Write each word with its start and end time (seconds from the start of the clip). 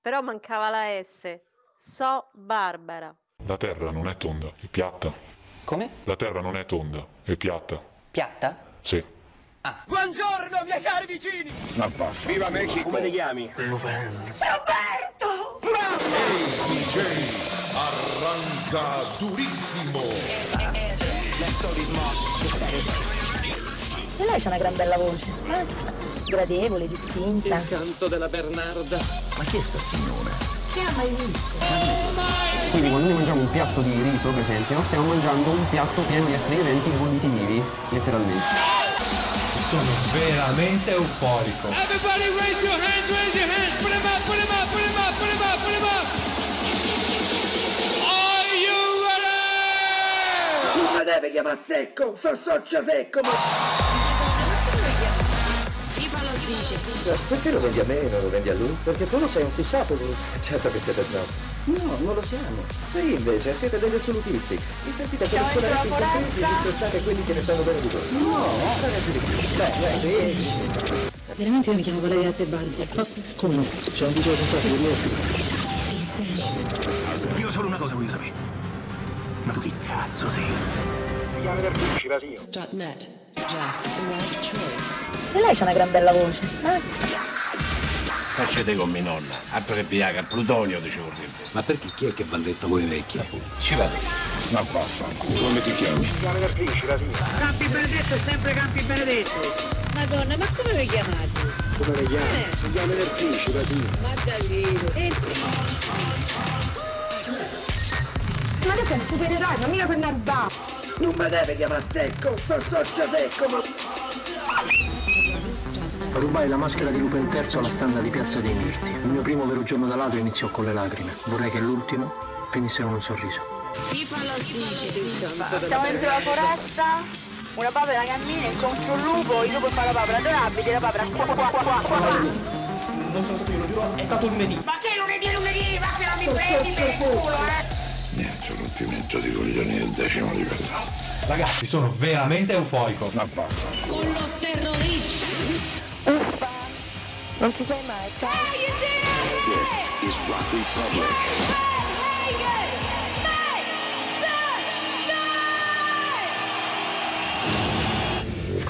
Però 0.00 0.20
mancava 0.22 0.70
la 0.70 1.02
S. 1.02 1.38
So 1.80 2.28
Barbara. 2.32 3.14
La 3.46 3.56
terra 3.56 3.90
non 3.90 4.08
è 4.08 4.16
tonda, 4.16 4.52
è 4.60 4.66
piatta. 4.66 5.12
Come? 5.64 5.90
La 6.04 6.16
terra 6.16 6.40
non 6.40 6.56
è 6.56 6.64
tonda, 6.66 7.04
è 7.22 7.36
piatta. 7.36 7.80
Piatta? 8.10 8.56
Sì. 8.82 9.04
Buongiorno, 9.86 10.62
miei 10.64 10.80
cari 10.80 11.04
vicini! 11.06 11.52
Viva 12.24 12.48
Mexico! 12.48 12.84
Come 12.88 13.02
ti 13.02 13.10
chiami? 13.10 13.52
Arranca 17.74 19.02
durissimo! 19.18 20.00
E 24.20 24.24
lei 24.24 24.40
c'ha 24.40 24.48
una 24.48 24.58
gran 24.58 24.74
bella 24.76 24.96
voce. 24.96 25.26
eh? 25.50 25.66
Gradevole, 26.30 26.88
distinta. 26.88 27.60
canto 27.68 28.08
della 28.08 28.28
Bernarda. 28.28 29.27
Quindi 32.70 32.88
quando 32.90 33.08
noi 33.08 33.16
mangiamo 33.16 33.40
un 33.40 33.50
piatto 33.50 33.80
di 33.80 34.02
riso, 34.02 34.30
per 34.30 34.42
esempio, 34.42 34.82
stiamo 34.84 35.06
mangiando 35.06 35.50
un 35.50 35.68
piatto 35.70 36.02
pieno 36.02 36.26
di 36.26 36.32
esseri 36.34 36.56
viventi 36.56 36.90
bolliti 36.90 37.26
vivi, 37.28 37.62
letteralmente. 37.90 38.44
Sono 39.68 39.82
veramente 40.12 40.92
euforico. 40.92 41.68
Everybody 41.68 42.28
raise 42.38 42.60
your 42.64 42.78
hands, 42.78 43.10
raise 43.10 43.36
your 43.38 43.48
hands. 43.48 43.80
Put 43.80 43.92
'em 43.92 44.04
up, 44.04 44.20
put 44.24 44.38
'em 44.38 44.48
up, 44.48 44.66
put 44.70 44.80
'em 44.80 44.96
up, 44.96 45.14
put 45.18 45.28
'em 45.28 45.40
up, 45.40 45.58
put 45.62 45.74
'em 45.74 45.84
up. 45.84 46.06
Are 48.08 48.54
you 48.56 48.80
ready? 49.04 50.82
Non 50.82 50.96
mi 50.96 51.04
deve 51.04 51.30
chiamare 51.30 51.56
secco, 51.56 52.16
so 52.16 52.34
socia 52.34 52.82
secco, 52.82 53.20
ma... 53.22 53.97
Perché 57.28 57.50
lo 57.50 57.60
vendi 57.60 57.80
a 57.80 57.84
me 57.84 58.00
e 58.00 58.08
non 58.08 58.22
lo 58.22 58.30
vendi 58.30 58.48
a 58.50 58.54
lui? 58.54 58.76
Perché 58.82 59.06
tu 59.08 59.18
lo 59.18 59.28
sei 59.28 59.42
un 59.42 59.50
fissato 59.50 59.94
lui. 59.94 60.14
Certo 60.40 60.70
che 60.70 60.80
siete 60.80 61.02
snob. 61.02 61.26
No, 61.64 61.98
non 62.00 62.14
lo 62.14 62.22
siamo. 62.22 62.62
Sì, 62.90 63.12
invece, 63.14 63.54
siete 63.54 63.78
degli 63.78 63.94
assolutisti. 63.94 64.58
Vi 64.84 64.92
sentite 64.92 65.28
come 65.28 65.42
scolaristi 65.50 65.86
incontenti 65.86 66.40
e 66.40 66.46
disprezzate 66.46 67.02
quelli 67.02 67.22
che 67.24 67.34
ne 67.34 67.42
sanno 67.42 67.62
bene 67.62 67.80
di 67.80 67.88
voi. 67.88 68.22
No, 68.22 68.46
ragazzi 68.80 69.12
di 69.12 69.18
più. 69.18 69.36
Dai, 69.56 69.80
dai, 69.80 69.98
sì. 69.98 70.36
Veramente 71.34 71.70
io 71.70 71.76
mi 71.76 71.82
chiamo 71.82 72.00
Valeria 72.00 72.32
Tebaldi. 72.32 72.88
Posso? 72.94 73.20
Come 73.36 73.56
no? 73.56 73.66
C'è 73.92 74.06
un 74.06 74.12
video 74.12 74.32
contatto 74.34 74.66
di 74.66 74.86
Io 77.40 77.50
solo 77.50 77.66
una 77.66 77.76
cosa 77.76 77.94
voglio 77.94 78.10
sapere. 78.10 78.32
Ma 79.44 79.52
tu 79.52 79.60
chi 79.60 79.72
cazzo 79.86 80.28
sei? 80.28 80.46
E 85.32 85.40
lei 85.40 85.54
c'ha 85.54 85.64
una 85.64 85.72
gran 85.72 85.90
bella 85.90 86.12
voce. 86.12 86.38
eh? 86.64 86.80
Facete 88.38 88.76
con 88.76 88.88
mia 88.90 89.02
nonna, 89.02 89.34
altro 89.50 89.74
che 89.74 89.82
Viagra, 89.82 90.22
Plutonio 90.22 90.78
dicevo 90.80 91.08
prima. 91.08 91.32
Ma 91.52 91.62
perché 91.62 91.88
chi 91.96 92.06
è 92.06 92.14
che 92.14 92.22
balletta 92.24 92.66
voi 92.68 92.84
vecchi? 92.84 93.20
Ci 93.60 93.74
vado. 93.74 93.96
Ma 94.50 94.60
vaffanculo, 94.62 95.40
come 95.48 95.60
ti 95.60 95.74
chiami? 95.74 96.08
Campi 96.20 97.66
Benedetto 97.66 98.14
è 98.14 98.20
sempre 98.24 98.52
Campi 98.54 98.82
Benedetto. 98.82 99.76
Madonna, 99.94 100.36
ma 100.36 100.46
come 100.56 100.72
vi 100.78 100.86
chiamate? 100.86 101.28
Come 101.78 101.96
le 101.96 102.02
chiami? 102.04 102.44
Si 102.60 102.70
chiama 102.70 102.92
Nerfici, 102.94 103.52
la 103.52 103.64
signora. 103.64 103.96
Ma 104.02 104.10
Davide. 104.24 104.92
E 104.94 105.12
Ma 108.66 108.74
tu 108.74 108.86
sei 108.86 108.98
un 108.98 109.06
supereroe, 109.06 109.56
ma 109.58 109.66
mica 109.66 109.86
per 109.86 109.96
narba. 109.96 110.46
Non 110.98 111.14
mi 111.16 111.28
deve 111.28 111.54
chiamare 111.54 111.82
secco, 111.88 112.36
so 112.36 112.60
socia 112.60 113.08
secco, 113.08 113.48
ma... 113.48 113.60
Rubai 116.18 116.48
la 116.48 116.56
maschera 116.56 116.90
di 116.90 116.98
Lupe 116.98 117.18
III 117.18 117.58
alla 117.58 117.68
standa 117.68 118.00
di 118.00 118.10
Piazza 118.10 118.40
dei 118.40 118.52
Mirti. 118.52 118.90
Il 118.90 119.06
mio 119.06 119.22
primo 119.22 119.44
vero 119.46 119.62
giorno 119.62 119.86
da 119.86 119.94
ladro 119.94 120.18
iniziò 120.18 120.50
con 120.50 120.64
le 120.64 120.72
lacrime. 120.72 121.16
Vorrei 121.26 121.52
che 121.52 121.60
l'ultimo 121.60 122.12
finisse 122.50 122.82
con 122.82 122.94
un 122.94 123.00
sorriso. 123.00 123.40
Siamo 125.66 125.82
dentro 125.84 126.08
la 126.08 126.20
foresta. 126.20 127.02
Una 127.54 127.70
papera 127.70 128.02
cammina, 128.04 128.46
incontro 128.48 128.92
un 128.92 129.02
lupo, 129.02 129.44
il 129.44 129.52
lupo 129.52 129.68
fa 129.68 129.84
la 129.84 129.92
papera, 129.92 130.18
dove 130.18 130.32
abiti 130.32 130.70
la 130.70 130.80
papera? 130.80 131.04
Qua, 131.04 131.24
qua, 131.26 131.34
qua, 131.34 131.60
qua, 131.62 131.80
qua. 131.80 131.98
Non 133.12 133.24
sono 133.24 133.36
stato 133.36 133.50
io, 133.52 133.58
lo 133.58 133.66
giuro, 133.66 133.94
è 133.94 134.04
stato 134.04 134.26
lunedì. 134.26 134.60
Ma 134.64 134.78
che 134.80 134.96
lunedì 134.96 135.32
lunedì? 135.32 135.78
Ma 135.78 135.86
che 135.96 136.04
non 136.04 136.18
mi 136.18 136.26
prendi 136.34 136.72
per 136.72 136.88
il 136.88 136.98
culo, 136.98 137.34
eh? 137.34 137.77
Niente, 138.18 138.52
rompimento 138.56 139.18
di 139.20 139.30
coglioni 139.30 139.78
del 139.78 139.90
decimo 139.90 140.32
livello. 140.32 140.66
Ragazzi, 141.28 141.66
sono 141.66 141.88
veramente 141.98 142.52
euforico. 142.54 143.08
Ma 143.12 143.22
vaffanculo. 143.22 144.26
Non 147.38 147.54
ci 147.54 147.64
sei 147.64 147.80
mai, 147.86 148.10
ciao. 148.18 148.30
This 149.44 149.90
is 150.02 150.18
Rock 150.26 150.50
Republic. 150.50 151.67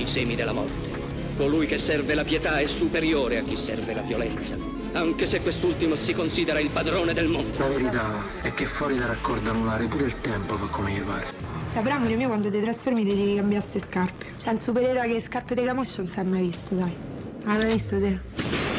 i 0.00 0.06
semi 0.06 0.34
della 0.34 0.52
morte. 0.52 0.98
Colui 1.36 1.66
che 1.66 1.78
serve 1.78 2.14
la 2.14 2.24
pietà 2.24 2.58
è 2.58 2.66
superiore 2.66 3.38
a 3.38 3.42
chi 3.42 3.56
serve 3.56 3.94
la 3.94 4.02
violenza. 4.02 4.54
Anche 4.92 5.26
se 5.26 5.40
quest'ultimo 5.40 5.96
si 5.96 6.12
considera 6.12 6.58
il 6.58 6.70
padrone 6.70 7.14
del 7.14 7.28
mondo. 7.28 7.58
La 7.58 7.68
verità 7.68 8.24
è 8.42 8.52
che 8.52 8.66
fuori 8.66 8.96
da 8.96 9.06
raccordo 9.06 9.50
anulare 9.50 9.86
pure 9.86 10.06
il 10.06 10.20
tempo 10.20 10.56
fa 10.56 10.66
come 10.66 10.90
gli 10.90 11.00
pare. 11.00 11.26
Cioè, 11.72 11.82
però 11.82 11.94
amore 11.94 12.16
mio, 12.16 12.28
quando 12.28 12.50
ti 12.50 12.60
trasformi 12.60 13.04
ti 13.04 13.14
devi 13.14 13.36
cambiare 13.36 13.64
queste 13.64 13.80
scarpe. 13.88 14.24
Cioè, 14.38 14.52
un 14.52 14.58
supereroe 14.58 15.06
che 15.06 15.12
le 15.12 15.20
scarpe 15.20 15.54
di 15.54 15.62
camoscio 15.62 16.02
non 16.02 16.08
si 16.08 16.18
è 16.18 16.22
mai 16.24 16.42
visto, 16.42 16.74
dai. 16.74 16.96
L'hai 17.44 17.72
visto 17.72 17.98
te? 17.98 18.69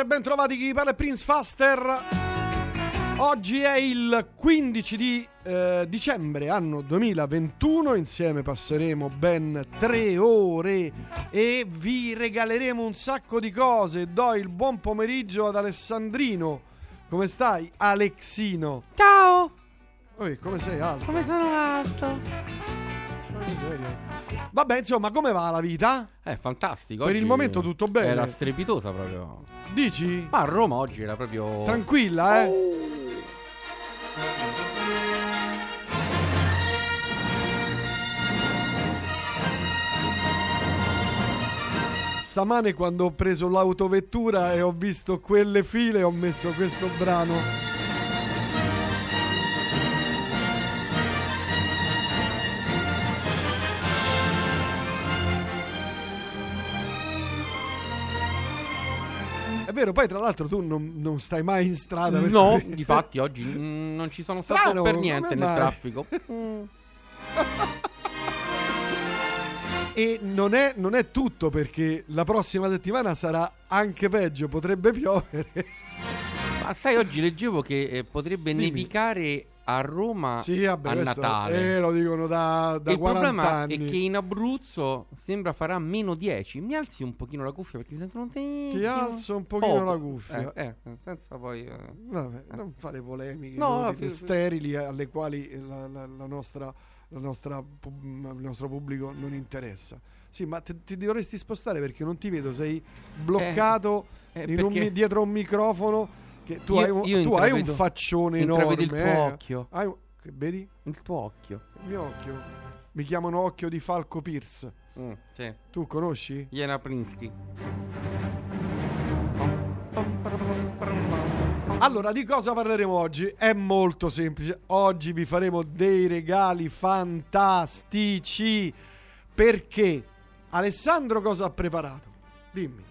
E 0.00 0.04
ben 0.04 0.22
trovati 0.22 0.56
chi 0.56 0.66
vi 0.66 0.74
parla 0.74 0.92
è 0.92 0.94
Prince 0.94 1.24
Faster. 1.24 1.98
Oggi 3.16 3.62
è 3.62 3.74
il 3.76 4.28
15 4.34 4.96
di 4.96 5.28
eh, 5.42 5.86
dicembre, 5.88 6.50
anno 6.50 6.82
2021, 6.82 7.94
insieme 7.94 8.42
passeremo 8.42 9.08
ben 9.08 9.64
tre 9.78 10.16
ore 10.16 10.92
e 11.30 11.66
vi 11.68 12.14
regaleremo 12.14 12.84
un 12.84 12.94
sacco 12.94 13.40
di 13.40 13.50
cose. 13.50 14.12
Do 14.12 14.34
il 14.34 14.48
buon 14.48 14.78
pomeriggio 14.78 15.48
ad 15.48 15.56
Alessandrino. 15.56 16.62
Come 17.08 17.26
stai, 17.26 17.68
Alexino? 17.78 18.84
Ciao! 18.94 19.50
Oi, 20.18 20.38
come 20.38 20.60
sei 20.60 20.78
alto? 20.78 21.06
Come 21.06 21.24
sono 21.24 21.44
alto? 21.44 22.20
Vabbè, 24.58 24.78
insomma, 24.78 25.12
come 25.12 25.30
va 25.30 25.50
la 25.50 25.60
vita? 25.60 26.08
È 26.20 26.34
fantastico. 26.34 27.04
Per 27.04 27.14
il 27.14 27.24
momento 27.24 27.60
tutto 27.60 27.86
bene. 27.86 28.08
Era 28.08 28.26
strepitosa 28.26 28.90
proprio. 28.90 29.44
Dici? 29.72 30.26
Ma 30.28 30.40
a 30.40 30.44
Roma 30.46 30.74
oggi 30.74 31.02
era 31.04 31.14
proprio. 31.14 31.62
Tranquilla, 31.62 32.42
eh? 32.42 32.52
Stamane 42.24 42.74
quando 42.74 43.04
ho 43.04 43.10
preso 43.12 43.48
l'autovettura 43.48 44.54
e 44.54 44.60
ho 44.60 44.72
visto 44.76 45.20
quelle 45.20 45.62
file 45.62 46.02
ho 46.02 46.10
messo 46.10 46.50
questo 46.50 46.88
brano. 46.98 47.67
Vero, 59.78 59.92
poi 59.92 60.06
tra 60.08 60.18
l'altro 60.18 60.46
tu 60.46 60.60
non, 60.60 60.92
non 60.96 61.20
stai 61.20 61.42
mai 61.42 61.66
in 61.66 61.76
strada. 61.76 62.18
per 62.20 62.30
No, 62.30 62.60
cui- 62.60 62.74
difatti 62.74 63.18
oggi 63.18 63.42
mm, 63.44 63.94
non 63.96 64.10
ci 64.10 64.22
sono 64.22 64.40
Strano, 64.42 64.60
stato 64.70 64.82
per 64.82 64.96
niente 64.96 65.34
nel 65.34 65.46
mai? 65.46 65.54
traffico. 65.56 66.06
E 69.94 70.20
non 70.22 70.54
è, 70.54 70.74
non 70.76 70.94
è 70.94 71.10
tutto 71.10 71.50
perché 71.50 72.04
la 72.08 72.22
prossima 72.22 72.68
settimana 72.70 73.16
sarà 73.16 73.50
anche 73.66 74.08
peggio, 74.08 74.46
potrebbe 74.46 74.92
piovere. 74.92 75.48
Ma 76.62 76.72
sai, 76.72 76.94
oggi 76.94 77.20
leggevo 77.20 77.62
che 77.62 77.88
eh, 77.88 78.04
potrebbe 78.04 78.52
Dimmi. 78.54 78.66
nevicare 78.68 79.44
a 79.70 79.82
Roma 79.82 80.38
Sì, 80.38 80.64
vabbè, 80.64 80.88
a 80.88 80.92
questo- 80.94 81.20
Natale. 81.20 81.76
Eh, 81.76 81.80
lo 81.80 81.92
dicono 81.92 82.26
da, 82.26 82.80
da 82.82 82.90
il 82.90 82.96
40 82.98 83.20
problema 83.26 83.50
anni. 83.52 83.76
è 83.76 83.84
che 83.90 83.96
in 83.96 84.16
Abruzzo 84.16 85.08
sembra 85.14 85.52
farà 85.52 85.78
meno 85.78 86.14
10. 86.14 86.60
Mi 86.62 86.74
alzi 86.74 87.02
un 87.02 87.14
pochino 87.16 87.44
la 87.44 87.52
cuffia 87.52 87.78
perché 87.78 87.92
mi 87.94 88.00
sento 88.00 88.16
lontanissimo. 88.18 88.78
Ti 88.80 88.86
alzo 88.86 89.36
un 89.36 89.46
pochino 89.46 89.74
Poco. 89.74 89.84
la 89.92 89.98
cuffia. 89.98 90.52
Eh, 90.54 90.74
eh, 90.84 90.96
senza 91.02 91.36
poi... 91.36 91.66
eh. 91.66 91.92
Vabbè, 92.06 92.44
non 92.56 92.72
fare 92.74 93.02
polemiche 93.02 93.58
No, 93.58 93.92
fi- 93.94 94.08
sterili 94.08 94.74
alle 94.74 95.08
quali 95.08 95.50
la, 95.60 95.86
la- 95.86 96.06
la 96.06 96.26
nostra, 96.26 96.72
la 97.08 97.18
nostra 97.18 97.58
il 97.84 98.36
nostro 98.40 98.68
pubblico 98.68 99.12
non 99.20 99.34
interessa. 99.34 100.00
Sì, 100.30 100.46
ma 100.46 100.60
te- 100.62 100.82
ti 100.82 100.96
dovresti 100.96 101.36
spostare 101.36 101.78
perché 101.80 102.04
non 102.04 102.16
ti 102.16 102.30
vedo, 102.30 102.54
sei 102.54 102.82
bloccato 103.22 104.06
Eh, 104.32 104.44
in 104.48 104.62
un 104.62 104.72
dietro 104.92 105.22
un 105.22 105.28
microfono. 105.30 106.26
Che 106.48 106.64
tu 106.64 106.76
Io- 106.76 106.80
hai 106.80 106.90
un, 106.90 107.02
io 107.04 107.22
tu 107.24 107.34
hai 107.34 107.50
un 107.50 107.62
faccione 107.66 108.38
enorme. 108.38 108.72
il 108.82 108.88
tuo 108.88 108.96
eh. 108.96 109.16
occhio. 109.18 109.66
Hai 109.68 109.84
un- 109.84 109.96
vedi? 110.32 110.66
Il 110.84 111.02
tuo 111.02 111.16
occhio. 111.16 111.60
Il 111.82 111.88
mio 111.88 112.02
occhio. 112.04 112.34
Mi 112.92 113.04
chiamano 113.04 113.40
occhio 113.40 113.68
di 113.68 113.78
Falco 113.78 114.22
Pierce. 114.22 114.72
Mm, 114.98 115.12
sì. 115.34 115.54
Tu 115.70 115.86
conosci? 115.86 116.46
Jena 116.50 116.78
Plinsky. 116.78 117.30
Allora, 121.80 122.12
di 122.12 122.24
cosa 122.24 122.54
parleremo 122.54 122.94
oggi? 122.94 123.26
È 123.36 123.52
molto 123.52 124.08
semplice. 124.08 124.60
Oggi 124.68 125.12
vi 125.12 125.26
faremo 125.26 125.62
dei 125.62 126.06
regali 126.06 126.70
fantastici. 126.70 128.72
Perché? 129.34 130.02
Alessandro 130.48 131.20
cosa 131.20 131.44
ha 131.44 131.50
preparato? 131.50 132.08
Dimmi. 132.52 132.82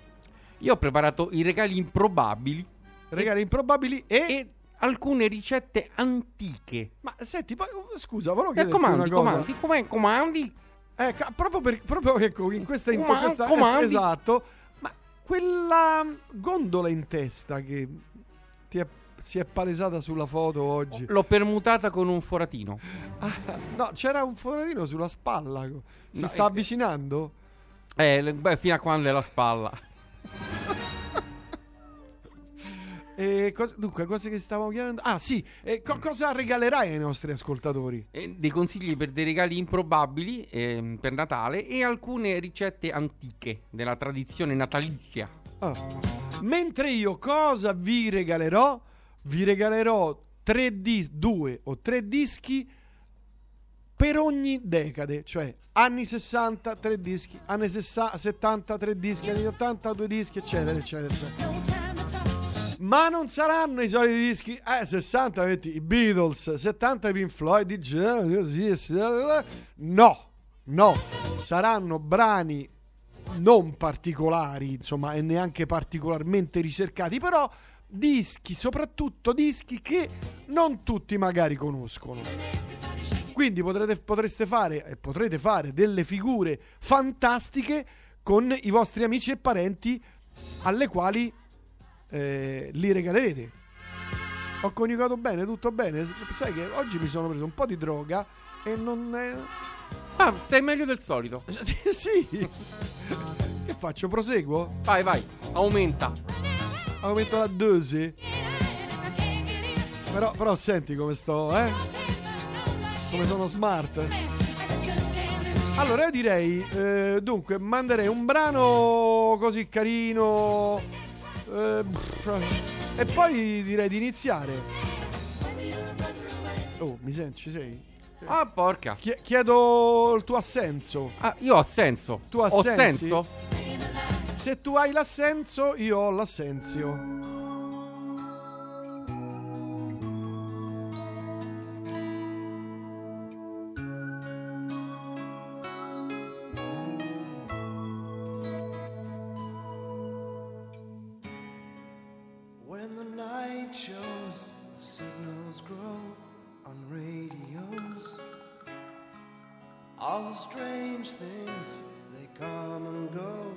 Io 0.60 0.74
ho 0.74 0.78
preparato 0.78 1.30
i 1.32 1.42
regali 1.42 1.76
improbabili 1.76 2.64
Regali 3.10 3.42
improbabili 3.42 4.04
e... 4.08 4.16
e 4.18 4.48
alcune 4.80 5.28
ricette 5.28 5.90
antiche. 5.96 6.92
Ma 7.02 7.16
senti, 7.20 7.56
poi, 7.56 7.68
uh, 7.74 7.98
scusa, 7.98 8.32
volevo 8.34 8.52
Eh, 8.52 8.56
chiederti 8.56 8.76
comandi, 8.80 9.00
una 9.00 9.10
cosa. 9.10 9.30
comandi, 9.30 9.56
com'è, 9.60 9.88
comandi? 9.88 10.54
Eh, 10.96 11.16
proprio, 11.36 11.62
per, 11.62 11.82
proprio 11.84 12.18
ecco, 12.20 12.52
in 12.52 12.64
questa... 12.66 12.92
In 12.92 13.02
Comandi, 13.02 13.26
questa 13.26 13.46
comandi. 13.46 13.84
es- 13.86 13.92
esatto. 13.92 14.44
Ma 14.80 14.92
quella 15.24 16.06
gondola 16.32 16.90
in 16.90 17.08
testa 17.08 17.60
che 17.62 17.88
ti 18.70 18.78
è- 18.80 18.88
si 19.20 19.40
è 19.40 19.46
palesata 19.46 20.00
sulla 20.02 20.26
foto 20.26 20.64
oggi... 20.64 21.06
L'ho 21.08 21.24
permutata 21.24 21.90
con 21.90 22.08
un 22.08 22.22
foratino. 22.22 22.80
Ah, 23.20 23.32
no, 23.78 23.90
c'era 23.94 24.24
un 24.24 24.36
foratino 24.36 24.86
sulla 24.86 25.08
spalla. 25.08 25.66
Si 26.12 26.22
No, 26.22 26.28
sta 26.28 26.46
avvicinando? 26.46 27.32
Eh, 27.96 28.34
beh, 28.34 28.58
fino 28.58 28.76
a 28.76 28.80
quando 28.80 29.10
è 29.10 29.12
la 29.12 29.22
spalla. 29.24 29.72
E 33.20 33.52
cos- 33.52 33.76
dunque, 33.76 34.06
cose 34.06 34.30
che 34.30 34.38
stavamo 34.38 34.70
chiedendo. 34.70 35.02
Ah, 35.04 35.18
sì, 35.18 35.44
e 35.64 35.82
co- 35.82 35.98
cosa 35.98 36.32
regalerai 36.34 36.92
ai 36.94 37.00
nostri 37.00 37.32
ascoltatori? 37.32 38.06
Eh, 38.12 38.36
dei 38.38 38.52
consigli 38.52 38.96
per 38.96 39.10
dei 39.12 39.24
regali 39.24 39.58
improbabili 39.58 40.48
ehm, 40.52 40.98
per 40.98 41.14
Natale 41.14 41.66
e 41.66 41.84
alcune 41.84 42.38
ricette 42.38 42.92
antiche 42.92 43.62
della 43.72 43.96
tradizione 43.96 44.54
natalizia. 44.54 45.28
Ah. 45.60 45.74
Mentre 46.44 46.92
io 46.92 47.18
cosa 47.18 47.74
vi 47.74 48.12
regalerò? 48.12 48.80
Vi 49.24 49.44
regalerò 49.44 50.24
tre 50.44 50.80
dis- 50.80 51.10
due 51.10 51.60
o 51.64 51.80
tre 51.80 52.08
dischi 52.08 52.70
per 53.96 54.20
ogni 54.20 54.60
decade, 54.64 55.24
cioè 55.24 55.52
anni 55.72 56.06
60 56.06 56.76
tre 56.76 57.02
dischi, 57.02 57.40
anni 57.48 57.68
sessa- 57.68 58.16
70 58.16 58.78
tre 58.78 58.96
dischi, 58.96 59.32
anni 59.32 59.48
80 59.48 59.94
due 59.94 60.08
dischi, 60.08 60.38
eccetera, 60.38 60.78
eccetera, 60.78 61.12
eccetera. 61.12 61.77
Ma 62.80 63.10
non 63.10 63.28
saranno 63.28 63.82
i 63.82 63.90
soliti 63.90 64.20
dischi, 64.20 64.54
eh, 64.56 64.86
60 64.86 65.46
metti 65.46 65.76
i 65.76 65.82
Beatles, 65.82 66.54
70 66.54 67.10
i 67.10 67.14
Pink 67.14 67.30
Floyd, 67.30 67.72
no, 69.76 70.30
no, 70.64 70.94
saranno 71.42 71.98
brani 71.98 72.70
non 73.38 73.76
particolari, 73.78 74.74
insomma, 74.74 75.14
e 75.14 75.22
neanche 75.22 75.66
particolarmente 75.66 76.62
ricercati, 76.62 77.20
però 77.20 77.50
dischi, 77.88 78.54
soprattutto 78.54 79.34
dischi 79.34 79.82
che 79.82 80.10
non 80.48 80.84
tutti 80.84 81.18
magari 81.18 81.56
conoscono. 81.56 82.22
Quindi 83.34 83.62
potrete, 83.62 83.98
potreste 83.98 84.46
fare 84.46 84.86
e 84.86 84.98
potrete 84.98 85.38
fare 85.38 85.74
delle 85.74 86.04
figure 86.04 86.60
fantastiche 86.80 87.86
con 88.24 88.56
i 88.62 88.70
vostri 88.70 89.04
amici 89.04 89.32
e 89.32 89.38
parenti 89.38 90.04
alle 90.64 90.88
quali 90.88 91.32
eh, 92.10 92.70
li 92.74 92.92
regalerete. 92.92 93.52
Ho 94.62 94.72
coniugato 94.72 95.18
bene, 95.18 95.46
tutto 95.46 95.72
bene. 95.72 96.06
Sai 96.32 96.54
che 96.54 96.68
oggi 96.76 96.98
mi 96.98 97.08
sono 97.08 97.30
preso 97.30 97.44
un 97.44 97.54
po' 97.54 97.66
di 97.66 97.78
droga 97.78 98.26
e 98.64 98.76
non 98.76 99.16
è... 99.16 99.36
Ah, 100.18 100.34
stai 100.36 100.62
meglio 100.62 100.86
del 100.86 101.00
solito. 101.00 101.44
sì. 101.92 102.28
Che 102.28 103.76
faccio? 103.78 104.08
Proseguo? 104.08 104.80
Vai, 104.84 105.04
vai, 105.04 105.24
aumenta. 105.54 106.12
Aumento 107.02 107.38
la 107.38 107.48
dose. 107.48 108.16
Però, 110.12 110.32
però 110.32 110.56
senti 110.56 110.96
come 110.96 111.14
sto, 111.14 111.56
eh? 111.56 111.72
Come 113.12 113.26
sono 113.26 113.46
smart. 113.46 114.06
Allora 115.78 116.06
io 116.06 116.12
direi, 116.12 116.66
eh, 116.72 117.20
dunque, 117.22 117.60
manderei 117.60 118.08
un 118.08 118.26
brano 118.26 119.38
così 119.40 119.70
carino. 119.70 120.82
Eh, 121.52 121.84
e 122.96 123.06
poi 123.06 123.64
direi 123.64 123.90
di 123.90 123.98
iniziare. 123.98 124.64
Oh, 126.80 126.98
mi 127.02 127.12
senti? 127.12 127.42
Ci 127.44 127.52
sei? 127.52 127.82
Ah, 128.26 128.46
porca. 128.46 128.96
Chie- 129.00 129.20
chiedo 129.22 130.14
il 130.16 130.24
tuo 130.24 130.38
assenso. 130.38 131.12
Ah, 131.20 131.36
io 131.40 131.56
ho 131.56 131.64
senso. 131.64 132.22
Tu 132.30 132.40
Ho 132.40 132.44
assensi? 132.46 133.08
senso? 133.08 133.26
Se 134.36 134.62
tu 134.62 134.76
hai 134.76 134.92
l'assenso, 134.92 135.76
io 135.76 135.98
ho 135.98 136.12
l'assenzio. 136.12 137.37
strange 160.58 161.12
things, 161.12 161.84
they 162.14 162.28
come 162.34 162.88
and 162.88 163.12
go 163.14 163.54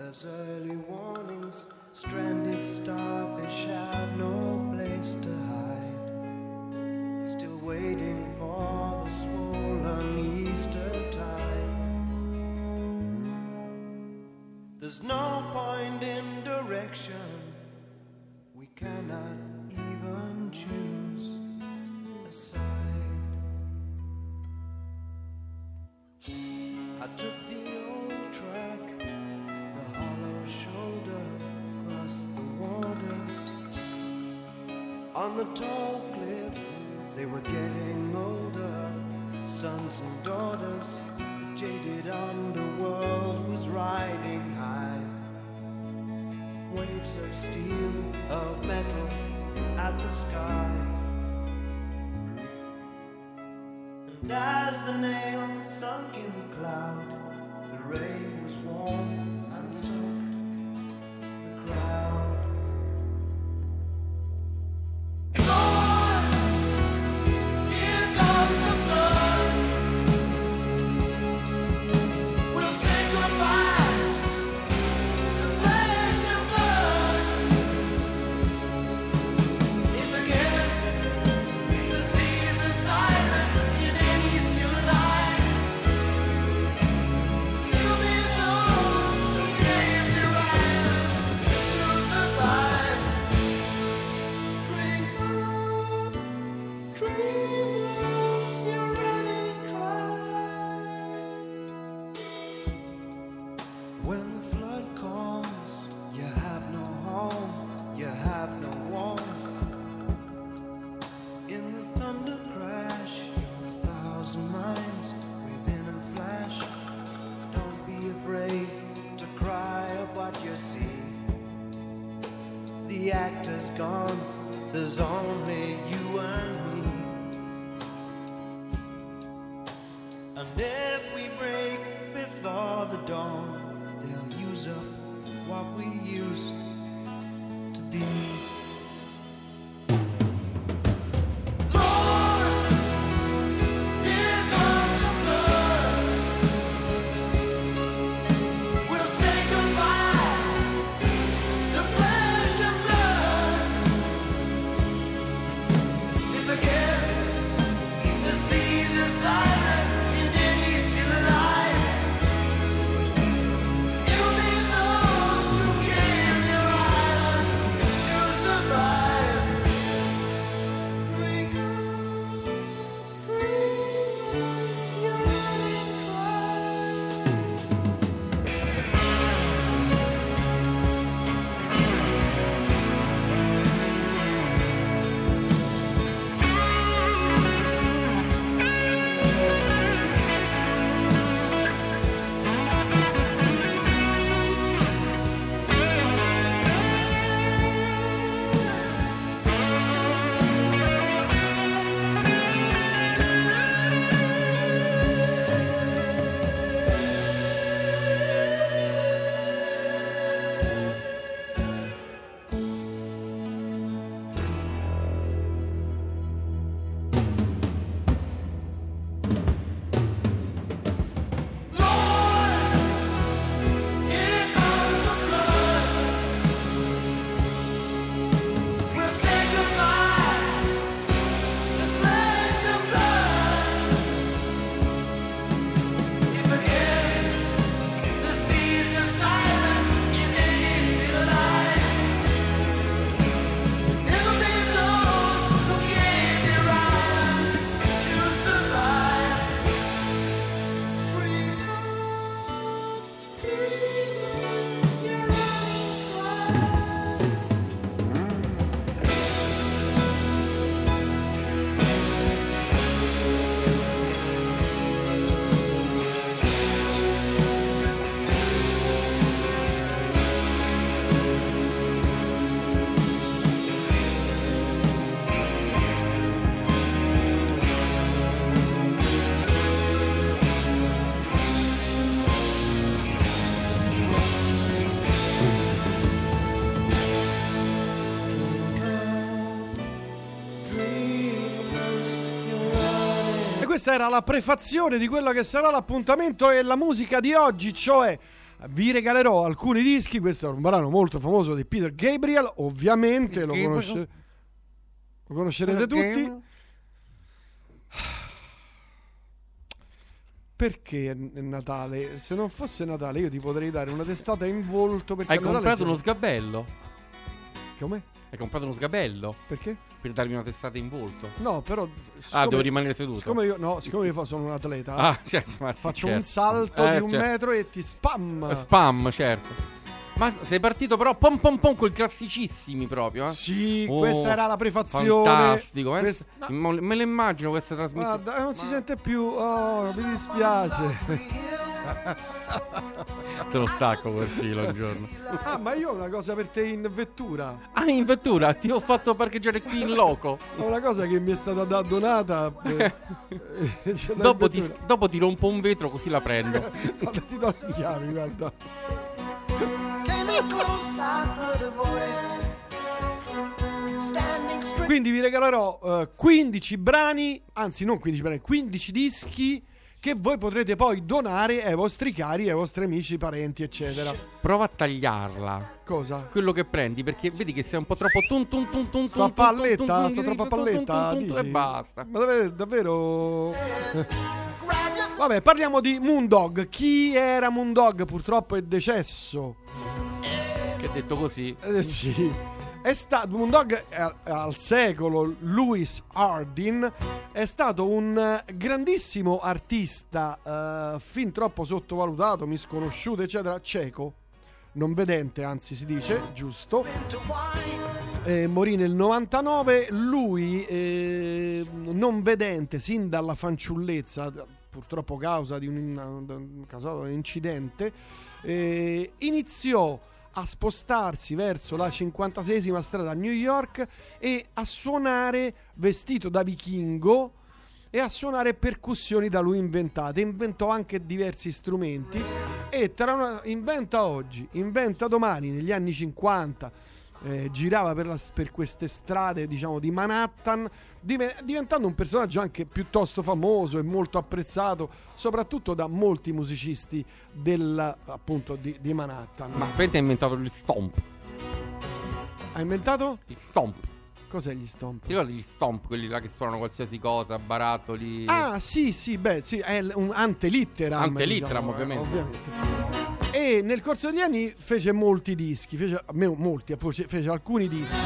as 0.00 0.26
early 0.26 0.76
warnings. 0.76 1.68
Stranded 1.92 2.66
starfish 2.66 3.66
have 3.66 4.16
no 4.16 4.68
place 4.74 5.16
to 5.22 5.32
hide. 5.52 7.28
Still 7.28 7.58
waiting 7.58 8.34
for 8.36 9.02
the 9.04 9.10
swollen 9.10 10.48
Easter 10.48 10.90
tide. 11.12 11.70
There's 14.80 15.02
no 15.04 15.44
point 15.52 16.02
in 16.02 16.42
direction, 16.42 17.30
we 18.54 18.66
cannot 18.74 19.36
even 19.70 20.50
choose. 20.52 20.99
steel 47.32 47.92
of 48.30 48.66
metal 48.66 49.08
at 49.76 49.96
the 49.98 50.08
sky. 50.08 50.86
And 54.22 54.32
as 54.32 54.84
the 54.84 54.98
nail 54.98 55.62
sunk 55.62 56.16
in 56.16 56.32
the 56.40 56.56
cloud, 56.56 57.04
the 57.72 57.98
rain 57.98 58.44
was 58.44 58.56
warm 58.58 59.44
and 59.54 59.72
soft. 59.72 60.19
questa 293.80 293.94
era 293.94 294.10
la 294.10 294.20
prefazione 294.20 294.98
di 294.98 295.08
quello 295.08 295.32
che 295.32 295.42
sarà 295.42 295.70
l'appuntamento 295.70 296.50
e 296.50 296.60
la 296.60 296.76
musica 296.76 297.18
di 297.18 297.32
oggi, 297.32 297.72
cioè 297.72 298.18
vi 298.68 298.90
regalerò 298.90 299.46
alcuni 299.46 299.80
dischi, 299.80 300.18
questo 300.18 300.48
è 300.48 300.52
un 300.52 300.60
brano 300.60 300.90
molto 300.90 301.18
famoso 301.18 301.54
di 301.54 301.64
Peter 301.64 301.94
Gabriel, 301.94 302.46
ovviamente 302.56 303.46
lo, 303.46 303.54
conosce- 303.54 304.08
lo, 305.28 305.34
conoscerete 305.34 305.86
tutti. 305.86 306.30
Perché 310.56 311.10
è 311.10 311.14
Natale? 311.14 312.20
Se 312.20 312.34
non 312.34 312.50
fosse 312.50 312.84
Natale 312.84 313.20
io 313.20 313.30
ti 313.30 313.40
potrei 313.40 313.70
dare 313.70 313.90
una 313.90 314.04
testata 314.04 314.44
in 314.44 314.68
volto 314.68 315.16
perché 315.16 315.32
Hai 315.32 315.38
comprato 315.38 315.76
sei... 315.76 315.86
uno 315.86 315.96
sgabello? 315.96 316.66
Come? 317.78 318.02
Hai 318.32 318.38
comprato 318.38 318.64
uno 318.64 318.74
sgabello? 318.74 319.34
Perché? 319.48 319.76
Per 320.00 320.12
darmi 320.12 320.34
una 320.34 320.42
testata 320.44 320.78
in 320.78 320.88
volto. 320.88 321.28
No, 321.38 321.62
però 321.62 321.82
Ah, 321.82 321.88
siccome- 322.20 322.48
devo 322.48 322.62
rimanere 322.62 322.94
seduto. 322.94 323.18
Siccome 323.18 323.44
io, 323.44 323.56
no, 323.58 323.80
siccome 323.80 324.06
io 324.06 324.24
sono 324.24 324.44
un 324.44 324.52
atleta, 324.52 324.94
Ah, 324.94 325.18
certo, 325.26 325.50
faccio 325.72 326.06
certo. 326.06 326.06
un 326.16 326.22
salto 326.22 326.86
Eh, 326.86 326.90
di 326.98 327.02
un 327.02 327.10
certo. 327.10 327.26
metro 327.26 327.50
e 327.50 327.68
ti 327.70 327.82
spam. 327.82 328.54
Spam, 328.54 329.10
certo. 329.10 329.48
Ma 330.20 330.30
sei 330.42 330.60
partito 330.60 330.98
però 330.98 331.14
pom 331.14 331.38
pom 331.38 331.56
pom 331.56 331.74
con 331.74 331.88
i 331.88 331.92
classicissimi 331.92 332.86
proprio, 332.86 333.24
eh? 333.24 333.30
Sì, 333.30 333.86
Oh, 333.88 334.00
questa 334.00 334.28
era 334.28 334.46
la 334.46 334.56
prefazione. 334.58 335.24
Fantastico, 335.24 335.96
eh? 335.96 336.00
Questa- 336.00 336.24
Mo- 336.48 336.72
Me 336.72 336.94
lo 336.94 337.00
immagino 337.02 337.48
questa 337.48 337.74
trasmissione. 337.74 338.22
Guarda, 338.22 338.38
eh, 338.38 338.42
non 338.42 338.54
si 338.54 338.66
sente 338.66 338.96
più. 338.96 339.22
Oh, 339.22 339.90
mi 339.96 340.02
dispiace. 340.10 340.98
Te 343.50 343.56
lo 343.58 343.66
stacco 343.66 344.10
quel 344.12 344.26
filo 344.26 344.66
un 344.66 344.74
giorno. 344.74 345.08
ah, 345.44 345.56
ma 345.56 345.72
io 345.74 345.90
ho 345.90 345.94
una 345.94 346.08
cosa 346.10 346.34
per 346.34 346.48
te 346.48 346.66
in 346.66 346.86
vettura. 346.92 347.70
Ah, 347.72 347.88
in 347.88 348.04
vettura, 348.04 348.52
ti 348.52 348.70
ho 348.70 348.78
fatto 348.80 349.14
parcheggiare 349.14 349.62
qui 349.62 349.80
in 349.80 349.94
loco. 349.94 350.38
Ho 350.58 350.66
una 350.66 350.80
cosa 350.80 351.06
che 351.06 351.18
mi 351.18 351.32
è 351.32 351.34
stata 351.34 351.64
da- 351.64 351.80
donata. 351.80 352.52
eh, 352.64 352.92
eh, 353.84 353.94
dopo, 354.16 354.50
ti, 354.50 354.62
dopo 354.84 355.08
ti 355.08 355.18
rompo 355.18 355.46
un 355.46 355.60
vetro 355.60 355.88
così 355.88 356.10
la 356.10 356.20
prendo. 356.20 356.70
Guarda, 356.98 357.20
ti 357.20 357.38
do 357.38 357.54
le 357.58 357.72
chiavi, 357.72 358.12
guarda. 358.12 358.52
Quindi 364.84 365.10
vi 365.10 365.20
regalerò 365.20 365.78
eh, 365.82 366.08
15 366.16 366.76
brani, 366.78 367.40
anzi 367.52 367.84
non 367.84 367.98
15 367.98 368.22
brani, 368.22 368.40
15 368.40 368.92
dischi 368.92 369.62
che 370.00 370.14
voi 370.16 370.38
potrete 370.38 370.76
poi 370.76 371.04
donare 371.04 371.62
ai 371.62 371.74
vostri 371.74 372.12
cari, 372.12 372.48
ai 372.48 372.54
vostri 372.54 372.84
amici, 372.84 373.18
parenti, 373.18 373.62
eccetera. 373.62 374.12
Prova 374.40 374.64
a 374.64 374.70
tagliarla. 374.74 375.80
Cosa? 375.84 376.26
Quello 376.30 376.52
che 376.52 376.64
prendi, 376.64 377.04
perché 377.04 377.30
vedi 377.30 377.52
che 377.52 377.62
sei 377.62 377.78
un 377.78 377.84
po' 377.84 377.96
troppo 377.96 378.20
tun 378.26 378.48
tun 378.48 378.68
tun 378.70 378.90
tun 378.90 379.06
Sto 379.06 379.22
a 379.22 379.26
tun 379.26 379.34
palletta, 379.34 380.08
sto 380.08 380.22
troppo 380.22 380.44
a 380.44 380.46
palletta, 380.46 381.14
dici? 381.14 381.34
e 381.34 381.44
basta. 381.44 382.06
Ma 382.08 382.18
davvero, 382.18 382.48
davvero... 382.50 383.54
Vabbè, 385.18 385.42
parliamo 385.42 385.80
di 385.80 385.98
Moondog. 386.00 386.66
Chi 386.68 387.14
era 387.14 387.50
Moondog 387.50 388.06
purtroppo 388.06 388.56
è 388.56 388.62
decesso. 388.62 389.56
Che 390.80 390.88
detto 390.94 391.14
così. 391.14 391.54
Eh, 391.60 391.82
sì. 391.82 392.32
È 392.82 392.94
stato 392.94 393.36
Moondog 393.36 393.84
al, 393.90 394.14
è 394.22 394.30
al 394.30 394.56
secolo 394.56 395.34
Louis 395.40 396.02
Hardin 396.14 396.90
è 397.32 397.44
stato 397.44 397.86
un 397.86 398.16
eh, 398.16 398.54
grandissimo 398.54 399.40
artista 399.40 400.38
eh, 400.42 400.98
fin 400.98 401.32
troppo 401.32 401.64
sottovalutato, 401.64 402.46
misconosciuto, 402.46 403.20
eccetera, 403.20 403.60
cieco, 403.60 404.14
non 404.72 404.94
vedente, 404.94 405.44
anzi 405.44 405.74
si 405.74 405.84
dice, 405.84 406.22
giusto. 406.32 406.82
Eh, 408.24 408.46
morì 408.46 408.76
nel 408.76 408.92
99, 408.92 409.88
lui 409.90 410.64
eh, 410.64 411.66
non 411.72 412.22
vedente 412.22 412.80
sin 412.80 413.10
dalla 413.10 413.34
fanciullezza, 413.34 414.32
purtroppo 414.70 415.18
causa 415.18 415.58
di 415.58 415.66
un, 415.66 416.24
da 416.24 416.36
un 416.36 417.10
incidente, 417.10 417.92
eh, 418.40 419.12
iniziò 419.18 420.00
a 420.32 420.46
spostarsi 420.46 421.34
verso 421.34 421.76
la 421.76 421.88
56esima 421.88 422.80
strada 422.80 423.10
a 423.10 423.14
New 423.14 423.32
York 423.32 423.86
e 424.18 424.46
a 424.54 424.64
suonare 424.64 425.54
vestito 425.74 426.28
da 426.28 426.42
vichingo 426.42 427.32
e 427.90 427.98
a 427.98 428.08
suonare 428.08 428.54
percussioni 428.54 429.28
da 429.28 429.40
lui 429.40 429.58
inventate. 429.58 430.20
Inventò 430.20 430.68
anche 430.68 431.04
diversi 431.04 431.50
strumenti 431.50 432.22
e 432.70 432.94
tra 432.94 433.14
una, 433.14 433.40
inventa 433.44 434.04
oggi, 434.04 434.46
inventa 434.52 435.08
domani, 435.08 435.50
negli 435.50 435.72
anni 435.72 435.92
50. 435.92 436.70
Eh, 437.22 437.50
girava 437.50 437.94
per, 437.94 438.06
la- 438.06 438.18
per 438.32 438.50
queste 438.50 438.88
strade, 438.88 439.46
diciamo, 439.46 439.78
di 439.78 439.90
Manhattan, 439.90 440.68
dive- 441.00 441.36
diventando 441.44 441.86
un 441.86 441.94
personaggio 441.94 442.40
anche 442.40 442.64
piuttosto 442.64 443.22
famoso 443.22 443.78
e 443.78 443.82
molto 443.82 444.18
apprezzato, 444.18 444.88
soprattutto 445.14 445.74
da 445.74 445.86
molti 445.86 446.32
musicisti 446.32 447.04
del, 447.32 447.96
appunto, 448.06 448.56
di, 448.56 448.74
di 448.80 448.94
Manhattan. 448.94 449.50
Ma 449.52 449.66
Pente 449.76 449.96
ha 449.98 450.00
inventato 450.00 450.38
gli 450.38 450.48
stomp. 450.48 451.00
Ha 452.52 452.60
inventato? 452.60 453.18
Il 453.26 453.36
stomp. 453.36 453.76
Cos'è 454.28 454.54
gli 454.54 454.66
stomp? 454.66 455.02
Ti 455.02 455.08
ricordi 455.08 455.32
gli 455.32 455.42
stomp, 455.42 455.86
quelli 455.88 456.06
là 456.06 456.20
che 456.20 456.28
suonano 456.28 456.58
qualsiasi 456.58 456.98
cosa, 457.00 457.36
barattoli. 457.38 458.26
Ah, 458.28 458.60
sì, 458.60 458.92
sì, 458.92 459.18
beh, 459.18 459.42
sì, 459.42 459.58
è 459.58 459.80
un 459.94 460.12
antelitteram. 460.14 461.02
Antelitteram, 461.02 461.72
diciamo, 461.72 461.92
eh, 461.92 461.96
ovviamente. 461.98 463.19
E 463.32 463.62
nel 463.62 463.80
corso 463.80 464.10
degli 464.10 464.20
anni 464.20 464.52
fece 464.56 464.90
molti 464.92 465.36
dischi, 465.36 465.76
fece, 465.76 466.02
molti, 466.12 466.76
fece, 466.76 467.28
alcuni 467.28 467.68
dischi. 467.68 467.96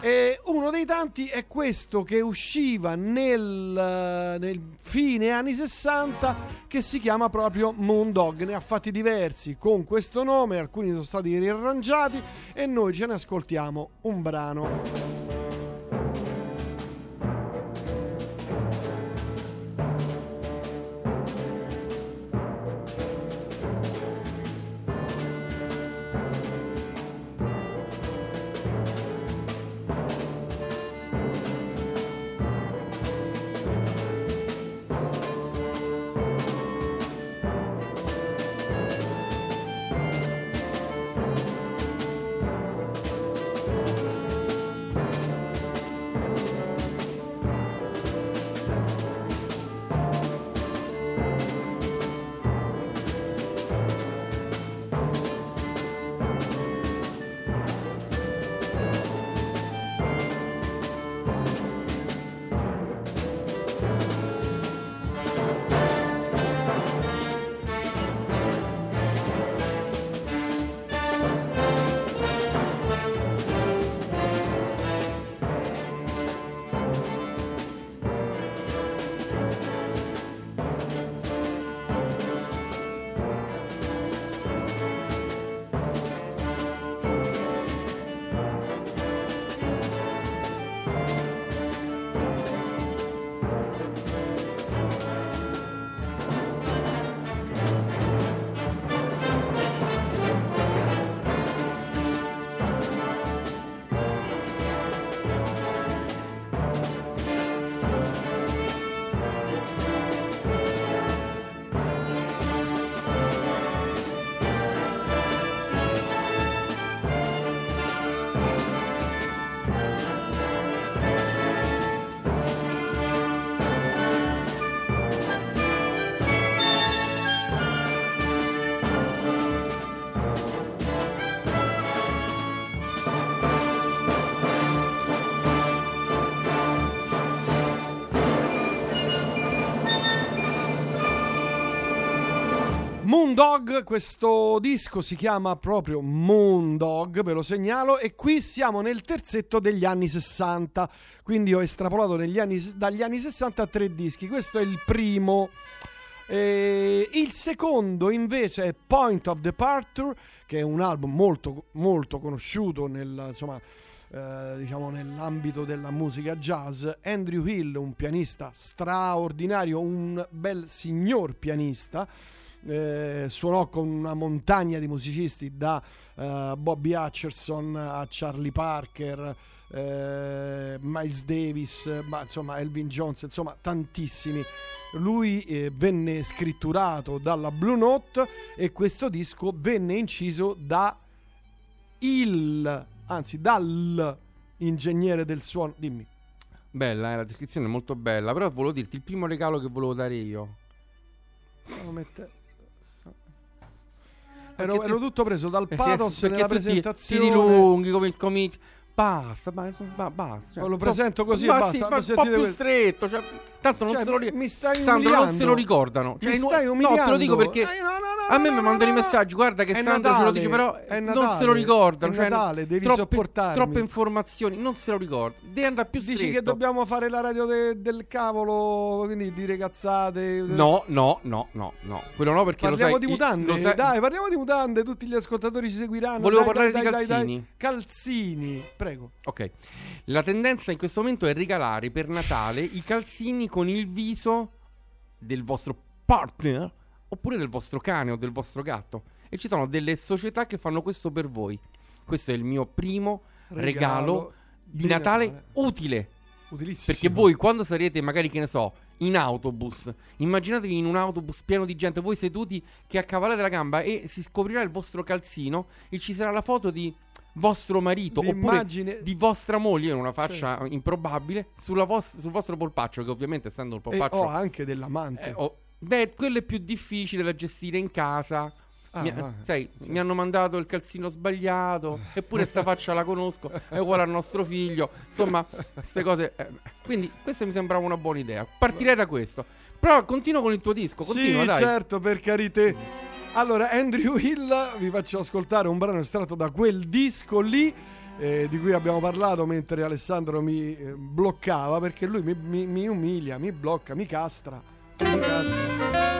E 0.00 0.40
uno 0.44 0.70
dei 0.70 0.84
tanti 0.84 1.26
è 1.26 1.46
questo 1.46 2.02
che 2.04 2.20
usciva 2.20 2.94
nel, 2.94 4.36
nel 4.38 4.60
fine 4.80 5.30
anni 5.30 5.54
60 5.54 6.36
che 6.68 6.82
si 6.82 7.00
chiama 7.00 7.28
proprio 7.28 7.72
Moondog. 7.72 8.44
Ne 8.44 8.54
ha 8.54 8.60
fatti 8.60 8.90
diversi 8.90 9.56
con 9.58 9.84
questo 9.84 10.22
nome, 10.22 10.58
alcuni 10.58 10.90
sono 10.90 11.02
stati 11.02 11.36
riarrangiati 11.36 12.22
e 12.52 12.66
noi 12.66 12.94
ce 12.94 13.06
ne 13.06 13.14
ascoltiamo 13.14 13.90
un 14.02 14.22
brano. 14.22 15.43
Moondog, 143.64 143.82
questo 143.82 144.58
disco 144.60 145.00
si 145.00 145.16
chiama 145.16 145.56
proprio 145.56 146.02
Moondog, 146.02 147.22
ve 147.22 147.32
lo 147.32 147.42
segnalo, 147.42 147.98
e 147.98 148.14
qui 148.14 148.42
siamo 148.42 148.82
nel 148.82 149.00
terzetto 149.00 149.58
degli 149.58 149.86
anni 149.86 150.06
60, 150.06 150.90
quindi 151.22 151.54
ho 151.54 151.62
estrapolato 151.62 152.12
anni- 152.12 152.72
dagli 152.76 153.02
anni 153.02 153.18
60 153.18 153.62
a 153.62 153.66
tre 153.66 153.94
dischi, 153.94 154.28
questo 154.28 154.58
è 154.58 154.62
il 154.62 154.82
primo. 154.84 155.48
Eh, 156.26 157.08
il 157.12 157.32
secondo 157.32 158.10
invece 158.10 158.64
è 158.64 158.74
Point 158.74 159.28
of 159.28 159.40
Departure, 159.40 160.14
che 160.44 160.58
è 160.58 160.62
un 160.62 160.82
album 160.82 161.14
molto, 161.14 161.64
molto 161.72 162.18
conosciuto 162.18 162.86
nel, 162.86 163.28
insomma, 163.28 163.58
eh, 164.10 164.54
diciamo 164.58 164.90
nell'ambito 164.90 165.64
della 165.64 165.90
musica 165.90 166.36
jazz. 166.36 166.86
Andrew 167.02 167.46
Hill, 167.46 167.76
un 167.76 167.94
pianista 167.94 168.50
straordinario, 168.52 169.80
un 169.80 170.22
bel 170.28 170.68
signor 170.68 171.34
pianista. 171.34 172.06
Eh, 172.66 173.26
suonò 173.28 173.68
con 173.68 173.88
una 173.88 174.14
montagna 174.14 174.78
di 174.78 174.88
musicisti 174.88 175.56
da 175.56 175.82
eh, 176.14 176.54
Bobby 176.56 176.94
Hutcherson 176.94 177.76
a 177.76 178.06
Charlie 178.08 178.52
Parker, 178.52 179.36
eh, 179.68 180.78
Miles 180.80 181.24
Davis, 181.24 182.02
ma 182.04 182.22
insomma 182.22 182.58
Elvin 182.58 182.88
Jones, 182.88 183.22
insomma 183.22 183.56
tantissimi. 183.60 184.42
Lui 184.94 185.40
eh, 185.42 185.72
venne 185.74 186.22
scritturato 186.22 187.18
dalla 187.18 187.50
Blue 187.50 187.76
Note 187.76 188.28
e 188.56 188.70
questo 188.70 189.08
disco 189.08 189.52
venne 189.54 189.94
inciso 189.94 190.56
da 190.58 190.96
il, 191.98 192.86
anzi 193.06 193.40
dal 193.40 194.16
ingegnere 194.58 195.24
del 195.24 195.42
suono. 195.42 195.74
Dimmi. 195.76 196.06
Bella, 196.70 197.12
eh, 197.12 197.16
la 197.16 197.24
descrizione 197.24 197.66
è 197.66 197.70
molto 197.70 197.96
bella. 197.96 198.32
Però 198.32 198.48
volevo 198.50 198.72
dirti 198.72 198.96
il 198.96 199.02
primo 199.02 199.26
regalo 199.26 199.58
che 199.58 199.68
volevo 199.68 199.94
dare 199.94 200.14
io. 200.14 200.56
Mettere- 201.90 202.30
Perché 202.30 202.43
Ero, 204.56 204.78
ti- 204.78 204.84
ero 204.86 204.98
tutto 204.98 205.24
preso 205.24 205.48
dal 205.48 205.66
perché- 205.66 205.84
pathos 205.84 206.20
perché 206.20 206.36
tu 206.36 206.42
ti- 206.42 206.48
presentazione. 206.48 207.22
Ti 207.22 207.28
dilunghi 207.28 207.90
come 207.90 208.16
cominci. 208.16 208.58
Basta, 208.94 209.50
basta, 209.50 209.82
ba- 209.96 210.10
basta. 210.10 210.60
cioè, 210.60 210.68
lo 210.68 210.76
presento 210.76 211.24
così 211.24 211.44
e 211.44 211.48
ma 211.48 211.58
basta, 211.58 211.72
Sì, 211.72 211.78
ma 211.80 211.88
ma 211.88 211.96
un 211.96 212.04
po' 212.14 212.22
più 212.22 212.30
questo. 212.34 212.52
stretto. 212.52 213.08
Cioè, 213.08 213.22
tanto 213.64 213.84
non 213.84 213.94
Cioè, 213.94 214.04
se 214.04 214.10
lo 214.10 214.16
ri- 214.18 214.30
mi 214.32 214.48
stai 214.48 214.74
Sandro, 214.74 214.92
non 214.92 215.04
umiliando. 215.06 215.32
se 215.32 215.44
lo 215.44 215.54
ricordano. 215.54 216.10
Mi 216.20 216.26
Cioè, 216.28 216.36
stai 216.36 216.64
no, 216.66 216.70
te 216.70 216.84
lo 217.10 217.16
dico 217.16 217.34
umiliando. 217.34 217.36
perché 217.36 217.60
Eh, 217.62 217.80
no, 217.80 217.88
no, 217.92 217.98
no, 217.98 218.26
a 218.28 218.38
me 218.38 218.50
mi 218.50 218.56
no, 218.56 218.62
mandano 218.62 218.92
no, 218.92 218.98
i 218.98 219.00
messaggi. 219.00 219.34
Guarda 219.34 219.64
che 219.64 219.72
È 219.72 219.82
Sandro 219.82 219.94
ce 219.94 220.00
lo 220.02 220.12
Natale, 220.12 220.32
dice, 220.32 220.48
però 220.50 220.64
non 220.66 220.78
se 220.86 221.00
lo 221.00 221.22
Natale, 221.22 221.52
ricordano. 221.54 222.12
è 222.12 222.16
cioè, 222.16 222.28
Natale, 222.28 222.66
devi 222.66 222.84
troppe, 222.84 223.00
sopportarmi. 223.00 223.54
troppe 223.54 223.80
informazioni, 223.80 224.56
non 224.58 224.74
se 224.74 224.90
lo 224.90 224.96
ricordo. 224.98 225.36
Deve 225.40 225.66
andare 225.66 225.88
più 225.88 226.00
Dici 226.00 226.14
stretto. 226.14 226.32
che 226.34 226.42
dobbiamo 226.42 226.84
fare 226.84 227.08
la 227.08 227.20
radio 227.22 227.46
de- 227.46 227.80
del 227.80 228.06
cavolo, 228.06 229.04
quindi 229.06 229.32
dire 229.32 229.56
cazzate. 229.56 230.42
No, 230.46 230.84
no, 230.88 231.18
no, 231.22 231.48
no, 231.52 231.72
no. 231.80 232.02
Quello 232.16 232.32
no 232.32 232.44
perché 232.44 232.66
Parliamo 232.68 232.92
lo 232.92 232.98
sai. 232.98 233.06
di 233.06 233.10
mutande, 233.12 233.46
lo 233.52 233.56
sai- 233.58 233.74
dai, 233.74 234.00
parliamo 234.00 234.28
di 234.28 234.36
mutande, 234.36 234.82
tutti 234.82 235.06
gli 235.06 235.14
ascoltatori 235.14 235.70
ci 235.70 235.76
seguiranno. 235.76 236.20
Volevo 236.20 236.42
Dai, 236.44 236.52
parlare 236.52 236.70
dai, 236.70 236.82
di 236.82 236.90
dai, 236.90 237.06
calzini. 237.06 237.46
Calzini, 237.56 238.62
prego. 238.76 239.10
Ok. 239.24 239.50
La 240.08 240.22
tendenza 240.22 240.70
in 240.72 240.78
questo 240.78 241.00
momento 241.00 241.26
è 241.26 241.32
regalare 241.32 241.90
per 241.90 242.08
Natale 242.08 242.60
i 242.62 242.82
calzini 242.84 243.48
con 243.54 243.68
il 243.68 243.86
viso 243.86 244.50
del 245.16 245.44
vostro 245.44 245.76
partner 246.04 246.68
oppure 247.06 247.36
del 247.36 247.48
vostro 247.48 247.78
cane 247.78 248.10
o 248.10 248.16
del 248.16 248.32
vostro 248.32 248.62
gatto. 248.62 249.04
E 249.28 249.38
ci 249.38 249.46
sono 249.46 249.66
delle 249.66 249.94
società 249.94 250.44
che 250.44 250.58
fanno 250.58 250.82
questo 250.82 251.12
per 251.12 251.28
voi. 251.28 251.56
Questo 252.04 252.32
è 252.32 252.34
il 252.34 252.42
mio 252.42 252.66
primo 252.66 253.22
regalo, 253.50 253.62
Regalo 253.62 254.32
di 254.64 254.88
Natale, 254.88 255.26
Natale. 255.26 255.44
utile. 255.52 256.08
Utilissimo. 256.48 256.86
Perché 256.86 257.14
voi 257.14 257.34
quando 257.34 257.62
sarete 257.62 258.00
magari, 258.00 258.28
che 258.28 258.40
ne 258.40 258.48
so, 258.48 258.74
in 258.98 259.16
autobus, 259.16 259.88
immaginatevi 260.16 260.76
in 260.76 260.86
un 260.86 260.96
autobus 260.96 261.40
pieno 261.44 261.64
di 261.64 261.76
gente, 261.76 262.00
voi 262.00 262.16
seduti 262.16 262.60
che 262.88 262.98
accavallate 262.98 263.40
la 263.40 263.48
gamba 263.48 263.82
e 263.82 264.08
si 264.08 264.20
scoprirà 264.20 264.62
il 264.62 264.70
vostro 264.70 265.04
calzino 265.04 265.68
e 265.90 266.00
ci 266.00 266.12
sarà 266.12 266.32
la 266.32 266.42
foto 266.42 266.72
di 266.72 266.92
vostro 267.34 267.80
marito 267.80 268.20
L'immagine- 268.20 268.90
oppure 268.92 269.04
di 269.04 269.14
vostra 269.14 269.58
moglie 269.58 269.90
in 269.90 269.96
una 269.96 270.12
faccia 270.12 270.56
Certo. 270.58 270.72
improbabile 270.72 271.48
sulla 271.56 271.84
vos- 271.84 272.18
sul 272.18 272.30
vostro 272.30 272.56
polpaccio 272.56 273.04
che 273.04 273.10
ovviamente 273.10 273.48
essendo 273.48 273.74
il 273.76 273.80
E 273.84 273.88
polpaccio 273.88 274.16
ho 274.16 274.26
anche 274.28 274.64
dell'amante. 274.64 275.28
eh, 275.30 275.32
oh, 275.34 275.56
beh, 275.78 276.12
quello 276.14 276.38
è 276.38 276.42
più 276.42 276.58
difficile 276.58 277.22
da 277.22 277.34
gestire 277.34 277.78
in 277.78 277.90
casa. 277.90 278.52
Ah, 278.96 279.02
Mi- 279.02 279.08
ah, 279.10 279.34
sai, 279.40 279.68
mi 279.78 279.98
hanno 279.98 280.14
mandato 280.14 280.56
il 280.56 280.66
calzino 280.66 281.08
sbagliato, 281.08 281.98
eppure 282.12 282.46
sta 282.46 282.62
faccia 282.62 282.94
la 282.94 283.02
conosco, 283.02 283.50
è 283.68 283.78
uguale 283.78 284.02
al 284.04 284.08
nostro 284.10 284.44
figlio. 284.44 284.88
Insomma, 285.08 285.44
queste 285.72 286.04
cose. 286.04 286.32
eh, 286.36 286.46
quindi, 286.84 287.10
questa 287.24 287.44
mi 287.44 287.50
sembrava 287.50 287.84
una 287.84 287.96
buona 287.96 288.20
idea. 288.20 288.46
Partirei 288.58 288.94
da 288.94 289.06
questo. 289.06 289.44
Però 289.80 290.04
continuo 290.04 290.40
con 290.42 290.52
il 290.52 290.60
tuo 290.60 290.72
disco. 290.72 291.02
Continua, 291.02 291.40
sì, 291.40 291.46
dai. 291.48 291.60
certo, 291.62 291.98
per 291.98 292.20
carità. 292.20 293.12
Allora, 293.36 293.70
Andrew 293.70 294.16
Hill, 294.16 294.78
vi 294.78 294.90
faccio 294.90 295.18
ascoltare 295.18 295.66
un 295.66 295.76
brano 295.76 295.98
estratto 295.98 296.34
da 296.34 296.50
quel 296.50 296.88
disco 296.88 297.40
lì. 297.40 297.74
eh, 298.16 298.46
di 298.48 298.60
cui 298.60 298.72
abbiamo 298.72 299.00
parlato 299.00 299.44
mentre 299.44 299.82
Alessandro 299.82 300.40
mi 300.40 300.76
eh, 300.76 300.94
bloccava 300.96 301.80
perché 301.80 302.06
lui 302.06 302.22
mi, 302.22 302.36
mi- 302.40 302.64
mi 302.66 302.86
umilia, 302.86 303.38
mi 303.38 303.50
blocca, 303.50 303.96
mi 303.96 304.06
castra. 304.06 304.62
Mi 305.00 305.18
castra. 305.18 306.13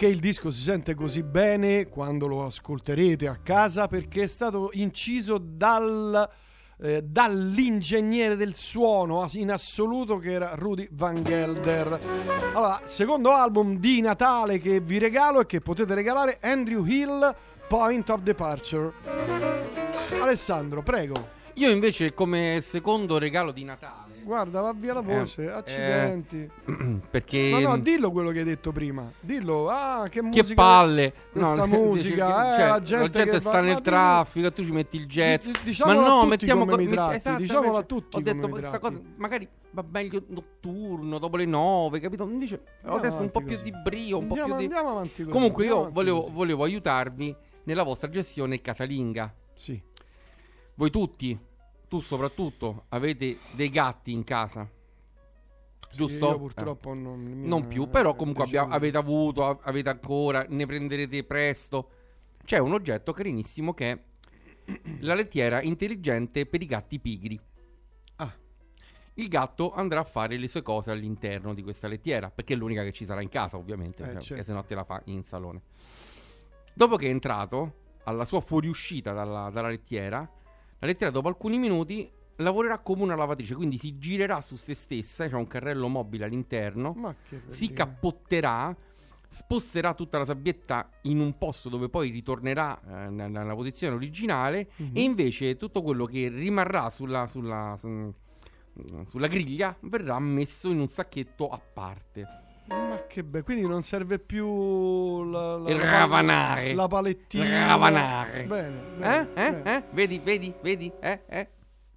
Perché 0.00 0.14
il 0.14 0.20
disco 0.20 0.50
si 0.50 0.62
sente 0.62 0.94
così 0.94 1.22
bene 1.22 1.88
quando 1.88 2.26
lo 2.26 2.46
ascolterete 2.46 3.28
a 3.28 3.36
casa? 3.36 3.86
Perché 3.86 4.22
è 4.22 4.26
stato 4.28 4.70
inciso 4.72 5.36
dal, 5.36 6.26
eh, 6.80 7.02
dall'ingegnere 7.02 8.34
del 8.34 8.54
suono 8.54 9.28
in 9.34 9.50
assoluto 9.50 10.16
che 10.16 10.32
era 10.32 10.54
Rudy 10.54 10.88
Van 10.92 11.22
Gelder. 11.22 12.00
Allora, 12.54 12.80
secondo 12.86 13.32
album 13.32 13.76
di 13.76 14.00
Natale 14.00 14.58
che 14.58 14.80
vi 14.80 14.96
regalo 14.96 15.40
e 15.40 15.44
che 15.44 15.60
potete 15.60 15.92
regalare 15.92 16.38
Andrew 16.40 16.82
Hill, 16.86 17.36
Point 17.68 18.08
of 18.08 18.22
Departure. 18.22 18.92
Alessandro, 20.18 20.82
prego. 20.82 21.28
Io 21.56 21.68
invece 21.68 22.14
come 22.14 22.60
secondo 22.62 23.18
regalo 23.18 23.52
di 23.52 23.64
Natale 23.64 24.09
Guarda, 24.24 24.60
va 24.60 24.72
via 24.72 24.94
la 24.94 25.00
voce, 25.00 25.42
Eh, 25.44 25.50
accidenti. 25.50 26.50
perché 27.10 27.50
Ma 27.52 27.60
no, 27.60 27.78
dillo 27.78 28.10
quello 28.10 28.30
che 28.30 28.38
hai 28.40 28.44
detto 28.44 28.72
prima. 28.72 29.10
Dillo, 29.20 29.68
ah, 29.68 30.04
che 30.04 30.20
che 30.20 30.22
musica. 30.22 30.54
palle 30.54 31.12
Questa 31.32 31.54
No, 31.54 31.66
musica, 31.66 32.26
dice- 32.26 32.54
eh, 32.54 32.58
cioè, 32.58 32.68
la 32.68 32.82
gente, 32.82 33.24
che 33.30 33.40
sta 33.40 33.50
va- 33.50 33.60
nel 33.60 33.80
traffico 33.80 34.46
e 34.46 34.52
tu 34.52 34.64
ci 34.64 34.72
metti 34.72 34.96
il 34.96 35.06
jazz 35.06 35.46
Di- 35.46 35.52
di- 35.52 35.58
diciamolo 35.64 36.00
ma 36.00 36.06
no 36.06 36.26
mettiamo 36.26 36.64
come 36.64 36.76
mi 36.84 36.88
met- 36.88 37.12
esatto, 37.14 37.36
diciamolo 37.38 37.68
a 37.68 37.70
invece 37.72 37.86
tutti 37.86 38.16
ho 38.16 38.20
detto 38.20 38.48
questa 38.48 38.78
cosa 38.78 39.00
magari 39.16 39.48
va 39.72 39.84
meglio 39.90 40.22
notturno 40.28 41.18
dopo 41.18 41.36
le 41.36 41.44
nove 41.46 42.00
capito 42.00 42.22
Andiamo 42.24 42.96
adesso 42.96 43.20
un 43.20 43.30
po' 43.30 43.38
avanti 43.40 43.44
più 43.44 43.56
così. 43.56 43.62
di 43.64 43.72
brio 43.82 44.18
un 44.18 44.26
po' 44.26 44.34
Andiamo- 44.34 44.56
più 44.56 44.66
di 44.68 44.74
andiamo 44.74 44.90
avanti 44.96 45.22
così, 45.22 45.30
comunque 45.30 45.62
andiamo 45.64 45.84
io 45.86 45.92
volevo, 45.92 46.20
così. 46.22 46.32
volevo 46.34 46.64
aiutarvi 46.64 47.36
nella 47.64 47.82
vostra 47.82 48.08
gestione 48.08 48.60
casalinga 48.60 49.34
Sì. 49.54 49.80
voi 50.74 50.90
tutti 50.90 51.38
tu 51.90 51.98
soprattutto 52.00 52.84
avete 52.90 53.38
dei 53.50 53.68
gatti 53.68 54.12
in 54.12 54.22
casa 54.22 54.64
giusto? 55.92 56.28
io 56.28 56.38
purtroppo 56.38 56.92
Eh. 56.92 56.94
non- 56.94 57.42
Non 57.42 57.66
più, 57.66 57.88
però 57.90 58.12
eh, 58.12 58.16
comunque 58.16 58.44
diciamo- 58.44 58.66
abbia- 58.66 58.76
avete 58.76 58.96
avuto, 58.96 59.58
avete 59.60 59.88
ancora, 59.88 60.46
ne 60.48 60.66
prenderete 60.66 61.24
presto. 61.24 61.90
C'è 62.44 62.58
un 62.58 62.74
oggetto 62.74 63.12
carinissimo 63.12 63.74
che 63.74 63.90
è 63.90 63.98
la 65.00 65.14
lettiera 65.14 65.60
intelligente 65.62 66.46
per 66.46 66.62
i 66.62 66.66
gatti 66.66 67.00
pigri. 67.00 67.40
Ah. 68.16 68.32
Il 69.14 69.26
gatto 69.26 69.72
andrà 69.74 69.98
a 69.98 70.04
fare 70.04 70.36
le 70.36 70.46
sue 70.46 70.62
cose 70.62 70.92
all'interno 70.92 71.54
di 71.54 71.62
questa 71.64 71.88
lettiera, 71.88 72.30
perché 72.30 72.54
è 72.54 72.56
l'unica 72.56 72.84
che 72.84 72.92
ci 72.92 73.04
sarà 73.04 73.20
in 73.20 73.28
casa, 73.28 73.56
ovviamente, 73.56 74.02
Eh, 74.04 74.06
cioè, 74.06 74.12
certo. 74.14 74.28
perché 74.28 74.44
se 74.44 74.52
no 74.52 74.64
te 74.64 74.74
la 74.76 74.84
fa 74.84 75.02
in 75.06 75.24
salone. 75.24 75.62
Dopo 76.72 76.94
che 76.94 77.06
è 77.06 77.10
entrato, 77.10 77.78
alla 78.04 78.24
sua 78.24 78.40
fuoriuscita 78.40 79.12
dalla, 79.12 79.50
dalla 79.50 79.68
lettiera, 79.68 80.28
la 80.80 80.86
lettiera 80.86 81.12
dopo 81.12 81.28
alcuni 81.28 81.58
minuti 81.58 82.10
lavorerà 82.36 82.78
come 82.78 83.02
una 83.02 83.14
lavatrice, 83.14 83.54
quindi 83.54 83.76
si 83.78 83.98
girerà 83.98 84.40
su 84.40 84.56
se 84.56 84.74
stessa, 84.74 85.28
c'è 85.28 85.34
un 85.34 85.46
carrello 85.46 85.88
mobile 85.88 86.24
all'interno, 86.24 87.14
si 87.46 87.70
cappotterà, 87.72 88.74
sposterà 89.28 89.92
tutta 89.94 90.16
la 90.18 90.24
sabbietta 90.24 90.88
in 91.02 91.20
un 91.20 91.36
posto 91.36 91.68
dove 91.68 91.88
poi 91.90 92.10
ritornerà 92.10 92.80
eh, 93.06 93.10
nella, 93.10 93.54
posizione 93.54 93.94
originale 93.94 94.70
Mhm. 94.76 94.90
e 94.96 95.02
invece 95.02 95.56
tutto 95.56 95.82
quello 95.82 96.06
che 96.06 96.28
rimarrà 96.28 96.88
sulla, 96.88 97.26
sulla, 97.26 97.76
su- 97.78 98.12
sulla 99.06 99.26
griglia 99.26 99.76
verrà 99.82 100.18
messo 100.18 100.70
in 100.70 100.80
un 100.80 100.88
sacchetto 100.88 101.48
a 101.48 101.60
parte. 101.60 102.26
Ma 102.70 103.02
che 103.08 103.24
bello, 103.24 103.42
quindi 103.44 103.66
non 103.66 103.82
serve 103.82 104.20
più 104.20 105.24
la, 105.24 105.56
la, 105.56 105.70
Il 105.70 105.80
ravanare. 105.80 106.72
la 106.74 106.86
palettina. 106.86 107.44
Il 107.44 107.66
ravanare. 107.66 108.42
Bene, 108.44 108.68
Eh? 108.68 108.98
bene, 108.98 109.28
Eh? 109.34 109.52
bene. 109.52 109.76
Eh? 109.76 109.82
Vedi, 109.90 110.20
vedi, 110.22 110.54
vedi? 110.62 110.92
Eh? 111.00 111.20
Eh? 111.28 111.48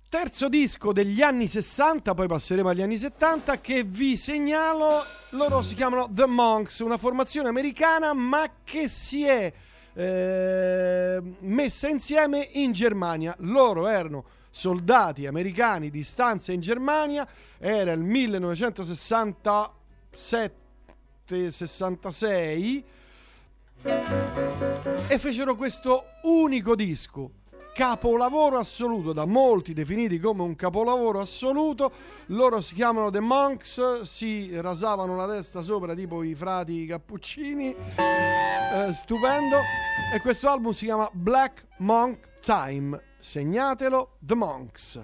Terzo 0.10 0.50
disco 0.50 0.92
degli 0.92 1.22
anni 1.22 1.48
60, 1.48 2.14
poi 2.16 2.28
passeremo 2.28 2.70
agli 2.70 2.82
anni 2.82 2.98
70, 2.98 3.60
che 3.60 3.84
vi 3.84 4.16
segnalo, 4.18 5.04
loro 5.32 5.62
si 5.62 5.76
chiamano 5.76 6.08
The 6.12 6.26
Monks, 6.26 6.80
una 6.80 6.98
formazione 6.98 7.50
americana 7.50 8.14
ma 8.14 8.48
che 8.64 8.88
si 8.88 9.26
è 9.26 9.52
eh, 9.94 11.22
messa 11.42 11.88
insieme 11.88 12.48
in 12.54 12.72
Germania. 12.74 13.36
Loro 13.40 13.88
erano 13.88 14.26
soldati 14.52 15.26
americani 15.28 15.90
di 15.90 16.04
stanza 16.04 16.52
in 16.52 16.62
Germania, 16.62 17.28
era 17.60 17.92
il 17.92 18.02
1967-66 21.28 22.84
e 25.08 25.18
fecero 25.18 25.56
questo 25.56 26.06
unico 26.24 26.76
disco 26.76 27.32
capolavoro 27.74 28.60
assoluto 28.60 29.14
da 29.14 29.26
molti 29.26 29.74
definiti 29.74 30.20
come 30.20 30.44
un 30.44 30.56
capolavoro 30.56 31.20
assoluto. 31.20 31.92
Loro 32.28 32.62
si 32.62 32.76
chiamano 32.76 33.10
The 33.10 33.20
Monks 33.20 34.02
si 34.02 34.56
rasavano 34.62 35.16
la 35.16 35.28
testa 35.28 35.64
sopra 35.64 35.96
tipo 35.96 36.22
i 36.22 36.36
frati 36.36 36.86
cappuccini 36.86 37.76
Eh, 37.76 38.94
stupendo. 38.94 39.58
E 40.14 40.20
questo 40.22 40.50
album 40.50 40.72
si 40.72 40.86
chiama 40.86 41.10
Black 41.14 41.66
Monk 41.78 42.40
Time. 42.42 43.02
Segnatelo 43.20 44.18
The 44.20 44.36
Monks 44.36 45.02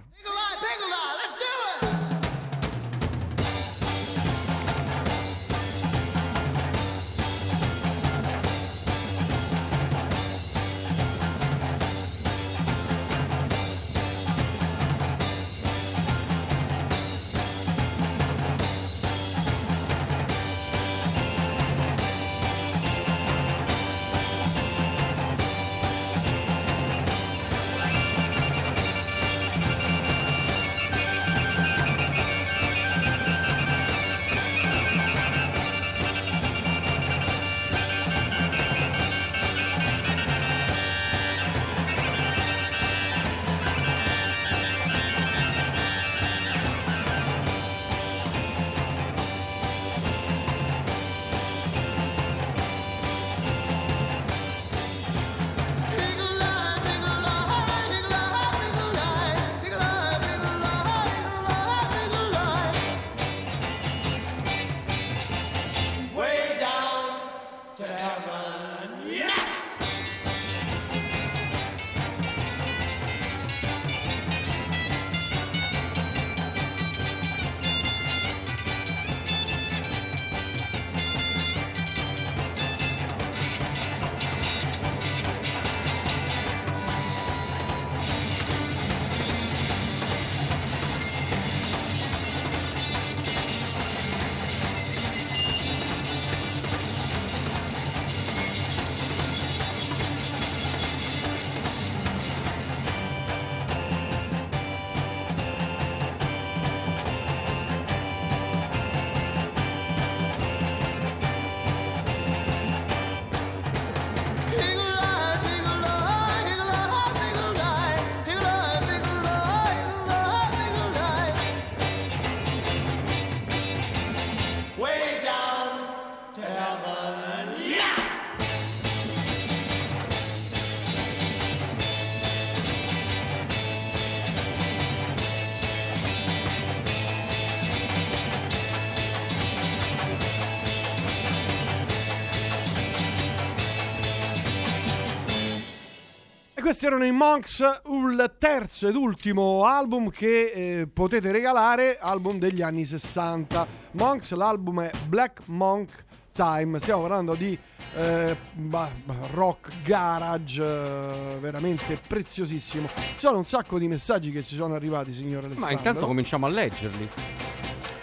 questi 146.80 146.96
erano 146.96 147.06
i 147.06 147.12
Monks, 147.12 147.82
il 147.90 148.36
terzo 148.38 148.88
ed 148.88 148.96
ultimo 148.96 149.66
album 149.66 150.10
che 150.10 150.52
eh, 150.54 150.88
potete 150.88 151.30
regalare, 151.30 151.98
album 152.00 152.40
degli 152.40 152.62
anni 152.62 152.86
60. 152.86 153.68
Monks, 153.92 154.32
l'album 154.32 154.84
è 154.84 154.92
Black 155.06 155.42
Monk 155.48 156.06
Time, 156.32 156.80
stiamo 156.80 157.02
parlando 157.02 157.34
di 157.34 157.58
eh, 157.98 158.34
bah, 158.54 158.90
rock 159.32 159.82
garage, 159.84 160.64
eh, 160.64 161.38
veramente 161.42 162.00
preziosissimo. 162.08 162.88
Ci 162.88 163.18
sono 163.18 163.40
un 163.40 163.46
sacco 163.46 163.78
di 163.78 163.90
messaggi 163.90 164.32
che 164.32 164.42
ci 164.42 164.56
sono 164.56 164.74
arrivati, 164.74 165.12
signore 165.12 165.48
Alessandro. 165.48 165.74
Ma 165.74 165.78
intanto 165.78 166.06
cominciamo 166.06 166.46
a 166.46 166.50
leggerli. 166.50 167.10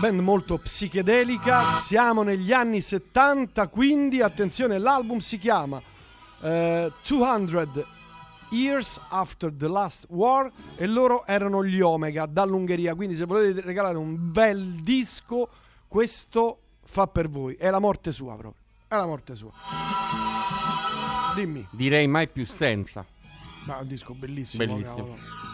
Band 0.00 0.20
molto 0.20 0.56
psichedelica. 0.56 1.78
Siamo 1.80 2.22
negli 2.22 2.52
anni 2.52 2.80
70, 2.80 3.68
quindi 3.68 4.22
attenzione, 4.22 4.78
l'album 4.78 5.18
si 5.18 5.38
chiama 5.38 5.80
eh, 6.40 6.90
200 7.06 7.86
Years 8.48 8.98
After 9.10 9.52
the 9.52 9.68
Last 9.68 10.06
War 10.08 10.50
e 10.76 10.86
loro 10.86 11.26
erano 11.26 11.62
gli 11.62 11.82
Omega 11.82 12.24
dall'Ungheria. 12.24 12.94
Quindi 12.94 13.14
se 13.14 13.26
volete 13.26 13.60
regalare 13.60 13.98
un 13.98 14.32
bel 14.32 14.80
disco, 14.82 15.50
questo 15.86 16.60
fa 16.82 17.06
per 17.06 17.28
voi. 17.28 17.54
È 17.54 17.68
la 17.68 17.78
morte 17.78 18.10
sua 18.10 18.36
proprio. 18.36 18.62
È 18.88 18.96
la 18.96 19.06
morte 19.06 19.34
sua. 19.34 19.52
Dimmi. 21.34 21.68
Direi 21.70 22.06
mai 22.06 22.26
più 22.26 22.46
senza. 22.46 23.04
Ma 23.64 23.78
è 23.78 23.82
un 23.82 23.88
disco 23.88 24.14
bellissimo. 24.14 24.64
Bellissimo. 24.64 24.96
cavolo. 24.96 25.49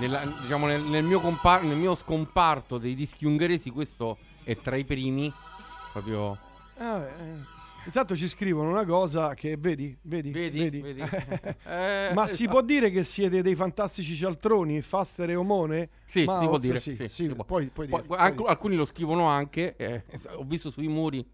Nella- 0.00 0.24
diciamo, 0.40 0.66
nel, 0.66 0.80
nel 0.82 1.04
mio 1.04 1.20
compar- 1.20 1.62
nel 1.62 1.76
mio 1.76 1.94
scomparto 1.94 2.78
dei 2.78 2.94
dischi 2.94 3.26
ungheresi, 3.26 3.70
questo 3.70 4.16
è 4.44 4.56
tra 4.56 4.76
i 4.76 4.84
primi. 4.84 5.30
Proprio. 5.92 6.38
Eh, 6.78 6.84
eh. 6.84 7.58
Intanto 7.86 8.14
ci 8.16 8.28
scrivono 8.28 8.70
una 8.70 8.84
cosa 8.84 9.32
che 9.34 9.56
vedi, 9.58 9.96
vedi, 10.02 10.30
Vedi? 10.30 10.80
Vedi? 10.80 11.02
Eh, 11.66 12.10
Ma 12.14 12.26
si 12.26 12.46
può 12.46 12.60
dire 12.62 12.90
che 12.90 13.04
siete 13.04 13.42
dei 13.42 13.54
fantastici 13.54 14.14
cialtroni, 14.16 14.80
Faster 14.82 15.30
e 15.30 15.34
Omone? 15.34 15.88
Sì, 16.04 16.24
Ma 16.24 16.40
si 16.40 16.46
può 16.46 16.58
dire. 16.58 16.78
Sì, 16.78 16.94
sì, 16.96 17.08
sì, 17.08 17.24
si 17.26 17.34
può. 17.34 17.44
Poi, 17.44 17.66
puoi 17.68 17.88
Poi- 17.88 18.02
dire, 18.02 18.16
alc- 18.16 18.48
alcuni 18.48 18.76
lo 18.76 18.84
scrivono 18.84 19.26
anche. 19.26 19.76
eh, 19.76 20.04
ho 20.34 20.44
visto 20.44 20.70
sui 20.70 20.88
muri. 20.88 21.26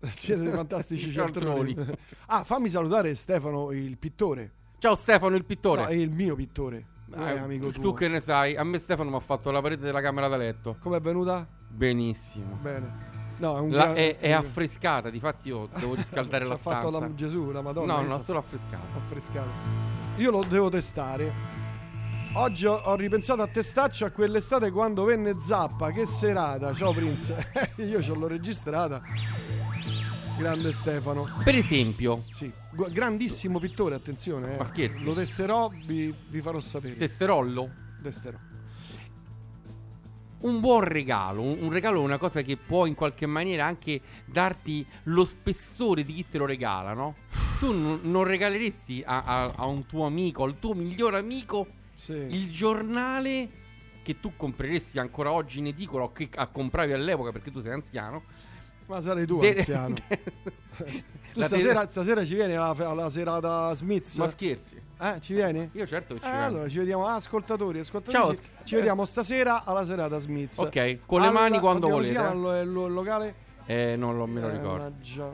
Siete 0.12 0.40
dei 0.42 0.52
fantastici 0.52 1.12
Cialtroni. 1.12 1.74
cialtroni. 1.74 1.98
ah, 2.26 2.44
fammi 2.44 2.68
salutare 2.68 3.14
Stefano, 3.14 3.70
il 3.72 3.96
pittore. 3.98 4.50
Ciao 4.78 4.96
Stefano, 4.96 5.36
il 5.36 5.44
pittore. 5.44 5.82
No, 5.82 5.88
è 5.88 5.94
il 5.94 6.10
mio 6.10 6.34
pittore. 6.34 6.86
È 7.14 7.20
Eh, 7.34 7.38
amico 7.38 7.70
tu 7.70 7.80
tuo. 7.80 7.92
che 7.92 8.08
ne 8.08 8.20
sai? 8.20 8.56
A 8.56 8.64
me 8.64 8.78
Stefano 8.78 9.10
mi 9.10 9.16
ha 9.16 9.20
fatto 9.20 9.50
la 9.50 9.60
parete 9.60 9.82
della 9.82 10.00
camera 10.00 10.28
da 10.28 10.36
letto. 10.36 10.76
Com'è 10.80 11.00
venuta? 11.00 11.46
Benissimo. 11.68 12.58
Bene. 12.60 13.10
No, 13.38 13.56
è 13.56 13.60
un 13.60 13.70
La- 13.70 13.84
gran- 13.84 13.96
è, 13.96 14.18
è 14.18 14.30
affrescata, 14.32 15.10
difatti 15.10 15.48
io 15.48 15.68
devo 15.78 15.94
riscaldare 15.94 16.44
la 16.46 16.54
ha 16.54 16.56
fatto 16.56 16.88
stanza. 16.88 17.06
la 17.08 17.14
Gesù, 17.14 17.50
la 17.50 17.60
Madonna. 17.62 18.00
No, 18.00 18.06
no, 18.06 18.20
solo 18.20 18.38
affrescata. 18.38 18.82
affrescato. 18.96 19.48
Io 20.16 20.30
lo 20.30 20.44
devo 20.48 20.68
testare. 20.68 21.60
Oggi 22.34 22.64
ho, 22.66 22.74
ho 22.74 22.94
ripensato 22.94 23.42
a 23.42 23.46
testaccio 23.46 24.04
a 24.06 24.10
quell'estate 24.10 24.70
quando 24.70 25.04
venne 25.04 25.36
Zappa. 25.40 25.90
Che 25.90 26.06
serata, 26.06 26.72
ciao 26.74 26.92
Prince. 26.92 27.50
Io 27.76 28.00
ce 28.02 28.14
l'ho 28.14 28.26
registrata. 28.28 29.02
Grande 30.36 30.72
Stefano. 30.72 31.26
Per 31.44 31.54
esempio, 31.54 32.24
Sì, 32.30 32.50
grandissimo 32.90 33.58
pittore, 33.58 33.94
attenzione. 33.94 34.54
eh. 34.54 34.56
Ma 34.56 34.64
scherzi? 34.64 35.04
Lo 35.04 35.14
testerò, 35.14 35.68
vi, 35.84 36.12
vi 36.28 36.40
farò 36.40 36.58
sapere. 36.60 36.96
testerollo, 36.96 37.70
testerò. 38.02 38.38
un 40.40 40.58
buon 40.60 40.82
regalo. 40.82 41.42
Un, 41.42 41.58
un 41.62 41.70
regalo 41.72 42.00
è 42.00 42.04
una 42.04 42.18
cosa 42.18 42.42
che 42.42 42.56
può 42.56 42.86
in 42.86 42.94
qualche 42.96 43.26
maniera 43.26 43.64
anche 43.66 44.00
darti 44.24 44.84
lo 45.04 45.24
spessore 45.24 46.04
di 46.04 46.14
chi 46.14 46.28
te 46.28 46.38
lo 46.38 46.46
regala, 46.46 46.94
no? 46.94 47.14
Tu 47.60 47.72
non, 47.72 48.00
non 48.02 48.24
regaleresti 48.24 49.04
a, 49.06 49.22
a- 49.22 49.52
a 49.54 49.66
un 49.66 49.86
tuo 49.86 50.04
amico, 50.04 50.42
al 50.42 50.58
tuo 50.58 50.74
miglior 50.74 51.14
amico, 51.14 51.68
Sì. 51.94 52.12
il 52.14 52.50
giornale 52.50 53.60
che 54.02 54.18
tu 54.18 54.32
compreresti 54.36 54.98
ancora 54.98 55.30
oggi 55.30 55.60
in 55.60 55.66
edicola 55.68 56.02
o 56.04 56.12
che 56.12 56.28
a- 56.34 56.48
compravi 56.48 56.92
all'epoca 56.92 57.30
perché 57.30 57.52
tu 57.52 57.60
sei 57.60 57.72
anziano. 57.72 58.24
Ma 58.92 59.00
sarai 59.00 59.26
tu 59.26 59.38
De- 59.40 59.54
anziano. 59.56 59.94
Tu 61.32 61.40
La 61.40 61.46
stasera, 61.46 61.88
stasera 61.88 62.26
ci 62.26 62.34
vieni 62.34 62.54
alla, 62.56 62.74
alla 62.76 63.08
serata 63.08 63.72
Smith? 63.74 64.14
Ma 64.18 64.28
scherzi? 64.28 64.78
Eh, 65.00 65.16
ci 65.22 65.32
vieni? 65.32 65.70
Io 65.72 65.86
certo 65.86 66.12
che 66.12 66.20
ci 66.20 66.26
Eh, 66.26 66.30
vengo. 66.30 66.44
allora 66.44 66.68
ci 66.68 66.76
vediamo, 66.76 67.06
ah, 67.06 67.14
ascoltatori, 67.14 67.78
ascoltatori. 67.78 68.36
Ciao. 68.36 68.64
Ci 68.64 68.74
vediamo 68.74 69.06
stasera 69.06 69.64
alla 69.64 69.82
serata 69.86 70.18
Smith. 70.18 70.52
Ok, 70.58 70.98
con 71.06 71.22
le 71.22 71.30
mani 71.30 71.58
quando 71.58 71.86
oddio, 71.86 71.96
come 71.96 72.02
volete, 72.02 72.06
Si 72.06 72.12
chiama 72.12 72.30
eh. 72.30 72.34
il, 72.34 72.40
lo- 72.42 72.60
il 72.60 72.70
lo- 72.72 72.86
il 72.86 72.92
locale? 72.92 73.34
Eh, 73.64 73.96
non 73.96 74.18
lo, 74.18 74.26
me 74.26 74.40
lo 74.42 74.48
Eh, 74.48 74.52
ricordo. 74.52 74.76
mannaggia. 74.82 75.32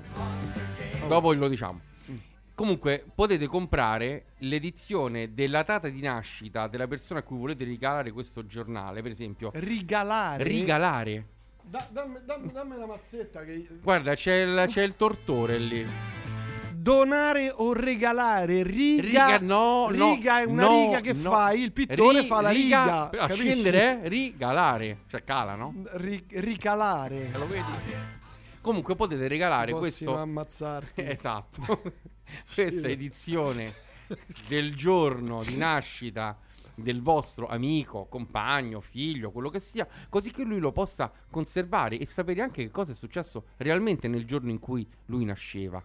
Dopo 1.08 1.32
lo 1.32 1.48
diciamo. 1.48 1.80
Mm. 2.12 2.16
Comunque 2.54 3.04
potete 3.12 3.46
comprare 3.48 4.26
l'edizione 4.38 5.34
della 5.34 5.64
data 5.64 5.88
di 5.88 6.00
nascita 6.00 6.68
della 6.68 6.86
persona 6.86 7.20
a 7.20 7.22
cui 7.24 7.38
volete 7.38 7.64
regalare 7.64 8.12
questo 8.12 8.46
giornale, 8.46 9.02
per 9.02 9.10
esempio. 9.10 9.50
Rigalare. 9.54 10.44
Rigalare. 10.44 11.26
Da- 11.68 11.86
dammi, 11.90 12.18
dammi- 12.24 12.50
dammi 12.50 12.78
la 12.78 12.86
mazzetta 12.86 13.44
che... 13.44 13.66
Guarda, 13.82 14.14
c'è 14.14 14.36
il, 14.36 14.64
c'è 14.68 14.82
il 14.82 14.96
tortore 14.96 15.58
lì. 15.58 15.86
Donare 16.72 17.52
o 17.54 17.74
regalare? 17.74 18.62
Riga, 18.62 19.02
Riga, 19.02 19.38
no, 19.40 19.88
no, 19.90 20.14
riga 20.14 20.40
è 20.40 20.44
una 20.44 20.62
no, 20.62 20.84
riga 20.86 21.00
che 21.02 21.12
no. 21.12 21.28
fai, 21.30 21.62
il 21.62 21.72
pittore 21.72 22.20
Ri- 22.20 22.26
fa 22.26 22.40
la 22.40 22.48
riga. 22.50 23.10
A 23.10 23.26
capisci? 23.26 23.42
scendere, 23.50 24.00
eh? 24.02 24.08
rigalare. 24.08 24.98
Cioè 25.08 25.24
cala, 25.24 25.56
no? 25.56 25.74
Ri- 25.92 26.24
ricalare. 26.30 27.28
Lo 27.32 27.46
vedi? 27.46 27.62
Comunque 28.62 28.96
potete 28.96 29.28
regalare 29.28 29.72
Possiamo 29.72 29.80
questo 29.80 30.16
ammazzarti. 30.16 31.02
Esatto. 31.04 31.82
Questa 32.54 32.88
edizione 32.88 33.74
del 34.46 34.74
giorno 34.74 35.42
di 35.42 35.56
nascita 35.56 36.34
del 36.78 37.02
vostro 37.02 37.46
amico, 37.48 38.06
compagno, 38.08 38.80
figlio, 38.80 39.30
quello 39.30 39.50
che 39.50 39.60
sia, 39.60 39.86
così 40.08 40.30
che 40.30 40.44
lui 40.44 40.58
lo 40.58 40.72
possa 40.72 41.10
conservare 41.30 41.98
e 41.98 42.06
sapere 42.06 42.40
anche 42.42 42.62
che 42.62 42.70
cosa 42.70 42.92
è 42.92 42.94
successo 42.94 43.44
realmente 43.58 44.08
nel 44.08 44.24
giorno 44.24 44.50
in 44.50 44.58
cui 44.58 44.86
lui 45.06 45.24
nasceva. 45.24 45.82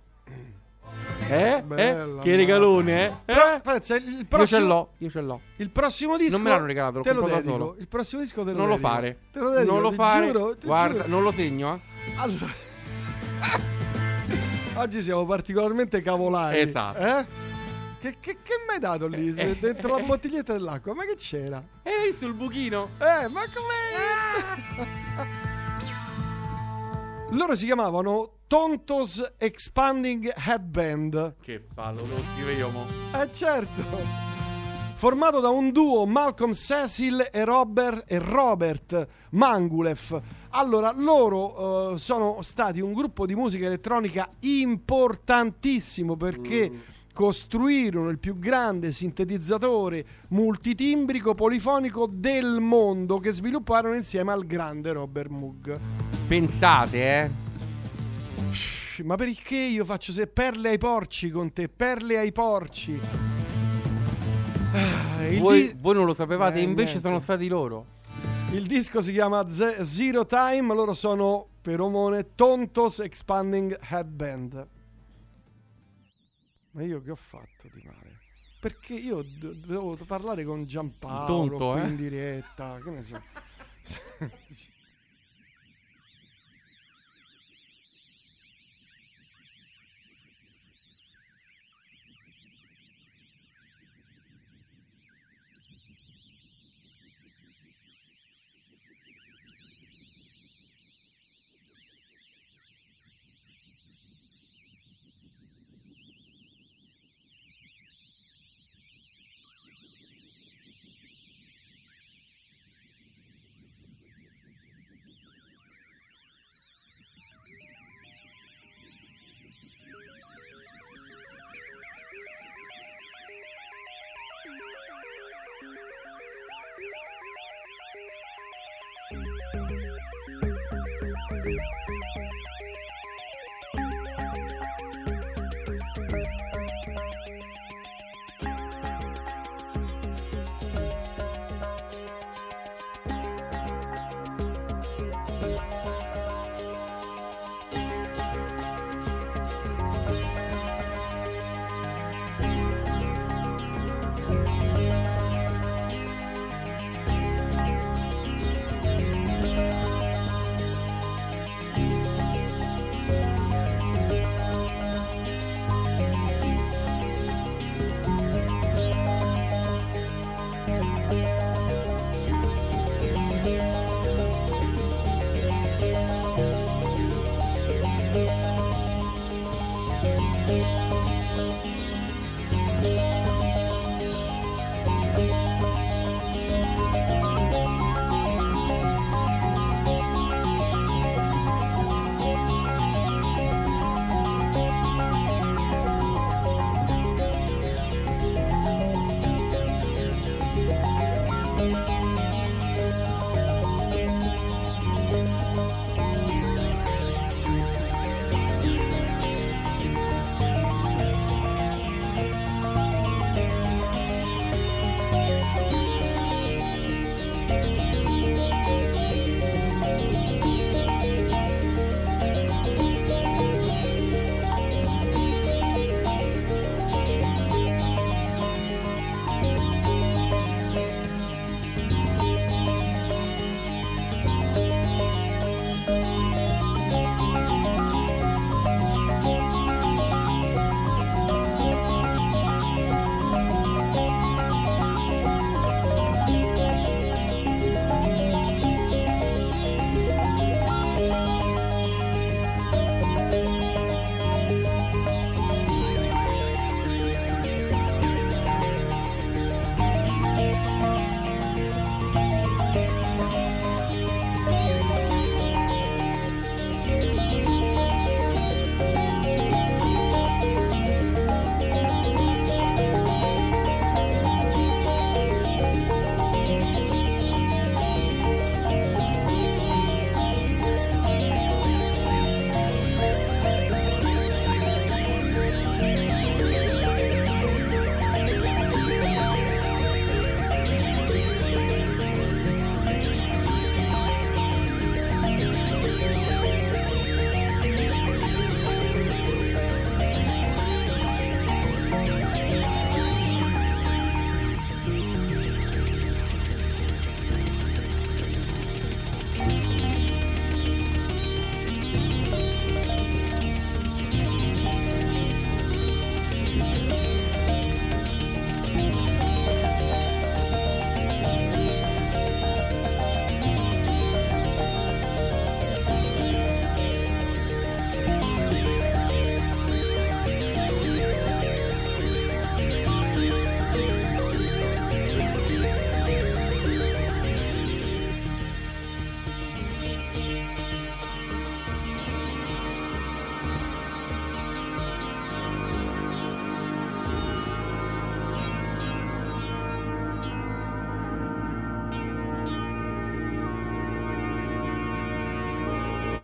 Eh? 1.29 1.63
Bella, 1.65 2.21
eh? 2.21 2.23
Che 2.23 2.35
regalone, 2.35 3.05
eh? 3.07 3.13
Però, 3.25 3.55
eh? 3.55 3.59
pensa, 3.61 3.95
il 3.95 4.03
Io 4.19 4.25
prossimo, 4.27 4.59
ce 4.59 4.65
l'ho, 4.65 4.89
io 4.97 5.09
ce 5.09 5.21
l'ho. 5.21 5.41
Il 5.55 5.69
prossimo 5.71 6.17
disco 6.17 6.33
Non 6.35 6.41
me 6.41 6.49
l'hanno 6.49 6.65
regalato, 6.65 6.97
l'ho 6.97 7.03
te 7.03 7.13
lo 7.13 7.21
dedico. 7.27 7.49
solo. 7.49 7.75
Il 7.79 7.87
prossimo 7.87 8.21
disco 8.21 8.43
te 8.43 8.51
lo 8.51 8.57
Non 8.57 8.67
lo 8.67 8.77
fare. 8.77 9.17
Te 9.31 9.39
lo 9.39 9.49
dedico, 9.49 9.71
non 9.73 9.81
lo 9.81 9.89
ti 9.89 9.95
fare. 9.95 10.27
giuro, 10.27 10.55
Guarda, 10.63 10.93
giuro. 11.03 11.07
non 11.07 11.23
lo 11.23 11.31
segno, 11.31 11.73
eh. 11.75 11.79
Allora. 12.17 12.51
Oggi 14.75 15.01
siamo 15.01 15.25
particolarmente 15.25 16.01
cavolari. 16.01 16.59
Esatto. 16.59 16.97
Eh? 16.99 17.25
Che, 18.03 18.17
che, 18.19 18.39
che 18.43 18.55
mi 18.67 18.73
hai 18.73 18.79
dato 18.81 19.07
lì? 19.07 19.33
Eh, 19.33 19.55
dentro 19.55 19.95
la 19.95 20.03
bottiglietta 20.03 20.51
dell'acqua? 20.51 20.93
Ma 20.93 21.05
che 21.05 21.15
c'era? 21.15 21.63
E 21.83 21.89
hai 21.89 22.07
visto 22.07 22.27
il 22.27 22.33
buchino? 22.33 22.89
Eh, 22.99 23.29
ma 23.29 23.45
com'è? 23.45 24.91
Loro 27.31 27.55
si 27.55 27.63
chiamavano 27.63 28.39
Tontos 28.45 29.35
Expanding 29.37 30.33
Headband. 30.35 31.35
Che 31.41 31.65
ballo, 31.73 32.01
lo 32.01 32.21
scrivo 32.33 32.49
io, 32.49 32.69
mo. 32.71 32.85
Eh 33.17 33.31
certo. 33.31 33.81
Formato 34.95 35.39
da 35.39 35.47
un 35.47 35.71
duo 35.71 36.05
Malcolm 36.05 36.51
Cecil 36.51 37.29
e 37.31 37.45
Robert, 37.45 38.03
e 38.05 38.19
Robert 38.19 39.07
Mangulev. 39.29 40.21
Allora, 40.49 40.91
loro 40.91 41.93
eh, 41.93 41.97
sono 41.99 42.41
stati 42.41 42.81
un 42.81 42.91
gruppo 42.91 43.25
di 43.25 43.33
musica 43.33 43.65
elettronica 43.65 44.29
importantissimo 44.41 46.17
perché 46.17 46.69
costruirono 47.13 48.09
il 48.09 48.17
più 48.19 48.37
grande 48.39 48.91
sintetizzatore 48.91 50.05
multitimbrico 50.29 51.35
polifonico 51.35 52.07
del 52.11 52.57
mondo 52.59 53.19
che 53.19 53.31
svilupparono 53.31 53.95
insieme 53.95 54.31
al 54.31 54.45
grande 54.45 54.91
Robert 54.91 55.29
Moog. 55.29 55.79
Pensate, 56.27 56.97
eh. 57.21 57.29
Ma 59.03 59.15
perché 59.15 59.55
io 59.57 59.85
faccio 59.85 60.11
se 60.11 60.27
perle 60.27 60.69
ai 60.69 60.77
porci 60.77 61.29
con 61.29 61.51
te? 61.53 61.67
Perle 61.69 62.17
ai 62.17 62.31
porci. 62.31 62.99
Ah, 64.73 65.39
Voi, 65.39 65.67
di- 65.67 65.75
voi 65.79 65.93
non 65.95 66.05
lo 66.05 66.13
sapevate, 66.13 66.59
Eh, 66.59 66.63
invece 66.63 66.91
niente. 66.93 67.07
sono 67.07 67.19
stati 67.19 67.47
loro. 67.47 67.85
Il 68.51 68.67
disco 68.67 69.01
si 69.01 69.11
chiama 69.11 69.45
Zero 69.49 70.25
Time, 70.25 70.73
loro 70.73 70.93
sono 70.93 71.47
per 71.61 71.79
Omone 71.81 72.35
Tontos 72.35 72.99
Expanding 72.99 73.77
Headband. 73.89 74.67
Ma 76.73 76.83
io 76.83 77.01
che 77.01 77.11
ho 77.11 77.15
fatto 77.15 77.67
di 77.73 77.81
male? 77.85 78.19
Perché 78.59 78.93
io 78.93 79.23
do- 79.23 79.53
dovevo 79.53 79.95
parlare 80.05 80.43
con 80.43 80.65
Giampaolo 80.65 81.25
Tonto, 81.57 81.71
qui 81.73 81.81
eh? 81.81 81.85
in 81.87 81.95
diretta, 81.95 82.79
che 82.83 82.89
ne 82.89 83.01
so. 83.01 83.21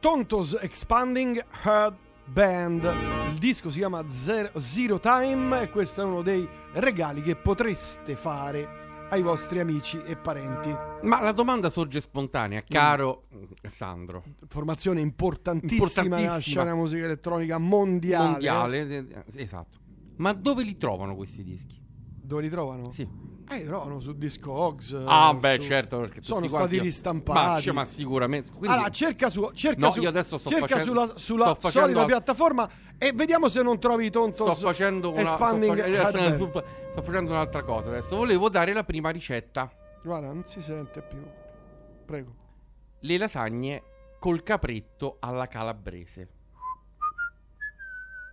Tonto's 0.10 0.57
Expanding 0.60 1.39
Heart 1.64 1.95
Band. 2.26 2.84
Il 3.32 3.38
disco 3.38 3.70
si 3.70 3.78
chiama 3.78 4.10
Zero, 4.10 4.60
Zero 4.60 4.99
Time 4.99 5.62
e 5.62 5.70
questo 5.70 6.01
è 6.01 6.03
uno 6.03 6.24
dei 6.24 6.49
regali 6.74 7.22
che 7.22 7.36
potreste 7.36 8.16
fare 8.16 9.07
ai 9.12 9.22
vostri 9.22 9.60
amici 9.60 10.01
e 10.03 10.16
parenti. 10.18 10.76
Ma 11.03 11.22
la 11.22 11.32
domanda 11.32 11.70
sorge 11.70 12.01
spontanea, 12.01 12.64
caro 12.68 13.28
Sandro. 13.68 14.24
Formazione 14.47 14.99
importantissima, 14.99 15.86
nella 15.86 16.16
Importantissima. 16.16 16.39
scena 16.64 16.74
musica 16.74 17.05
elettronica 17.05 17.60
mondiale. 17.60 18.30
Mondiale, 18.32 18.88
eh, 18.88 19.24
esatto. 19.36 19.78
Ma 20.16 20.34
dove 20.34 20.64
li 20.64 20.76
trovano 20.76 21.16
questi 21.16 21.43
dischi? 21.43 21.80
Dove 22.20 22.41
li 22.41 22.49
trovano? 22.49 22.91
Sì. 22.93 23.07
Eh, 23.52 23.66
trovano 23.66 24.00
su 24.00 24.14
Discogs. 24.14 24.91
eh, 24.91 25.04
Ah, 25.08 25.34
beh, 25.34 25.58
su- 25.60 25.68
certo. 25.68 26.00
Perché 26.02 26.22
Sono 26.22 26.47
stati 26.47 26.54
quanti- 26.54 26.80
ristampati. 26.80 27.47
Ma, 27.47 27.60
cioè, 27.62 27.74
ma 27.74 27.86
sicuramente. 27.86 28.50
Quindi- 28.52 28.68
Allora, 28.68 28.89
cerca, 28.91 29.30
su, 29.30 29.50
cerca, 29.54 29.80
No, 29.88 29.91
su- 29.91 30.02
io 30.02 30.10
adesso 30.10 30.38
sto 30.38 30.50
cerca 30.50 30.68
facendo- 30.68 31.02
sulla, 31.08 31.18
sulla 31.18 31.45
sto 31.45 31.56
facendo 31.56 32.00
al- 32.02 32.06
piattaforma 32.06 32.70
e 32.97 33.12
vediamo 33.14 33.47
se 33.47 33.64
non 33.64 33.80
trovi 33.80 34.06
i 34.06 34.10
Tontos 34.12 34.56
sto 34.56 34.68
facendo 34.68 35.10
una. 35.10 35.22
Sto, 35.22 35.30
Expanding 35.32 35.78
fac- 35.78 35.88
Heart 35.89 36.12
Band. 36.14 36.50
sto- 36.50 36.64
sto 36.91 37.02
facendo 37.02 37.32
un'altra 37.32 37.64
cosa 37.64 37.89
adesso. 37.89 38.16
Volevo 38.16 38.50
dare 38.50 38.72
la 38.74 38.84
prima 38.84 39.10
ricetta. 39.10 39.72
Guarda, 40.04 40.28
non 40.28 40.43
si 40.45 40.62
sente 40.62 41.02
più. 41.02 41.24
Prego. 42.06 42.34
Le 43.00 43.18
lasagne 43.18 43.84
col 44.20 44.43
capretto 44.43 45.18
alla 45.22 45.47
calabrese. 45.47 46.28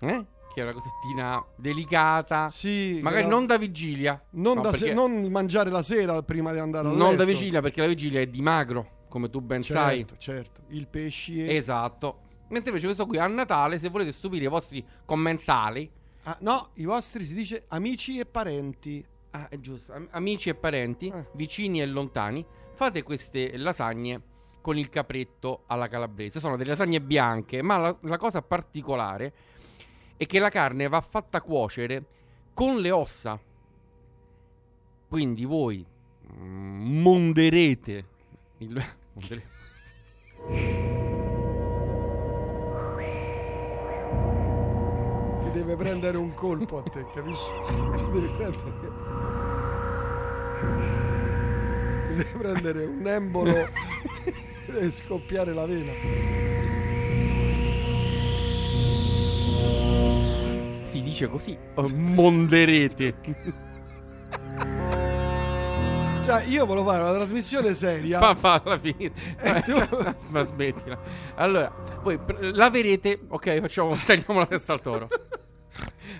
Eh? 0.01 0.27
Che 0.57 0.62
è 0.62 0.64
una 0.64 0.72
cosettina 0.72 1.44
delicata. 1.54 2.48
Sì, 2.48 2.98
Magari 3.02 3.26
non 3.26 3.44
da 3.44 3.59
vigilia. 3.59 4.18
Non, 4.30 4.54
No, 4.57 4.62
da 4.62 4.72
se- 4.72 4.86
perché- 4.86 4.94
non 4.94 5.30
mangiare 5.30 5.68
la 5.68 5.82
sera 5.82 6.22
prima 6.22 6.50
di 6.54 6.59
andare 6.59 6.86
a 6.86 6.90
letto. 6.92 7.02
non 7.04 7.14
da 7.14 7.24
vigilia, 7.24 7.61
perché 7.61 7.82
la 7.82 7.86
vigilia 7.86 8.20
è 8.22 8.26
di 8.26 8.40
magro, 8.40 9.02
come 9.11 9.28
tu 9.28 9.42
ben 9.42 9.62
sai. 9.62 9.98
Certo, 9.98 10.16
certo. 10.16 10.61
Il 10.68 10.86
pesci 10.88 11.44
è... 11.44 11.52
Esatto. 11.54 12.20
Mentre 12.48 12.70
invece 12.70 12.86
questo 12.86 13.04
qui 13.04 13.18
a 13.18 13.26
Natale, 13.26 13.78
se 13.78 13.90
volete 13.90 14.12
stupire 14.12 14.46
i 14.46 14.48
vostri 14.48 14.82
commensali, 15.04 15.90
Ah, 16.22 16.38
no, 16.40 16.70
i 16.76 16.84
vostri 16.86 17.22
si 17.24 17.34
dice 17.34 17.64
amici 17.68 18.18
e 18.18 18.24
parenti. 18.24 19.04
ah, 19.32 19.48
è 19.50 19.61
giusto, 19.61 19.92
am- 19.92 20.09
amici 20.12 20.48
e 20.48 20.54
parenti, 20.54 21.09
Eh. 21.14 21.26
vicini 21.34 21.82
e 21.82 21.86
lontani, 21.86 22.42
fate 22.72 23.02
queste 23.02 23.59
lasagne 23.59 24.22
con 24.62 24.78
il 24.78 24.88
capretto 24.88 25.64
alla 25.66 25.86
calabrese. 25.86 26.40
Sono 26.40 26.57
delle 26.57 26.70
lasagne 26.70 27.00
bianche, 27.02 27.61
ma 27.62 27.76
la, 27.76 27.96
la 28.00 28.16
cosa 28.16 28.40
particolare 28.42 29.32
è 30.17 30.27
che 30.27 30.39
la 30.39 30.49
carne 30.49 30.89
va 30.89 31.01
fatta 31.01 31.41
cuocere 31.41 32.05
con 32.55 32.79
le 32.79 32.91
ossa. 32.91 33.39
Quindi 35.09 35.45
voi 35.45 35.85
mm, 36.33 37.01
monderete 37.01 38.05
il... 38.59 38.85
mondere- 39.12 39.55
Ti 45.43 45.51
deve 45.53 45.77
prendere 45.77 46.17
un 46.17 46.35
colpo 46.35 46.79
a 46.79 46.83
te, 46.83 47.05
capisci? 47.14 47.51
Ti 47.97 48.11
deve 48.11 48.29
prendere... 48.37 49.05
Ti 52.09 52.14
deve 52.14 52.39
prendere 52.39 52.85
un 52.85 53.07
embolo 53.07 53.55
e 54.81 54.91
scoppiare 54.91 55.53
la 55.53 55.67
vena. 55.67 56.55
Si 60.97 61.03
dice 61.03 61.28
così, 61.28 61.53
eh, 61.53 61.92
monderete. 61.92 63.14
Cioè, 66.24 66.44
io 66.47 66.64
volevo 66.64 66.88
fare 66.88 67.03
una 67.03 67.12
trasmissione 67.12 67.74
seria. 67.74 68.18
Ma 68.18 68.34
falla 68.34 68.78
finire. 68.78 69.12
E 69.38 69.61
tu- 69.68 70.14
Ma 70.30 70.42
smettila. 70.42 70.99
Allora, 71.34 71.70
voi 72.03 72.18
laverete, 72.40 73.20
ok, 73.28 73.61
facciamo, 73.61 73.94
tagliamo 74.07 74.38
la 74.38 74.47
testa 74.47 74.72
al 74.72 74.80
toro. 74.80 75.09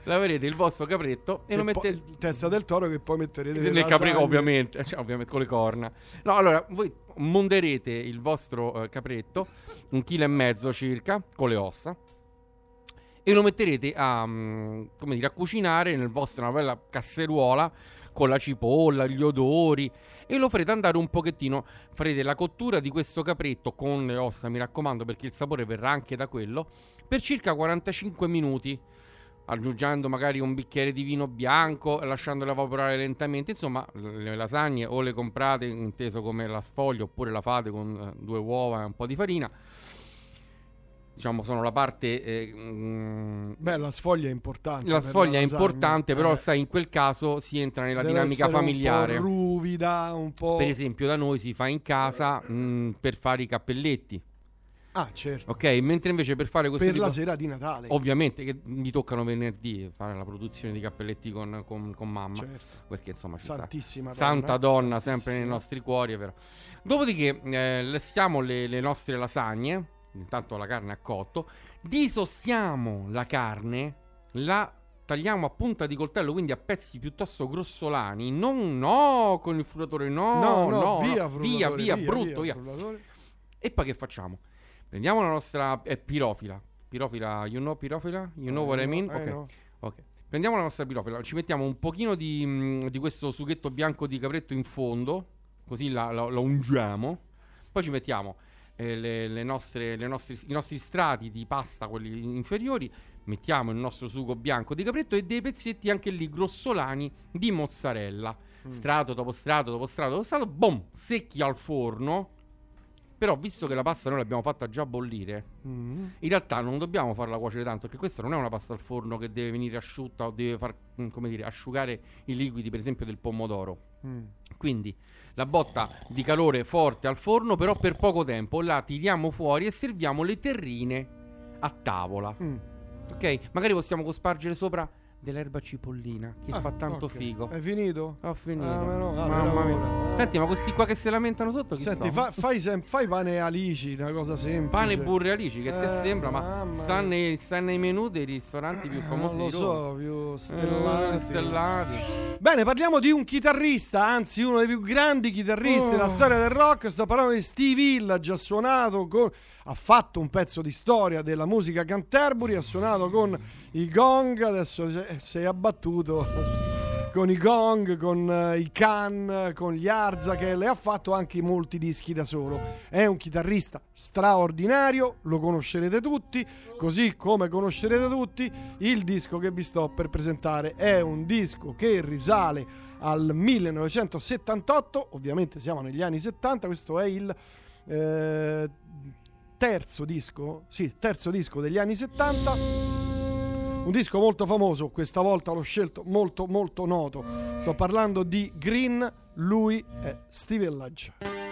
Laverete 0.05 0.45
il 0.45 0.55
vostro 0.55 0.85
capretto 0.85 1.45
e 1.47 1.49
Che 1.49 1.57
lo 1.57 1.65
mettete 1.65 1.89
il 1.89 2.19
testa 2.19 2.49
del 2.49 2.67
toro 2.67 2.87
che 2.89 2.99
poi 3.01 3.17
metterete 3.17 3.59
nel 3.59 3.73
lasagna. 3.89 4.21
ovviamente, 4.21 4.85
cioè, 4.85 5.01
ovviamente 5.01 5.31
con 5.31 5.41
le 5.41 5.47
corna. 5.47 5.91
No, 6.23 6.37
allora, 6.37 6.65
voi 6.69 6.93
monderete 7.17 7.91
il 7.91 8.21
vostro 8.21 8.83
eh, 8.83 8.89
capretto, 8.91 9.47
un 9.91 10.05
chilo 10.05 10.25
e 10.25 10.29
mezzo 10.29 10.71
circa, 10.71 11.23
con 11.35 11.49
le 11.49 11.57
ossa, 11.57 11.97
e 13.29 13.33
lo 13.33 13.43
metterete 13.43 13.93
a, 13.93 14.25
mm, 14.25 14.85
come 15.01 15.17
dire, 15.17 15.27
a 15.27 15.31
cucinare 15.31 15.97
nel 15.97 16.11
vostro, 16.11 16.43
una 16.43 16.53
bella 16.53 16.81
casseruola 16.89 17.73
con 18.13 18.29
la 18.29 18.39
cipolla, 18.39 19.05
gli 19.09 19.21
odori 19.21 19.91
e 20.27 20.39
lo 20.39 20.49
farete 20.49 20.71
andare 20.71 20.97
un 20.97 21.09
pochettino, 21.09 21.65
farete 21.93 22.23
la 22.23 22.37
cottura 22.37 22.79
di 22.79 22.89
questo 22.89 23.23
capretto 23.23 23.73
con 23.73 24.07
le 24.07 24.17
ossa, 24.17 24.49
mi 24.49 24.59
raccomando, 24.59 25.05
perché 25.05 25.27
il 25.27 25.33
sapore 25.33 25.65
verrà 25.65 25.91
anche 25.91 26.15
da 26.15 26.29
quello, 26.29 26.69
per 27.09 27.21
circa 27.21 27.53
45 27.53 28.29
minuti, 28.29 28.79
aggiungendo 29.47 30.09
magari 30.09 30.39
un 30.39 30.55
bicchiere 30.55 30.93
di 30.93 31.03
vino 31.03 31.27
bianco, 31.27 31.99
lasciandola 31.99 32.53
evaporare 32.53 32.97
lentamente. 32.97 33.51
Insomma, 33.51 33.85
le 33.95 34.37
lasagne 34.37 34.87
o 34.87 35.01
le 35.01 35.13
comprate 35.13 35.67
inteso 35.67 36.23
come 36.23 36.47
la 36.47 36.61
sfoglia 36.61 37.03
oppure 37.03 37.33
la 37.33 37.41
fate 37.41 37.71
con 37.71 38.13
eh, 38.15 38.23
due 38.23 38.39
uova 38.39 38.83
e 38.83 38.85
un 38.85 38.95
po' 38.95 39.07
di 39.07 39.17
farina. 39.17 39.51
Diciamo, 41.17 41.43
sono 41.45 41.63
la 41.63 41.73
parte 41.73 42.23
eh, 42.23 42.53
mm, 42.55 43.53
Beh, 43.57 43.79
la 43.79 43.91
sfoglia 43.91 44.29
è 44.29 44.31
importante. 44.31 44.91
la 44.91 45.01
sfoglia 45.01 45.39
è 45.39 45.43
importante, 45.43 46.15
però 46.15 46.35
Eh, 46.35 46.37
sai, 46.37 46.59
in 46.61 46.67
quel 46.69 46.91
caso 46.91 47.41
si 47.41 47.59
entra 47.59 47.85
nella 47.85 48.03
deve 48.03 48.13
dinamica 48.13 48.51
familiare. 48.51 49.17
Un 49.17 49.23
po' 49.23 49.27
ruvida, 49.29 50.13
un 50.13 50.33
po'. 50.35 50.57
Per 50.57 50.69
esempio, 50.69 51.07
da 51.07 51.17
noi 51.17 51.39
si 51.39 51.55
fa 51.55 51.69
in 51.69 51.81
casa 51.81 52.41
mh, 52.47 52.97
per 53.01 53.17
fare 53.17 53.43
i 53.43 53.47
cappelletti. 53.47 54.23
Ah, 54.93 55.09
certo. 55.13 55.51
Ok, 55.53 55.65
mentre 55.83 56.11
invece 56.11 56.37
per 56.37 56.49
fare 56.49 56.69
questo 56.69 56.85
Per 56.87 56.95
tipo- 56.95 57.07
la 57.07 57.13
sera 57.13 57.35
di 57.37 57.47
Natale. 57.47 57.87
Ovviamente 57.91 58.45
che 58.45 58.59
mi 58.65 58.91
toccano 58.91 59.25
venerdì 59.25 59.91
fare 59.95 60.15
la 60.17 60.25
produzione 60.25 60.73
di 60.75 60.81
cappelletti 60.81 61.31
con, 61.31 61.65
con- 61.67 61.95
con 61.95 62.11
mamma. 62.13 62.37
Certo. 62.37 62.65
Perché 62.89 63.11
insomma 63.11 63.37
ci 63.39 63.45
sta. 63.45 63.57
Santissima 63.57 64.13
Santa 64.13 64.57
donna, 64.59 64.81
donna, 64.81 65.01
sempre 65.01 65.21
santissima. 65.23 65.39
nei 65.39 65.49
nostri 65.49 65.81
cuori, 65.81 66.17
vero. 66.17 66.35
Dopodiché 66.83 67.41
eh, 67.43 67.83
lessiamo 67.85 68.41
le, 68.41 68.67
le 68.67 68.81
nostre 68.81 69.17
lasagne. 69.17 69.85
Intanto 70.19 70.57
la 70.57 70.67
carne 70.67 70.93
a 70.93 70.97
cotto. 70.97 71.49
Disossiamo 71.81 73.07
la 73.11 73.27
carne. 73.27 73.95
La 74.33 74.73
tagliamo 75.05 75.47
a 75.47 75.51
punta 75.51 75.87
di 75.87 75.95
coltello, 75.97 76.33
quindi 76.33 76.53
a 76.53 76.57
pezzi 76.57 76.99
piuttosto 76.99 77.49
grossolani. 77.49 78.31
Non 78.31 78.79
no 78.79 79.39
con 79.43 79.59
il 79.59 79.65
frullatore, 79.65 80.09
no, 80.09 80.39
No, 80.41 80.69
no, 80.69 80.81
no, 80.83 81.01
via, 81.01 81.23
no, 81.25 81.39
via, 81.39 81.71
via, 81.71 81.95
via, 81.95 82.07
brutto, 82.07 82.41
via, 82.43 82.55
via. 82.55 82.99
E 83.59 83.71
poi 83.71 83.85
che 83.85 83.95
facciamo? 83.95 84.39
Prendiamo 84.89 85.21
la 85.23 85.29
nostra 85.29 85.83
eh, 85.83 85.97
pirofila. 85.97 86.61
Pirofila, 86.89 87.45
you 87.47 87.61
know 87.61 87.77
pirofila? 87.77 88.31
You 88.37 88.51
know 88.51 88.65
Eh, 88.65 88.67
what 88.67 88.81
I 88.81 88.87
mean? 88.87 89.11
eh, 89.11 89.31
ok. 89.31 89.51
ok. 89.81 90.03
Prendiamo 90.29 90.57
la 90.57 90.63
nostra 90.63 90.87
pirofila, 90.87 91.21
ci 91.23 91.35
mettiamo 91.35 91.65
un 91.65 91.79
pochino 91.79 92.15
di, 92.15 92.45
mm, 92.47 92.87
di 92.87 92.99
questo 92.99 93.31
sughetto 93.33 93.71
bianco 93.71 94.07
di 94.07 94.19
capretto 94.19 94.55
in 94.55 94.65
fondo, 94.65 95.27
così 95.67 95.89
la, 95.91 96.11
la- 96.13 96.29
la 96.31 96.41
ungiamo. 96.41 97.19
Poi 97.73 97.83
ci 97.83 97.91
mettiamo 97.91 98.37
eh, 98.77 98.95
le, 98.97 99.29
le 99.29 99.43
nostre, 99.43 99.97
le 99.97 100.07
nostri- 100.07 100.39
i 100.49 100.53
nostri 100.53 100.79
strati 100.79 101.31
di 101.31 101.45
pasta, 101.47 101.89
quelli 101.89 102.37
inferiori. 102.37 102.91
Mettiamo 103.25 103.73
il 103.73 103.77
nostro 103.79 104.07
sugo 104.07 104.37
bianco 104.37 104.75
di 104.75 104.85
capretto 104.85 105.17
e 105.17 105.23
dei 105.23 105.41
pezzetti 105.41 105.91
anche 105.91 106.11
lì 106.11 106.29
grossolani 106.29 107.11
di 107.33 107.51
mozzarella. 107.51 108.37
Mm. 108.67 108.71
Strato 108.71 109.15
dopo 109.15 109.33
strato 109.33 109.71
dopo 109.73 109.87
strato 109.87 110.11
dopo 110.11 110.23
strato, 110.23 110.47
boom, 110.47 110.85
secchi 110.93 111.43
al 111.43 111.57
forno. 111.57 112.31
Però, 113.19 113.35
visto 113.35 113.67
che 113.67 113.75
la 113.75 113.83
pasta 113.83 114.11
noi 114.11 114.19
l'abbiamo 114.19 114.43
fatta 114.43 114.69
già 114.69 114.85
bollire, 114.85 115.45
Mm. 115.67 116.05
in 116.19 116.29
realtà 116.29 116.61
non 116.61 116.77
dobbiamo 116.77 117.15
farla 117.15 117.39
cuocere 117.39 117.65
tanto, 117.65 117.83
perché 117.83 117.97
questa 117.97 118.23
non 118.23 118.35
è 118.35 118.37
una 118.37 118.51
pasta 118.51 118.75
al 118.75 118.79
forno 118.79 119.17
che 119.17 119.33
deve 119.33 119.51
venire 119.53 119.79
asciutta 119.79 120.27
o 120.27 120.31
deve 120.31 120.59
far, 120.59 120.75
mm, 121.01 121.09
come 121.09 121.31
dire, 121.31 121.45
asciugare 121.45 122.01
i 122.27 122.37
liquidi, 122.37 122.69
per 122.69 122.79
esempio, 122.79 123.07
del 123.07 123.17
pomodoro. 123.17 123.79
Mm. 124.07 124.25
Quindi 124.59 124.95
la 125.37 125.47
botta 125.47 125.89
di 126.09 126.23
calore 126.23 126.65
forte 126.65 127.07
al 127.07 127.17
forno, 127.17 127.57
però 127.57 127.77
per 127.77 127.95
poco 127.97 128.25
tempo 128.25 128.63
la 128.63 128.83
tiriamo 128.83 129.31
fuori 129.31 129.67
e 129.67 129.71
serviamo 129.71 130.23
le 130.23 130.41
terrine 130.41 131.09
a 131.61 131.71
tavola. 131.71 132.35
Mm. 132.43 132.57
Ok? 133.13 133.39
Magari 133.53 133.75
possiamo 133.75 134.03
cospargere 134.03 134.55
sopra 134.55 134.89
dell'erba 135.27 135.59
cipollina, 135.59 136.33
che 136.45 136.53
Ah, 136.53 136.61
fa 136.61 136.71
tanto 136.71 137.07
ok. 137.07 137.17
figo. 137.17 137.49
È 137.49 137.59
finito? 137.59 138.19
Ho 138.21 138.35
finito. 138.35 138.65
Ah, 138.71 138.85
ma 138.85 138.97
no, 138.97 139.11
Mamma 139.13 139.65
mia. 139.65 140.15
Senti, 140.15 140.39
ma 140.39 140.47
questi 140.47 140.71
qua 140.73 140.87
che 140.87 140.95
si 140.95 141.11
lamentano 141.11 141.51
sotto 141.51 141.75
chi 141.75 141.83
Senti, 141.83 142.13
fa- 142.13 142.31
fai, 142.31 142.61
sem- 142.61 142.81
fai 142.83 143.09
pane 143.09 143.41
alici, 143.41 143.95
una 143.99 144.13
cosa 144.13 144.37
semplice. 144.37 144.69
Pane 144.71 144.93
e 144.93 144.99
burri 144.99 145.31
alici, 145.31 145.63
che 145.63 145.71
te 145.73 145.99
Eh, 145.99 146.03
sembra? 146.05 146.31
Ma 146.31 146.67
sta 146.71 147.01
nei, 147.01 147.37
sta 147.39 147.59
nei 147.59 147.77
menù 147.77 148.09
dei 148.09 148.25
ristoranti 148.25 148.89
più 148.89 149.01
Eh, 149.01 149.03
famosi 149.03 149.37
non 149.37 149.51
lo 149.51 149.51
so, 149.51 149.95
più 149.99 150.33
Eh, 150.35 150.39
stellati. 150.39 151.19
stellati. 151.25 151.95
Bene, 152.39 152.63
parliamo 152.65 153.01
di 153.01 153.11
un 153.11 153.25
chitarrista, 153.25 154.07
anzi 154.07 154.43
uno 154.45 154.59
dei 154.59 154.69
più 154.69 154.81
grandi 154.81 155.33
chitarristi 155.33 155.91
della 155.91 156.05
Oh. 156.05 156.09
storia 156.09 156.39
del 156.39 156.51
rock. 156.51 156.89
Sto 156.91 157.05
parlando 157.05 157.33
di 157.33 157.43
Steve 157.43 157.81
Hill, 157.83 158.09
ha 158.11 158.21
già 158.21 158.37
suonato 158.37 159.09
con... 159.09 159.29
ha 159.69 159.75
fatto 159.75 160.21
un 160.21 160.31
pezzo 160.31 160.63
di 160.63 160.71
storia 160.71 161.23
della 161.23 161.45
musica 161.45 161.85
Canterbury, 161.85 162.55
ha 162.55 162.61
suonato 162.61 163.11
con 163.11 163.37
i 163.73 163.89
Gong, 163.89 164.41
adesso 164.43 164.89
è 164.89 165.45
abbattuto 165.45 166.27
con 167.13 167.31
i 167.31 167.37
Gong, 167.39 167.97
con 167.97 168.31
eh, 168.31 168.59
i 168.59 168.71
Khan, 168.71 169.53
con 169.55 169.73
gli 169.73 169.89
Arzakel 169.89 170.63
e 170.63 170.67
ha 170.67 170.75
fatto 170.75 171.15
anche 171.15 171.41
molti 171.41 171.79
dischi 171.79 172.13
da 172.13 172.25
solo. 172.25 172.61
È 172.91 173.07
un 173.07 173.17
chitarrista 173.17 173.81
straordinario, 173.93 175.17
lo 175.23 175.39
conoscerete 175.39 176.01
tutti, 176.01 176.47
così 176.77 177.17
come 177.17 177.49
conoscerete 177.49 178.07
tutti 178.09 178.53
il 178.79 179.03
disco 179.03 179.39
che 179.39 179.51
vi 179.51 179.63
sto 179.63 179.89
per 179.89 180.11
presentare. 180.11 180.75
È 180.75 181.01
un 181.01 181.25
disco 181.25 181.75
che 181.75 182.03
risale 182.03 182.67
al 182.99 183.31
1978, 183.33 185.09
ovviamente 185.13 185.59
siamo 185.59 185.81
negli 185.81 186.03
anni 186.03 186.19
70, 186.19 186.67
questo 186.67 187.01
è 187.01 187.07
il 187.07 187.35
eh, 187.87 188.71
terzo 189.57 190.05
disco, 190.05 190.65
sì, 190.69 190.97
terzo 190.99 191.31
disco 191.31 191.61
degli 191.61 191.79
anni 191.79 191.97
70. 191.97 193.06
Un 193.87 193.93
disco 193.93 194.19
molto 194.19 194.47
famoso, 194.47 194.89
questa 194.89 195.21
volta 195.21 195.53
l'ho 195.53 195.61
scelto 195.61 196.03
molto 196.07 196.47
molto 196.47 196.87
noto. 196.87 197.25
Sto 197.61 197.73
parlando 197.75 198.25
di 198.25 198.51
Green, 198.59 199.09
lui 199.35 199.83
è 200.03 200.19
Steve 200.29 200.69
Village. 200.69 201.46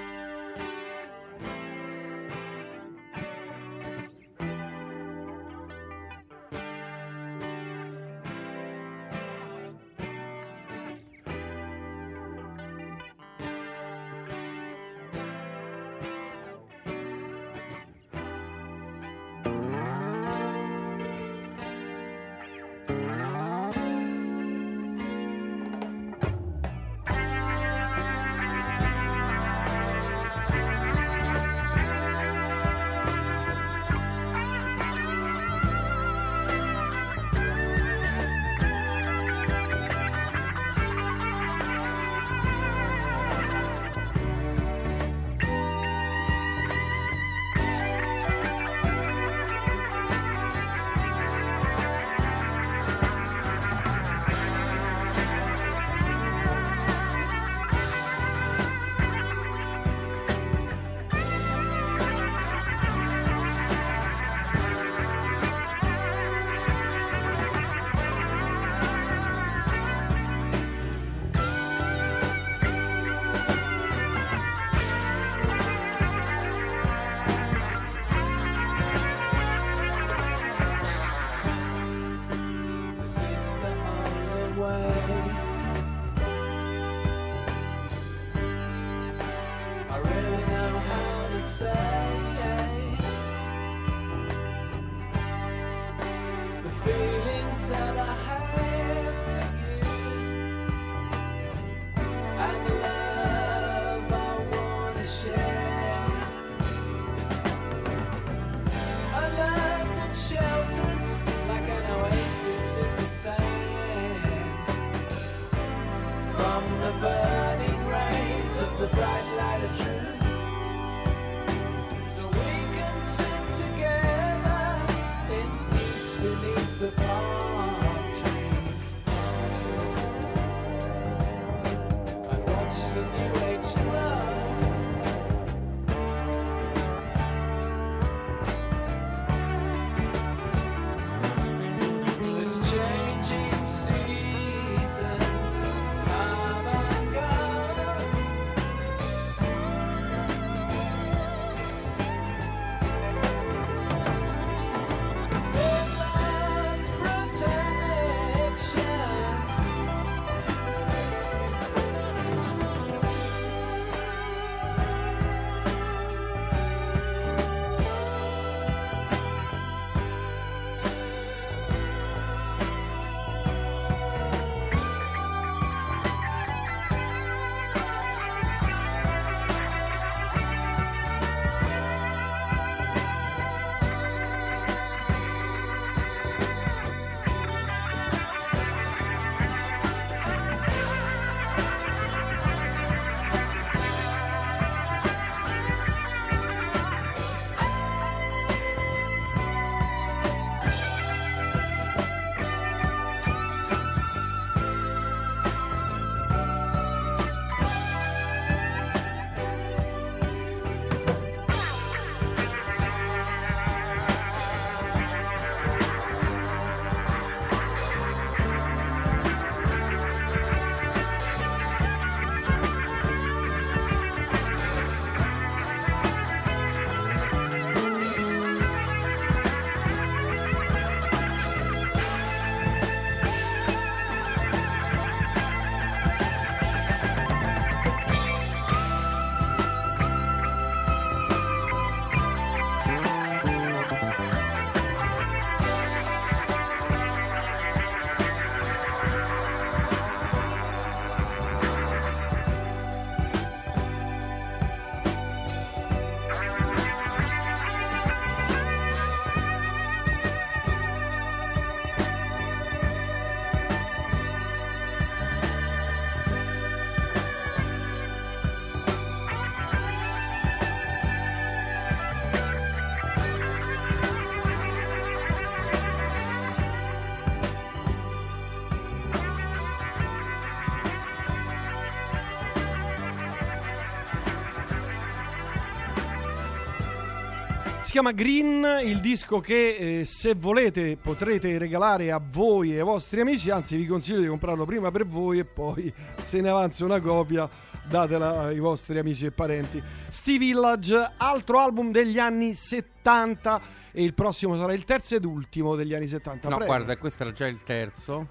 Chiama 287.95 288.11
Green, 288.11 288.81
il 288.83 288.99
disco 288.99 289.39
che 289.39 290.01
eh, 290.01 290.05
se 290.05 290.35
volete 290.35 290.97
potrete 290.97 291.59
regalare 291.59 292.11
a 292.11 292.21
voi 292.21 292.73
e 292.73 292.79
ai 292.79 292.83
vostri 292.83 293.21
amici, 293.21 293.51
anzi 293.51 293.77
vi 293.77 293.87
consiglio 293.87 294.19
di 294.19 294.27
comprarlo 294.27 294.65
prima 294.65 294.91
per 294.91 295.07
voi 295.07 295.39
e 295.39 295.45
poi 295.45 295.95
se 296.17 296.41
ne 296.41 296.49
avanza 296.49 296.85
una 296.85 297.01
copia 297.01 297.49
datela 297.89 298.47
ai 298.47 298.59
vostri 298.59 298.99
amici 298.99 299.27
e 299.27 299.31
parenti. 299.31 299.81
Steve 300.09 300.39
Village, 300.39 301.13
altro 301.19 301.61
album 301.61 301.93
degli 301.93 302.19
anni 302.19 302.55
70 302.55 303.61
e 303.93 304.03
il 304.03 304.13
prossimo 304.13 304.57
sarà 304.57 304.73
il 304.73 304.83
terzo 304.83 305.15
ed 305.15 305.25
ultimo 305.25 305.77
degli 305.77 305.95
anni 305.95 306.09
70. 306.09 306.49
No, 306.49 306.57
Prego. 306.57 306.73
guarda, 306.73 306.97
questo 306.97 307.23
era 307.23 307.31
già 307.31 307.47
il 307.47 307.61
terzo. 307.63 308.27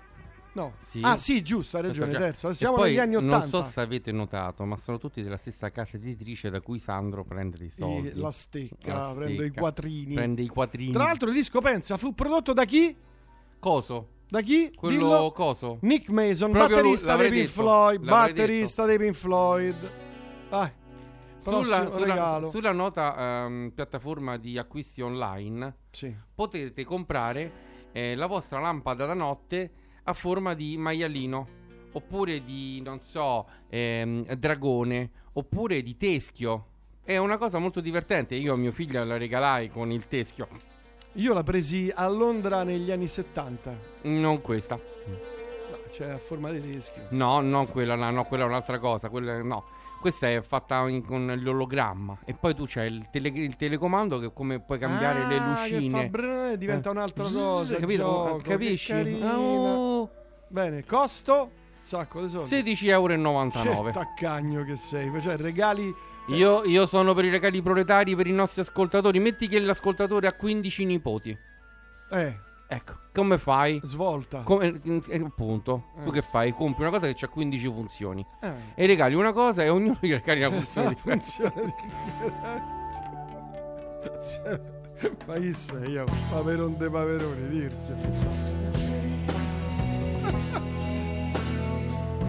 No. 0.54 0.74
Sì. 0.84 1.00
Ah 1.04 1.18
sì, 1.18 1.42
giusto, 1.42 1.78
hai 1.78 1.84
Questo 1.84 2.06
ragione, 2.06 2.24
terzo. 2.24 2.54
Siamo 2.54 2.76
poi 2.76 2.90
negli 2.90 3.00
anni 3.00 3.16
80. 3.16 3.38
Non 3.38 3.48
so 3.48 3.64
se 3.64 3.82
avete 3.82 4.12
notato, 4.12 4.64
ma 4.66 4.78
sono 4.78 4.98
tutti 5.00 5.24
della 5.24 5.38
stessa 5.38 5.72
casa 5.72 5.98
editrice 5.98 6.50
da 6.52 6.62
cui 6.62 6.78
Sandro 6.80 7.24
prende 7.24 7.64
i 7.66 7.70
soldi. 7.72 8.14
la 8.14 8.32
stecca, 8.32 8.96
La 8.96 9.14
prendo 9.16 9.42
i 9.44 9.48
stecca. 9.48 9.60
quattrini. 9.62 10.14
Prende 10.14 10.42
i 10.44 10.48
quattrini. 10.48 10.92
Tra 10.92 11.04
l'altro 11.06 11.30
il 11.30 11.34
disco 11.36 11.60
pensa 11.60 11.98
fu 11.98 12.14
prodotto 12.14 12.54
da 12.54 12.66
chi? 12.66 12.96
Coso? 13.60 14.08
Da 14.30 14.42
chi? 14.42 14.72
Quello 14.76 14.96
Dillo. 15.10 15.32
coso? 15.32 15.78
Nick 15.82 16.10
Mason, 16.10 16.52
Proprio 16.52 16.76
batterista 16.78 17.16
dei 17.16 17.30
Pink 17.32 17.48
Floyd, 17.48 18.04
batterista 18.04 18.86
dei 18.86 18.98
Pink 18.98 19.14
Floyd. 19.16 19.92
Vai. 20.50 20.72
Sulla, 21.40 21.90
sulla- 21.92 22.42
sulla 22.50 22.72
nota 22.72 23.44
ehm, 23.46 23.72
piattaforma 23.76 24.38
di 24.38 24.58
acquisti 24.58 25.02
online 25.02 25.76
Sì. 25.92 26.16
potete 26.34 26.86
comprare 26.86 27.52
eh, 27.92 28.16
la 28.16 28.28
vostra 28.28 28.60
lampada 28.62 29.06
da 29.06 29.14
notte 29.14 29.72
a 30.04 30.14
forma 30.14 30.54
di 30.54 30.78
maialino 30.78 31.62
oppure 31.94 32.44
di, 32.44 32.82
non 32.82 33.00
so, 33.02 33.48
ehm, 33.70 34.34
dragone 34.36 35.10
oppure 35.34 35.82
di 35.82 35.96
teschio. 35.98 36.68
È 37.04 37.18
una 37.18 37.38
cosa 37.38 37.60
molto 37.60 37.82
divertente. 37.82 38.36
Io 38.36 38.54
a 38.54 38.58
mio 38.58 38.72
figlio 38.72 39.04
la 39.04 39.18
regalai 39.18 39.70
con 39.70 39.92
il 39.92 40.08
teschio. 40.08 40.48
Io 41.14 41.34
l'ho 41.34 41.44
presi 41.44 41.92
a 41.94 42.08
Londra 42.08 42.64
negli 42.64 42.92
anni 42.92 43.08
70. 43.08 43.78
Non 44.04 44.42
questa. 44.42 44.76
No, 44.76 45.78
cioè 45.92 46.10
a 46.10 46.18
forma 46.18 46.52
di 46.52 46.62
teschio. 46.62 47.04
No, 47.10 47.42
non 47.42 47.68
quella, 47.68 47.96
no, 47.96 48.10
no, 48.10 48.24
quella 48.24 48.46
è 48.46 48.48
un'altra 48.48 48.80
cosa. 48.80 49.10
Quella, 49.10 49.42
no. 49.44 49.73
Questa 50.04 50.28
è 50.30 50.42
fatta 50.42 50.86
in- 50.90 51.06
con 51.06 51.34
l'ologramma. 51.42 52.18
E 52.26 52.34
poi 52.34 52.54
tu 52.54 52.66
c'hai 52.68 52.88
il, 52.94 53.08
tele- 53.10 53.30
il 53.30 53.56
telecomando 53.56 54.20
che 54.20 54.34
come 54.34 54.60
puoi 54.60 54.78
cambiare 54.78 55.26
le 55.28 55.38
Ah, 55.38 55.64
che 55.64 55.76
lucine. 55.76 56.10
brrr, 56.10 56.52
e 56.52 56.58
diventa 56.58 56.90
Eh. 56.90 56.92
un'altra 56.92 57.24
cosa. 57.24 57.78
capito? 57.78 58.04
gioco, 58.04 58.38
Capisci? 58.44 58.92
oh. 59.24 60.10
Bene, 60.50 60.84
costo? 60.84 61.52
Sacco 61.80 62.22
di 62.22 62.28
soldi. 62.28 62.48
16,99 62.50 63.66
euro. 63.66 63.84
Che 63.84 63.92
taccagno 63.94 64.64
che 64.66 64.76
sei. 64.76 65.10
Cioè, 65.22 65.38
regali. 65.38 65.94
Io, 66.28 66.64
io 66.66 66.86
sono 66.86 67.14
per 67.14 67.24
i 67.24 67.30
regali 67.30 67.62
proletari 67.62 68.14
per 68.14 68.28
i 68.28 68.34
nostri 68.34 68.60
ascoltatori. 68.60 69.20
Metti 69.20 69.48
che 69.48 69.60
l'ascoltatore 69.60 70.28
ha 70.28 70.34
15 70.34 70.84
nipoti. 70.86 71.38
Eh, 72.12 72.38
Ecco, 72.74 72.94
come 73.14 73.38
fai? 73.38 73.80
svolta. 73.84 74.40
Come, 74.42 74.82
eh, 75.10 75.22
appunto, 75.24 75.84
tu 76.04 76.10
Eh. 76.10 76.14
che 76.14 76.22
fai? 76.24 76.54
Compri 76.54 76.82
una 76.84 76.92
cosa 76.98 77.12
che 77.12 77.26
ha 77.26 77.30
15 77.30 77.66
funzioni. 77.66 78.26
Eh. 78.42 78.54
E 78.76 78.86
regali 78.88 79.14
una 79.16 79.32
cosa 79.32 79.64
e 79.64 79.70
ognuno 79.70 79.98
gli 80.02 80.12
regali 80.12 80.44
una 80.44 80.56
funzione 80.58 80.90
differente. 80.90 81.26
funzione 81.26 81.74
differente. 81.78 82.82
Ma 85.28 85.36
chi 85.36 85.52
sei 85.54 85.92
io? 85.92 86.06
Paperon 86.32 86.78
de 86.78 86.90
Paperoni, 86.90 87.48
dirti. 87.50 87.92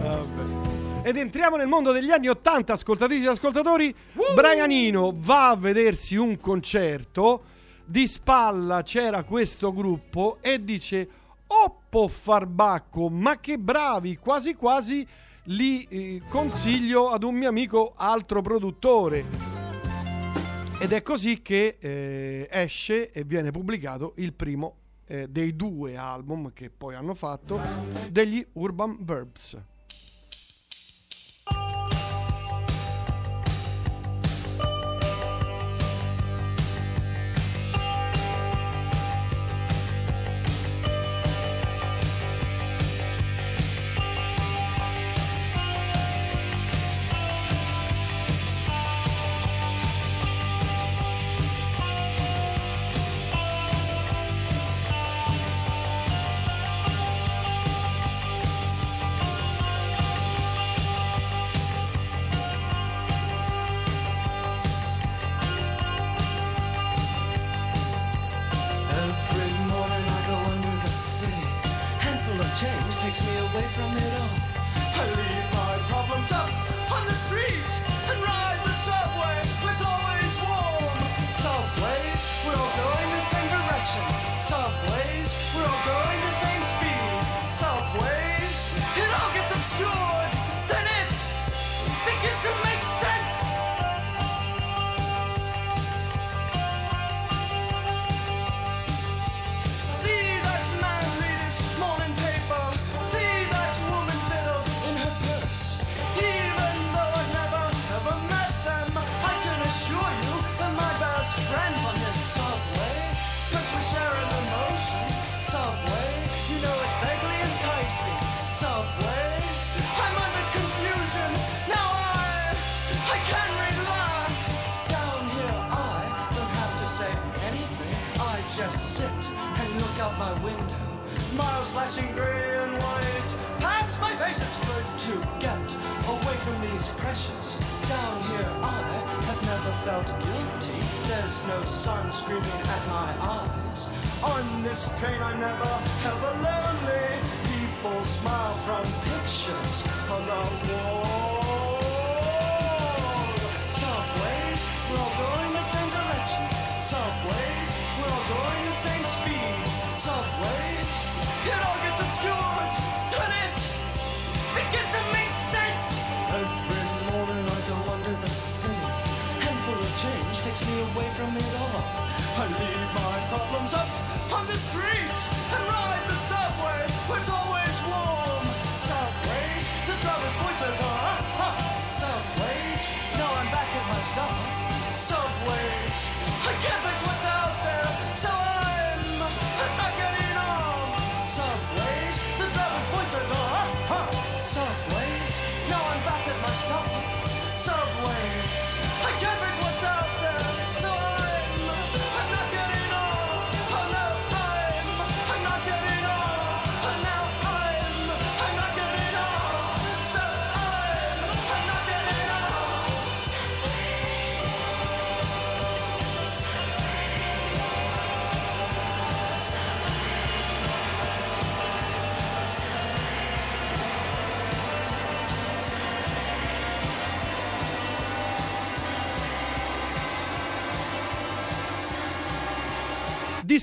Vabbè. 0.01 0.63
Ed 1.07 1.17
entriamo 1.17 1.55
nel 1.55 1.67
mondo 1.67 1.91
degli 1.91 2.09
anni 2.11 2.27
80, 2.27 2.73
ascoltatrici 2.73 3.25
e 3.25 3.29
ascoltatori. 3.29 3.95
Brianino 4.33 5.13
va 5.15 5.49
a 5.49 5.55
vedersi 5.55 6.15
un 6.15 6.37
concerto. 6.37 7.43
Di 7.87 8.07
spalla 8.07 8.81
c'era 8.81 9.23
questo 9.23 9.71
gruppo 9.71 10.39
e 10.41 10.63
dice: 10.63 11.07
Oppo 11.45 12.07
Farbacco, 12.07 13.09
ma 13.09 13.39
che 13.39 13.59
bravi! 13.59 14.17
Quasi 14.17 14.55
quasi 14.55 15.07
li 15.43 15.83
eh, 15.83 16.21
consiglio 16.27 17.11
ad 17.11 17.23
un 17.23 17.35
mio 17.35 17.47
amico 17.47 17.93
altro 17.95 18.41
produttore. 18.41 19.23
Ed 20.79 20.93
è 20.93 21.03
così 21.03 21.43
che 21.43 21.77
eh, 21.79 22.47
esce 22.49 23.11
e 23.11 23.23
viene 23.23 23.51
pubblicato 23.51 24.13
il 24.17 24.33
primo 24.33 24.77
eh, 25.05 25.27
dei 25.27 25.55
due 25.55 25.95
album 25.95 26.53
che 26.53 26.71
poi 26.71 26.95
hanno 26.95 27.13
fatto 27.13 27.61
degli 28.09 28.43
Urban 28.53 28.97
Verbs. 29.01 29.57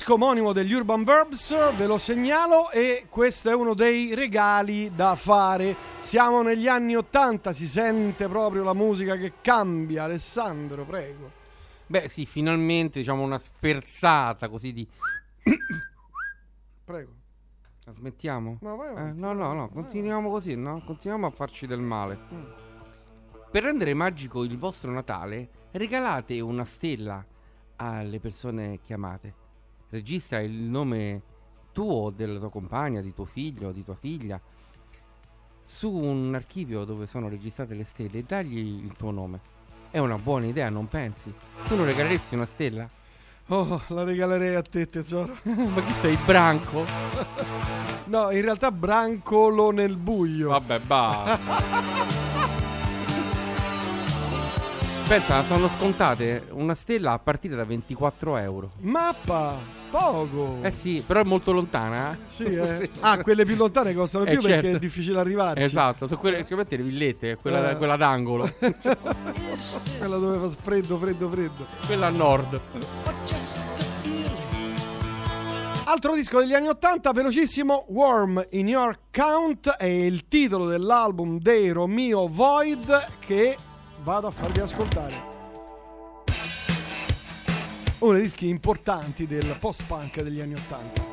Disco 0.03 0.14
omonimo 0.14 0.53
degli 0.53 0.72
Urban 0.72 1.05
Verbs, 1.05 1.76
ve 1.76 1.86
lo 1.86 1.96
segnalo 1.96 2.72
e 2.72 3.07
questo 3.09 3.50
è 3.50 3.55
uno 3.55 3.72
dei 3.72 4.16
regali 4.16 4.90
da 4.92 5.14
fare. 5.14 5.76
Siamo 6.00 6.42
negli 6.42 6.66
anni 6.66 6.96
80, 6.96 7.53
si 7.53 7.68
sente 7.68 8.26
proprio 8.26 8.64
la 8.64 8.74
musica 8.74 9.14
che 9.14 9.34
cambia. 9.40 10.03
Alessandro, 10.03 10.84
prego. 10.84 11.30
Beh, 11.86 12.09
sì, 12.09 12.26
finalmente 12.26 12.98
diciamo 12.98 13.22
una 13.22 13.38
sferzata 13.38 14.48
così 14.48 14.72
di. 14.72 14.88
Prego. 16.84 17.12
La 17.84 17.92
Smettiamo? 17.92 18.59
No, 18.61 18.74
vai 18.74 18.88
Eh, 18.88 18.90
avanti. 18.90 19.20
no, 19.20 19.32
no, 19.32 19.53
no, 19.53 19.68
continuiamo 19.68 20.30
così, 20.30 20.57
no? 20.57 20.82
Continuiamo 20.84 21.28
a 21.28 21.30
farci 21.30 21.68
del 21.68 21.80
male. 21.80 22.18
Mm. 22.34 22.42
Per 23.53 23.62
rendere 23.62 23.94
magico 23.94 24.42
il 24.42 24.59
vostro 24.59 24.90
Natale, 24.90 25.48
regalate 25.70 26.40
una 26.40 26.64
stella 26.64 27.24
alle 27.76 28.18
persone 28.18 28.80
chiamate. 28.82 29.34
Registra 29.93 30.40
il 30.40 30.53
nome 30.53 31.20
tuo, 31.70 32.09
della 32.09 32.38
tua 32.38 32.49
compagna, 32.49 33.03
di 33.03 33.12
tuo 33.12 33.26
figlio, 33.26 33.72
di 33.72 33.84
tua 33.84 33.95
figlia, 33.95 34.40
su 35.62 35.93
un 35.93 36.34
archivio 36.34 36.84
dove 36.84 37.07
sono 37.07 37.28
registrate 37.28 37.74
le 37.74 37.84
stelle 37.84 38.20
e 38.20 38.24
dagli 38.26 38.57
il 38.57 38.95
tuo 38.97 39.11
nome. 39.11 39.40
È 39.90 39.99
una 39.99 40.16
buona 40.16 40.47
idea, 40.47 40.70
non 40.70 40.88
pensi? 40.88 41.30
Tu 41.66 41.76
non 41.76 41.84
regaleresti 41.84 42.34
una 42.34 42.47
stella? 42.47 42.88
Oh, 43.49 43.82
la 43.88 44.03
regalerei 44.03 44.55
a 44.55 44.62
te, 44.62 44.88
tesoro. 44.88 45.36
Ma 45.45 45.82
chi 45.82 45.93
sei, 45.93 46.16
Branco? 46.24 46.84
No, 48.05 48.30
in 48.30 48.43
realtà 48.43 48.72
brancolo 48.72 49.70
nel 49.70 49.97
buio. 49.97 50.49
Vabbè, 50.49 50.80
basta. 50.80 52.20
Pensa, 55.12 55.42
sono 55.44 55.68
scontate 55.68 56.46
una 56.52 56.74
stella 56.74 57.12
a 57.12 57.18
partire 57.18 57.54
da 57.54 57.64
24 57.66 58.38
euro. 58.38 58.70
Mappa, 58.78 59.58
poco. 59.90 60.60
Eh 60.62 60.70
sì, 60.70 61.04
però 61.06 61.20
è 61.20 61.24
molto 61.24 61.52
lontana. 61.52 62.12
eh. 62.12 62.16
Sì, 62.28 62.44
eh. 62.56 62.88
Ah, 63.00 63.18
quelle 63.20 63.44
più 63.44 63.56
lontane 63.56 63.92
costano 63.92 64.24
Eh, 64.24 64.30
più 64.30 64.40
perché 64.40 64.62
certo. 64.62 64.76
è 64.76 64.80
difficile 64.80 65.18
arrivarci. 65.20 65.62
Esatto, 65.64 66.06
sono 66.06 66.18
quelle, 66.18 66.38
sicuramente 66.38 66.78
le 66.78 66.82
villette, 66.84 67.36
quella, 67.36 67.72
Eh. 67.72 67.76
quella 67.76 67.96
d'angolo, 67.96 68.50
Quella 69.98 70.16
dove 70.16 70.48
fa 70.48 70.56
freddo, 70.62 70.96
freddo, 70.96 71.28
freddo. 71.28 71.66
quella 71.84 72.06
a 72.06 72.10
nord. 72.10 72.60
Altro 75.84 76.14
disco 76.14 76.38
degli 76.40 76.54
anni 76.54 76.68
80, 76.68 77.12
velocissimo, 77.12 77.84
Worm 77.88 78.42
in 78.52 78.68
Your 78.68 78.98
Count 79.10 79.68
è 79.76 79.84
il 79.84 80.26
titolo 80.26 80.64
dell'album 80.66 81.38
dei 81.38 81.68
Romeo 81.70 82.28
Void 82.28 83.04
che 83.18 83.56
vado 84.03 84.26
a 84.26 84.30
farvi 84.30 84.61
ascoltare. 84.61 85.30
Uno 88.01 88.12
dei 88.12 88.22
dischi 88.22 88.48
importanti 88.48 89.27
del 89.27 89.56
post-punk 89.60 90.22
degli 90.22 90.40
anni 90.40 90.55
80. 90.55 91.11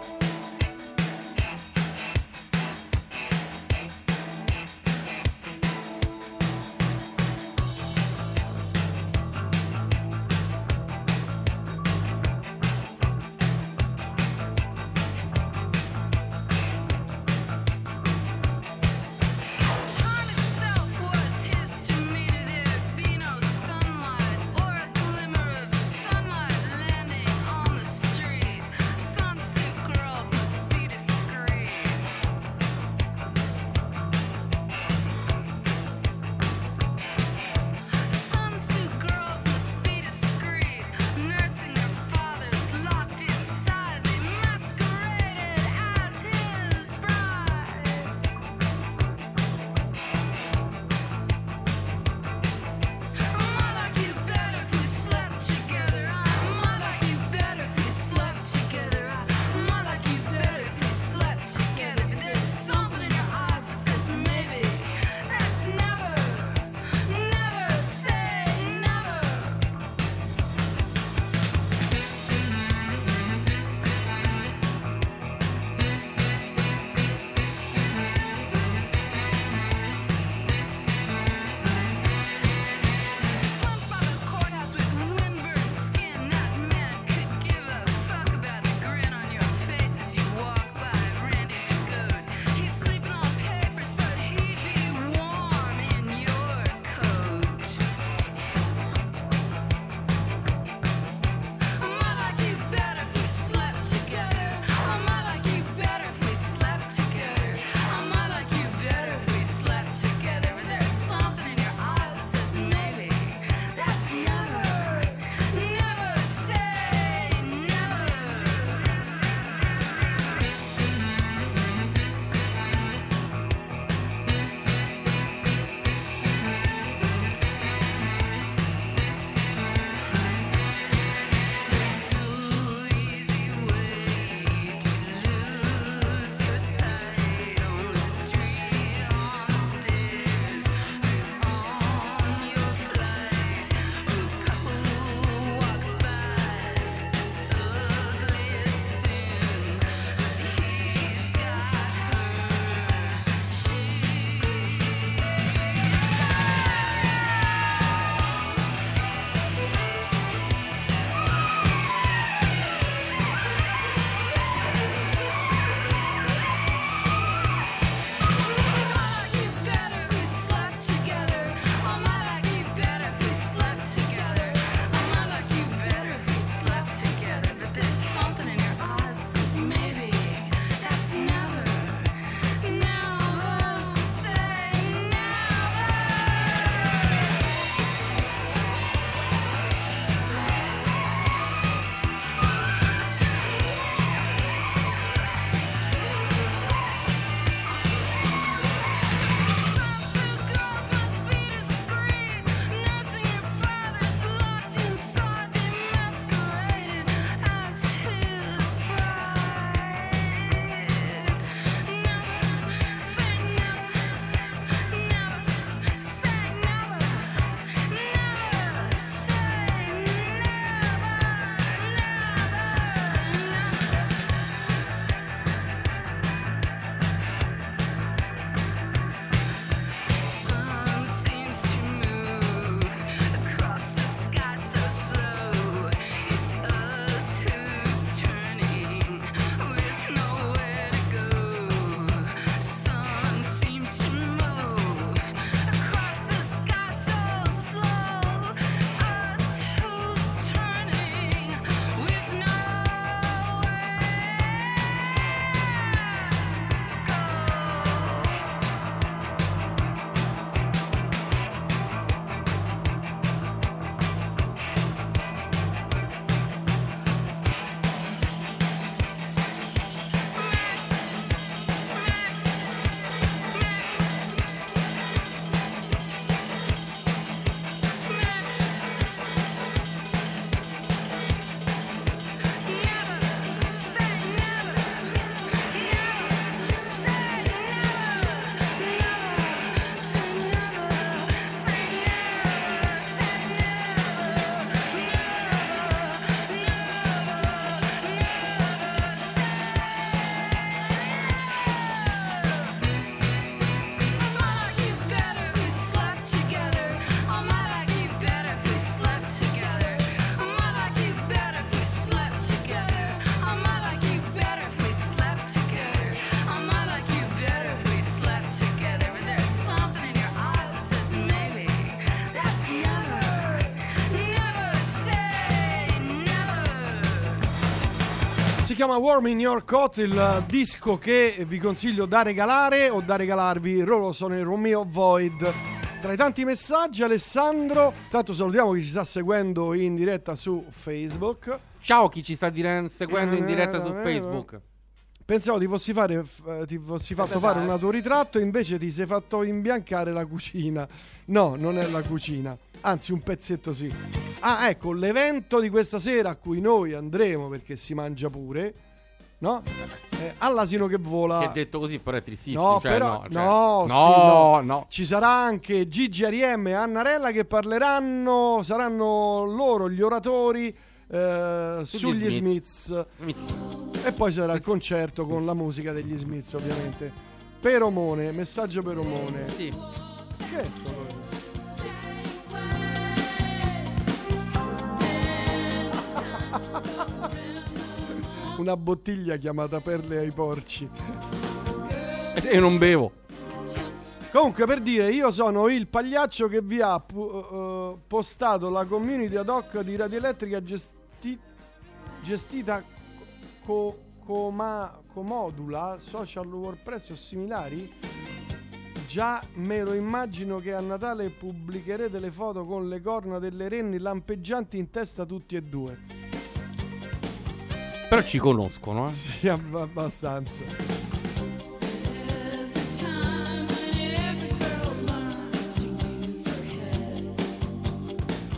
Chiama 328.80 328.96
Warm 328.96 329.28
in 329.28 329.40
Your 329.42 329.66
Coat, 329.66 329.98
il 329.98 330.46
disco 330.48 330.98
che 330.98 331.44
vi 331.46 331.60
consiglio 331.60 332.06
da 332.06 332.22
regalare 332.22 332.90
o 332.90 333.02
da 333.02 333.18
regalarvi. 333.18 333.84
Loro 333.84 334.14
sono 334.14 334.36
il 334.38 334.46
Romeo 334.46 334.86
Void. 334.88 335.54
Tra 336.00 336.14
i 336.14 336.16
tanti 336.16 336.46
messaggi, 336.46 337.04
Alessandro, 337.04 337.92
tanto 338.10 338.34
salutiamo 338.34 338.72
chi 338.72 338.82
ci 338.86 338.92
sta 338.92 339.04
seguendo 339.04 339.74
in 339.74 339.96
diretta 339.96 340.38
su 340.38 340.66
Facebook. 340.70 341.60
Ciao 341.82 342.08
chi 342.08 342.24
ci 342.24 342.38
sta 342.38 342.50
dire- 342.50 342.88
seguendo 342.88 343.36
in 343.36 343.44
Eh, 343.44 343.48
diretta 343.48 343.84
su 343.84 343.92
eh, 343.92 344.02
Facebook. 344.02 344.62
Pensavo 345.26 345.60
ti 345.60 345.68
fossi, 345.68 345.92
fare, 345.92 346.24
f- 346.24 346.66
ti 346.66 346.78
fossi 346.80 347.14
fatto 347.16 347.38
fare 347.40 347.60
un 347.60 347.70
autoritratto, 347.70 348.40
invece 348.40 348.80
ti 348.80 348.90
sei 348.92 349.06
fatto 349.06 349.44
imbiancare 349.44 350.14
la 350.14 350.26
cucina. 350.26 350.88
No, 351.26 351.56
non 351.58 351.78
è 351.78 351.86
la 351.90 352.02
cucina, 352.02 352.58
anzi 352.82 353.12
un 353.12 353.22
pezzetto 353.22 353.74
sì. 353.74 353.92
Ah, 354.42 354.70
ecco, 354.70 354.94
l'evento 354.94 355.60
di 355.60 355.70
questa 355.70 356.00
sera 356.00 356.30
a 356.30 356.36
cui 356.36 356.62
noi 356.62 356.94
andremo 356.94 357.50
perché 357.50 357.76
si 357.76 357.94
mangia 357.94 358.30
pure, 358.30 358.74
no? 359.40 359.62
Eh, 360.22 360.36
all'asino 360.40 360.88
che 360.88 360.98
vola. 360.98 361.40
Che 361.40 361.52
detto 361.54 361.80
così 361.80 362.00
però 362.00 362.18
è 362.18 362.24
tristissimo. 362.24 362.74
No, 362.74 362.80
cioè, 362.80 362.92
però, 362.92 363.08
no, 363.08 363.22
cioè- 363.30 363.32
no, 363.32 363.86
sì, 363.88 363.94
no, 363.94 364.60
no. 364.62 364.86
Ci 364.90 365.06
sarà 365.06 365.30
anche 365.30 365.88
Gigi 365.88 366.24
Ariem 366.24 366.68
e 366.68 366.74
Annarella 366.74 367.32
che 367.32 367.46
parleranno, 367.46 368.62
saranno 368.64 369.44
loro 369.46 369.90
gli 369.90 370.02
oratori 370.02 370.76
eh, 371.12 371.80
Sugli 371.84 372.00
sugli 372.00 372.32
Smiths. 372.32 373.06
Smiths. 373.20 374.06
E 374.06 374.12
poi 374.14 374.32
sarà 374.32 374.54
il 374.54 374.62
concerto 374.62 375.26
con 375.26 375.46
la 375.46 375.54
musica 375.54 375.92
degli 375.92 376.18
Smiths, 376.18 376.54
ovviamente. 376.54 377.12
Peromone, 377.60 378.32
messaggio 378.32 378.82
Peromone. 378.82 379.46
Sì. 379.50 379.74
Che 380.38 380.62
è 380.62 380.66
sto? 380.66 381.39
Una 388.58 388.76
bottiglia 388.76 389.38
chiamata 389.38 389.80
Perle 389.80 390.20
ai 390.20 390.32
porci. 390.32 390.90
E 392.44 392.60
non 392.60 392.78
bevo. 392.78 393.14
Comunque, 394.32 394.66
per 394.68 394.82
dire, 394.82 395.12
io 395.12 395.32
sono 395.32 395.68
il 395.70 395.88
pagliaccio 395.88 396.48
che 396.48 396.62
vi 396.62 396.82
ha 396.82 397.00
pu- 397.00 397.46
eh, 397.52 397.96
postato 398.06 398.70
la 398.70 398.86
community 398.86 399.36
ad 399.36 399.50
hoc 399.50 399.80
di 399.82 399.96
Radio 399.96 400.20
Elettrica 400.20 400.62
gesti- 400.62 401.40
gestita 402.22 402.84
co- 403.66 403.98
coma- 404.24 405.02
comodula, 405.12 405.96
social 406.00 406.46
WordPress 406.46 407.10
o 407.10 407.16
similari. 407.16 407.92
Già 409.10 409.42
me 409.56 409.82
lo 409.82 409.96
immagino 409.96 410.60
che 410.60 410.72
a 410.72 410.82
Natale 410.82 411.32
pubblicherete 411.32 412.20
le 412.20 412.30
foto 412.30 412.64
con 412.64 412.88
le 412.88 413.02
corna 413.02 413.40
delle 413.40 413.68
renni 413.68 413.98
lampeggianti 413.98 414.78
in 414.78 414.92
testa 414.92 415.26
tutti 415.26 415.56
e 415.56 415.64
due. 415.64 415.98
Però 418.08 418.22
ci 418.22 418.38
conoscono, 418.38 419.10
eh. 419.10 419.12
Sì, 419.14 419.48
ab- 419.48 419.74
abbastanza. 419.74 420.62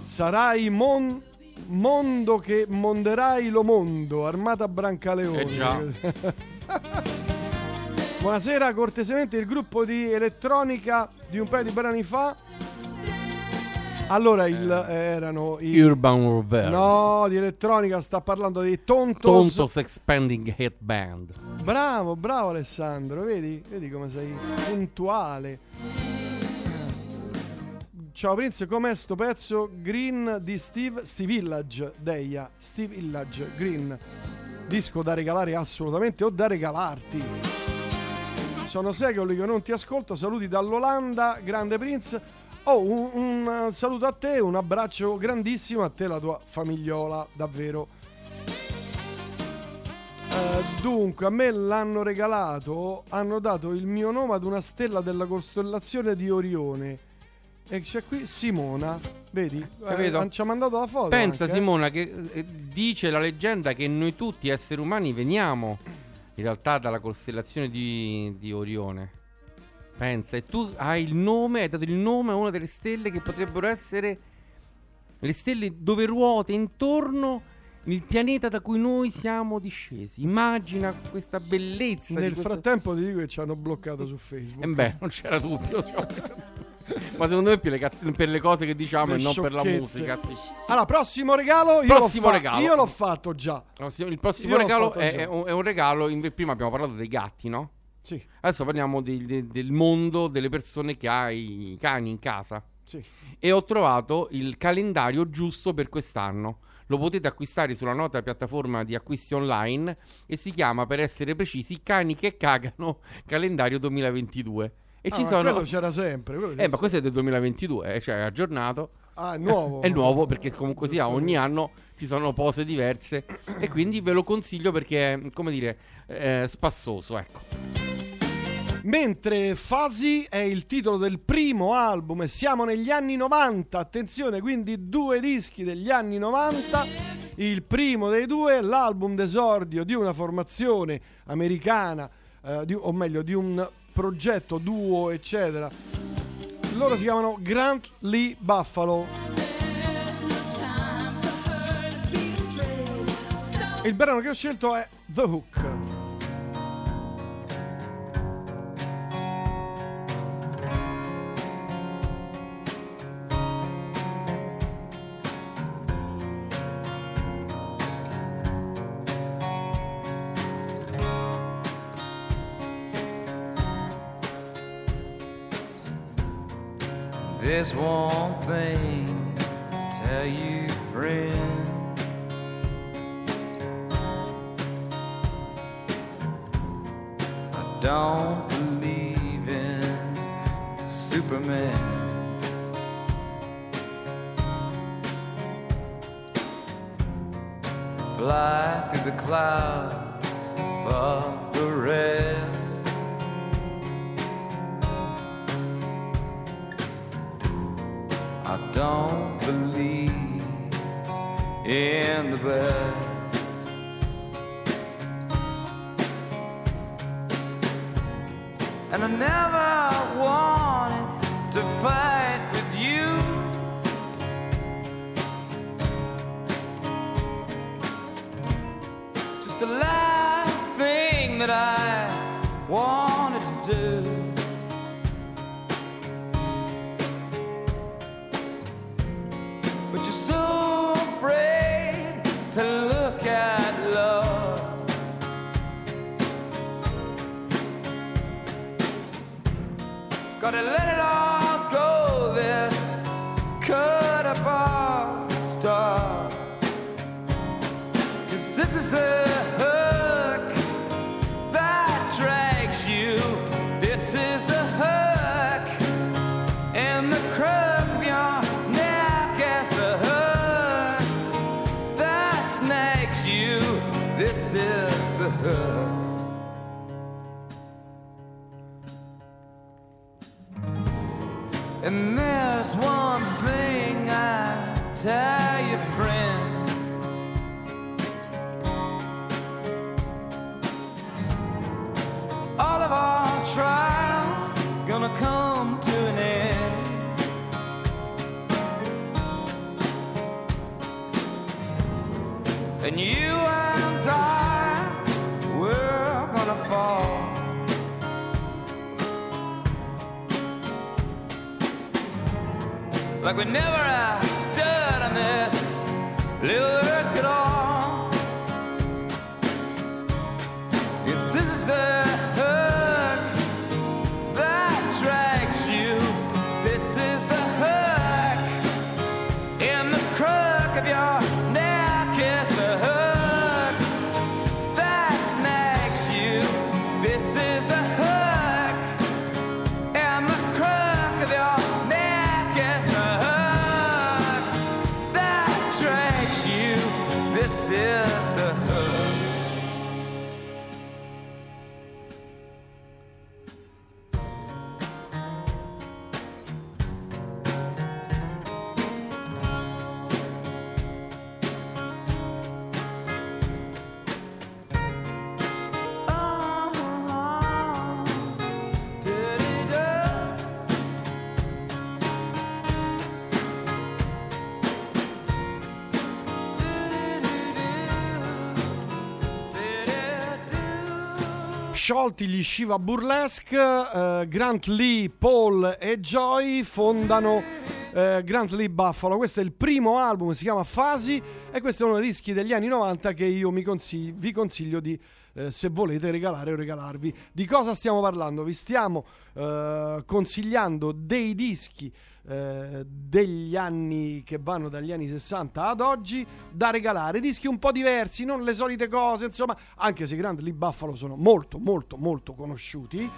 Sarai 0.04 0.70
mon- 0.70 1.22
mondo 1.68 2.38
che 2.40 2.66
monderai 2.68 3.48
lo 3.48 3.64
mondo, 3.64 4.28
armata 4.28 4.68
Brancaleone. 4.68 5.42
Eh 5.42 5.46
già. 5.46 7.30
Buonasera, 8.22 8.72
cortesemente 8.76 9.36
il 9.38 9.48
gruppo 9.48 9.84
di 9.84 10.12
elettronica 10.12 11.10
di 11.28 11.40
un 11.40 11.48
paio 11.48 11.64
di 11.64 11.72
brani 11.72 12.04
fa. 12.04 12.36
Allora 14.10 14.48
il, 14.48 14.70
erano 14.88 15.58
i 15.60 15.80
Urban 15.80 16.30
Reverse. 16.30 16.70
No, 16.70 17.26
di 17.28 17.38
elettronica 17.38 18.00
sta 18.00 18.22
parlando 18.22 18.62
dei 18.62 18.84
Tontos. 18.84 19.56
Tontos 19.56 19.76
Expanding 19.78 20.54
Headband. 20.56 21.34
Bravo, 21.64 22.16
bravo 22.16 22.50
Alessandro, 22.50 23.24
vedi? 23.24 23.60
Vedi 23.68 23.90
come 23.90 24.08
sei 24.12 24.38
puntuale. 24.70 25.60
Ciao 28.12 28.36
Prince, 28.36 28.68
com'è 28.68 28.94
sto 28.94 29.16
pezzo 29.16 29.68
Green 29.74 30.38
di 30.44 30.60
Steve 30.60 31.06
Steve 31.06 31.34
Village, 31.34 31.94
Deia, 31.98 32.48
Steve 32.56 32.94
Village, 32.94 33.50
Green. 33.58 33.98
Disco 34.68 35.02
da 35.02 35.16
regalare 35.16 35.56
assolutamente 35.56 36.24
o 36.24 36.30
da 36.30 36.46
regalarti. 36.46 37.71
Sono 38.72 38.94
secoli 38.94 39.36
che 39.36 39.46
non 39.46 39.62
ti 39.62 39.74
ascolto, 39.74 40.16
saluti 40.16 40.48
dall'Olanda, 40.48 41.42
grande 41.44 41.78
Prince. 41.78 42.22
Oh, 42.64 42.80
un, 42.80 43.10
un, 43.12 43.66
eh, 43.68 43.72
saluto 43.74 44.06
a 44.06 44.14
te, 44.14 44.40
un 44.40 44.56
abbraccio 44.56 45.18
grandissimo 45.18 45.84
a 45.84 45.90
te 45.90 46.06
e 46.06 46.08
la 46.08 46.22
tua 46.22 46.40
famigliola, 46.42 47.28
davvero. 47.34 47.90
Eh, 50.30 50.64
dunque, 50.82 51.26
a 51.26 51.30
me 51.30 51.52
l'hanno 51.52 52.02
regalato, 52.02 53.04
hanno 53.10 53.40
dato 53.40 53.72
il 53.72 53.86
mio 53.86 54.10
nome 54.10 54.36
ad 54.36 54.46
una 54.46 54.62
stella 54.62 55.02
della 55.02 55.26
costellazione 55.26 56.16
di 56.16 56.30
Orione. 56.30 56.98
E 57.68 57.82
c'è 57.82 58.06
qui 58.06 58.26
Simona, 58.26 58.98
vedi? 59.32 59.68
Eh, 59.86 60.28
ci 60.30 60.40
ha 60.40 60.46
mandato 60.46 60.80
la 60.80 60.88
foto. 60.88 61.10
Pensa 61.10 61.44
anche, 61.44 61.56
eh. 61.56 61.60
Simona 61.60 61.90
che 61.90 62.14
eh, 62.32 62.46
dice 62.46 63.10
la 63.10 63.20
leggenda 63.20 63.74
che 63.74 63.90
noi 63.90 64.16
tutti 64.16 64.48
esseri 64.48 64.80
umani 64.80 65.12
veniamo 65.12 65.78
in 66.42 66.48
realtà 66.48 66.80
dalla 66.80 67.00
costellazione 67.00 67.70
di, 67.70 68.36
di 68.38 68.52
Orione. 68.52 69.20
Pensa, 69.98 70.36
e 70.38 70.46
tu 70.46 70.74
hai 70.78 71.04
il 71.04 71.14
nome, 71.14 71.62
hai 71.62 71.70
dato 71.70 71.84
il 71.84 71.92
nome 71.94 72.32
a 72.32 72.36
una 72.36 72.50
delle 72.50 72.66
stelle 72.66 73.12
che 73.12 73.22
potrebbero 73.22 73.68
essere 73.68 74.20
le 75.20 75.34
stelle 75.34 75.72
dove 75.78 76.06
ruota 76.06 76.52
intorno 76.52 77.44
il 77.84 78.02
pianeta 78.02 78.48
da 78.50 78.60
cui 78.62 78.80
noi 78.80 79.12
siamo 79.12 79.60
discesi. 79.60 80.24
Immagina 80.24 80.94
questa 81.12 81.40
bellezza. 81.40 82.16
Nel 82.16 82.30
di 82.30 82.34
questa- 82.34 82.50
frattempo 82.54 82.96
ti 82.96 83.06
dico 83.06 83.20
che 83.20 83.28
ci 83.28 83.40
hanno 83.40 83.56
bloccato 83.56 84.08
su 84.08 84.18
Facebook. 84.18 84.64
Eh 84.64 84.68
beh, 84.68 84.96
non 85.00 85.10
c'era 85.10 85.38
dubbio. 85.38 85.84
Ma 87.18 87.28
secondo 87.28 87.50
me 87.50 87.58
per 87.58 87.72
le, 87.72 87.78
cazz- 87.80 88.12
per 88.16 88.30
le 88.30 88.40
cose 88.40 88.66
che 88.66 88.76
diciamo 88.76 89.14
Le 89.14 89.20
e 89.20 89.24
non 89.24 89.34
per 89.34 89.54
la 89.54 89.64
musica. 89.64 90.18
sì. 90.18 90.34
Allora, 90.68 90.86
prossimo 90.86 91.36
regalo. 91.36 91.82
Io 91.82 91.88
Prossimo 91.88 92.26
l'ho 92.28 92.32
fa- 92.32 92.38
regalo. 92.38 92.62
Io 92.62 92.76
l'ho 92.76 92.86
fatto 92.86 93.36
già. 93.36 93.64
Il 93.98 94.20
prossimo 94.20 94.52
Io 94.54 94.58
regalo 94.58 94.94
è, 94.94 95.16
è 95.16 95.26
un, 95.26 95.44
è 95.46 95.52
un 95.52 95.62
regalo. 95.62 96.08
in- 96.10 96.32
prima 96.34 96.52
abbiamo 96.54 96.72
parlato 96.72 96.94
dei 96.94 97.08
gatti, 97.08 97.50
no? 97.50 97.72
Sì. 98.02 98.22
Adesso 98.42 98.66
parliamo 98.66 99.02
di- 99.02 99.26
de- 99.26 99.48
del 99.48 99.72
mondo 99.72 100.28
delle 100.28 100.50
persone 100.50 100.98
che 100.98 101.08
ha 101.08 101.30
i 101.30 101.78
cani 101.80 102.10
in 102.10 102.20
casa. 102.20 102.64
Sì. 102.84 103.04
E 103.40 103.52
ho 103.52 103.64
trovato 103.64 104.28
il 104.32 104.58
calendario 104.58 105.30
giusto 105.30 105.74
per 105.74 105.88
quest'anno. 105.90 106.60
Lo 106.88 106.98
potete 106.98 107.28
acquistare 107.28 107.74
sulla 107.74 107.94
nota 107.94 108.22
piattaforma 108.22 108.84
di 108.84 108.96
acquisti 108.96 109.34
online 109.34 109.98
e 110.26 110.36
si 110.36 110.52
chiama, 110.52 110.86
per 110.86 111.00
essere 111.00 111.36
precisi, 111.36 111.82
Cani 111.82 112.16
che 112.16 112.36
cagano 112.36 113.00
calendario 113.26 113.80
2022. 113.80 114.74
E 115.02 115.10
Ah, 115.12 115.16
ci 115.16 115.26
sono. 115.26 115.42
quello 115.42 115.62
c'era 115.66 115.90
sempre. 115.92 116.38
quello 116.38 116.62
Eh, 116.62 116.68
ma 116.68 116.78
questo 116.78 116.98
è 116.98 117.02
del 117.02 117.12
2022, 117.12 117.96
eh, 117.96 118.00
cioè 118.02 118.16
è 118.18 118.22
aggiornato. 118.22 118.92
Ah, 119.16 119.34
è 119.34 119.38
nuovo. 119.38 119.82
È 119.84 119.90
nuovo 119.90 120.26
perché 120.26 120.52
comunque 120.52 120.88
sia 120.88 121.08
ogni 121.10 121.36
anno 121.36 121.72
ci 121.98 122.06
sono 122.08 122.34
pose 122.34 122.64
diverse 122.66 123.26
e 123.60 123.68
quindi 123.70 124.00
ve 124.02 124.12
lo 124.12 124.24
consiglio 124.24 124.72
perché 124.72 125.14
è, 125.14 125.20
come 125.34 125.52
dire, 125.52 125.78
eh, 126.08 126.46
spassoso, 126.48 127.18
ecco. 127.18 127.40
Mentre 128.84 129.54
Fuzzy 129.54 130.26
è 130.28 130.38
il 130.38 130.66
titolo 130.66 130.98
del 130.98 131.20
primo 131.20 131.74
album 131.76 132.24
e 132.24 132.28
siamo 132.28 132.64
negli 132.66 132.90
anni 132.90 133.16
90, 133.16 133.78
attenzione, 133.78 134.42
quindi 134.42 134.90
due 134.90 135.20
dischi 135.20 135.64
degli 135.64 135.92
anni 135.92 136.18
90. 136.18 136.86
Il 137.36 137.62
primo 137.64 138.10
dei 138.10 138.26
due 138.26 138.58
è 138.58 138.62
l'album 138.62 139.16
d'esordio 139.16 139.84
di 139.84 139.94
una 139.94 140.14
formazione 140.14 141.00
americana, 141.26 142.10
eh, 142.44 142.66
di- 142.66 142.74
o 142.74 142.92
meglio 142.92 143.22
di 143.22 143.34
un 143.34 143.68
progetto 143.92 144.58
duo, 144.58 145.12
eccetera. 145.12 145.70
Loro 146.78 146.96
si 146.96 147.04
chiamano 147.04 147.38
Grant 147.40 147.92
Lee 148.00 148.36
Buffalo. 148.40 149.06
Il 153.84 153.94
brano 153.94 154.20
che 154.20 154.30
ho 154.30 154.34
scelto 154.34 154.76
è 154.76 154.88
The 155.06 155.22
Hook. 155.22 156.01
There's 177.62 177.76
one 177.76 178.34
thing 178.48 179.36
to 179.70 180.02
tell 180.04 180.26
you, 180.26 180.68
friend. 180.92 182.00
I 187.54 187.80
don't 187.80 188.50
believe 188.50 189.48
in 189.48 190.90
Superman. 190.90 191.72
Fly 198.18 198.90
through 198.92 199.12
the 199.12 199.18
clouds 199.20 200.56
of 200.88 201.54
the 201.54 201.68
rest. 201.68 202.31
Don't 208.82 209.38
believe 209.42 210.10
in 211.68 212.32
the 212.32 212.38
best. 212.38 213.70
And 218.92 219.04
I 219.04 219.10
never 219.30 219.72
wanted 220.24 221.06
to 221.52 221.62
fight 221.84 222.21
tell 285.02 285.60
you, 285.66 285.78
friend. 285.98 286.70
All 292.60 292.82
of 292.88 292.92
our 292.92 293.46
trials 293.46 294.48
gonna 294.88 295.10
come 295.18 295.80
to 295.80 295.98
an 296.12 296.18
end. 296.20 297.20
And 302.84 303.00
you 303.00 303.34
and 303.66 304.06
I, 304.06 304.86
we're 305.58 306.28
gonna 306.36 306.64
fall. 306.66 307.21
Like 313.22 313.38
we 313.38 313.46
never 313.46 314.26
stood 314.26 315.02
on 315.08 315.14
this 315.14 315.86
little 316.42 316.68
earth 316.68 317.18
at 317.18 317.26
all. 317.26 318.10
Yes, 321.06 321.34
this 321.34 321.54
is 321.54 321.66
the 321.68 322.11
Sciolti 381.82 382.28
gli 382.28 382.44
Shiva 382.44 382.78
Burlesque, 382.78 383.58
eh, 383.58 384.28
Grant 384.28 384.68
Lee, 384.68 385.10
Paul 385.10 385.78
e 385.80 386.00
Joy 386.00 386.62
fondano 386.62 387.42
eh, 387.92 388.22
Grant 388.24 388.52
Lee 388.52 388.70
Buffalo. 388.70 389.18
Questo 389.18 389.40
è 389.40 389.44
il 389.44 389.52
primo 389.52 389.98
album, 389.98 390.34
si 390.34 390.44
chiama 390.44 390.64
Fasi 390.64 391.20
e 391.52 391.60
questo 391.60 391.84
è 391.84 391.88
uno 391.88 391.98
dei 391.98 392.06
dischi 392.06 392.34
degli 392.34 392.54
anni 392.54 392.68
90 392.68 393.14
che 393.14 393.26
io 393.26 393.50
mi 393.50 393.64
consigli- 393.64 394.14
vi 394.14 394.32
consiglio 394.32 394.80
di, 394.80 394.98
eh, 395.34 395.52
se 395.52 395.70
volete, 395.70 396.12
regalare 396.12 396.54
o 396.54 396.56
regalarvi. 396.56 397.12
Di 397.32 397.46
cosa 397.48 397.74
stiamo 397.74 398.00
parlando? 398.00 398.44
Vi 398.44 398.54
stiamo 398.54 399.04
eh, 399.34 400.04
consigliando 400.06 400.92
dei 400.92 401.34
dischi 401.34 401.92
eh, 402.28 402.86
degli 402.86 403.56
anni 403.58 404.22
che 404.24 404.38
vanno 404.40 404.70
dagli 404.70 404.92
anni 404.92 405.10
60 405.10 405.68
ad 405.70 405.82
oggi 405.82 406.26
da 406.52 406.70
regalare 406.70 407.20
dischi 407.20 407.48
un 407.48 407.58
po' 407.58 407.72
diversi 407.72 408.26
non 408.26 408.44
le 408.44 408.54
solite 408.54 408.88
cose 408.88 409.26
insomma 409.26 409.58
anche 409.78 410.06
se 410.06 410.14
i 410.14 410.18
Grandi 410.18 410.44
Lee 410.44 410.54
Buffalo 410.54 410.96
sono 410.96 411.16
molto 411.16 411.58
molto 411.58 411.98
molto 411.98 412.34
conosciuti 412.34 413.10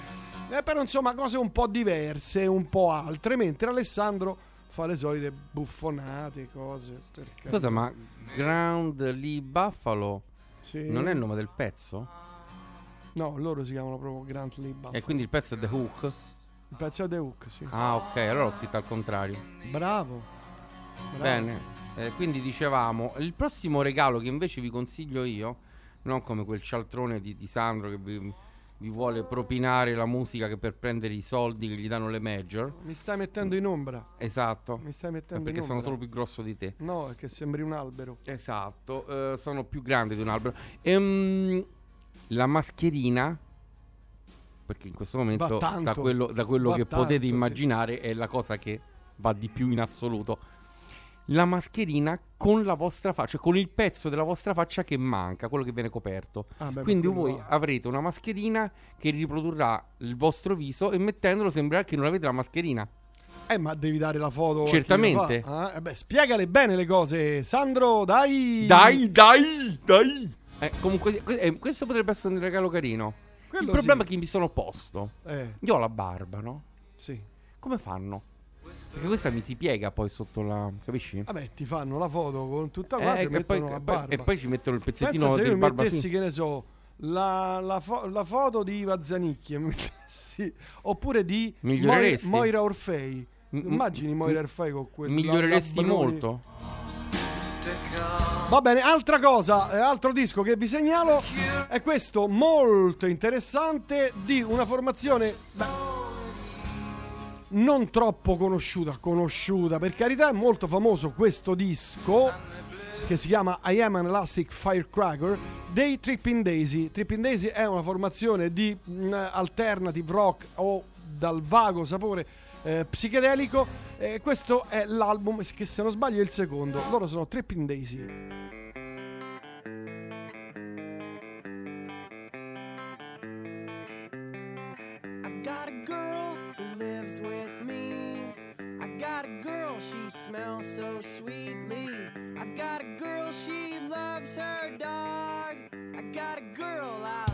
eh, 0.49 0.63
però 0.63 0.79
insomma 0.81 1.13
cose 1.15 1.37
un 1.37 1.51
po' 1.51 1.67
diverse 1.67 2.45
un 2.45 2.69
po' 2.69 2.91
altre 2.91 3.35
mentre 3.35 3.69
Alessandro 3.69 4.37
fa 4.69 4.85
le 4.85 4.95
solite 4.95 5.31
buffonate 5.51 6.49
cose 6.51 6.99
Scusa, 7.47 7.69
ma 7.69 7.91
Ground 8.35 9.01
Lee 9.11 9.41
Buffalo 9.41 10.23
Sì. 10.61 10.89
non 10.89 11.07
è 11.07 11.11
il 11.11 11.17
nome 11.17 11.35
del 11.35 11.49
pezzo? 11.53 12.07
no 13.15 13.37
loro 13.37 13.63
si 13.63 13.73
chiamano 13.73 13.97
proprio 13.97 14.23
Grant 14.23 14.55
Lee 14.57 14.71
Buffalo 14.73 14.93
E 14.95 15.03
quindi 15.03 15.23
il 15.23 15.29
pezzo 15.29 15.53
è 15.55 15.59
The 15.59 15.67
Hook? 15.67 16.11
Il 16.73 16.79
pezzo 16.79 17.07
The 17.07 17.17
Hook 17.17 17.45
sì 17.49 17.67
Ah, 17.69 17.95
ok, 17.97 18.17
allora 18.17 18.45
l'ho 18.45 18.51
scritto 18.57 18.77
al 18.77 18.85
contrario. 18.85 19.37
bravo, 19.69 20.21
bravo. 21.11 21.21
Bene, 21.21 21.59
eh, 21.97 22.11
quindi 22.15 22.41
dicevamo, 22.41 23.13
il 23.19 23.33
prossimo 23.33 23.83
regalo 23.83 24.17
che 24.17 24.27
invece 24.27 24.59
vi 24.59 24.69
consiglio 24.71 25.23
io, 25.23 25.57
non 26.03 26.23
come 26.23 26.43
quel 26.43 26.61
cialtrone 26.63 27.21
di, 27.21 27.35
di 27.35 27.45
Sandro 27.45 27.89
che 27.89 27.97
vi, 27.99 28.33
vi 28.77 28.89
vuole 28.89 29.23
propinare 29.23 29.93
la 29.93 30.07
musica 30.07 30.47
che 30.47 30.57
per 30.57 30.73
prendere 30.75 31.13
i 31.13 31.21
soldi 31.21 31.67
che 31.67 31.75
gli 31.75 31.87
danno 31.87 32.09
le 32.09 32.19
major. 32.19 32.73
mi 32.81 32.95
stai 32.95 33.17
mettendo 33.17 33.55
in 33.55 33.67
ombra 33.67 34.03
Esatto. 34.17 34.79
mi 34.83 34.91
stai 34.91 35.11
mettendo 35.11 35.43
perché 35.43 35.59
in 35.59 35.65
sono 35.65 35.77
ombra 35.77 35.91
solo 35.93 36.01
più 36.03 36.09
grosso 36.13 36.41
di 36.41 36.57
te. 36.57 36.73
no 36.79 37.09
è 37.11 37.15
che 37.15 37.27
sembri 37.27 37.61
un 37.61 37.73
albero 37.73 38.17
Esatto, 38.23 39.33
eh, 39.33 39.37
sono 39.37 39.63
più 39.63 39.83
grande 39.83 40.15
di 40.15 40.21
un 40.23 40.27
albero. 40.29 40.55
Ehm, 40.81 41.63
la 42.29 42.47
mascherina, 42.47 43.37
perché 44.65 44.87
in 44.87 44.93
questo 44.93 45.17
momento, 45.17 45.57
tanto. 45.57 45.81
da 45.81 45.93
quello, 45.93 46.27
da 46.27 46.45
quello 46.45 46.71
che 46.71 46.87
tanto, 46.87 47.03
potete 47.05 47.25
sì. 47.25 47.31
immaginare, 47.31 47.99
è 47.99 48.13
la 48.13 48.27
cosa 48.27 48.57
che 48.57 48.79
va 49.17 49.33
di 49.33 49.49
più 49.49 49.69
in 49.69 49.79
assoluto. 49.79 50.37
La 51.27 51.45
mascherina 51.45 52.19
con 52.35 52.63
la 52.63 52.73
vostra 52.73 53.13
faccia, 53.13 53.37
con 53.37 53.55
il 53.55 53.69
pezzo 53.69 54.09
della 54.09 54.23
vostra 54.23 54.53
faccia 54.53 54.83
che 54.83 54.97
manca, 54.97 55.47
quello 55.47 55.63
che 55.63 55.71
viene 55.71 55.89
coperto. 55.89 56.47
Ah, 56.57 56.69
beh, 56.69 56.81
Quindi 56.81 57.07
voi 57.07 57.33
va. 57.33 57.45
avrete 57.47 57.87
una 57.87 58.01
mascherina 58.01 58.69
che 58.97 59.09
riprodurrà 59.11 59.81
il 59.99 60.17
vostro 60.17 60.53
viso 60.53 60.91
e 60.91 60.97
mettendolo 60.97 61.49
sembrerà 61.49 61.85
che 61.85 61.95
non 61.95 62.05
avete 62.05 62.25
la 62.25 62.33
mascherina. 62.33 62.87
Eh, 63.47 63.57
ma 63.57 63.73
devi 63.73 63.97
dare 63.97 64.17
la 64.17 64.29
foto. 64.29 64.67
Certamente. 64.67 65.41
fa, 65.41 65.73
eh? 65.73 65.77
Eh, 65.77 65.81
beh, 65.81 65.95
spiegale 65.95 66.47
bene 66.47 66.75
le 66.75 66.85
cose. 66.85 67.43
Sandro, 67.43 68.05
dai. 68.05 68.65
Dai, 68.67 69.11
dai, 69.11 69.79
dai. 69.83 70.35
Eh, 70.59 70.71
comunque, 70.79 71.21
que- 71.21 71.39
eh, 71.39 71.57
questo 71.57 71.85
potrebbe 71.85 72.11
essere 72.11 72.33
un 72.33 72.39
regalo 72.39 72.69
carino. 72.69 73.13
Quello 73.53 73.65
il 73.67 73.71
problema 73.71 74.01
sì. 74.01 74.07
è 74.07 74.11
che 74.11 74.17
mi 74.17 74.25
sono 74.25 74.49
posto. 74.49 75.11
Eh, 75.25 75.53
Io 75.59 75.75
ho 75.75 75.77
la 75.77 75.89
barba, 75.89 76.39
no? 76.39 76.63
sì. 76.95 77.19
Come 77.59 77.77
fanno? 77.77 78.21
Perché 78.91 79.05
questa 79.07 79.29
mi 79.29 79.41
si 79.41 79.55
piega 79.55 79.91
poi 79.91 80.09
sotto 80.09 80.41
la. 80.41 80.71
Capisci? 80.83 81.21
Vabbè, 81.21 81.51
ti 81.53 81.63
fanno 81.65 81.97
la 81.99 82.09
foto 82.09 82.47
con 82.47 82.71
tutta 82.71 82.97
Eh, 82.97 83.01
quanta 83.01 83.19
e 83.21 83.27
che 83.27 83.43
poi- 83.43 83.59
poi- 83.61 83.79
barba. 83.79 84.07
e 84.07 84.17
poi 84.17 84.37
ci 84.39 84.47
mettono 84.47 84.77
il 84.77 84.83
pezzettino 84.83 85.21
Pensa 85.27 85.35
se 85.37 85.43
io 85.43 85.49
del 85.49 85.57
barba 85.59 85.83
mettessi, 85.83 86.09
che 86.09 86.19
ne 86.19 86.31
so, 86.31 86.65
la, 86.97 87.59
la 87.59 87.79
fo- 87.79 88.07
la 88.07 88.23
foto 88.23 88.63
di 88.63 88.77
Iva 88.77 88.99
Zanicchi 89.01 89.57
sì. 90.07 90.51
oppure 90.83 91.23
di 91.23 91.53
Miglioreresti? 91.59 92.27
Moira 92.27 92.61
Orfei. 92.61 93.27
Mm, 93.55 93.59
mm, 93.59 93.71
Immagini 93.71 94.13
Moira 94.15 94.39
Orfei 94.39 94.71
con 94.71 94.89
quel 94.89 95.11
Miglioreresti 95.11 95.83
molto? 95.83 96.41
Va 98.49 98.61
bene, 98.61 98.81
altra 98.81 99.19
cosa, 99.19 99.71
eh, 99.71 99.79
altro 99.79 100.11
disco 100.11 100.41
che 100.41 100.55
vi 100.55 100.67
segnalo 100.67 101.21
è 101.67 101.81
questo 101.81 102.27
molto 102.27 103.05
interessante 103.05 104.11
di 104.23 104.41
una 104.41 104.65
formazione 104.65 105.33
beh, 105.53 105.65
non 107.49 107.89
troppo 107.89 108.37
conosciuta, 108.37 108.97
conosciuta 108.99 109.79
per 109.79 109.95
carità, 109.95 110.29
è 110.29 110.33
molto 110.33 110.67
famoso 110.67 111.11
questo 111.11 111.55
disco 111.55 112.31
che 113.07 113.17
si 113.17 113.27
chiama 113.27 113.59
I 113.65 113.81
Am 113.81 113.95
an 113.95 114.05
Elastic 114.05 114.51
Firecracker 114.51 115.37
dei 115.71 115.99
Trippin' 115.99 116.41
Daisy. 116.41 116.91
Trippin' 116.91 117.21
Daisy 117.21 117.47
è 117.47 117.65
una 117.65 117.81
formazione 117.81 118.53
di 118.53 118.75
mm, 118.89 119.13
alternative 119.13 120.11
rock 120.11 120.45
o 120.55 120.83
dal 121.17 121.41
vago 121.41 121.85
sapore 121.85 122.25
eh, 122.63 122.85
psichedelico. 122.89 123.67
Eh, 123.97 124.19
questo 124.21 124.65
è 124.67 124.85
l'album 124.85 125.41
che 125.55 125.65
se 125.65 125.81
non 125.81 125.91
sbaglio 125.91 126.19
è 126.19 126.23
il 126.23 126.29
secondo. 126.29 126.81
Loro 126.89 127.07
sono 127.07 127.27
Trippin' 127.27 127.65
Daisy. 127.65 128.31
Smells 140.09 140.75
so 140.75 141.01
sweetly. 141.01 141.89
I 142.37 142.45
got 142.55 142.81
a 142.81 142.97
girl, 142.97 143.31
she 143.31 143.79
loves 143.89 144.37
her 144.37 144.69
dog. 144.77 145.57
I 145.97 146.01
got 146.13 146.37
a 146.37 146.41
girl, 146.55 147.01
I 147.03 147.32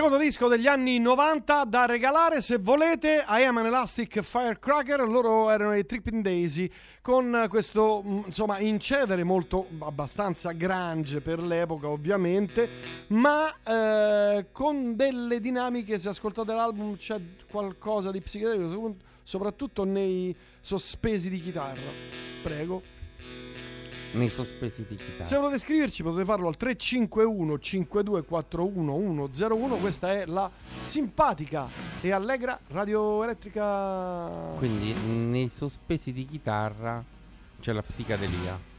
Secondo 0.00 0.16
disco 0.16 0.48
degli 0.48 0.66
anni 0.66 0.98
90 0.98 1.64
da 1.64 1.84
regalare 1.84 2.40
se 2.40 2.56
volete. 2.56 3.22
I 3.28 3.44
Am 3.44 3.58
an 3.58 3.66
Elastic 3.66 4.22
Firecracker. 4.22 5.06
Loro 5.06 5.50
erano 5.50 5.76
i 5.76 5.84
Tripping 5.84 6.22
Daisy 6.22 6.70
con 7.02 7.44
questo 7.50 8.00
mh, 8.02 8.22
insomma 8.24 8.60
incedere 8.60 9.24
molto 9.24 9.66
abbastanza 9.80 10.52
grunge 10.52 11.20
per 11.20 11.42
l'epoca, 11.42 11.88
ovviamente, 11.90 12.70
ma 13.08 13.54
eh, 13.62 14.46
con 14.52 14.96
delle 14.96 15.38
dinamiche. 15.38 15.98
Se 15.98 16.08
ascoltate 16.08 16.54
l'album 16.54 16.96
c'è 16.96 17.20
qualcosa 17.50 18.10
di 18.10 18.22
psichedelico, 18.22 18.96
soprattutto 19.22 19.84
nei 19.84 20.34
sospesi 20.62 21.28
di 21.28 21.40
chitarra. 21.40 21.92
Prego. 22.42 22.99
Nei 24.12 24.28
sospesi 24.28 24.84
di 24.88 24.96
chitarra. 24.96 25.24
Se 25.24 25.36
volete 25.36 25.58
scriverci 25.58 26.02
potete 26.02 26.24
farlo 26.24 26.48
al 26.48 26.56
351 26.56 27.58
5241 27.58 29.28
101. 29.30 29.76
Questa 29.76 30.10
è 30.10 30.26
la 30.26 30.50
simpatica 30.82 31.68
e 32.00 32.10
allegra 32.10 32.58
radio 32.68 33.22
elettrica. 33.22 34.54
Quindi 34.58 34.92
nei 34.92 35.48
sospesi 35.48 36.12
di 36.12 36.24
chitarra 36.24 37.04
c'è 37.60 37.72
la 37.72 37.82
psicadelia. 37.82 38.69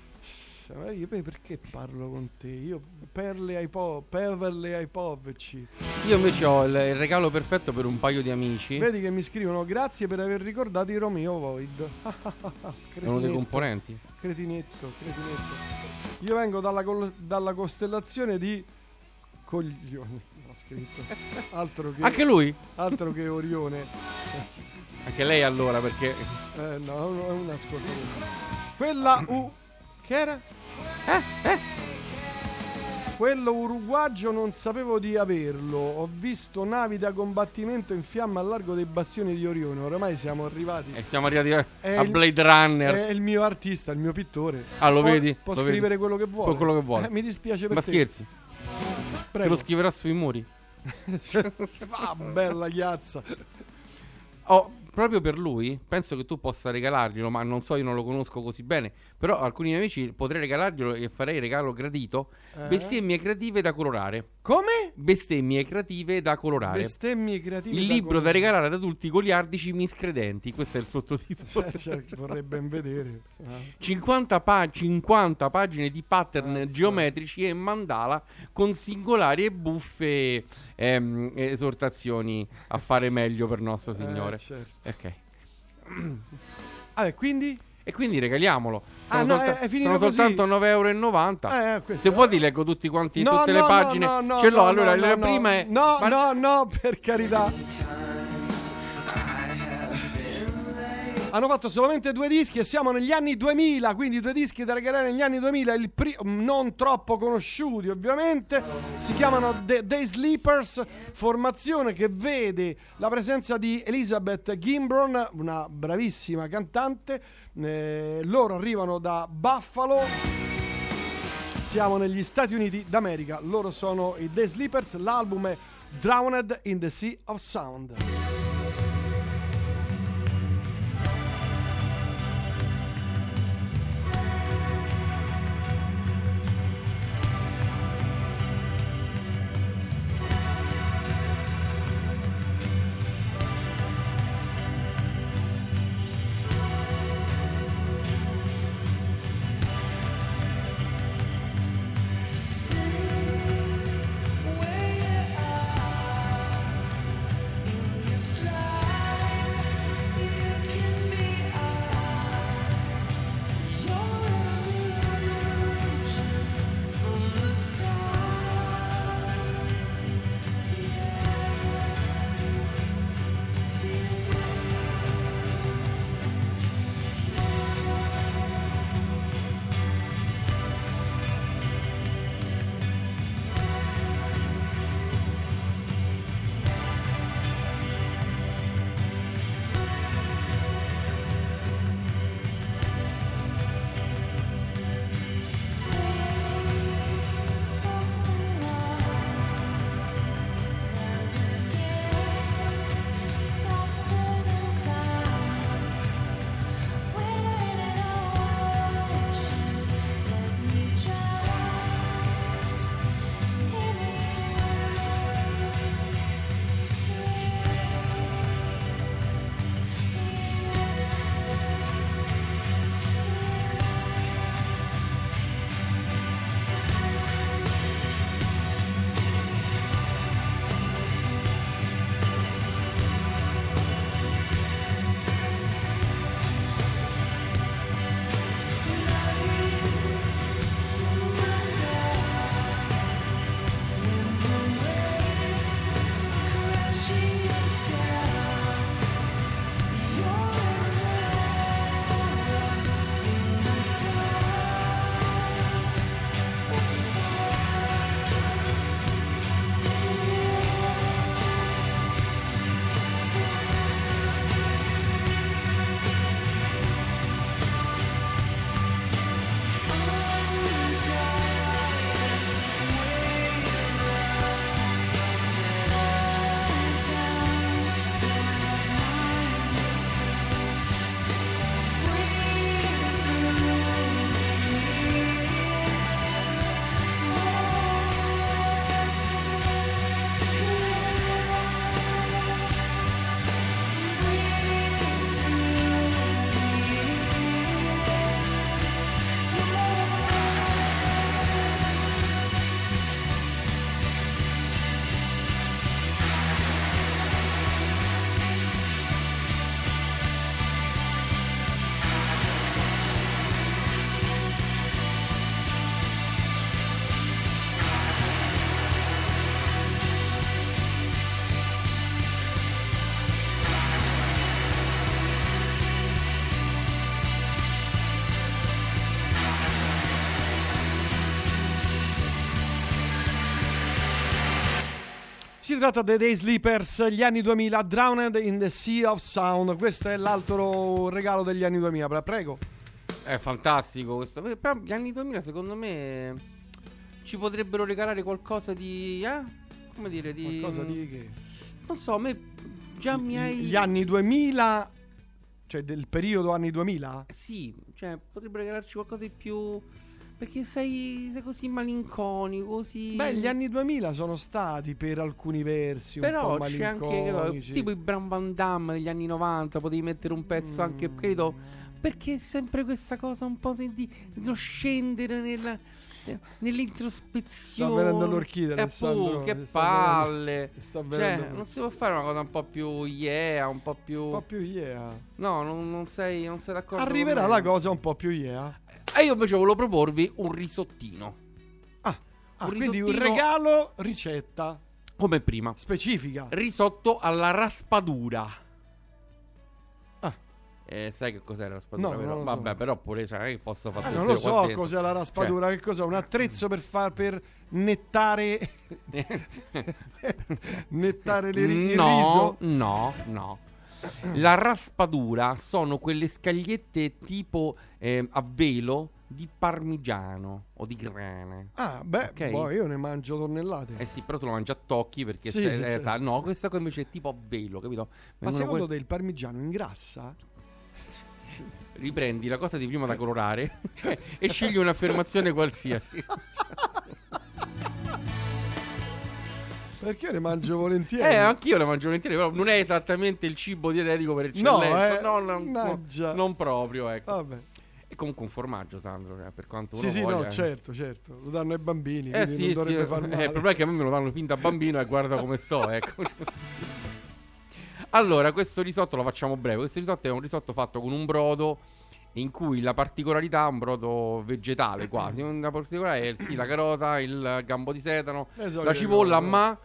Cioè, 0.74 0.92
Io 0.92 1.08
poi 1.08 1.22
perché 1.22 1.60
parlo 1.70 2.10
con 2.10 2.30
te? 2.38 2.48
Io 2.48 2.82
perle 3.12 3.58
ai 3.58 3.68
po', 3.68 4.04
perle 4.08 4.76
ai 4.76 4.88
poveri. 4.88 5.68
Io 6.06 6.16
invece 6.16 6.46
ho 6.46 6.64
il, 6.64 6.74
il 6.74 6.96
regalo 6.96 7.30
perfetto 7.30 7.74
per 7.74 7.86
un 7.86 8.00
paio 8.00 8.22
di 8.22 8.32
amici. 8.32 8.78
Vedi 8.78 9.02
che 9.02 9.10
mi 9.10 9.22
scrivono 9.22 9.66
grazie 9.66 10.08
per 10.08 10.22
aver 10.22 10.42
ricordato 10.42 10.92
i 10.92 10.98
Romeo 10.98 11.40
Void. 11.40 11.90
È 12.94 13.06
uno 13.06 13.20
dei 13.20 13.34
componenti. 13.34 13.98
Cretinetto, 14.20 14.92
cretinetto. 14.98 15.80
Io 16.20 16.36
vengo 16.36 16.62
dalla, 16.62 16.84
col- 16.84 17.12
dalla 17.18 17.54
costellazione 17.54 18.38
di 18.38 18.64
coglioni. 19.44 20.22
Ha 20.52 20.54
scritto. 20.54 21.02
Altro 21.52 21.94
che, 21.94 22.04
Anche 22.04 22.26
lui? 22.26 22.54
Altro 22.76 23.14
che 23.14 23.26
Orione. 23.30 23.86
Anche 25.06 25.24
lei 25.24 25.44
allora 25.44 25.80
perché... 25.80 26.14
Eh 26.58 26.78
no, 26.80 27.26
è 27.26 27.32
un 27.32 27.50
ascoltatore. 27.50 28.28
Quella 28.76 29.24
U. 29.28 29.50
Che 30.06 30.14
era? 30.14 30.42
Eh? 31.08 31.50
Eh? 31.50 31.58
Quello 33.18 33.54
uruguagio 33.56 34.32
non 34.32 34.52
sapevo 34.52 34.98
di 34.98 35.16
averlo. 35.16 35.78
Ho 35.78 36.10
visto 36.12 36.64
navi 36.64 36.98
da 36.98 37.12
combattimento 37.12 37.94
in 37.94 38.02
fiamma 38.02 38.40
al 38.40 38.48
largo 38.48 38.74
dei 38.74 38.86
bastioni 38.86 39.36
di 39.36 39.46
Orione. 39.46 39.80
Oramai 39.80 40.18
siamo 40.18 40.46
arrivati. 40.46 40.92
E 40.96 41.04
siamo 41.04 41.28
arrivati 41.28 41.52
a, 41.52 41.64
È 41.82 41.96
a 41.98 42.02
il- 42.02 42.10
Blade 42.10 42.42
Runner. 42.42 42.96
È 42.96 43.10
il 43.12 43.22
mio 43.22 43.44
artista, 43.44 43.92
il 43.92 44.00
mio 44.00 44.12
pittore. 44.12 44.64
Ah, 44.80 44.90
lo 44.90 45.02
Può- 45.02 45.12
vedi? 45.12 45.36
Può 45.36 45.54
Lo 45.54 45.60
scrivere 45.60 45.82
vedi? 45.90 45.98
quello 46.00 46.18
che 46.18 46.26
vuole. 46.26 46.56
Quello 46.58 46.74
che 46.74 46.82
vuole. 46.82 47.06
Eh, 47.06 47.10
mi 47.12 47.22
dispiace 47.22 47.68
per 47.68 47.76
Ma 47.76 47.82
te. 47.84 47.92
scherzi? 47.92 48.26
Te 48.26 49.28
Prego. 49.32 49.50
lo 49.50 49.56
scriverà 49.56 49.92
sui 49.92 50.14
muri. 50.14 50.44
ah, 51.92 52.16
bella 52.16 52.68
chiazza. 52.70 53.22
Oh, 54.46 54.72
proprio 54.92 55.22
per 55.22 55.40
lui, 55.40 55.80
penso 55.88 56.16
che 56.18 56.26
tu 56.26 56.40
possa 56.40 56.70
regalarglielo, 56.70 57.30
ma 57.30 57.42
non 57.44 57.62
so, 57.62 57.76
io 57.76 57.84
non 57.84 57.96
lo 57.96 58.04
conosco 58.04 58.44
così 58.44 58.62
bene. 58.62 58.92
Però 59.18 59.40
alcuni 59.40 59.70
miei 59.70 59.80
amici 59.80 60.12
potrei 60.14 60.42
regalarglielo 60.42 60.94
e 60.94 61.10
farei 61.10 61.40
regalo 61.40 61.72
gradito. 61.72 62.30
Eh? 62.56 62.68
Bestemmie 62.68 63.18
creative 63.18 63.62
da 63.62 63.74
colorare. 63.74 64.28
Come? 64.42 64.92
Bestemmie 64.96 65.64
creative 65.66 66.22
da 66.22 66.38
colorare. 66.38 66.82
Bestemmie 66.82 67.40
creative. 67.40 67.76
il 67.76 67.88
da 67.88 67.94
libro 67.94 68.14
da 68.14 68.18
colore. 68.20 68.32
regalare 68.34 68.66
ad 68.68 68.74
adulti 68.74 69.10
goliardici 69.10 69.72
miscredenti. 69.72 70.52
Questo 70.52 70.78
è 70.78 70.82
il 70.82 70.88
sottotitolo. 70.88 71.66
Eh, 71.66 71.78
cioè, 71.80 72.02
vorrei 72.16 72.44
ben 72.44 72.68
vedere. 72.68 73.22
Ah. 73.42 73.58
50, 73.80 74.40
pa- 74.42 74.70
50 74.70 75.50
pagine 75.50 75.90
di 75.90 76.04
pattern 76.04 76.68
geometrici 76.68 77.44
e 77.44 77.54
mandala 77.54 78.22
con 78.54 78.76
singolari 78.76 79.46
e 79.46 79.52
buffe 79.52 80.44
ehm, 80.82 81.32
esortazioni 81.36 82.48
a 82.70 82.78
fare 82.78 83.10
meglio 83.10 83.48
per 83.48 83.62
nostro 83.62 83.94
Signore. 83.94 84.36
Eh, 84.36 84.40
certo. 84.40 84.90
Ok. 84.90 85.14
Vabbè, 86.96 87.14
quindi? 87.16 87.60
E 87.84 87.94
quindi 87.94 88.20
regaliamolo. 88.20 88.84
Ah, 89.08 89.18
Sono, 89.22 89.26
no, 89.26 89.38
solta- 89.38 89.60
è- 89.60 89.64
è 89.64 89.68
finito 89.68 89.98
sono 89.98 90.12
soltanto 90.12 90.46
9,90 90.46 90.66
euro. 91.52 91.76
Eh, 91.76 91.82
questo- 91.82 92.10
Se 92.10 92.14
vuoi 92.14 92.30
ti 92.30 92.38
leggo 92.40 92.64
tutti 92.64 92.88
quanti, 92.90 93.24
No, 93.24 93.40
tutte 93.40 93.52
no, 93.52 93.60
le 93.62 93.66
pagine. 93.68 94.06
no, 94.06 94.22
no, 94.22 94.40
Ce 94.40 94.50
l'ho. 94.50 94.66
allora, 94.68 94.96
la 94.96 95.18
prima 95.18 95.54
è. 95.54 95.66
No, 95.68 95.98
ma- 96.00 96.08
no, 96.08 96.34
no, 96.34 96.70
per 96.82 97.00
carità. 97.00 97.52
Hanno 101.34 101.48
fatto 101.48 101.70
solamente 101.70 102.12
due 102.12 102.28
dischi 102.28 102.60
e 102.60 102.66
siamo 102.66 102.92
negli 102.92 103.14
anni 103.14 103.38
2000, 103.38 103.96
quindi 103.96 104.20
due 104.20 104.34
dischi 104.34 104.66
da 104.66 104.74
regalare 104.74 105.12
negli 105.12 105.22
anni 105.22 105.40
2000, 105.40 105.74
il 105.76 105.90
pri- 105.90 106.18
non 106.24 106.76
troppo 106.76 107.18
conosciuti 107.18 107.88
ovviamente, 107.88 108.62
si 108.98 109.14
chiamano 109.14 109.64
The 109.64 109.86
Day 109.88 110.06
Sleepers, 110.06 110.84
formazione 111.14 111.94
che 111.94 112.10
vede 112.12 112.76
la 112.98 113.08
presenza 113.08 113.58
di 113.58 113.82
Elizabeth 113.86 114.58
Gimbron, 114.58 115.30
una 115.34 115.68
bravissima 115.70 116.50
cantante, 116.50 117.22
Eh, 117.62 118.22
loro 118.24 118.56
arrivano 118.56 118.98
da 118.98 119.28
Buffalo, 119.30 120.00
siamo 121.62 121.98
negli 121.98 122.24
Stati 122.24 122.56
Uniti 122.56 122.86
d'America, 122.88 123.40
loro 123.42 123.72
sono 123.72 124.16
i 124.18 124.30
The 124.32 124.48
Sleepers, 124.48 124.96
l'album 124.98 125.48
è 125.48 125.58
Drowned 126.00 126.60
in 126.64 126.80
the 126.80 126.90
Sea 126.90 127.18
of 127.26 127.40
Sound. 127.40 128.31
Tratta 335.78 336.02
dei 336.02 336.18
Day 336.18 336.36
Sleepers, 336.36 337.08
gli 337.10 337.22
anni 337.22 337.42
2000, 337.42 337.82
Drowned 337.84 338.36
in 338.36 338.60
the 338.60 338.70
Sea 338.70 339.12
of 339.12 339.20
Sound. 339.20 339.78
Questo 339.78 340.10
è 340.10 340.18
l'altro 340.18 341.10
regalo 341.10 341.44
degli 341.44 341.64
anni 341.64 341.78
2000. 341.78 342.08
Pre- 342.08 342.24
Prego. 342.24 342.58
È 343.24 343.38
fantastico 343.38 344.16
questo. 344.16 344.42
Però 344.42 344.76
gli 344.76 344.92
anni 344.92 345.12
2000 345.12 345.42
secondo 345.42 345.76
me 345.76 346.36
ci 347.24 347.38
potrebbero 347.38 347.86
regalare 347.86 348.24
qualcosa 348.24 348.74
di... 348.74 349.24
Eh? 349.24 349.44
Come 349.96 350.10
dire? 350.10 350.34
Di... 350.34 350.60
Qualcosa 350.60 350.84
di 350.84 351.08
che? 351.08 351.30
Non 351.88 351.98
so, 351.98 352.16
a 352.16 352.20
me 352.20 352.40
già 352.98 353.18
mi 353.18 353.38
hai... 353.38 353.58
Gli 353.58 353.76
anni 353.76 354.04
2000, 354.04 354.92
cioè 355.68 355.84
del 355.84 356.08
periodo 356.08 356.52
anni 356.52 356.72
2000? 356.72 357.26
Sì, 357.34 357.76
cioè 357.94 358.18
potrebbero 358.32 358.64
regalarci 358.64 358.94
qualcosa 358.94 359.22
di 359.22 359.30
più... 359.30 359.82
Perché 360.42 360.64
sei, 360.64 361.30
sei 361.32 361.44
così 361.44 361.68
malinconico, 361.68 362.66
così... 362.66 363.14
Beh, 363.14 363.36
gli 363.36 363.46
anni 363.46 363.70
2000 363.70 364.12
sono 364.12 364.36
stati 364.36 364.96
per 364.96 365.20
alcuni 365.20 365.62
versi 365.62 366.20
Però 366.20 366.58
c'è 366.58 366.84
anche 366.84 367.08
credo, 367.08 367.56
tipo 367.60 367.92
i 367.92 367.96
Bram 367.96 368.28
Van 368.28 368.56
Damme 368.56 368.94
degli 368.94 369.08
anni 369.08 369.28
90, 369.28 369.80
potevi 369.80 370.02
mettere 370.02 370.34
un 370.34 370.44
pezzo 370.44 370.82
anche, 370.82 371.14
credo, 371.14 371.54
perché 372.00 372.34
è 372.34 372.38
sempre 372.40 372.84
questa 372.84 373.18
cosa 373.18 373.46
un 373.46 373.60
po' 373.60 373.74
di, 373.74 373.94
di 373.94 374.10
lo 374.44 374.54
scendere 374.54 375.42
nella, 375.42 375.78
nell'introspezione. 376.58 377.92
Sta 377.92 378.04
venendo 378.04 378.26
l'orchidea, 378.26 378.78
Eh, 378.78 378.82
Alessandro, 378.82 379.24
appunto, 379.26 379.44
che 379.44 379.54
mi 379.54 379.66
sta 379.68 379.80
palle. 379.80 380.72
venendo- 381.08 381.44
Cioè, 381.44 381.52
non 381.54 381.66
si 381.68 381.80
può 381.80 381.90
fare 381.92 382.14
una 382.14 382.24
cosa 382.24 382.40
un 382.40 382.50
po' 382.50 382.64
più 382.64 383.04
yeah, 383.04 383.68
un 383.68 383.80
po' 383.84 383.96
più... 384.04 384.24
Un 384.24 384.32
po' 384.32 384.42
più 384.42 384.60
yeah. 384.62 385.16
No, 385.36 385.62
non, 385.62 385.92
non 385.92 386.08
sei, 386.08 386.46
non 386.46 386.60
sei 386.60 386.74
d'accordo 386.74 387.04
Arriverà 387.04 387.46
la 387.46 387.62
cosa 387.62 387.92
un 387.92 388.00
po' 388.00 388.16
più 388.16 388.32
yeah. 388.32 388.76
E 389.16 389.24
io 389.24 389.34
invece 389.34 389.56
volevo 389.56 389.76
proporvi 389.76 390.32
un 390.38 390.52
risottino. 390.52 391.36
Ah, 392.02 392.16
quindi 392.68 393.02
un 393.02 393.08
risottino- 393.12 393.34
regalo 393.36 393.92
ricetta 393.98 394.80
Come 395.18 395.40
prima. 395.42 395.74
specifica. 395.76 396.48
Risotto 396.50 397.18
alla 397.20 397.52
raspadura. 397.52 398.48
Ah. 400.20 400.34
Eh, 400.86 401.12
sai 401.12 401.32
che 401.32 401.42
cos'è 401.44 401.68
la 401.68 401.76
raspadura? 401.76 402.16
No, 402.16 402.36
lo 402.38 402.44
Vabbè, 402.44 402.70
so. 402.72 402.76
però 402.76 402.96
pure 402.98 403.28
sai 403.28 403.54
che 403.54 403.60
posso 403.60 403.92
fare 403.92 404.08
Ah, 404.08 404.10
non 404.12 404.26
lo 404.26 404.38
so 404.38 404.70
cos'è 404.74 405.02
la 405.02 405.12
raspadura, 405.12 405.70
che 405.70 405.80
cos'è? 405.80 406.04
Un 406.04 406.14
attrezzo 406.14 406.68
per 406.68 406.80
far 406.80 407.12
per 407.14 407.42
nettare 407.70 408.60
nettare 410.90 411.52
le 411.54 411.66
ri- 411.66 411.90
il 411.92 411.96
no, 411.96 412.18
riso. 412.18 412.56
No, 412.60 413.14
no. 413.26 413.58
La 414.36 414.56
raspadura 414.56 415.56
sono 415.58 415.98
quelle 415.98 416.28
scagliette 416.28 417.18
tipo 417.20 417.78
eh, 417.98 418.28
a 418.32 418.44
velo 418.46 419.12
di 419.28 419.48
parmigiano 419.58 420.66
o 420.74 420.86
di 420.86 420.96
grana. 420.96 421.66
Ah, 421.76 422.02
beh, 422.04 422.30
Ok. 422.32 422.50
boh, 422.50 422.70
io 422.72 422.88
ne 422.88 422.98
mangio 422.98 423.38
tonnellate. 423.38 423.96
Eh 423.98 424.06
sì, 424.06 424.22
però 424.22 424.38
tu 424.38 424.46
lo 424.46 424.52
mangi 424.52 424.72
a 424.72 424.78
tocchi 424.86 425.24
perché 425.24 425.52
Sì, 425.52 425.62
se- 425.62 425.94
eh, 425.96 426.02
sa- 426.02 426.18
no, 426.18 426.42
questa 426.42 426.68
qua 426.70 426.80
invece 426.80 427.02
è 427.02 427.10
tipo 427.10 427.30
a 427.30 427.36
velo, 427.48 427.80
capito? 427.80 428.08
Ma 428.10 428.16
Vengono 428.50 428.58
secondo 428.58 428.86
que- 428.88 428.96
te 428.96 429.00
il 429.00 429.06
parmigiano 429.08 429.58
ingrassa? 429.60 430.36
riprendi 431.94 432.48
la 432.48 432.58
cosa 432.58 432.78
di 432.78 432.88
prima 432.88 433.06
da 433.06 433.16
colorare 433.16 433.80
e 434.40 434.50
scegli 434.50 434.78
un'affermazione 434.78 435.52
qualsiasi. 435.52 436.24
Perché 440.02 440.26
io 440.26 440.32
ne 440.32 440.40
mangio 440.40 440.78
volentieri. 440.78 441.24
Eh, 441.34 441.38
anch'io 441.38 441.78
la 441.78 441.86
mangio 441.86 442.06
volentieri, 442.08 442.36
però 442.36 442.50
non 442.52 442.68
è 442.68 442.74
esattamente 442.80 443.46
il 443.46 443.56
cibo 443.56 443.92
dietetico 443.92 444.34
per 444.34 444.52
No, 444.56 444.82
eccellenza. 444.82 445.20
eh, 445.20 445.22
No, 445.22 445.40
no, 445.40 445.60
no, 445.60 446.00
non 446.34 446.56
proprio, 446.56 447.08
ecco. 447.10 447.32
Vabbè. 447.36 447.58
È 448.08 448.16
comunque 448.16 448.44
un 448.44 448.50
formaggio, 448.50 449.00
Sandro, 449.00 449.38
cioè, 449.38 449.52
per 449.52 449.68
quanto 449.68 449.96
Sì, 449.96 450.06
uno 450.06 450.14
sì, 450.14 450.22
voglia. 450.22 450.36
no, 450.38 450.50
certo, 450.50 450.94
certo. 450.94 451.40
Lo 451.44 451.50
danno 451.52 451.74
ai 451.74 451.80
bambini, 451.80 452.32
Eh 452.32 452.44
quindi 452.46 452.54
sì, 452.56 452.60
non 452.62 452.68
sì, 452.70 452.74
dovrebbe 452.74 453.02
eh, 453.04 453.06
far 453.06 453.22
male. 453.22 453.44
il 453.46 453.52
problema 453.52 453.70
è 453.70 453.76
che 453.76 453.84
a 453.84 453.86
me 453.86 453.92
me 453.94 454.04
lo 454.04 454.10
danno 454.10 454.32
fin 454.32 454.46
da 454.48 454.58
bambino 454.58 455.00
e 455.00 455.06
guarda 455.06 455.38
come 455.38 455.58
sto, 455.58 455.88
ecco. 455.92 456.24
allora, 458.12 458.52
questo 458.52 458.82
risotto 458.82 459.16
lo 459.16 459.24
facciamo 459.24 459.56
breve. 459.56 459.78
Questo 459.78 460.00
risotto 460.00 460.28
è 460.28 460.32
un 460.32 460.40
risotto 460.42 460.74
fatto 460.74 461.00
con 461.00 461.12
un 461.14 461.26
brodo 461.26 461.78
in 462.34 462.52
cui 462.52 462.82
la 462.82 462.94
particolarità 462.94 463.66
è 463.66 463.70
un 463.70 463.78
brodo 463.78 464.42
vegetale 464.46 465.08
quasi. 465.08 465.42
La 465.62 465.72
particolarità 465.72 466.44
è 466.44 466.44
sì, 466.44 466.56
la 466.56 466.66
carota, 466.66 467.20
il 467.20 467.62
gambo 467.66 467.94
di 467.94 468.00
sedano, 468.00 468.48
Le 468.56 468.64
solite 468.72 468.84
la 468.84 468.94
cipolla, 468.94 469.40
ma 469.40 469.78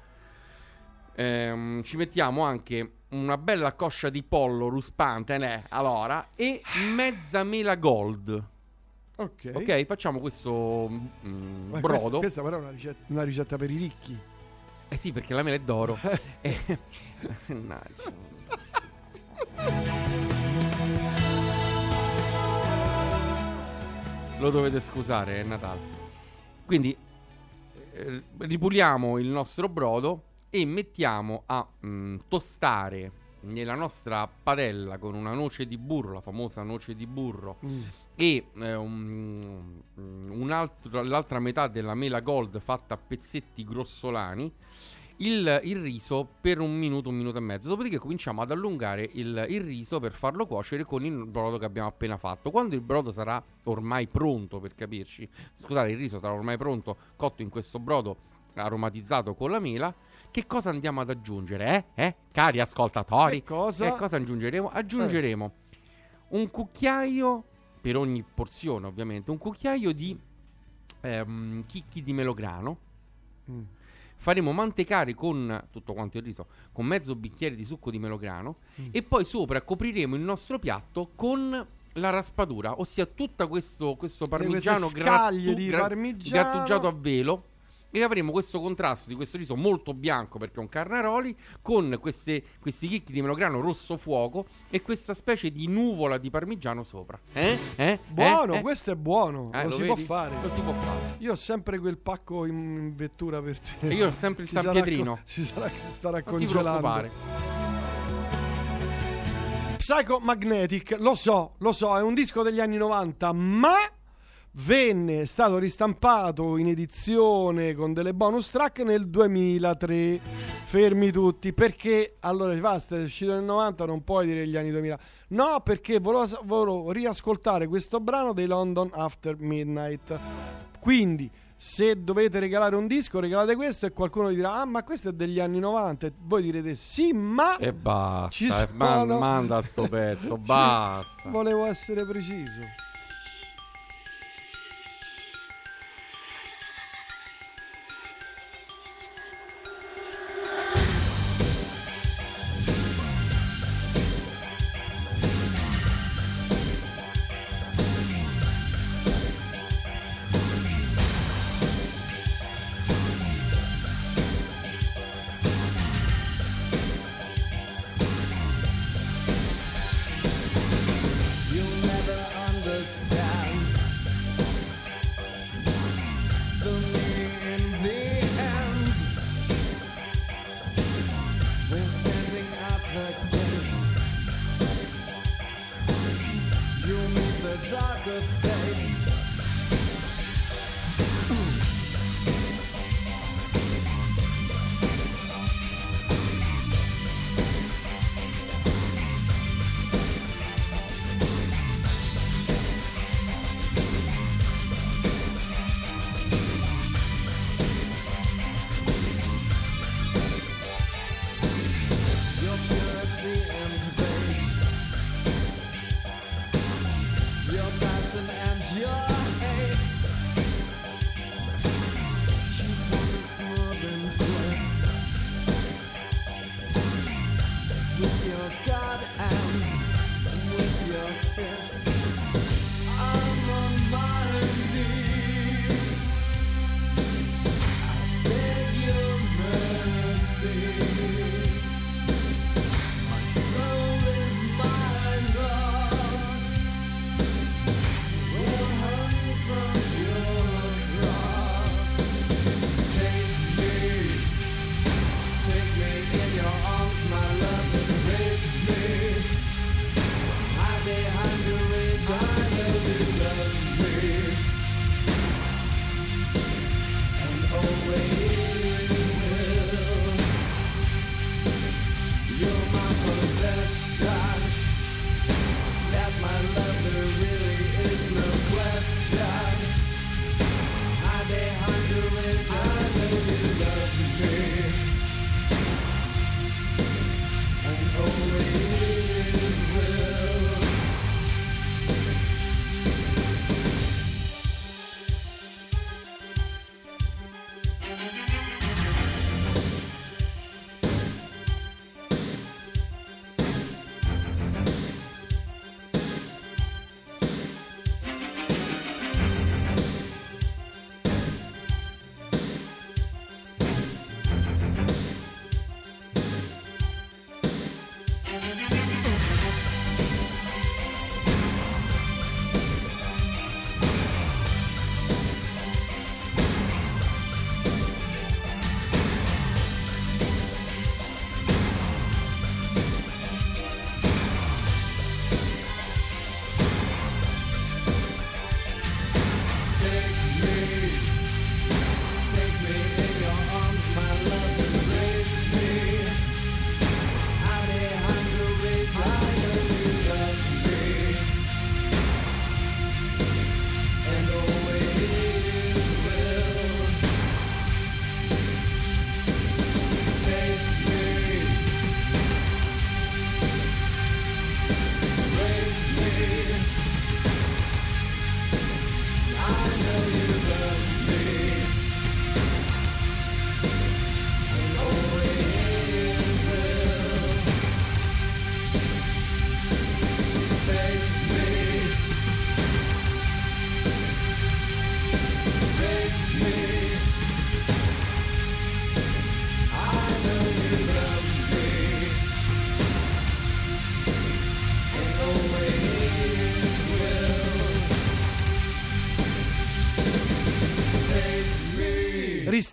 ehm, 1.17 1.83
ci 1.83 1.97
mettiamo 1.97 2.43
anche 2.43 2.91
una 3.09 3.39
bella 3.39 3.73
coscia 3.73 4.11
di 4.11 4.23
pollo 4.23 4.69
ruspante, 4.69 5.39
né, 5.39 5.65
allora, 5.71 6.29
e 6.37 6.61
mezza 6.95 7.43
mela 7.43 7.75
gold. 7.77 8.45
Ok. 9.17 9.53
Ok, 9.55 9.87
facciamo 9.87 10.21
questo 10.21 10.89
mm, 10.91 11.71
Ma 11.71 11.81
brodo. 11.81 12.19
Questa, 12.19 12.19
questa 12.19 12.43
però 12.43 12.59
è 12.59 12.61
una 12.61 12.71
ricetta, 12.71 13.05
una 13.07 13.23
ricetta 13.23 13.57
per 13.57 13.71
i 13.71 13.77
ricchi. 13.77 14.19
Eh 14.89 14.97
sì, 14.97 15.11
perché 15.11 15.33
la 15.33 15.43
mela 15.43 15.57
è 15.57 15.61
d'oro. 15.61 15.99
Eh. 16.43 18.35
Lo 24.39 24.51
dovete 24.51 24.81
scusare, 24.81 25.41
è 25.41 25.45
Natale. 25.45 25.81
Quindi 26.67 26.97
eh, 27.93 28.23
ripuliamo 28.37 29.19
il 29.19 29.29
nostro 29.29 29.69
brodo 29.69 30.23
e 30.61 30.65
mettiamo 30.65 31.43
a 31.47 31.67
mm, 31.87 32.17
tostare 32.29 33.13
nella 33.41 33.75
nostra 33.75 34.27
padella 34.27 34.99
con 34.99 35.15
una 35.15 35.33
noce 35.33 35.67
di 35.67 35.77
burro, 35.77 36.15
la 36.15 36.21
famosa 36.21 36.63
noce 36.63 36.95
di 36.97 37.07
burro, 37.07 37.59
Mm. 37.65 37.81
e 38.17 38.47
eh, 38.57 38.75
un- 38.75 39.81
un 39.95 40.51
altro- 40.51 41.03
l'altra 41.03 41.39
metà 41.39 41.69
della 41.69 41.95
mela 41.95 42.21
gold 42.21 42.59
fatta 42.61 42.95
a 42.95 42.97
pezzetti 42.97 43.65
grossolani. 43.65 44.53
Il, 45.19 45.61
il 45.65 45.81
riso 45.81 46.29
per 46.43 46.61
un 46.61 46.77
minuto, 46.77 47.09
un 47.09 47.15
minuto 47.17 47.39
e 47.39 47.41
mezzo. 47.41 47.69
Dopodiché 47.69 47.97
cominciamo 47.99 48.43
ad 48.43 48.51
allungare 48.51 49.09
il, 49.15 49.47
il 49.49 49.63
riso 49.63 49.99
per 49.99 50.13
farlo 50.13 50.45
cuocere 50.47 50.85
con 50.85 51.07
il 51.07 51.25
brodo 51.27 51.57
che 51.57 51.65
abbiamo 51.65 51.89
appena 51.89 52.19
fatto. 52.19 52.51
Quando 52.51 52.75
il 52.75 52.83
brodo 52.83 53.11
sarà 53.13 53.43
ormai 53.65 54.09
pronto, 54.09 54.61
per 54.61 54.75
capirci, 54.75 55.27
scusate, 55.63 55.91
il 55.91 55.97
riso 55.97 56.19
sarà 56.19 56.35
ormai 56.35 56.59
pronto, 56.59 56.97
cotto 57.17 57.41
in 57.41 57.49
questo 57.49 57.79
brodo 57.79 58.17
aromatizzato 58.57 59.35
con 59.35 59.51
la 59.51 59.59
mela, 59.59 59.95
che 60.31 60.47
cosa 60.47 60.71
andiamo 60.71 61.01
ad 61.01 61.11
aggiungere? 61.11 61.87
Eh? 61.95 62.05
Eh? 62.05 62.15
Cari 62.33 62.61
ascoltatori, 62.61 63.41
Che 63.43 63.45
cosa? 63.47 63.91
che 63.91 63.97
cosa 63.97 64.17
aggiungeremo? 64.17 64.69
Aggiungeremo 64.69 65.53
un 66.29 66.51
cucchiaio 66.51 67.45
per 67.81 67.97
ogni 67.97 68.23
porzione, 68.23 68.87
ovviamente, 68.87 69.31
un 69.31 69.39
cucchiaio 69.39 69.93
di 69.93 70.19
ehm, 71.01 71.65
chicchi 71.67 72.03
di 72.03 72.13
melograno. 72.13 72.79
Mm. 73.51 73.63
Faremo 74.19 74.51
mantecare 74.53 75.15
con 75.15 75.67
tutto 75.71 75.93
quanto 75.93 76.17
il 76.19 76.25
riso, 76.25 76.47
con 76.73 76.85
mezzo 76.87 77.15
bicchiere 77.15 77.55
di 77.55 77.65
succo 77.65 77.91
di 77.91 77.99
melograno 77.99 78.57
Mm. 78.81 78.89
e 78.91 79.03
poi 79.03 79.25
sopra 79.25 79.63
copriremo 79.63 80.17
il 80.17 80.23
nostro 80.23 80.59
piatto 80.59 81.11
con 81.15 81.67
la 81.93 82.11
raspadura, 82.11 82.79
ossia 82.81 83.07
tutto 83.07 83.47
questo, 83.49 83.95
questo 83.97 84.27
parmigiano 84.27 84.89
grattu- 84.93 85.55
di 85.55 85.71
parmigiano. 85.71 86.43
grattugiato 86.51 86.89
a 86.89 86.93
velo 86.93 87.45
e 87.97 88.03
avremo 88.03 88.31
questo 88.31 88.61
contrasto 88.61 89.09
di 89.09 89.15
questo 89.15 89.39
riso 89.39 89.57
molto 89.57 89.95
bianco 89.95 90.37
perché 90.39 90.57
è 90.57 90.59
un 90.59 90.69
carnaroli 90.69 91.35
con 91.63 91.97
queste- 91.99 92.43
questi 92.61 92.89
chicchi 92.89 93.11
di 93.11 93.23
melograno 93.23 93.61
rosso 93.63 93.97
fuoco 93.97 94.45
e 94.69 94.83
questa 94.83 95.15
specie 95.15 95.51
di 95.51 95.67
nuvola 95.67 96.19
di 96.19 96.29
parmigiano 96.29 96.83
sopra. 96.83 97.19
Eh? 97.33 97.57
Eh? 97.77 97.99
Buono, 98.09 98.53
Eh? 98.57 98.61
Questo 98.61 98.91
è 98.91 98.97
buono. 98.97 99.51
Eh, 99.55 99.63
lo, 99.63 99.71
lo 99.71 99.77
si 99.77 99.85
può 99.85 99.97
fare. 99.97 100.35
Lo 100.43 100.51
si 100.51 100.61
può 100.61 100.73
fare. 100.75 101.15
Io 101.19 101.33
ho 101.33 101.37
sempre 101.37 101.79
quel 101.79 101.97
pacco 101.97 102.45
in 102.45 102.95
vettura 102.95 103.41
per 103.41 103.59
te. 103.59 103.89
E 103.89 103.95
io 103.95 104.09
ho 104.09 104.13
sempre 104.13 104.43
il 104.43 104.49
Si 104.49 104.55
San 104.57 104.65
sarà 104.65 104.75
Pietrino. 104.83 105.15
co- 105.15 105.21
si 105.25 105.43
sarà 105.45 105.69
si 105.71 105.91
starà 105.91 106.19
Non 106.19 106.25
ti 106.25 106.31
congelando. 106.47 106.63
preoccupare. 106.81 107.11
Psycho 109.79 110.19
Magnetic, 110.21 110.97
lo 110.99 111.15
so, 111.15 111.53
lo 111.59 111.73
so, 111.73 111.97
è 111.97 112.03
un 112.03 112.13
disco 112.15 112.43
degli 112.43 112.61
anni 112.61 112.77
90, 112.77 113.33
ma 113.33 113.77
venne, 114.59 115.23
è 115.23 115.25
stato 115.25 115.59
ristampato 115.59 116.57
in 116.57 116.69
edizione 116.69 117.75
con 117.75 117.93
delle 117.93 118.15
bonus 118.15 118.51
track 118.51 118.81
nel 118.81 119.09
2003. 119.09 120.21
Fermi 120.65 121.11
tutti, 121.11 121.53
perché 121.53 122.17
allora 122.21 122.55
si 122.55 122.61
fa, 122.61 122.81
è 122.97 123.03
uscito 123.03 123.35
nel 123.35 123.45
90, 123.45 123.85
non 123.87 124.03
puoi 124.03 124.27
dire 124.27 124.47
gli 124.47 124.57
anni 124.57 124.71
2000. 124.71 124.99
No, 125.29 125.61
perché 125.63 125.99
volevo, 125.99 126.41
volevo 126.45 126.91
riascoltare 126.93 127.67
questo 127.67 128.01
brano 128.01 128.33
dei 128.33 128.47
London 128.47 128.91
After 128.93 129.37
Midnight. 129.39 130.19
Quindi, 130.81 131.31
se 131.57 132.03
dovete 132.03 132.39
regalare 132.39 132.77
un 132.77 132.87
disco, 132.87 133.21
regalate 133.21 133.55
questo 133.57 133.87
e 133.87 133.93
qualcuno 133.93 134.29
dirà, 134.31 134.61
ah, 134.61 134.65
ma 134.65 134.83
questo 134.83 135.11
è 135.11 135.13
degli 135.13 135.41
anni 135.41 135.59
90. 135.59 136.07
E 136.07 136.13
voi 136.19 136.43
direte, 136.43 136.75
sì, 136.75 137.13
ma... 137.13 137.57
E 137.59 137.73
basta. 137.73 138.31
Ci 138.31 138.47
eh, 138.47 138.69
man- 138.73 139.01
sono- 139.01 139.19
manda 139.19 139.63
sto 139.63 139.89
pezzo, 139.89 140.37
basta. 140.39 141.31
Volevo 141.31 141.65
essere 141.67 142.05
preciso. 142.05 142.61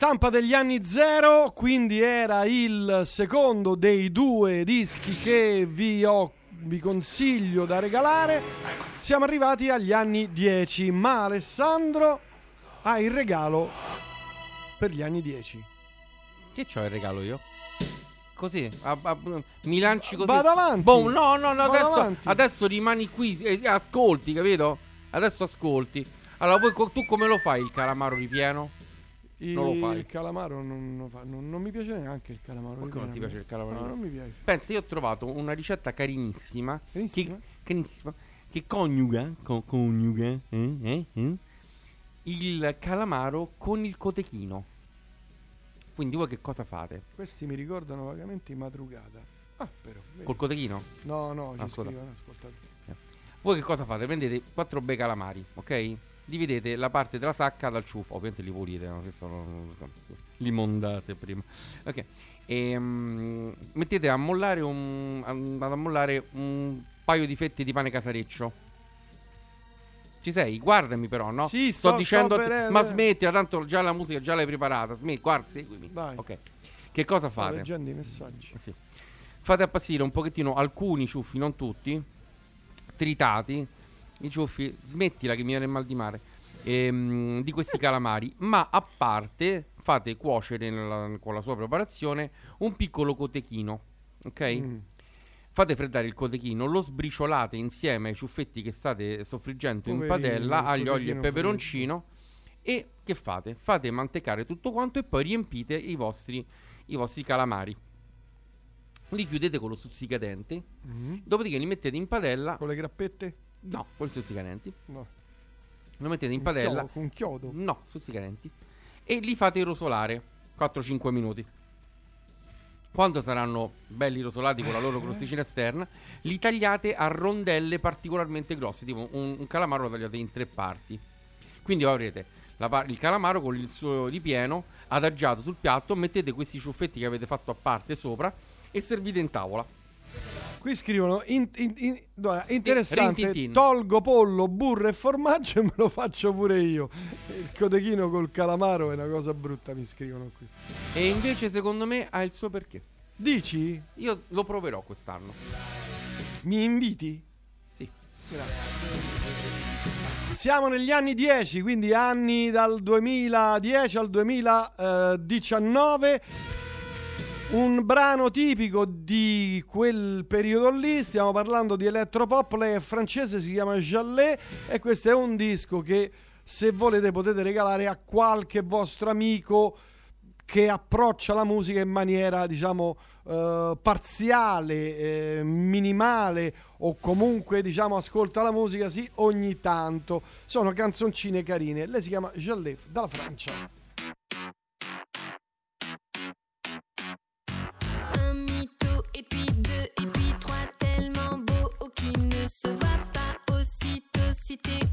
Ristampa 0.03 0.29
degli 0.29 0.53
anni 0.53 0.83
zero, 0.83 1.53
quindi 1.55 2.01
era 2.01 2.43
il 2.43 3.03
secondo 3.05 3.75
dei 3.75 4.11
due 4.11 4.65
dischi 4.65 5.17
che 5.17 5.65
vi, 5.65 6.03
ho, 6.03 6.33
vi 6.49 6.77
consiglio 6.79 7.63
da 7.65 7.79
regalare. 7.79 8.43
Siamo 8.99 9.23
arrivati 9.23 9.69
agli 9.69 9.93
anni 9.93 10.29
10, 10.33 10.91
ma 10.91 11.23
Alessandro 11.23 12.19
ha 12.81 12.99
il 12.99 13.11
regalo 13.11 13.69
per 14.77 14.91
gli 14.91 15.01
anni 15.01 15.21
10. 15.21 15.63
Che 16.53 16.65
c'ho 16.65 16.83
il 16.83 16.89
regalo 16.89 17.21
io? 17.21 17.39
Così, 18.33 18.69
a- 18.81 18.97
a- 19.01 19.17
mi 19.63 19.79
lanci 19.79 20.17
così. 20.17 20.27
Vado 20.27 20.49
avanti. 20.49 20.81
Boh, 20.81 21.09
no, 21.09 21.37
no, 21.37 21.53
no, 21.53 21.63
adesso, 21.63 22.15
adesso 22.23 22.67
rimani 22.67 23.07
qui 23.07 23.37
e 23.37 23.61
ascolti, 23.63 24.33
capito? 24.33 24.77
Adesso 25.11 25.45
ascolti. 25.45 26.05
Allora, 26.39 26.59
co- 26.73 26.89
tu 26.89 27.05
come 27.05 27.25
lo 27.25 27.37
fai 27.37 27.61
il 27.61 27.71
calamaro 27.71 28.15
ripieno? 28.17 28.81
Non 29.51 29.65
lo 29.65 29.73
fai. 29.87 29.97
Il 29.99 30.05
calamaro 30.05 30.61
non, 30.61 30.95
lo 30.97 31.07
fa- 31.09 31.23
non- 31.23 31.49
non 31.49 31.61
mi 31.61 31.71
piace 31.71 31.97
neanche 31.97 32.31
il 32.31 32.39
calamaro. 32.41 32.81
Perché 32.81 32.99
non 32.99 33.09
ti 33.11 33.19
piace 33.19 33.37
il 33.37 33.45
calamaro? 33.45 33.79
No, 33.81 33.87
non 33.87 33.99
mi 33.99 34.09
piace. 34.09 34.33
Pensa, 34.43 34.71
io 34.73 34.79
ho 34.79 34.83
trovato 34.83 35.25
una 35.25 35.53
ricetta 35.53 35.93
carinissima. 35.93 36.79
Carinissima? 36.91 37.35
Che, 37.35 37.41
carinissima, 37.63 38.13
che 38.49 38.63
coniuga, 38.65 39.31
co- 39.43 39.61
coniuga 39.63 40.25
eh, 40.49 40.77
eh, 40.81 41.05
eh, 41.13 41.35
il 42.23 42.75
calamaro 42.79 43.51
con 43.57 43.83
il 43.83 43.97
cotechino. 43.97 44.63
Quindi 45.95 46.15
voi 46.15 46.27
che 46.27 46.39
cosa 46.41 46.63
fate? 46.63 47.03
Questi 47.15 47.45
mi 47.45 47.55
ricordano 47.55 48.05
vagamente 48.05 48.55
madrugata. 48.55 49.19
Ah, 49.57 49.69
però. 49.81 49.99
vedi. 50.13 50.23
Col 50.25 50.35
cotechino? 50.35 50.81
No, 51.03 51.33
no, 51.33 51.53
Ah, 51.57 51.63
ascoltate. 51.63 52.21
Voi 53.41 53.55
che 53.55 53.61
cosa 53.61 53.83
fate? 53.83 54.05
Prendete 54.05 54.41
4 54.53 54.79
bei 54.81 54.95
calamari, 54.95 55.43
ok? 55.55 55.95
Dividete 56.25 56.75
la 56.77 56.89
parte 56.89 57.19
della 57.19 57.33
sacca 57.33 57.69
dal 57.69 57.83
ciuffo, 57.83 58.15
ovviamente 58.15 58.41
li 58.41 58.51
pulite, 58.51 58.87
no? 58.87 59.01
Questo 59.01 59.27
non- 59.27 59.45
non 59.65 59.75
so. 59.77 59.87
li 60.37 60.51
mondate 60.51 61.15
prima. 61.15 61.41
Ok. 61.83 62.05
E 62.45 62.77
mettete 62.77 64.09
a 64.09 64.15
mollare 64.17 64.61
un 64.61 65.21
ad 65.25 65.71
ammollare 65.71 66.27
un 66.31 66.81
paio 67.05 67.25
di 67.25 67.35
fette 67.35 67.63
di 67.63 67.71
pane 67.73 67.89
casareccio. 67.89 68.51
Ci 70.21 70.31
sei? 70.31 70.57
Guardami 70.59 71.09
però, 71.09 71.31
no? 71.31 71.47
Sì, 71.49 71.71
sto, 71.73 71.89
sto- 71.89 71.97
dicendo 71.97 72.35
sto 72.35 72.43
per- 72.47 72.69
ma 72.71 72.83
smettila, 72.83 73.31
tanto 73.31 73.65
già 73.65 73.81
la 73.81 73.91
musica 73.91 74.21
già 74.21 74.35
l'hai 74.35 74.45
preparata. 74.45 74.93
Smetti, 74.93 75.19
guarda, 75.21 75.47
seguimi. 75.49 75.89
Vai. 75.91 76.15
Ok. 76.17 76.37
Che 76.91 77.05
cosa 77.05 77.29
Sto 77.29 77.41
fate? 77.41 77.55
leggendo 77.57 77.89
i 77.89 77.93
messaggi. 77.93 78.53
Sì. 78.61 78.73
Fate 79.41 79.63
appassire 79.63 80.01
un 80.03 80.11
pochettino 80.11 80.53
alcuni 80.53 81.05
ciuffi, 81.07 81.37
non 81.37 81.55
tutti, 81.57 82.01
tritati. 82.95 83.67
I 84.23 84.29
ciuffi, 84.29 84.75
smettila 84.83 85.35
che 85.35 85.41
mi 85.41 85.49
viene 85.49 85.65
il 85.65 85.71
mal 85.71 85.85
di 85.85 85.95
mare. 85.95 86.19
ehm, 86.65 87.43
di 87.43 87.51
questi 87.51 87.77
calamari, 87.77 88.33
ma 88.37 88.69
a 88.71 88.81
parte 88.81 89.71
fate 89.81 90.15
cuocere 90.15 90.69
nella- 90.69 91.17
con 91.19 91.33
la 91.33 91.41
sua 91.41 91.57
preparazione 91.57 92.31
un 92.59 92.73
piccolo 92.77 93.15
cotechino, 93.15 93.81
ok? 94.23 94.59
Mm. 94.61 94.77
Fate 95.51 95.75
freddare 95.75 96.07
il 96.07 96.13
cotechino, 96.13 96.65
lo 96.65 96.79
sbriciolate 96.81 97.57
insieme 97.57 98.07
ai 98.09 98.15
ciuffetti 98.15 98.61
che 98.61 98.71
state 98.71 99.25
soffriggendo 99.25 99.89
in 99.89 99.97
Poverino, 99.97 100.15
padella, 100.29 100.59
il 100.59 100.65
aglio, 100.67 100.93
olio 100.93 101.11
e 101.13 101.17
peperoncino. 101.17 102.03
E 102.61 102.91
che 103.03 103.13
fate? 103.13 103.55
Fate 103.59 103.91
mantecare 103.91 104.45
tutto 104.45 104.71
quanto 104.71 104.99
e 104.99 105.03
poi 105.03 105.23
riempite 105.23 105.75
i 105.75 105.95
vostri, 105.95 106.45
i 106.85 106.95
vostri 106.95 107.23
calamari. 107.25 107.75
li 109.09 109.27
chiudete 109.27 109.59
con 109.59 109.69
lo 109.69 109.75
stuzzicadenti, 109.75 110.63
Mhm. 110.81 111.21
dopodiché 111.25 111.57
li 111.59 111.65
mettete 111.67 111.95
in 111.95 112.07
padella. 112.07 112.55
Con 112.57 112.67
le 112.69 112.75
grappette? 112.75 113.35
No, 113.63 113.85
con 113.97 114.07
i 114.07 114.09
stuzzicadenti. 114.09 114.73
No. 114.85 115.05
Lo 115.97 116.09
mettete 116.09 116.33
in 116.33 116.39
Un 116.39 116.43
padella. 116.43 116.69
chiodo, 116.69 116.87
con 116.87 117.03
un 117.03 117.09
chiodo? 117.09 117.49
No, 117.53 117.81
stuzzicadenti. 117.87 118.49
E 119.03 119.19
li 119.19 119.35
fate 119.35 119.63
rosolare 119.63 120.21
4-5 120.57 121.09
minuti. 121.11 121.45
Quando 122.91 123.21
saranno 123.21 123.71
belli 123.87 124.21
rosolati 124.21 124.61
con 124.61 124.71
la 124.71 124.79
loro 124.79 125.01
crosticina 125.01 125.41
esterna, 125.41 125.87
li 126.21 126.37
tagliate 126.37 126.93
a 126.93 127.07
rondelle 127.07 127.79
particolarmente 127.79 128.55
grosse, 128.55 128.85
tipo 128.85 129.09
un, 129.11 129.35
un 129.39 129.47
calamaro 129.47 129.83
lo 129.83 129.89
tagliate 129.89 130.17
in 130.17 130.31
tre 130.31 130.45
parti. 130.45 130.99
Quindi 131.63 131.85
avrete 131.85 132.41
la 132.57 132.85
il 132.87 132.99
calamaro 132.99 133.41
con 133.41 133.55
il 133.55 133.69
suo 133.69 134.07
ripieno 134.07 134.65
adagiato 134.89 135.41
sul 135.41 135.55
piatto, 135.59 135.95
mettete 135.95 136.31
questi 136.31 136.59
ciuffetti 136.59 136.99
che 136.99 137.05
avete 137.05 137.25
fatto 137.25 137.51
a 137.51 137.55
parte 137.59 137.95
sopra 137.95 138.33
e 138.69 138.81
servite 138.81 139.19
in 139.19 139.29
tavola. 139.31 139.65
Qui 140.59 140.75
scrivono 140.77 141.21
in- 141.25 141.49
in- 141.57 141.73
in- 141.77 141.99
interessante. 142.47 143.49
Tolgo 143.51 143.99
pollo, 143.99 144.47
burro 144.47 144.87
e 144.87 144.93
formaggio 144.93 145.59
e 145.59 145.63
me 145.63 145.73
lo 145.75 145.89
faccio 145.89 146.33
pure 146.33 146.61
io. 146.61 146.89
Il 147.27 147.49
codechino 147.57 148.09
col 148.09 148.31
calamaro 148.31 148.91
è 148.91 148.93
una 148.93 149.07
cosa 149.07 149.33
brutta, 149.33 149.73
mi 149.73 149.85
scrivono 149.85 150.31
qui. 150.37 150.47
E 150.93 151.09
invece 151.09 151.49
secondo 151.49 151.85
me 151.85 152.07
ha 152.09 152.23
il 152.23 152.31
suo 152.31 152.49
perché. 152.49 152.81
Dici? 153.15 153.79
Io 153.95 154.23
lo 154.29 154.43
proverò 154.45 154.81
quest'anno. 154.81 155.33
Mi 156.43 156.63
inviti? 156.63 157.21
Sì. 157.69 157.87
Grazie. 158.29 159.21
Siamo 160.35 160.67
negli 160.67 160.91
anni 160.91 161.13
10, 161.13 161.61
quindi 161.61 161.93
anni 161.93 162.49
dal 162.51 162.81
2010 162.81 163.97
al 163.97 164.09
2019. 164.09 166.21
Un 167.53 167.85
brano 167.85 168.31
tipico 168.31 168.83
di 168.83 169.63
quel 169.67 170.25
periodo 170.25 170.71
lì, 170.71 171.03
stiamo 171.03 171.31
parlando 171.31 171.75
di 171.75 171.85
elettropop, 171.85 172.51
lei 172.53 172.73
è 172.73 172.79
francese, 172.79 173.39
si 173.39 173.51
chiama 173.51 173.75
Jallet 173.75 174.39
e 174.67 174.79
questo 174.79 175.09
è 175.09 175.13
un 175.13 175.35
disco 175.35 175.81
che 175.81 176.11
se 176.43 176.71
volete 176.71 177.11
potete 177.11 177.43
regalare 177.43 177.85
a 177.85 177.95
qualche 177.95 178.61
vostro 178.61 179.11
amico 179.11 179.77
che 180.43 180.67
approccia 180.67 181.35
la 181.35 181.43
musica 181.43 181.79
in 181.79 181.91
maniera, 181.91 182.47
diciamo, 182.47 182.97
eh, 183.27 183.77
parziale, 183.79 184.97
eh, 184.97 185.41
minimale 185.43 186.55
o 186.79 186.97
comunque, 186.99 187.61
diciamo, 187.61 187.97
ascolta 187.97 188.41
la 188.41 188.51
musica 188.51 188.89
sì 188.89 189.07
ogni 189.17 189.59
tanto. 189.59 190.23
Sono 190.45 190.73
canzoncine 190.73 191.43
carine. 191.43 191.85
Lei 191.85 192.01
si 192.01 192.09
chiama 192.09 192.31
Jallet 192.33 192.79
dalla 192.87 193.07
Francia. 193.07 193.51
Et 199.15 199.23
puis 199.23 199.45
deux, 199.45 199.83
et 200.01 200.07
puis 200.07 200.33
trois, 200.39 200.55
tellement 200.79 201.37
beau, 201.37 201.69
oh, 201.81 201.89
qui 201.95 202.11
ne 202.11 202.47
se 202.47 202.69
voit 202.69 202.99
pas 203.13 203.53
aussitôt, 203.53 204.33
cité 204.33 204.71
aussitôt 204.71 204.92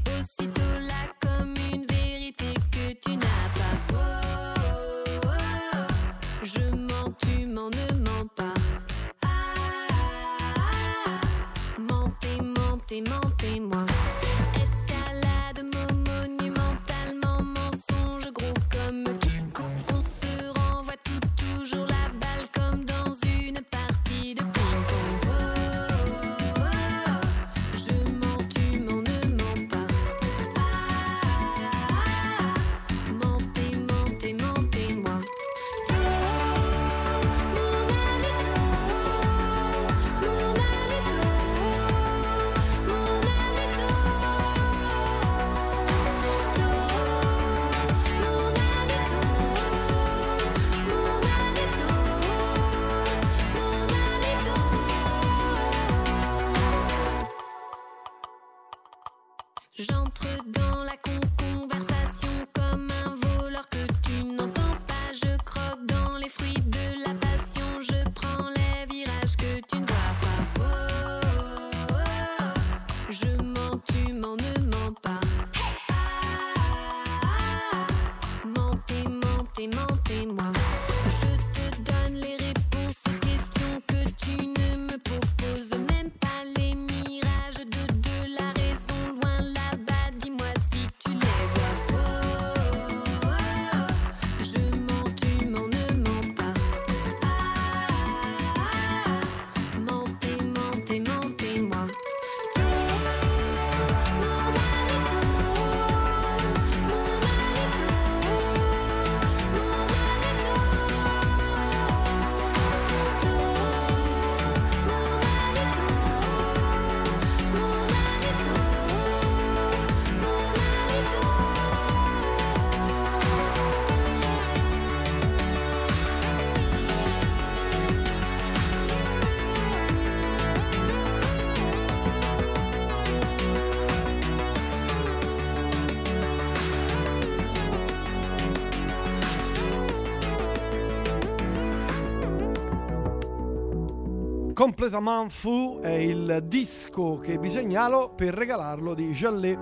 Completement 144.53 145.29
Fou 145.29 145.79
è 145.79 145.91
il 145.93 146.43
disco 146.45 147.17
che 147.19 147.37
vi 147.37 147.49
segnalo 147.49 148.09
per 148.09 148.33
regalarlo 148.33 148.93
di 148.93 149.07
Jallet. 149.13 149.57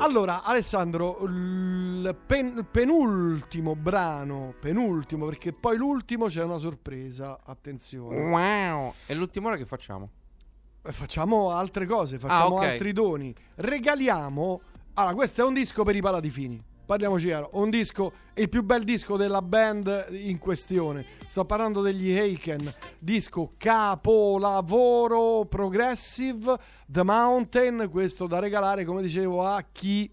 Allora, 0.00 0.42
Alessandro, 0.44 1.18
il 1.24 2.16
pen- 2.26 2.66
penultimo 2.70 3.74
brano, 3.76 4.54
penultimo, 4.60 5.26
perché 5.26 5.52
poi 5.52 5.76
l'ultimo 5.76 6.26
c'è 6.26 6.42
una 6.42 6.58
sorpresa, 6.58 7.38
attenzione. 7.44 8.28
Wow. 8.28 8.92
E 9.06 9.14
l'ultima 9.14 9.48
ora 9.48 9.56
che 9.56 9.66
facciamo? 9.66 10.10
Eh, 10.82 10.92
Facciamo 10.92 11.50
altre 11.50 11.86
cose, 11.86 12.18
facciamo 12.18 12.56
Ah, 12.58 12.62
ok. 12.62 12.64
altri 12.64 12.92
doni. 12.92 13.34
Regaliamo. 13.56 14.60
Allora, 14.94 15.14
questo 15.14 15.42
è 15.42 15.44
un 15.44 15.54
disco 15.54 15.84
per 15.84 15.94
i 15.96 16.00
paladifini. 16.00 16.62
Parliamoci 16.88 17.26
chiaro, 17.26 17.50
un 17.52 17.68
disco, 17.68 18.12
il 18.32 18.48
più 18.48 18.62
bel 18.62 18.82
disco 18.82 19.18
della 19.18 19.42
band 19.42 20.06
in 20.12 20.38
questione. 20.38 21.04
Sto 21.26 21.44
parlando 21.44 21.82
degli 21.82 22.16
Haken, 22.16 22.72
disco 22.98 23.52
capolavoro 23.58 25.44
progressive, 25.44 26.56
The 26.86 27.02
Mountain, 27.02 27.90
questo 27.90 28.26
da 28.26 28.38
regalare, 28.38 28.86
come 28.86 29.02
dicevo, 29.02 29.44
a 29.44 29.62
chi 29.70 30.10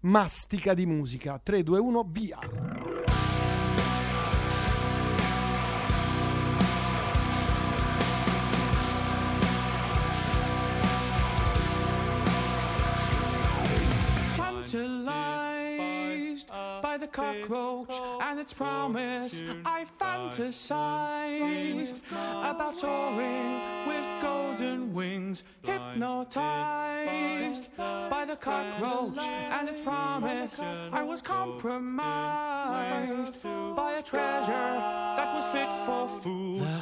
mastica 0.00 0.72
di 0.72 0.86
musica. 0.86 1.38
3, 1.42 1.62
2, 1.62 1.78
1, 1.78 2.06
via. 2.08 3.33
the 17.04 17.10
cockroach 17.10 18.00
and 18.22 18.40
its 18.40 18.54
promise. 18.54 19.42
I 19.66 19.84
fantasized 20.00 22.00
about 22.10 22.76
soaring 22.76 23.60
with 23.86 24.08
golden 24.22 24.94
wings, 24.94 25.44
hypnotized 25.62 27.68
by 27.76 28.24
the 28.26 28.36
cockroach 28.36 29.18
and 29.18 29.68
its 29.68 29.80
promise. 29.80 30.60
I 30.60 31.02
was 31.02 31.20
compromised 31.20 33.42
by 33.42 33.96
a 33.98 34.02
treasure 34.02 34.80
that 35.16 35.34
was 35.34 35.46
fit 35.52 35.68
for 35.84 36.08
fools. 36.22 36.80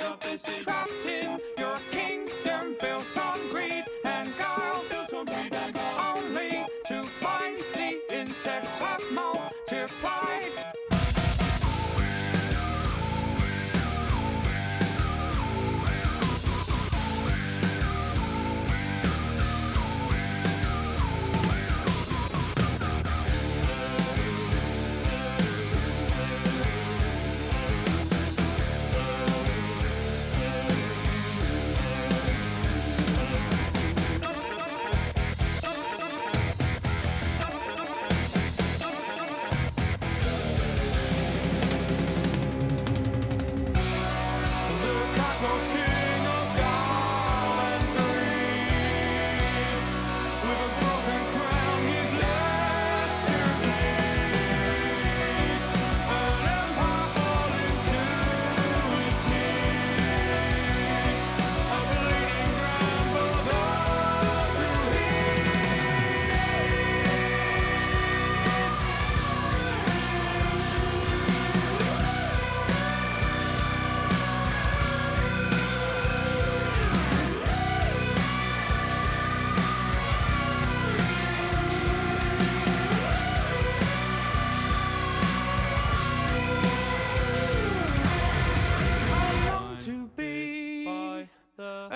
Is 0.00 0.64
trapped 0.64 1.06
in 1.06 1.38
your 1.58 1.78
kingdom 1.90 2.76
built 2.80 3.18
on 3.18 3.38
greed 3.50 3.84
and 4.04 4.34
guile. 4.38 4.82
Built 4.88 5.12
on 5.12 5.26
greed 5.26 5.52
and 5.52 5.74
guile. 5.74 6.16
Only 6.16 6.64
to 6.86 7.04
find 7.04 7.58
the 7.74 8.00
insects 8.10 8.78
have 8.78 9.02
multiplied. 9.12 10.21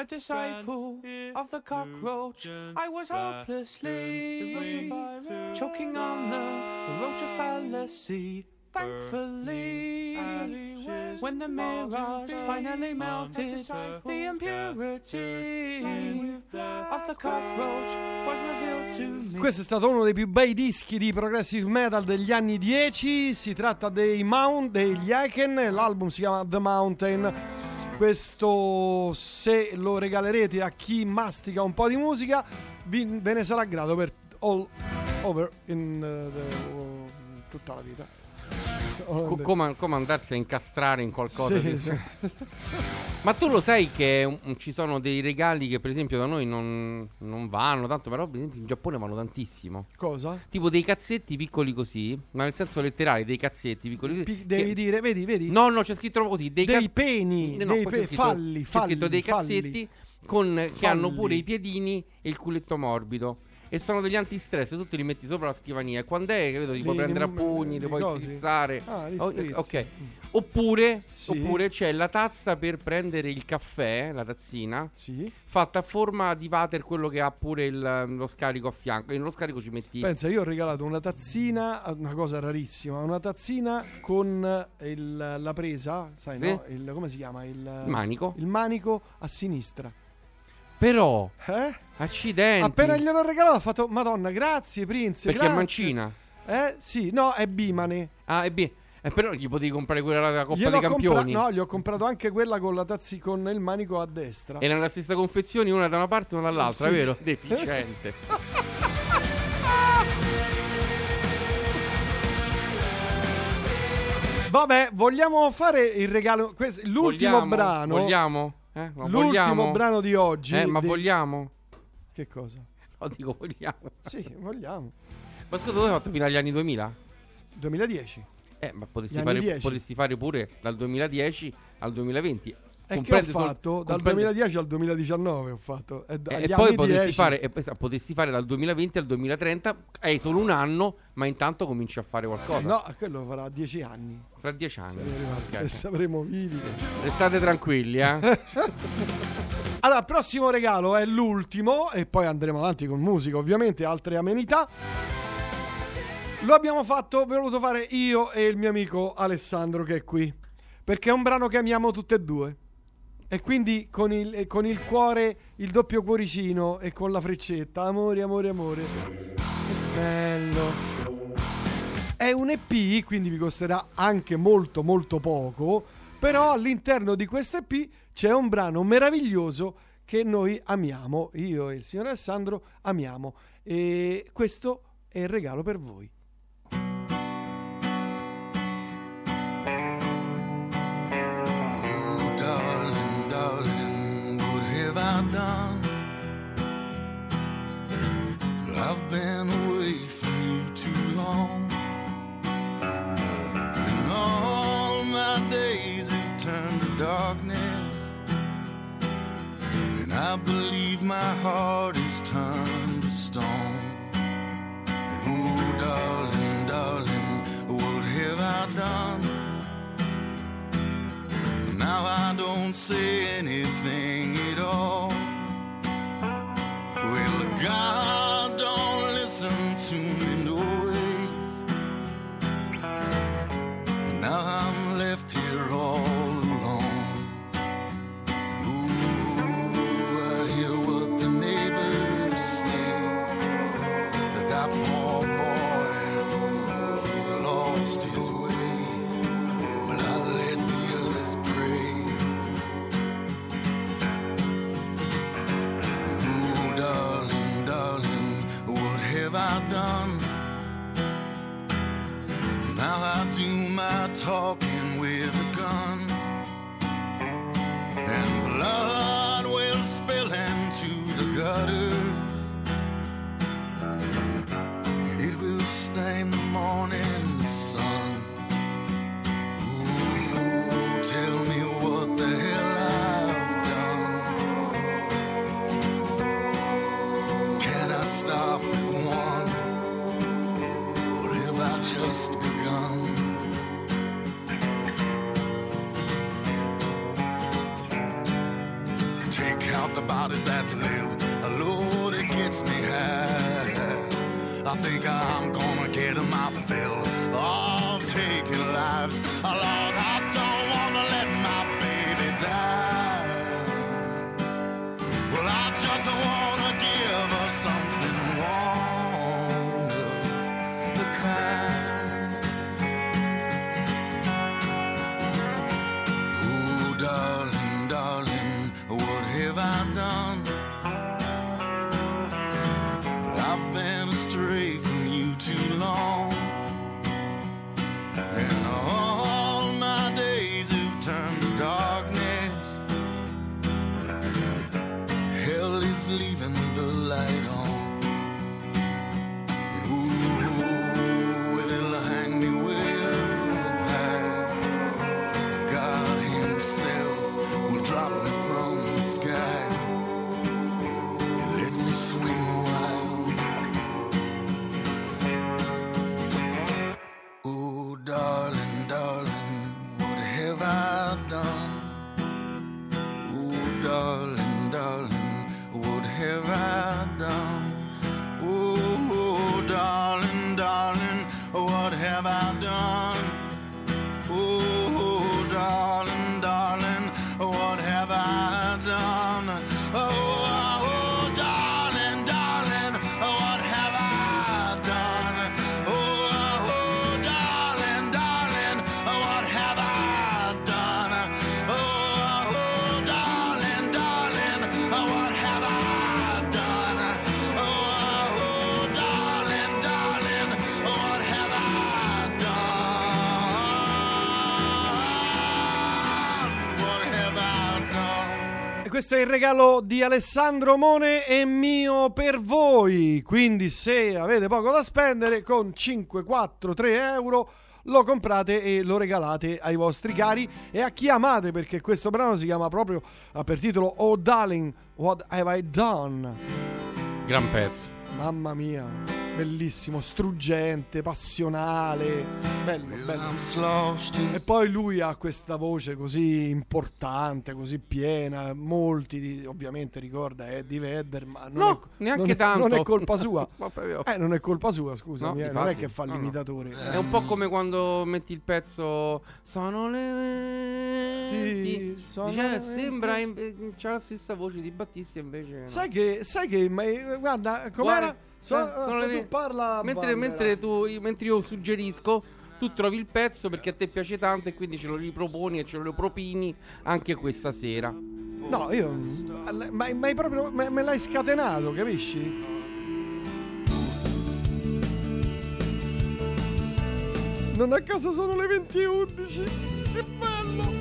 Disciple 0.07 1.01
of 1.35 1.51
the 1.51 1.61
cockroach. 1.61 2.47
I 2.77 2.89
was 2.89 3.09
hopelessly 3.09 4.89
choking 5.55 5.97
on 5.97 6.31
the 6.31 6.63
roach 7.01 7.23
of 7.23 7.31
fallacy. 7.37 8.45
Thankfully, 8.73 10.17
when 11.21 11.39
the 11.39 11.49
mirage 11.49 12.33
finally 12.45 12.93
melted, 12.93 13.65
the 14.05 14.25
impurity 14.25 15.81
of 16.53 17.07
the 17.07 17.15
cockroach 17.15 17.97
was 18.27 18.39
revealed 18.51 18.97
to 18.97 19.07
me. 19.33 19.39
Questo 19.39 19.63
è 19.63 19.65
stato 19.65 19.89
uno 19.89 20.05
dei 20.05 20.13
più 20.13 20.29
bei 20.29 20.53
dischi 20.53 20.99
di 20.99 21.11
progressive 21.15 21.67
metal 21.71 22.05
degli 22.05 22.33
anni 22.33 22.59
10. 22.59 23.33
Si 23.33 23.55
tratta 23.55 23.89
dei 23.89 24.23
Mount, 24.25 24.73
degli 24.73 25.11
Aiken. 25.11 25.73
L'album 25.73 26.09
si 26.09 26.21
chiama 26.21 26.45
The 26.47 26.59
Mountain. 26.59 27.33
Questo, 27.97 29.13
se 29.15 29.71
lo 29.75 29.99
regalerete 29.99 30.61
a 30.61 30.71
chi 30.71 31.05
mastica 31.05 31.63
un 31.63 31.73
po' 31.73 31.89
di 31.89 31.97
musica, 31.97 32.45
vi- 32.85 33.19
ve 33.23 33.33
ne 33.33 33.43
sarà 33.45 33.65
grato 33.65 33.95
per 33.97 34.13
all 34.41 34.67
over 35.23 35.51
in 35.67 35.97
uh, 36.03 36.33
the- 36.33 37.49
tutta 37.49 37.75
la 37.75 37.81
vita. 37.81 38.07
Co- 39.05 39.37
come, 39.41 39.77
come 39.77 39.95
andarsi 39.95 40.33
a 40.33 40.37
incastrare 40.37 41.01
in 41.03 41.13
qualcosa. 41.13 41.61
Sì, 41.61 41.71
di- 41.71 41.79
sì. 41.79 41.91
Ma 43.23 43.35
tu 43.35 43.49
lo 43.49 43.61
sai 43.61 43.91
che 43.91 44.27
mm, 44.27 44.53
ci 44.57 44.73
sono 44.73 44.99
dei 44.99 45.21
regali 45.21 45.69
che 45.69 45.79
per 45.81 45.91
esempio 45.91 46.19
da 46.19 46.27
noi 46.27 46.45
non, 46.45 47.09
non 47.19 47.49
vanno 47.49 47.87
tanto, 47.87 48.11
però 48.11 48.27
per 48.27 48.37
esempio 48.39 48.61
in 48.61 48.67
Giappone 48.67 48.99
vanno 48.99 49.15
tantissimo. 49.15 49.87
Cosa? 49.97 50.41
Tipo 50.49 50.71
dei 50.71 50.83
cazzetti 50.85 51.37
piccoli 51.37 51.73
così, 51.73 52.19
ma 52.33 52.45
nel 52.45 52.55
senso 52.55 52.81
letterale, 52.81 53.25
dei 53.25 53.37
cazzetti 53.37 53.89
piccoli 53.89 54.13
così. 54.13 54.25
Pi- 54.25 54.47
devi 54.47 54.69
che- 54.69 54.75
dire, 54.75 55.01
vedi, 55.01 55.25
vedi? 55.25 55.51
No, 55.51 55.69
no, 55.69 55.83
c'è 55.83 55.95
scritto 55.95 56.19
proprio 56.21 56.31
così. 56.37 56.53
Dei, 56.53 56.65
Dei 56.65 56.75
caz- 56.75 56.91
peni, 56.93 57.57
No, 57.59 57.75
dei 57.75 57.85
pe- 57.85 58.07
scritto- 58.07 58.23
falli, 58.23 58.63
c'è 58.63 58.69
scritto 58.69 58.79
falli, 58.79 59.09
dei 59.09 59.23
falli. 59.23 59.47
cazzetti 59.61 59.89
con, 60.27 60.71
che 60.77 60.87
hanno 60.87 61.03
Falli. 61.03 61.15
pure 61.15 61.35
i 61.37 61.43
piedini 61.45 62.05
e 62.21 62.29
il 62.29 62.37
culetto 62.37 62.77
morbido. 62.77 63.37
E 63.69 63.81
sono 63.81 64.01
degli 64.01 64.15
antistress, 64.15 64.71
tu 64.71 64.87
te 64.87 64.97
li 64.97 65.03
metti 65.03 65.27
sopra 65.27 65.49
la 65.49 65.53
scrivania. 65.53 66.01
E 66.01 66.05
quando 66.05 66.33
è 66.33 66.51
che 66.53 66.59
vedo, 66.59 66.73
li 66.73 66.83
puoi 66.83 66.95
Li- 66.97 67.03
prendere 67.03 67.25
a 67.25 67.29
li- 67.29 67.33
pugni, 67.35 67.81
li 67.81 67.87
puoi 67.89 68.21
strizzare. 68.21 68.81
Ah, 68.85 69.09
li 69.09 69.19
strizzi. 69.19 69.53
ok. 69.53 69.87
Oppure, 70.33 71.03
Sì. 71.15 71.31
oppure 71.31 71.69
c'è 71.69 71.91
la 71.93 72.09
tazza 72.09 72.57
per 72.57 72.77
prendere 72.77 73.31
il 73.31 73.45
caffè, 73.45 74.13
la 74.13 74.25
tazzina, 74.25 74.89
Sì. 74.93 75.31
fatta 75.47 75.79
a 75.79 75.83
forma 75.83 76.35
di 76.35 76.47
water, 76.51 76.83
quello 76.83 77.09
che 77.09 77.21
ha 77.21 77.31
pure 77.31 77.65
il- 77.65 78.05
lo 78.17 78.27
scarico 78.27 78.69
a 78.69 78.73
fianco. 78.73 79.13
E 79.13 79.17
nello 79.19 79.31
scarico 79.31 79.61
ci 79.61 79.71
metti. 79.71 79.99
Pensa, 80.01 80.29
io 80.29 80.43
ho 80.43 80.45
regalato 80.45 80.85
una 80.85 81.01
tazzina, 81.01 81.83
una 81.97 82.13
cosa 82.15 82.39
rarissima, 82.39 82.99
una 82.99 83.19
tazzina 83.19 83.85
con 84.01 84.67
il- 84.83 85.37
la 85.41 85.53
presa, 85.55 86.13
sai, 86.19 86.39
Sì. 86.41 86.49
no? 86.49 86.65
Il, 86.69 86.91
come 86.93 87.09
si 87.09 87.17
chiama? 87.17 87.45
Il 87.45 87.85
Manico. 87.87 88.35
Il 88.37 88.47
manico 88.47 89.01
a 89.19 89.29
sinistra. 89.29 89.91
Però, 90.79 91.31
Eh? 91.47 91.75
Accidenti. 91.99 92.65
Appena 92.65 92.97
gliel'ho 92.97 93.23
regalato 93.23 93.57
ha 93.57 93.61
fatto, 93.61 93.87
madonna, 93.89 94.31
grazie 94.31 94.87
Prince, 94.87 95.23
Perché 95.25 95.39
è 95.39 95.43
grazie." 95.43 95.55
mancina. 95.57 96.13
Eh? 96.47 96.75
Sì, 96.79 97.11
no, 97.13 97.33
è 97.33 97.47
bimane. 97.47 98.09
Ah, 98.27 98.45
e 98.45 98.53
beh, 98.53 98.73
eh, 99.03 99.11
però 99.11 99.33
gli 99.33 99.49
potevi 99.49 99.71
comprare 99.71 100.01
quella 100.03 100.31
della 100.31 100.45
Coppa 100.45 100.59
Gliel'ho 100.59 100.79
dei 100.79 100.89
compra- 100.89 101.13
Campioni. 101.15 101.33
no, 101.33 101.51
gli 101.53 101.59
ho 101.59 101.67
comprato 101.67 102.05
anche 102.05 102.31
quella 102.31 102.59
con 102.61 102.75
la 102.75 102.85
tazzi 102.85 103.19
con 103.19 103.49
il 103.49 103.61
manico 103.61 104.01
a 104.01 104.07
destra. 104.07 104.61
Era 104.61 104.75
nella 104.75 104.89
stessa 104.89 105.15
confezione, 105.15 105.71
una 105.71 105.89
da 105.89 105.97
una 105.97 106.09
parte 106.09 106.35
e 106.35 106.39
una 106.39 106.51
dall'altra, 106.51 106.89
Sì. 106.89 106.95
vero? 106.95 107.17
Deficiente. 107.23 108.15
Vabbè, 114.51 114.91
vogliamo 114.93 115.51
fare 115.51 115.85
il 115.87 116.09
regalo. 116.09 116.55
questo- 116.55 116.81
l'ultimo 116.85 117.33
Vogliamo? 117.41 117.47
brano. 117.55 117.99
Vogliamo? 117.99 118.53
Eh, 118.73 118.91
l'ultimo 118.95 119.23
vogliamo? 119.23 119.71
brano 119.73 120.01
di 120.01 120.15
oggi. 120.15 120.57
Eh, 120.57 120.67
ma 120.67 120.81
dei- 120.81 120.89
vogliamo? 120.89 121.51
Che 122.17 122.27
cosa? 122.29 122.59
No, 122.99 123.09
dico 123.09 123.37
vogliamo. 123.39 123.91
Sì, 124.01 124.27
vogliamo. 124.39 124.91
Ma 125.51 125.59
scusa, 125.59 125.73
tu 125.75 125.81
hai 125.81 125.91
fatto 125.91 126.11
fino 126.11 126.25
agli 126.25 126.37
anni 126.37 126.51
2000? 126.51 126.95
2010. 127.57 128.25
Eh, 128.59 128.73
ma 128.73 128.87
potresti 128.91 129.17
Gli 129.17 129.21
anni 129.21 129.29
fare, 129.29 129.41
10. 129.41 129.61
potresti 129.61 129.95
fare 129.95 130.17
pure 130.17 130.49
dal 130.63 130.77
2010 130.77 131.53
al 131.81 131.93
2020. 131.93 132.49
E 132.49 132.55
che 132.89 132.95
ho 132.95 132.97
Comprende 132.97 133.31
sol- 133.33 133.43
fatto? 133.49 133.83
Dal 133.83 133.97
comprende- 133.97 134.23
2010 134.23 134.57
al 134.57 134.67
2019 134.67 135.51
ho 135.51 135.57
fatto. 135.59 136.07
E, 136.07 136.19
d- 136.21 136.29
E, 136.31 136.35
agli 136.37 136.45
e 136.45 136.55
poi 136.55 136.67
anni 136.69 136.75
potresti 136.77 137.01
10. 137.03 137.13
fare, 137.17 137.41
e 137.43 137.49
poi- 137.51 137.65
potresti 137.77 138.15
fare 138.15 138.31
dal 138.31 138.45
2020 138.47 138.99
al 138.99 139.05
2030, 139.07 139.77
hai 140.01 140.19
solo 140.19 140.39
un 140.39 140.49
anno, 140.51 140.97
ma 141.15 141.27
intanto 141.27 141.67
cominci 141.67 141.99
a 141.99 142.03
fare 142.03 142.27
qualcosa. 142.27 142.61
No, 142.61 142.83
quello 142.97 143.27
farà 143.27 143.49
10 143.51 143.83
anni. 143.83 144.19
Fra 144.39 144.53
dieci 144.53 144.79
anni. 144.81 144.95
Saremo 145.03 145.19
rimasti- 145.19 145.57
Ok. 145.57 145.63
Se 145.63 145.69
sapremo 145.77 146.23
vivi. 146.23 146.61
Restate 147.03 147.39
tranquilli, 147.41 147.99
eh. 147.99 148.19
Allora, 149.97 150.13
prossimo 150.13 150.51
regalo 150.51 150.95
è 150.95 151.07
l'ultimo 151.07 151.91
e 151.91 152.05
poi 152.05 152.27
andremo 152.27 152.59
avanti 152.59 152.87
con 152.87 153.01
musica, 153.01 153.39
ovviamente, 153.39 153.87
altre 153.87 154.19
amenità. 154.19 154.69
Lo 156.41 156.53
abbiamo 156.53 156.85
fatto, 156.85 157.25
ve 157.25 157.37
l'ho 157.37 157.41
voluto 157.41 157.61
fare 157.61 157.87
io 157.89 158.31
e 158.31 158.45
il 158.45 158.59
mio 158.59 158.69
amico 158.69 159.15
Alessandro 159.15 159.85
che 159.85 159.95
è 159.95 160.05
qui, 160.05 160.31
perché 160.85 161.09
è 161.09 161.13
un 161.15 161.23
brano 161.23 161.49
che 161.49 161.57
amiamo 161.57 161.93
tutte 161.93 162.17
e 162.17 162.21
due. 162.21 162.57
E 163.27 163.41
quindi 163.41 163.89
con 163.91 164.13
il, 164.13 164.47
con 164.47 164.67
il 164.67 164.85
cuore, 164.85 165.39
il 165.57 165.71
doppio 165.71 166.03
cuoricino 166.03 166.79
e 166.79 166.93
con 166.93 167.11
la 167.11 167.21
freccetta, 167.23 167.85
amore, 167.85 168.21
amore, 168.21 168.49
amore. 168.51 168.83
Che 168.83 169.95
bello. 169.95 170.73
È 172.19 172.31
un 172.33 172.51
EP, 172.51 173.03
quindi 173.03 173.31
vi 173.31 173.39
costerà 173.39 173.89
anche 173.95 174.37
molto 174.37 174.83
molto 174.83 175.21
poco, 175.21 175.83
però 176.19 176.53
all'interno 176.53 177.15
di 177.15 177.25
questo 177.25 177.57
EP 177.57 177.89
c'è 178.17 178.33
un 178.33 178.49
brano 178.49 178.83
meraviglioso 178.83 179.77
che 180.07 180.25
noi 180.25 180.59
amiamo, 180.65 181.29
io 181.35 181.69
e 181.69 181.75
il 181.75 181.85
signor 181.85 182.07
Alessandro 182.07 182.63
amiamo. 182.81 183.35
E 183.63 184.31
questo 184.33 184.85
è 185.07 185.19
il 185.19 185.29
regalo 185.29 185.63
per 185.63 185.79
voi. 185.79 186.11
Oh, 186.71 186.79
darling, 192.39 193.27
Believe 210.45 211.03
my 211.03 211.35
heart 211.43 211.97
is 211.97 212.21
turned 212.21 213.03
to 213.03 213.11
stone. 213.11 213.45
And 214.15 215.23
oh, 215.27 215.75
darling, 215.79 216.67
darling, 216.67 217.45
what 217.67 218.03
have 218.05 218.41
I 218.41 218.67
done? 218.75 219.23
Now 221.79 222.05
I 222.05 222.35
don't 222.37 222.75
say 222.75 223.39
anything 223.39 224.37
at 224.53 224.59
all. 224.59 225.09
Well, 226.95 227.43
God 227.63 228.16
talking 264.27 264.99
with 264.99 265.33
a 265.41 265.57
gun. 265.57 266.01
And 267.97 268.43
blood 268.43 268.96
bodies 300.29 300.43
that 300.43 300.65
live. 300.75 301.61
Lord, 301.61 302.15
it 302.15 302.27
gets 302.27 302.61
me 302.63 302.79
high. 302.91 304.73
I 304.73 304.77
think 304.79 305.09
I'm 305.09 305.53
gonna 305.53 305.89
get 305.89 306.17
my 306.17 306.51
fill 306.51 306.99
of 307.33 308.05
taking 308.11 308.73
lives. 308.73 309.21
Lord, 309.45 309.96
questo 419.07 419.23
è 419.23 419.25
il 419.25 419.31
regalo 419.31 419.81
di 419.81 420.03
Alessandro 420.03 420.77
Mone 420.77 421.25
e 421.27 421.45
mio 421.45 422.11
per 422.11 422.41
voi. 422.41 423.23
Quindi, 423.25 423.71
se 423.71 424.17
avete 424.17 424.49
poco 424.49 424.73
da 424.73 424.83
spendere, 424.83 425.45
con 425.45 425.73
5, 425.73 426.25
4, 426.25 426.75
3 426.75 427.13
euro 427.13 427.49
lo 427.83 428.03
comprate 428.03 428.61
e 428.61 428.83
lo 428.83 428.97
regalate 428.97 429.61
ai 429.63 429.77
vostri 429.77 430.13
cari 430.13 430.49
e 430.73 430.81
a 430.81 430.91
chi 430.91 431.09
amate, 431.09 431.53
perché 431.53 431.81
questo 431.81 432.11
brano 432.11 432.37
si 432.37 432.47
chiama 432.47 432.67
proprio 432.67 433.01
ha 433.35 433.45
per 433.45 433.61
titolo 433.61 433.87
Oh 433.99 434.17
Darling, 434.17 434.75
What 434.97 435.25
Have 435.29 435.57
I 435.57 435.71
Done? 435.71 436.35
Gran 437.27 437.49
pezzo. 437.53 437.96
Mamma 438.17 438.55
mia, 438.55 438.87
bellissimo, 439.37 440.01
struggente, 440.01 441.03
passionale, 441.03 442.25
bello, 442.65 442.87
bello. 443.05 443.95
E 444.33 444.41
poi 444.41 444.69
lui 444.71 445.01
ha 445.01 445.15
questa 445.17 445.57
voce 445.57 445.97
così 445.97 446.49
importante, 446.49 447.53
così 447.53 447.79
piena, 447.79 448.55
molti 448.55 449.21
di- 449.21 449.45
ovviamente 449.47 450.01
ricorda 450.01 450.49
Eddie 450.51 450.81
Vedder, 450.81 451.27
ma 451.27 451.47
non, 451.49 451.59
No, 451.59 451.81
è, 451.83 451.87
neanche 452.05 452.27
non 452.27 452.37
tanto. 452.37 452.69
non 452.69 452.79
è 452.79 452.83
colpa 452.83 453.17
sua. 453.19 453.47
Eh, 454.07 454.17
non 454.19 454.33
è 454.33 454.41
colpa 454.41 454.73
sua, 454.73 454.97
scusami, 454.97 455.41
No, 455.43 455.47
eh, 455.49 455.53
non 455.53 455.69
è 455.69 455.77
che 455.77 455.89
fa 455.89 456.05
no, 456.05 456.13
no. 456.13 456.19
l'imitatore. 456.19 456.71
È 456.71 456.97
un 456.97 457.11
po' 457.11 457.21
come 457.23 457.49
quando 457.49 458.05
metti 458.07 458.33
il 458.33 458.41
pezzo 458.41 459.23
Sono 459.43 459.89
le 459.91 461.29
venti 461.31 462.05
sono 462.09 462.29
Dice, 462.31 462.41
le 462.43 462.57
"Eh, 462.57 462.61
Sembra 462.61 463.19
in- 463.19 463.73
c'ha 463.77 463.93
la 463.93 464.01
stessa 464.01 464.35
voce 464.35 464.61
di 464.61 464.71
Battista 464.71 465.19
invece 465.19 465.61
no. 465.61 465.69
Sai 465.69 465.89
che, 465.89 466.21
sai 466.23 466.49
che, 466.49 466.69
ma, 466.69 466.83
eh, 466.85 467.17
guarda, 467.19 467.71
com'era? 467.75 468.06
Guarda, 468.07 468.17
So- 468.39 468.57
eh, 468.69 468.73
sono 468.85 468.99
le 468.99 469.07
tu 469.07 469.13
ve- 469.13 469.27
parla 469.27 469.81
mentre, 469.83 470.15
mentre, 470.15 470.59
tu, 470.59 470.87
mentre 471.01 471.27
io 471.27 471.43
suggerisco 471.43 472.23
tu 472.59 472.73
trovi 472.73 472.97
il 472.97 473.07
pezzo 473.07 473.51
perché 473.51 473.71
a 473.71 473.73
te 473.73 473.87
piace 473.87 474.17
tanto 474.19 474.49
e 474.49 474.55
quindi 474.55 474.79
ce 474.79 474.87
lo 474.87 474.97
riproponi 474.97 475.59
e 475.59 475.65
ce 475.65 475.79
lo 475.79 475.93
propini 475.93 476.55
anche 476.85 477.15
questa 477.15 477.53
sera 477.53 477.91
No, 478.49 478.71
io. 478.73 478.91
Ma, 479.73 479.93
ma 479.93 480.15
proprio. 480.15 480.51
ma- 480.53 480.71
me 480.71 480.83
l'hai 480.83 480.99
scatenato, 481.01 481.73
capisci? 481.73 482.55
Non 487.57 487.73
a 487.73 487.81
caso 487.81 488.13
sono 488.13 488.37
le 488.37 488.47
20 488.47 488.79
e 488.81 488.87
11. 488.87 489.43
Che 489.93 490.05
bello! 490.19 490.76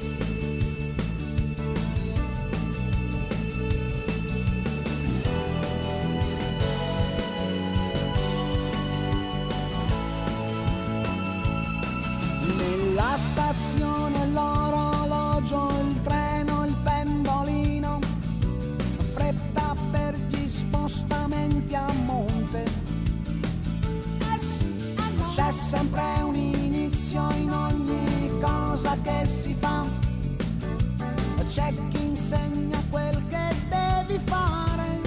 la 13.16 13.22
stazione, 13.22 14.28
l'orologio, 14.28 15.70
il 15.80 16.02
treno, 16.02 16.66
il 16.66 16.76
pendolino, 16.84 18.00
fretta 19.14 19.74
per 19.90 20.18
gli 20.28 20.46
spostamenti 20.46 21.76
a 21.76 21.90
monte. 22.06 22.64
C'è 25.34 25.52
sempre 25.52 26.22
un 26.24 26.36
inizio 26.36 27.30
in 27.38 27.52
ogni 27.52 28.38
cosa 28.42 28.98
che 29.02 29.26
si 29.26 29.54
fa, 29.54 29.86
c'è 31.48 31.74
chi 31.90 32.06
insegna 32.08 32.82
quel 32.90 33.24
che 33.30 33.56
devi 33.70 34.20
fare. 34.26 35.02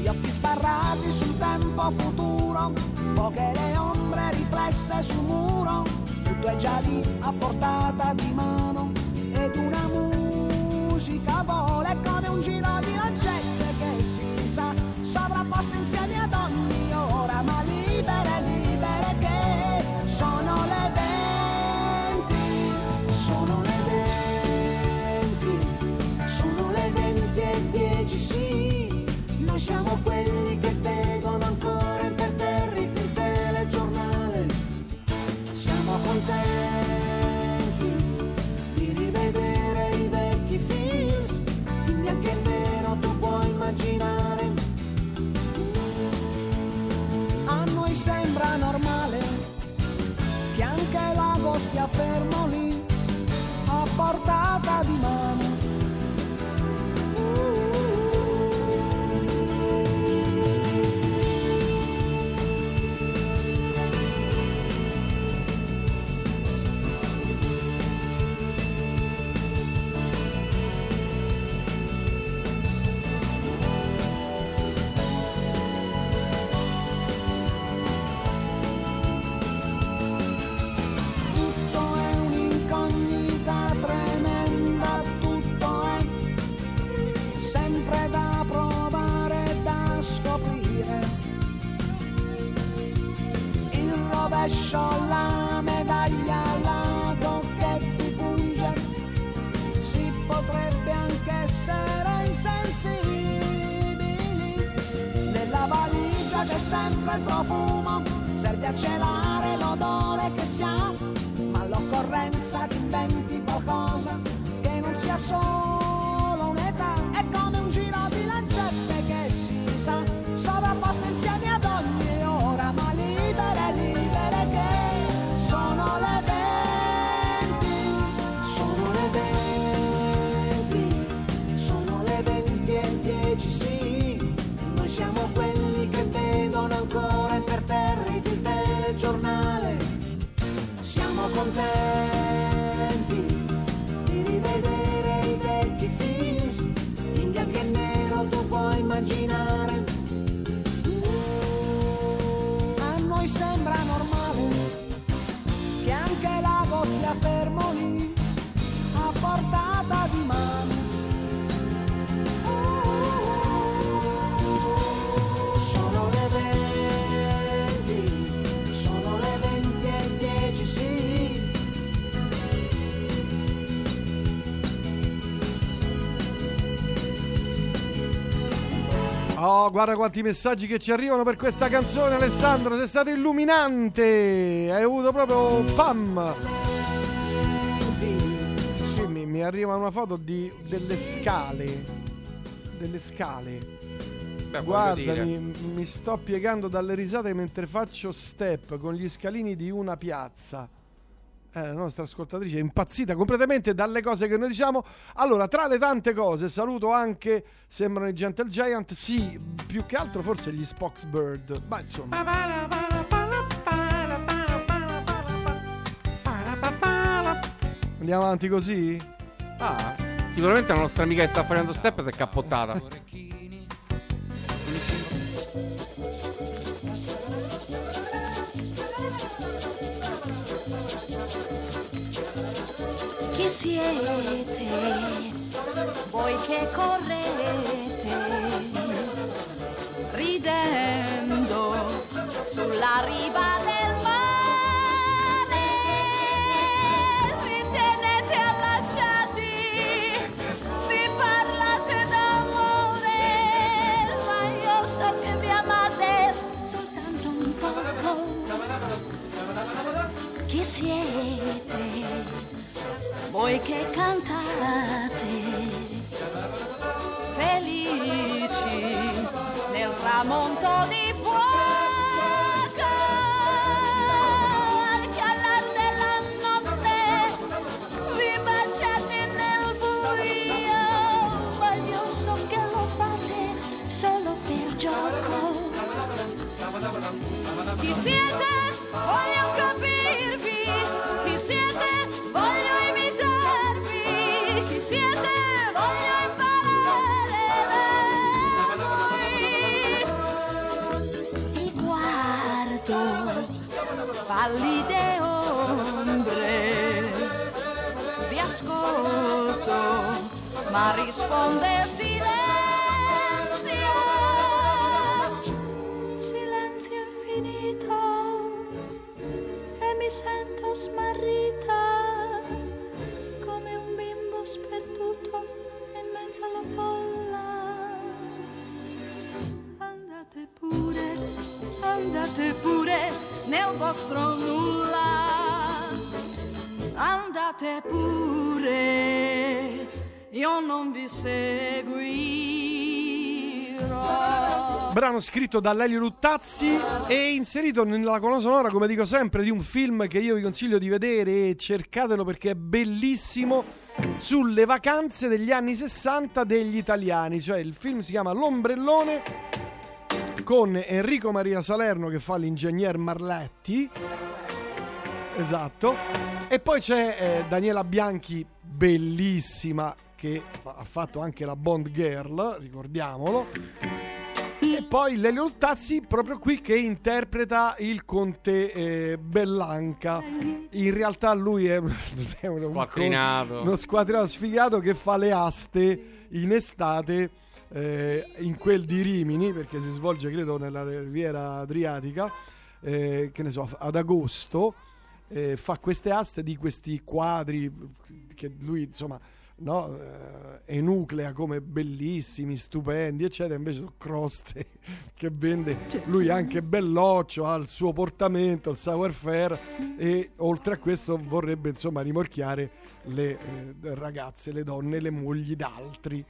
Gli 0.00 0.06
occhi 0.06 0.30
sbarrati 0.30 1.10
sul 1.10 1.36
tempo 1.38 1.90
futuro, 1.90 2.72
poche 3.14 3.50
le 3.54 3.76
ombre 3.76 4.30
riflesse 4.34 5.02
sul 5.02 5.22
muro 5.24 6.01
tutto 6.42 6.56
è 6.56 6.58
già 6.58 6.80
lì 6.80 7.00
a 7.20 7.32
portata 7.38 8.12
di 8.14 8.32
mano. 8.34 8.90
Ed 9.32 9.54
una 9.54 9.86
musica 9.86 11.44
vola 11.46 11.94
come 12.04 12.28
un 12.28 12.40
giro 12.40 12.80
di 12.80 12.98
oggetti 12.98 13.76
che 13.78 14.02
si 14.02 14.48
sa 14.48 14.74
sovrapposti 15.02 15.76
insieme 15.76 16.16
ad 16.16 16.21
stia 51.72 51.86
fermo 51.86 52.46
lì 52.48 52.84
a 53.66 53.86
portata 53.96 54.82
di 54.84 54.98
mano 55.00 55.31
rovescio, 94.42 95.06
la 95.08 95.60
medaglia, 95.62 96.42
l'ago 96.62 97.42
che 97.58 97.94
ti 97.96 98.10
punge, 98.10 98.74
si 99.80 100.12
potrebbe 100.26 100.90
anche 100.90 101.32
essere 101.44 102.26
insensibili. 102.26 103.36
Nella 105.32 105.66
valigia 105.68 106.42
c'è 106.44 106.58
sempre 106.58 107.16
il 107.16 107.22
profumo, 107.22 108.02
serve 108.34 108.66
a 108.66 108.74
celare 108.74 109.56
l'odore 109.56 110.32
che 110.34 110.44
si 110.44 110.62
ha, 110.62 110.92
ma 111.52 111.64
l'occorrenza 111.66 112.66
inventi 112.70 113.42
qualcosa 113.44 114.18
che 114.60 114.80
non 114.80 114.94
sia 114.96 115.16
solo 115.16 115.91
siamo 141.32 141.44
contenti 141.44 142.11
Oh, 179.44 179.72
guarda 179.72 179.96
quanti 179.96 180.22
messaggi 180.22 180.68
che 180.68 180.78
ci 180.78 180.92
arrivano 180.92 181.24
per 181.24 181.34
questa 181.34 181.68
canzone, 181.68 182.14
Alessandro. 182.14 182.76
Sei 182.76 182.86
stato 182.86 183.10
illuminante. 183.10 184.70
Hai 184.70 184.84
avuto 184.84 185.10
proprio 185.10 185.64
pam. 185.74 186.32
Sì, 188.82 189.04
mi, 189.08 189.26
mi 189.26 189.42
arriva 189.42 189.74
una 189.74 189.90
foto 189.90 190.14
di, 190.14 190.48
delle 190.68 190.96
scale. 190.96 191.84
Delle 192.78 193.00
scale. 193.00 193.58
Beh, 194.48 194.60
voglio 194.60 194.62
Guarda, 194.62 194.94
dire. 194.94 195.24
mi, 195.24 195.52
mi 195.74 195.86
sto 195.86 196.16
piegando 196.18 196.68
dalle 196.68 196.94
risate 196.94 197.34
mentre 197.34 197.66
faccio 197.66 198.12
step 198.12 198.78
con 198.78 198.94
gli 198.94 199.08
scalini 199.08 199.56
di 199.56 199.70
una 199.70 199.96
piazza. 199.96 200.68
Eh, 201.54 201.60
la 201.60 201.74
nostra 201.74 202.04
ascoltatrice 202.04 202.56
è 202.56 202.60
impazzita 202.60 203.14
completamente 203.14 203.74
dalle 203.74 204.00
cose 204.00 204.26
che 204.26 204.38
noi 204.38 204.48
diciamo. 204.48 204.84
Allora, 205.16 205.48
tra 205.48 205.66
le 205.66 205.76
tante 205.76 206.14
cose, 206.14 206.48
saluto 206.48 206.90
anche, 206.92 207.44
sembrano 207.66 208.08
i 208.08 208.14
Gentle 208.14 208.48
Giant, 208.48 208.94
sì, 208.94 209.38
più 209.66 209.84
che 209.84 209.96
altro 209.96 210.22
forse 210.22 210.50
gli 210.50 210.64
Spoxbird, 210.64 211.64
ma 211.68 211.80
insomma. 211.80 212.24
Andiamo 217.98 218.22
avanti 218.24 218.48
così? 218.48 218.98
Ah, 219.58 219.94
sicuramente 220.30 220.72
la 220.72 220.80
nostra 220.80 221.02
amica 221.02 221.22
che 221.22 221.28
sta 221.28 221.44
facendo 221.44 221.72
step 221.72 222.00
si 222.02 222.08
è 222.08 222.16
cappottata. 222.16 222.80
Siete 233.62 234.66
voi 236.10 236.34
che 236.46 236.68
correte 236.72 238.10
ridendo 240.14 241.74
sulla 242.44 243.04
riva 243.04 243.48
del 243.62 243.94
mare? 244.02 245.62
Vi 247.44 247.58
tenete 247.70 248.34
allacciati, 248.34 249.54
vi 250.88 251.04
parlate 251.16 251.96
d'amore, 252.10 253.22
ma 254.26 254.40
io 254.60 254.86
so 254.88 255.08
che 255.20 255.32
vi 255.38 255.50
amate 255.50 256.34
soltanto 256.66 257.28
un 257.28 257.54
poco. 257.58 257.80
Chi 260.46 260.64
siete? 260.64 262.41
Voi 263.32 263.58
che 263.60 263.86
cantate. 263.92 265.26
Felici 267.34 268.84
nel 269.72 269.90
tramonto 270.00 270.86
di 270.88 271.14
fuoco 271.14 271.91
ma 310.72 310.94
risponde 310.94 311.84
silenzio. 311.86 312.30
Silenzio 316.18 316.96
infinito 317.10 317.98
e 319.78 319.94
mi 319.98 320.08
sento 320.08 320.74
smarrita 320.74 321.82
come 323.44 323.74
un 323.76 323.94
bimbo 323.96 324.44
sperduto 324.46 325.44
in 326.00 326.06
mezzo 326.16 326.40
alla 326.48 326.64
folla. 326.74 327.46
Andate 329.76 330.48
pure, 330.58 331.06
andate 331.82 332.54
pure 332.62 333.12
nel 333.48 333.76
vostro 333.76 334.34
nulla. 334.36 335.10
Andate 336.94 337.82
pure, 337.82 339.21
io 340.32 340.60
non 340.60 340.92
vi 340.92 341.08
seguirò. 341.08 341.82
Brano 344.92 345.20
scritto 345.20 345.60
da 345.60 345.74
Lelio 345.74 345.98
Luttazzi 345.98 346.78
e 347.06 347.32
inserito 347.34 347.84
nella 347.84 348.18
colonna 348.18 348.40
sonora, 348.40 348.70
come 348.70 348.86
dico 348.86 349.04
sempre, 349.04 349.42
di 349.42 349.50
un 349.50 349.60
film 349.60 350.06
che 350.06 350.18
io 350.20 350.34
vi 350.36 350.42
consiglio 350.42 350.78
di 350.78 350.88
vedere 350.88 351.48
e 351.48 351.56
cercatelo 351.56 352.24
perché 352.24 352.52
è 352.52 352.54
bellissimo 352.54 353.62
sulle 354.16 354.64
vacanze 354.64 355.28
degli 355.28 355.50
anni 355.50 355.74
60 355.74 356.44
degli 356.44 356.78
italiani, 356.78 357.42
cioè 357.42 357.58
il 357.58 357.74
film 357.74 358.00
si 358.00 358.12
chiama 358.12 358.32
L'ombrellone 358.32 359.22
con 360.44 360.80
Enrico 360.82 361.30
Maria 361.30 361.60
Salerno 361.60 362.08
che 362.08 362.20
fa 362.20 362.36
l'ingegner 362.36 362.96
Marletti. 362.96 363.90
Esatto. 365.36 365.94
E 366.48 366.58
poi 366.58 366.80
c'è 366.80 367.16
eh, 367.18 367.44
Daniela 367.48 367.84
Bianchi, 367.84 368.46
bellissima, 368.60 369.94
che 370.22 370.40
fa- 370.62 370.76
ha 370.78 370.84
fatto 370.84 371.18
anche 371.18 371.44
la 371.44 371.56
Bond 371.56 371.90
Girl, 371.90 372.56
ricordiamolo. 372.60 373.46
E 374.60 374.84
poi 374.88 375.16
Lelio 375.16 375.42
Luttazzi, 375.42 376.00
proprio 376.06 376.38
qui, 376.38 376.60
che 376.60 376.76
interpreta 376.76 377.74
il 377.80 378.04
conte 378.04 378.72
eh, 378.72 379.18
Bellanca. 379.18 380.22
In 380.22 380.94
realtà 380.94 381.34
lui 381.34 381.66
è, 381.66 381.80
è 382.40 382.46
un, 382.46 382.62
un 382.62 382.70
Squattrinato. 382.70 383.62
uno 383.62 383.74
squattrinato 383.74 384.26
sfigato 384.28 384.78
che 384.78 384.94
fa 384.94 385.16
le 385.16 385.32
aste 385.32 386.26
in 386.28 386.52
estate 386.52 387.30
eh, 387.70 388.24
in 388.38 388.56
quel 388.56 388.84
di 388.84 389.02
Rimini, 389.02 389.52
perché 389.52 389.80
si 389.80 389.90
svolge 389.90 390.30
credo 390.30 390.56
nella 390.56 390.84
riviera 390.84 391.56
adriatica, 391.58 392.30
eh, 392.80 393.30
che 393.32 393.42
ne 393.42 393.50
so, 393.50 393.68
ad 393.76 393.96
agosto. 393.96 394.74
eh, 395.30 395.56
fa 395.56 395.78
queste 395.78 396.12
aste 396.12 396.44
di 396.44 396.56
questi 396.56 397.00
quadri 397.04 397.68
che 398.34 398.48
lui 398.60 398.84
insomma 398.84 399.18
no, 399.56 399.98
eh, 399.98 400.76
enuclea 400.76 401.32
come 401.32 401.60
bellissimi, 401.60 402.56
stupendi, 402.56 403.24
eccetera. 403.24 403.56
Invece 403.56 403.78
sono 403.78 403.94
croste 403.96 404.66
che 405.14 405.30
vende. 405.32 405.76
Lui 406.06 406.26
è 406.28 406.32
anche 406.32 406.62
belloccio, 406.62 407.46
ha 407.46 407.54
il 407.54 407.66
suo 407.66 407.92
portamento, 407.92 408.70
il 408.70 408.76
savoir-faire 408.76 409.58
e 409.96 410.30
oltre 410.36 410.74
a 410.74 410.78
questo 410.78 411.20
vorrebbe 411.22 411.70
insomma 411.70 412.00
rimorchiare 412.00 412.70
le 413.04 413.30
eh, 413.30 413.94
ragazze, 413.94 414.52
le 414.52 414.64
donne, 414.64 415.00
le 415.00 415.10
mogli 415.10 415.54
d'altri. 415.56 416.24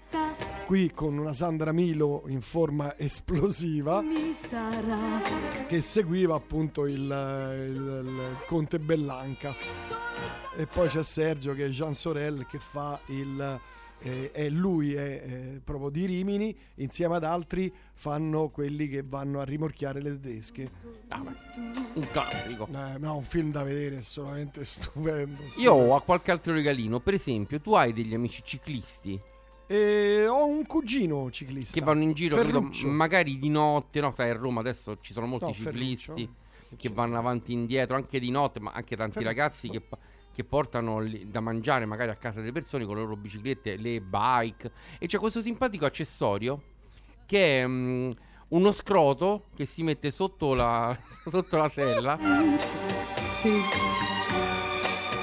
Qui 0.67 0.91
con 0.93 1.19
una 1.19 1.33
Sandra 1.33 1.73
Milo 1.73 2.23
in 2.29 2.41
forma 2.41 2.97
esplosiva 2.99 4.03
che 5.67 5.83
seguiva 5.83 6.35
appunto 6.35 6.87
il, 6.87 6.95
il- 7.01 8.03
il 8.05 8.37
conte 8.47 8.79
Bellanca 8.79 9.53
e 10.57 10.67
poi 10.67 10.89
c'è 10.89 11.03
Sergio 11.03 11.53
che 11.55 11.67
è 11.67 11.69
Jean 11.69 11.95
Sorel 11.95 12.47
che 12.47 12.59
fa 12.59 12.99
il 13.07 13.61
eh, 14.03 14.31
è 14.33 14.49
lui 14.49 14.95
è 14.95 15.23
eh, 15.25 15.61
proprio 15.63 15.91
di 15.91 16.07
Rimini 16.07 16.57
insieme 16.77 17.17
ad 17.17 17.25
altri 17.25 17.73
fanno 17.95 18.49
quelli 18.49 18.89
che 18.89 19.03
vanno 19.03 19.41
a 19.41 19.45
rimorchiare 19.45 20.01
le 20.01 20.19
tedesche 20.21 20.71
un 21.95 22.09
classico 22.11 22.69
eh, 22.73 22.99
no 22.99 23.17
un 23.17 23.23
film 23.23 23.51
da 23.53 23.63
vedere 23.63 23.99
assolutamente 23.99 24.65
stupendo 24.67 25.43
Io 25.59 25.73
ho 25.75 26.01
qualche 26.03 26.31
altro 26.31 26.53
regalino. 26.53 27.01
Per 27.01 27.15
esempio, 27.15 27.61
tu 27.61 27.75
hai 27.75 27.93
degli 27.93 28.15
amici 28.15 28.43
ciclisti 28.45 29.21
E 29.67 30.27
ho 30.27 30.47
un 30.47 30.67
cugino 30.67 31.31
ciclista 31.31 31.79
che 31.79 31.85
vanno 31.85 32.03
in 32.03 32.13
giro, 32.13 32.37
credo, 32.37 32.69
magari 32.85 33.39
di 33.39 33.49
notte. 33.49 34.01
No, 34.01 34.11
sai, 34.13 34.31
a 34.31 34.35
Roma 34.35 34.61
adesso 34.61 34.99
ci 35.01 35.13
sono 35.13 35.27
molti 35.27 35.47
No, 35.47 35.53
ciclisti 35.53 36.05
Ferruccio. 36.07 36.77
che 36.77 36.89
vanno 36.89 37.19
avanti 37.19 37.53
e 37.53 37.55
indietro 37.55 37.95
anche 37.97 38.19
di 38.19 38.31
notte, 38.31 38.61
ma 38.61 38.73
anche 38.73 38.97
tanti 38.97 39.19
Ferruccio. 39.19 39.37
ragazzi 39.37 39.69
che, 39.69 39.83
che 40.35 40.45
portano 40.45 41.05
da 41.27 41.41
mangiare 41.41 41.85
magari 41.85 42.11
a 42.11 42.17
casa 42.17 42.41
delle 42.41 42.53
persone 42.53 42.85
con 42.85 42.97
le 42.97 43.03
loro 43.03 43.17
biciclette, 43.17 43.77
le 43.77 44.01
bike. 44.01 44.73
E 44.99 45.07
c'è 45.07 45.19
questo 45.19 45.41
simpatico 45.43 45.85
accessorio 45.85 46.63
che 47.27 47.61
è 47.61 47.67
mm, 47.67 48.11
uno 48.49 48.73
scroto 48.73 49.45
che 49.55 49.67
si 49.67 49.83
mette 49.83 50.11
sotto 50.11 50.55
la, 50.55 50.97
sotto 51.27 51.57
la 51.57 51.69
sella. 51.69 52.19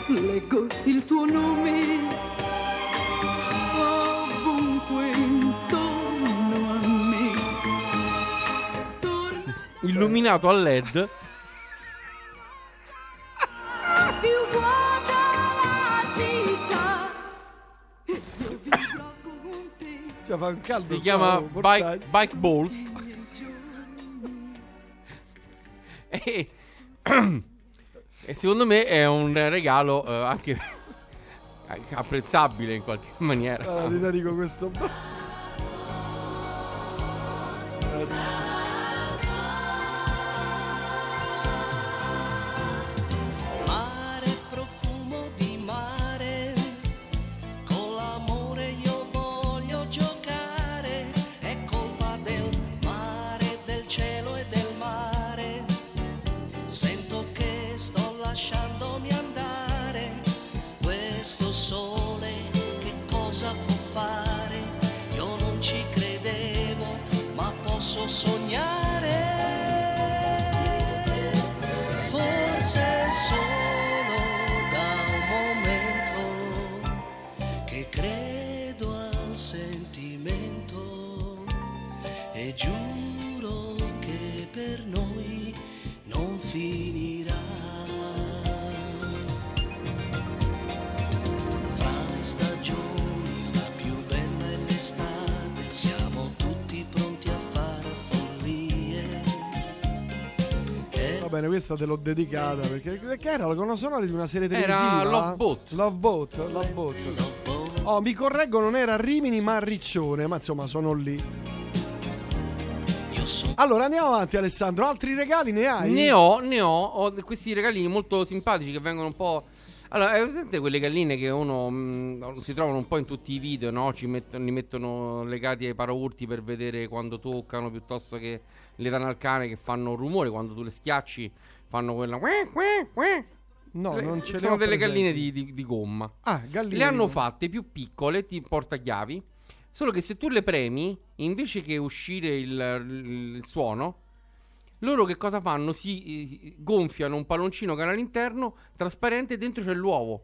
Leggo 0.07 0.67
il 0.85 1.05
tuo 1.05 1.25
nome 1.25 2.07
ovunque 3.75 5.11
intorno 5.11 6.71
a 6.71 6.87
me. 6.87 7.31
illuminato 9.81 10.49
a 10.49 10.53
LED. 10.53 11.09
Cioè 20.29 20.37
fa 20.37 20.47
un 20.47 20.59
caldo 20.59 20.93
Si 20.93 21.01
chiama 21.01 21.41
Bike, 21.41 22.01
bike 22.11 22.35
Balls. 22.35 22.91
e, 26.09 26.49
e 28.25 28.33
secondo 28.35 28.67
me 28.67 28.85
è 28.85 29.07
un 29.07 29.33
regalo 29.33 30.05
eh, 30.05 30.13
anche 30.13 30.55
anche 31.65 31.95
apprezzabile 31.95 32.75
in 32.75 32.83
qualche 32.83 33.07
maniera. 33.17 33.63
Guarda, 33.63 33.87
ti 33.89 33.99
dedico 33.99 34.35
questo 34.35 34.71
posso 68.09 68.38
bene, 101.39 101.47
questa 101.47 101.75
te 101.75 101.85
l'ho 101.85 101.95
dedicata 101.95 102.67
perché 102.67 102.99
che 103.17 103.29
era 103.29 103.47
la 103.47 103.55
colonna 103.55 103.75
sonora 103.75 104.05
di 104.05 104.11
una 104.11 104.27
serie 104.27 104.49
Era 104.49 104.77
televisiva. 104.77 105.03
Love 105.03 105.35
Boat. 105.35 105.71
Love 105.71 105.95
Boat, 105.95 106.37
Love 106.51 106.67
Boat. 106.67 106.95
Oh, 107.83 108.01
mi 108.01 108.13
correggo, 108.13 108.59
non 108.59 108.75
era 108.75 108.97
Rimini 108.97 109.41
ma 109.41 109.59
Riccione, 109.59 110.27
ma 110.27 110.35
insomma 110.35 110.67
sono 110.67 110.93
lì. 110.93 111.47
Allora 113.55 113.85
andiamo 113.85 114.07
avanti 114.07 114.37
Alessandro, 114.37 114.87
altri 114.87 115.13
regali 115.13 115.51
ne 115.51 115.67
hai? 115.67 115.91
Ne 115.91 116.11
ho, 116.11 116.39
ne 116.39 116.61
ho, 116.61 116.83
ho 116.83 117.13
questi 117.23 117.53
regalini 117.53 117.87
molto 117.87 118.25
simpatici 118.25 118.71
che 118.71 118.79
vengono 118.79 119.07
un 119.07 119.15
po'. 119.15 119.43
Allora, 119.91 120.15
è 120.17 120.21
presente 120.21 120.59
quelle 120.59 120.77
galline 120.79 121.15
che 121.17 121.29
uno 121.29 121.67
mh, 121.69 122.35
si 122.35 122.53
trovano 122.53 122.77
un 122.77 122.87
po' 122.87 122.97
in 122.97 123.05
tutti 123.05 123.33
i 123.33 123.39
video, 123.39 123.71
no? 123.71 123.91
Ci 123.91 124.05
mettono, 124.05 124.43
li 124.45 124.51
mettono 124.51 125.23
legati 125.23 125.65
ai 125.65 125.73
paraurti 125.73 126.27
per 126.27 126.43
vedere 126.43 126.87
quando 126.87 127.19
toccano, 127.19 127.71
piuttosto 127.71 128.17
che 128.17 128.41
le 128.75 128.89
danno 128.89 129.07
al 129.07 129.17
cane 129.17 129.47
che 129.47 129.57
fanno 129.57 129.95
rumore 129.95 130.29
quando 130.29 130.53
tu 130.53 130.61
le 130.61 130.69
schiacci, 130.69 131.31
fanno 131.67 131.95
quella. 131.95 132.19
No, 133.71 133.95
Le- 133.95 134.01
non 134.01 134.23
ce 134.23 134.33
le 134.33 134.39
sono 134.39 134.57
delle 134.57 134.77
presenti. 134.77 135.01
galline 135.01 135.13
di, 135.13 135.31
di- 135.31 135.53
di 135.53 135.63
gomma. 135.65 136.11
Ah, 136.21 136.41
galline 136.47 136.77
Le 136.77 136.83
hanno 136.83 137.07
fatte 137.07 137.49
più 137.49 137.71
piccole, 137.71 138.25
ti 138.27 138.41
portachiavi. 138.41 139.23
Solo 139.71 139.89
che 139.91 140.01
se 140.01 140.17
tu 140.17 140.29
le 140.29 140.43
premi, 140.43 140.95
invece 141.17 141.61
che 141.61 141.77
uscire 141.77 142.35
il, 142.35 142.51
il- 142.87 143.35
il 143.37 143.45
suono, 143.45 143.95
loro 144.79 145.05
che 145.05 145.17
cosa 145.17 145.41
fanno? 145.41 145.71
Si 145.71 146.47
eh, 146.47 146.55
gonfiano 146.57 147.15
un 147.15 147.25
palloncino 147.25 147.75
che 147.75 147.81
hanno 147.81 147.91
all'interno, 147.91 148.55
trasparente, 148.75 149.35
e 149.35 149.37
dentro 149.37 149.63
c'è 149.63 149.73
l'uovo. 149.73 150.23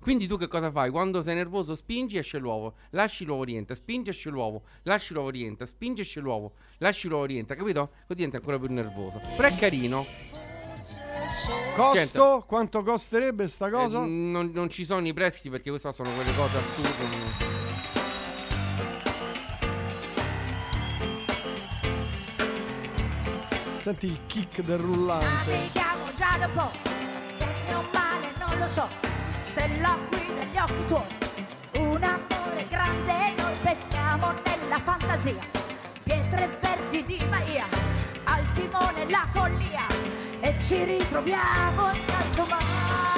Quindi 0.00 0.26
tu 0.26 0.38
che 0.38 0.48
cosa 0.48 0.70
fai? 0.70 0.90
Quando 0.90 1.22
sei 1.22 1.34
nervoso 1.34 1.74
spingi 1.74 2.16
esce 2.16 2.38
l'uovo, 2.38 2.76
lasci 2.90 3.24
l'uovo 3.24 3.44
rientra, 3.44 3.74
spingi 3.74 4.08
esce 4.08 4.30
l'uovo, 4.30 4.62
lasci 4.84 5.12
l'uovo 5.12 5.28
rientra, 5.28 5.66
spingi 5.66 6.00
esce 6.00 6.20
l'uovo, 6.20 6.54
lasci 6.78 7.06
l'uovo 7.06 7.26
rientra, 7.26 7.54
capito? 7.54 7.90
Così 8.06 8.14
diventa 8.14 8.38
ancora 8.38 8.58
più 8.58 8.72
nervoso. 8.72 9.20
Però 9.36 9.46
è 9.46 9.54
carino. 9.54 10.06
Costo? 11.76 12.44
Quanto 12.46 12.82
costerebbe 12.82 13.46
sta 13.46 13.68
cosa? 13.68 14.02
Eh, 14.02 14.06
non, 14.06 14.50
non 14.54 14.70
ci 14.70 14.86
sono 14.86 15.06
i 15.06 15.12
prezzi 15.12 15.50
perché 15.50 15.68
queste 15.68 15.92
sono 15.92 16.10
quelle 16.14 16.34
cose 16.34 16.56
assurde. 16.56 17.69
Senti 23.80 24.06
il 24.08 24.20
kick 24.26 24.60
del 24.60 24.76
rullante. 24.78 25.24
Navighiamo 25.24 26.12
già 26.14 26.36
da 26.38 26.48
po', 26.48 26.70
bene 27.38 27.74
o 27.74 27.88
male 27.94 28.34
non 28.38 28.58
lo 28.58 28.66
so, 28.66 28.86
stella 29.40 29.96
qui 30.10 30.20
negli 30.34 30.58
occhi 30.58 30.84
tuoi, 30.84 31.02
un 31.78 32.02
amore 32.02 32.66
grande 32.68 33.32
noi 33.38 33.54
peschiamo 33.62 34.34
nella 34.44 34.78
fantasia, 34.78 35.42
pietre 36.02 36.58
verdi 36.60 37.04
di 37.06 37.24
Maia, 37.30 37.64
al 38.24 38.52
timone 38.52 39.08
la 39.08 39.26
follia. 39.30 39.86
E 40.40 40.56
ci 40.60 40.84
ritroviamo 40.84 41.90
in 41.92 42.02
alto 42.18 42.46
mare, 42.46 43.09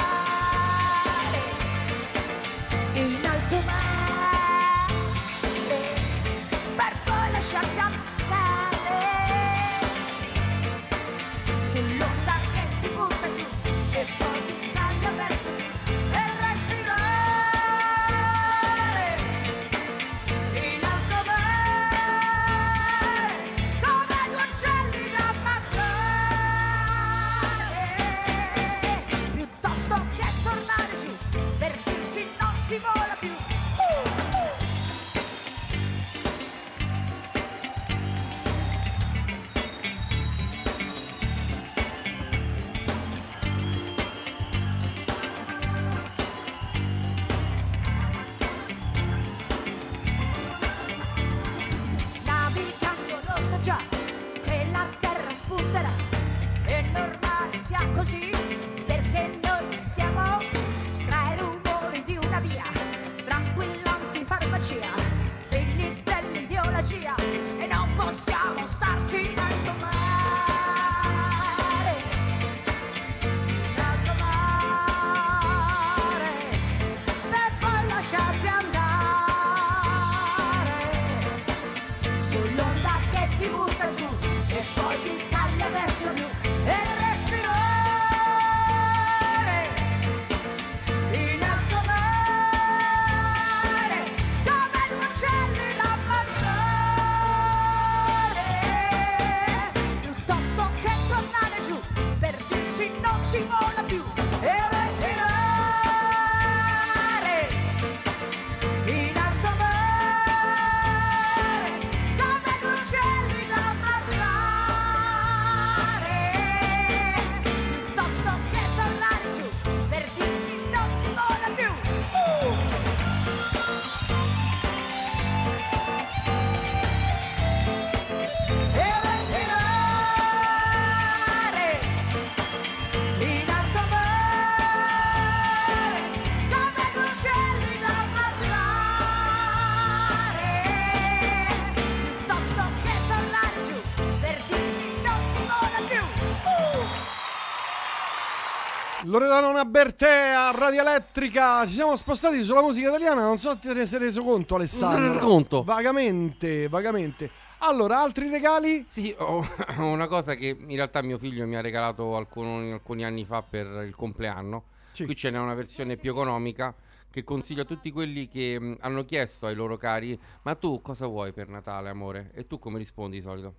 Bertea, 149.73 150.51
Radio 150.51 150.83
Elettrica. 150.83 151.67
Ci 151.67 151.73
siamo 151.73 151.97
spostati 151.97 152.42
sulla 152.42 152.60
musica 152.60 152.91
italiana. 152.91 153.23
Non 153.23 153.39
so 153.39 153.52
se 153.52 153.59
te 153.68 153.73
ne 153.73 153.86
sei 153.86 154.01
reso 154.01 154.23
conto, 154.23 154.57
Alessandro. 154.57 155.01
Non 155.01 155.15
reso 155.15 155.25
conto. 155.25 155.62
Vagamente, 155.62 156.68
vagamente. 156.68 157.31
Allora, 157.60 158.02
altri 158.02 158.28
regali? 158.28 158.84
Sì, 158.86 159.15
ho 159.17 159.42
una 159.81 160.09
cosa 160.09 160.34
che 160.34 160.55
in 160.59 160.76
realtà 160.76 161.01
mio 161.01 161.17
figlio 161.17 161.47
mi 161.47 161.57
ha 161.57 161.62
regalato 161.62 162.15
alcuni, 162.17 162.70
alcuni 162.70 163.02
anni 163.02 163.25
fa 163.25 163.41
per 163.41 163.84
il 163.86 163.94
compleanno. 163.97 164.65
Qui 164.94 165.17
ce 165.17 165.31
n'è 165.31 165.39
una 165.39 165.55
versione 165.55 165.97
più 165.97 166.10
economica 166.10 166.75
che 167.10 167.25
consiglio 167.25 167.62
a 167.62 167.65
tutti 167.65 167.91
quelli 167.91 168.28
che 168.28 168.60
mh, 168.60 168.76
hanno 168.81 169.07
chiesto 169.07 169.47
ai 169.47 169.55
loro 169.55 169.78
cari: 169.78 170.20
Ma 170.42 170.55
tu 170.55 170.83
cosa 170.83 171.07
vuoi 171.07 171.33
per 171.33 171.49
Natale, 171.49 171.89
amore? 171.89 172.31
E 172.34 172.47
tu 172.47 172.59
come 172.59 172.76
rispondi 172.76 173.17
di 173.17 173.23
solito? 173.23 173.55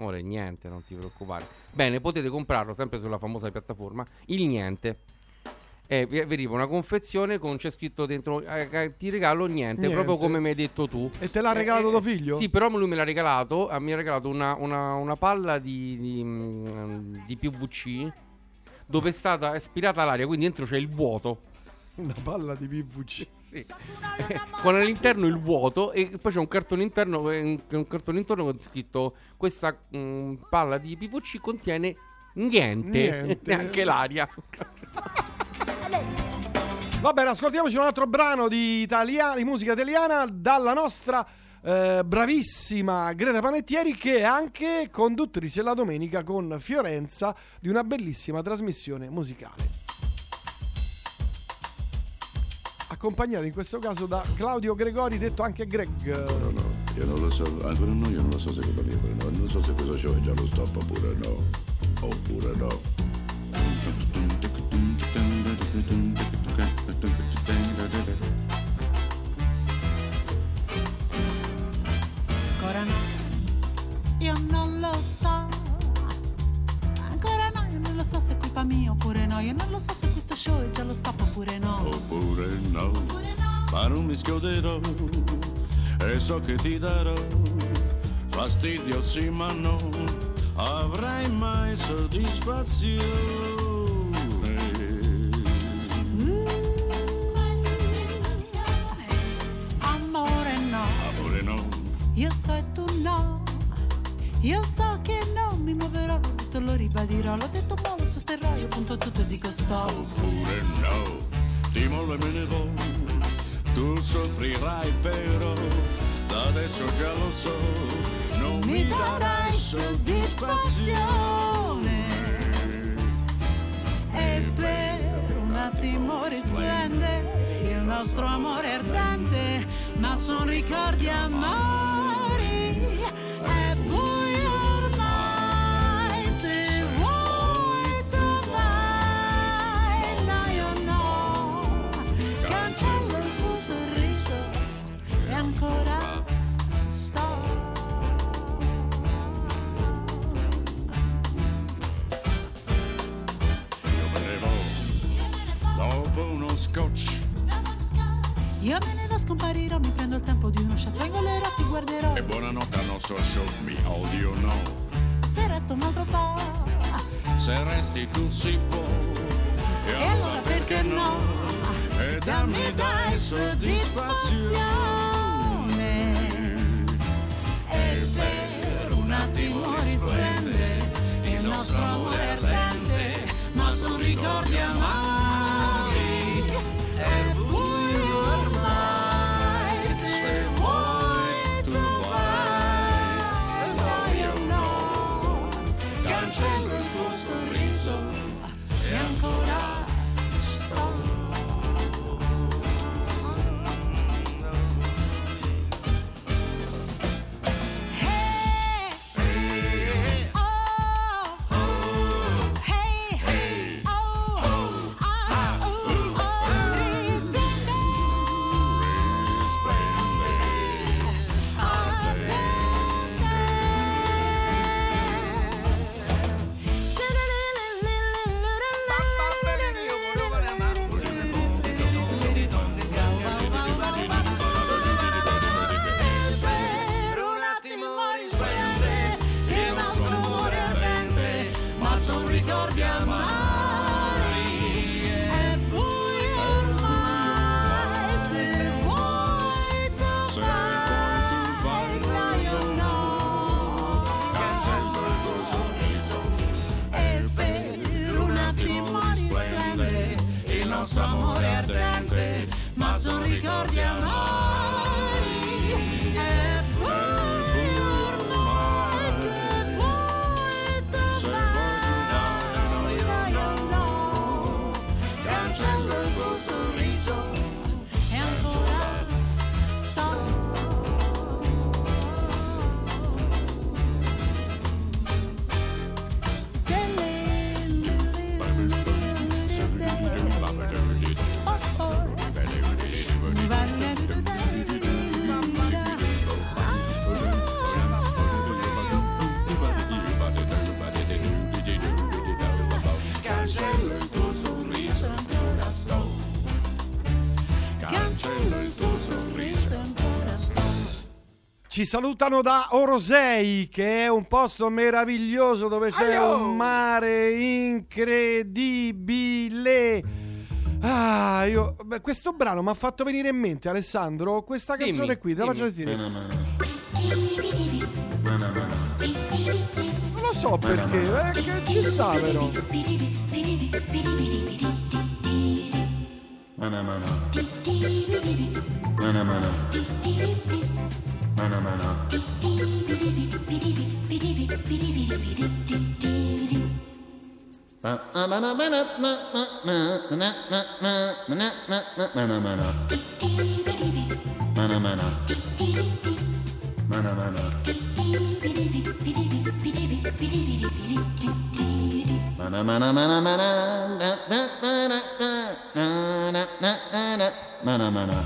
Amore, 0.00 0.22
niente, 0.22 0.68
non 0.70 0.82
ti 0.82 0.94
preoccupare. 0.94 1.46
Bene, 1.72 2.00
potete 2.00 2.28
comprarlo 2.30 2.72
sempre 2.72 2.98
sulla 3.00 3.18
famosa 3.18 3.50
piattaforma 3.50 4.04
Il 4.26 4.46
Niente. 4.46 5.00
E 5.86 6.06
vi 6.06 6.20
arriva 6.20 6.54
una 6.54 6.68
confezione 6.68 7.38
con 7.38 7.56
c'è 7.56 7.68
scritto 7.70 8.06
dentro 8.06 8.40
eh, 8.42 8.68
eh, 8.70 8.96
ti 8.96 9.10
regalo 9.10 9.46
niente, 9.46 9.80
Niente. 9.80 9.96
proprio 10.04 10.16
come 10.18 10.38
mi 10.38 10.48
hai 10.50 10.54
detto 10.54 10.86
tu. 10.86 11.10
E 11.18 11.28
te 11.30 11.40
l'ha 11.40 11.52
regalato 11.52 11.90
tuo 11.90 12.00
figlio? 12.00 12.38
Sì, 12.38 12.48
però 12.48 12.68
lui 12.68 12.86
me 12.86 12.94
l'ha 12.94 13.02
regalato. 13.02 13.68
eh, 13.68 13.80
Mi 13.80 13.92
ha 13.92 13.96
regalato 13.96 14.28
una, 14.28 14.54
una- 14.56 14.94
una 14.94 15.16
palla 15.16 15.58
di, 15.58 15.98
di, 15.98 16.22
mm, 16.24 17.16
di 17.26 17.36
PVC 17.36 18.12
dove 18.86 19.08
è 19.10 19.12
stata 19.12 19.50
aspirata 19.50 20.04
l'aria, 20.04 20.26
quindi 20.26 20.44
dentro 20.46 20.64
c'è 20.64 20.76
il 20.76 20.88
vuoto. 20.88 21.40
Una 21.96 22.14
palla 22.22 22.54
di 22.54 22.68
PVC. 22.68 23.26
Sì. 23.50 23.66
Con 24.62 24.76
all'interno 24.76 25.26
il 25.26 25.36
vuoto 25.36 25.90
e 25.90 26.18
poi 26.20 26.32
c'è 26.32 26.38
un 26.38 26.46
cartone 26.46 26.84
interno 26.84 27.28
eh, 27.30 27.40
un, 27.40 27.60
un 27.68 27.86
cartone 27.88 28.20
interno 28.20 28.44
con 28.44 28.60
scritto 28.60 29.16
questa 29.36 29.76
mm, 29.96 30.34
palla 30.48 30.78
di 30.78 30.96
PVC 30.96 31.40
contiene 31.40 31.96
niente, 32.34 33.22
Niente. 33.22 33.56
neanche 33.56 33.82
l'aria. 33.84 34.28
Va 37.00 37.12
bene, 37.14 37.30
ascoltiamoci 37.30 37.76
un 37.76 37.82
altro 37.82 38.06
brano 38.06 38.46
di, 38.46 38.82
italia- 38.82 39.34
di 39.34 39.42
musica 39.42 39.72
italiana 39.72 40.26
dalla 40.30 40.74
nostra 40.74 41.26
eh, 41.62 42.02
bravissima 42.04 43.12
Greta 43.14 43.40
Panettieri 43.40 43.94
che 43.94 44.18
è 44.18 44.22
anche 44.22 44.88
conduttrice 44.92 45.62
la 45.62 45.72
domenica 45.74 46.22
con 46.22 46.56
Fiorenza 46.60 47.34
di 47.58 47.68
una 47.68 47.82
bellissima 47.84 48.42
trasmissione 48.42 49.08
musicale. 49.08 49.79
accompagnato 53.00 53.46
in 53.46 53.52
questo 53.54 53.78
caso 53.78 54.04
da 54.04 54.22
Claudio 54.36 54.74
Gregori, 54.74 55.16
detto 55.16 55.42
anche 55.42 55.66
Greg. 55.66 56.26
No, 56.28 56.50
no, 56.50 56.62
io 56.98 57.06
non 57.06 57.18
lo 57.18 57.30
so, 57.30 57.44
ah, 57.64 57.68
ancora 57.68 57.92
no, 57.92 58.10
io 58.10 58.20
non 58.20 58.28
lo 58.28 58.38
so 58.38 58.52
se 58.52 58.60
cosa 58.60 58.82
dire, 58.82 58.98
no, 59.16 59.30
non 59.30 59.48
so 59.48 59.62
se 59.62 59.72
questo 59.72 59.96
show 59.96 60.14
è 60.14 60.20
già 60.20 60.34
lo 60.34 60.46
stop 60.48 60.76
oppure 60.76 61.14
no, 61.14 61.42
oppure 62.00 62.54
no. 62.56 62.80
Ancora 72.52 72.84
no, 72.84 72.94
io 74.18 74.34
non 74.50 74.78
lo 74.78 74.92
so 74.96 75.39
so 78.10 78.18
se 78.18 78.32
è 78.32 78.36
colpa 78.36 78.64
mia 78.64 78.90
oppure 78.90 79.24
no. 79.26 79.38
Io 79.38 79.52
non 79.52 79.70
lo 79.70 79.78
so 79.78 79.92
se 79.92 80.10
questo 80.10 80.34
show 80.34 80.60
è 80.60 80.70
già 80.70 80.82
lo 80.82 80.92
stop 80.92 81.20
oppure 81.20 81.58
no. 81.58 81.86
Oppure 81.86 82.58
no, 82.70 82.90
ma 83.70 83.86
non 83.86 84.04
mi 84.04 84.16
schioderò 84.16 84.80
e 86.00 86.18
so 86.18 86.40
che 86.40 86.54
ti 86.54 86.78
darò 86.78 87.14
fastidio 88.26 89.00
sì 89.02 89.28
ma 89.28 89.52
non 89.52 89.92
avrai 90.56 91.30
mai 91.30 91.76
soddisfazione. 91.76 93.04
Amore 99.78 100.58
no, 100.58 100.84
Amore 101.10 101.42
no, 101.42 101.68
io 102.14 102.32
so 102.32 102.54
e 102.54 102.64
tu 102.72 102.84
no. 103.02 103.38
Io 104.42 104.62
so 104.64 104.98
che 105.02 105.19
te 107.06 107.10
lo 107.14 107.20
ribadirò. 107.20 107.36
L'ho 107.36 107.48
detto 107.50 107.76
ma 107.82 107.94
lo 107.96 108.04
sosterrò, 108.04 108.54
io 108.56 108.68
punto 108.68 108.96
tutto 108.96 109.20
e 109.20 109.26
dico 109.26 109.50
stop. 109.50 109.90
oppure 109.90 110.62
no, 110.80 111.18
ti 111.72 111.88
mollo 111.88 112.14
e 112.14 112.18
me 112.18 112.30
ne 112.30 112.44
vo. 112.44 112.68
Tu 113.74 114.00
soffrirai 114.00 114.92
però, 115.00 115.52
da 116.26 116.46
adesso 116.46 116.84
già 116.96 117.12
lo 117.12 117.30
so, 117.30 117.56
non 118.38 118.60
mi 118.64 118.86
darai 118.86 119.52
soddisfazione. 119.52 122.08
E 124.12 124.52
per 124.54 125.36
un 125.40 125.54
attimo 125.54 126.26
risplende 126.26 127.60
il 127.62 127.82
nostro 127.82 128.26
amore 128.26 128.72
ardente, 128.72 129.66
ma 129.98 130.16
son 130.16 130.46
ricordi 130.46 131.08
amari. 131.08 131.89
Scotch. 156.70 157.10
Io 158.60 158.78
me 158.86 158.94
ne 158.94 159.06
va, 159.08 159.18
scomparirò, 159.18 159.78
mi 159.78 159.90
prendo 159.90 160.16
il 160.16 160.22
tempo 160.22 160.50
di 160.50 160.62
uno 160.62 160.76
shot, 160.76 160.96
vengolerò, 160.96 161.48
ti 161.56 161.64
guarderò. 161.64 162.14
E 162.14 162.22
buonanotte 162.22 162.78
al 162.78 162.84
nostro 162.86 163.16
show, 163.22 163.44
mi 163.64 163.76
odio 163.86 164.34
no. 164.40 164.52
Se 165.26 165.46
resto 165.48 165.72
un 165.72 165.82
altro 165.82 166.04
po', 166.04 166.38
Se 167.38 167.64
resti 167.64 168.08
tu 168.10 168.30
si 168.30 168.58
può. 168.68 168.84
E, 169.86 169.90
e 169.90 169.94
allora 169.94 170.40
perché 170.40 170.82
no? 170.82 171.16
E 171.98 172.18
dammi 172.22 172.72
dai 172.74 173.18
soddisfazione. 173.18 175.09
Ci 311.80 311.86
salutano 311.86 312.42
da 312.42 312.66
Orosei, 312.72 313.66
che 313.70 314.04
è 314.04 314.08
un 314.08 314.26
posto 314.26 314.68
meraviglioso 314.68 315.66
dove 315.66 315.90
c'è 315.90 316.14
Aio! 316.14 316.36
un 316.36 316.54
mare 316.54 317.30
incredibile. 317.30 318.84
Ah, 320.82 321.46
io, 321.46 321.76
beh, 321.82 322.02
questo 322.02 322.32
brano 322.34 322.60
mi 322.60 322.68
ha 322.68 322.74
fatto 322.74 323.02
venire 323.02 323.30
in 323.30 323.36
mente, 323.36 323.70
Alessandro, 323.70 324.42
questa 324.42 324.76
Dimmi, 324.76 324.90
canzone 324.90 325.16
qui, 325.16 325.34
te 325.34 325.40
la 325.40 325.46
faccio 325.46 325.64
sentire. 325.64 325.96
Non 325.96 326.28
lo 330.20 330.34
so 330.34 330.58
perché, 330.58 331.00
eh, 331.00 331.30
che 331.30 331.64
ci 331.64 331.82
sta 331.82 332.10
però. 332.10 332.50
Mana 336.56 336.82
mana. 336.82 337.06
Mana 338.98 339.22
mana. 339.22 340.59
Mana 341.40 341.58
mana. 341.60 341.96
Mana 352.14 352.40
mana. 352.40 352.68
Mana 354.54 354.78
mana. 354.80 355.06
Mana 356.90 357.14
mana. 357.14 357.42
Mana 362.38 362.60
mana 362.60 362.60
mana 362.60 362.60
mana. 362.60 362.60
Na 362.60 362.62
na 362.62 362.78
na 362.78 362.92
na 362.92 363.20
na 363.20 363.30
na 363.30 363.56
na 366.60 366.72
na 366.92 367.16
na. 367.16 367.28
Mana 367.64 367.90
mana. 367.90 368.18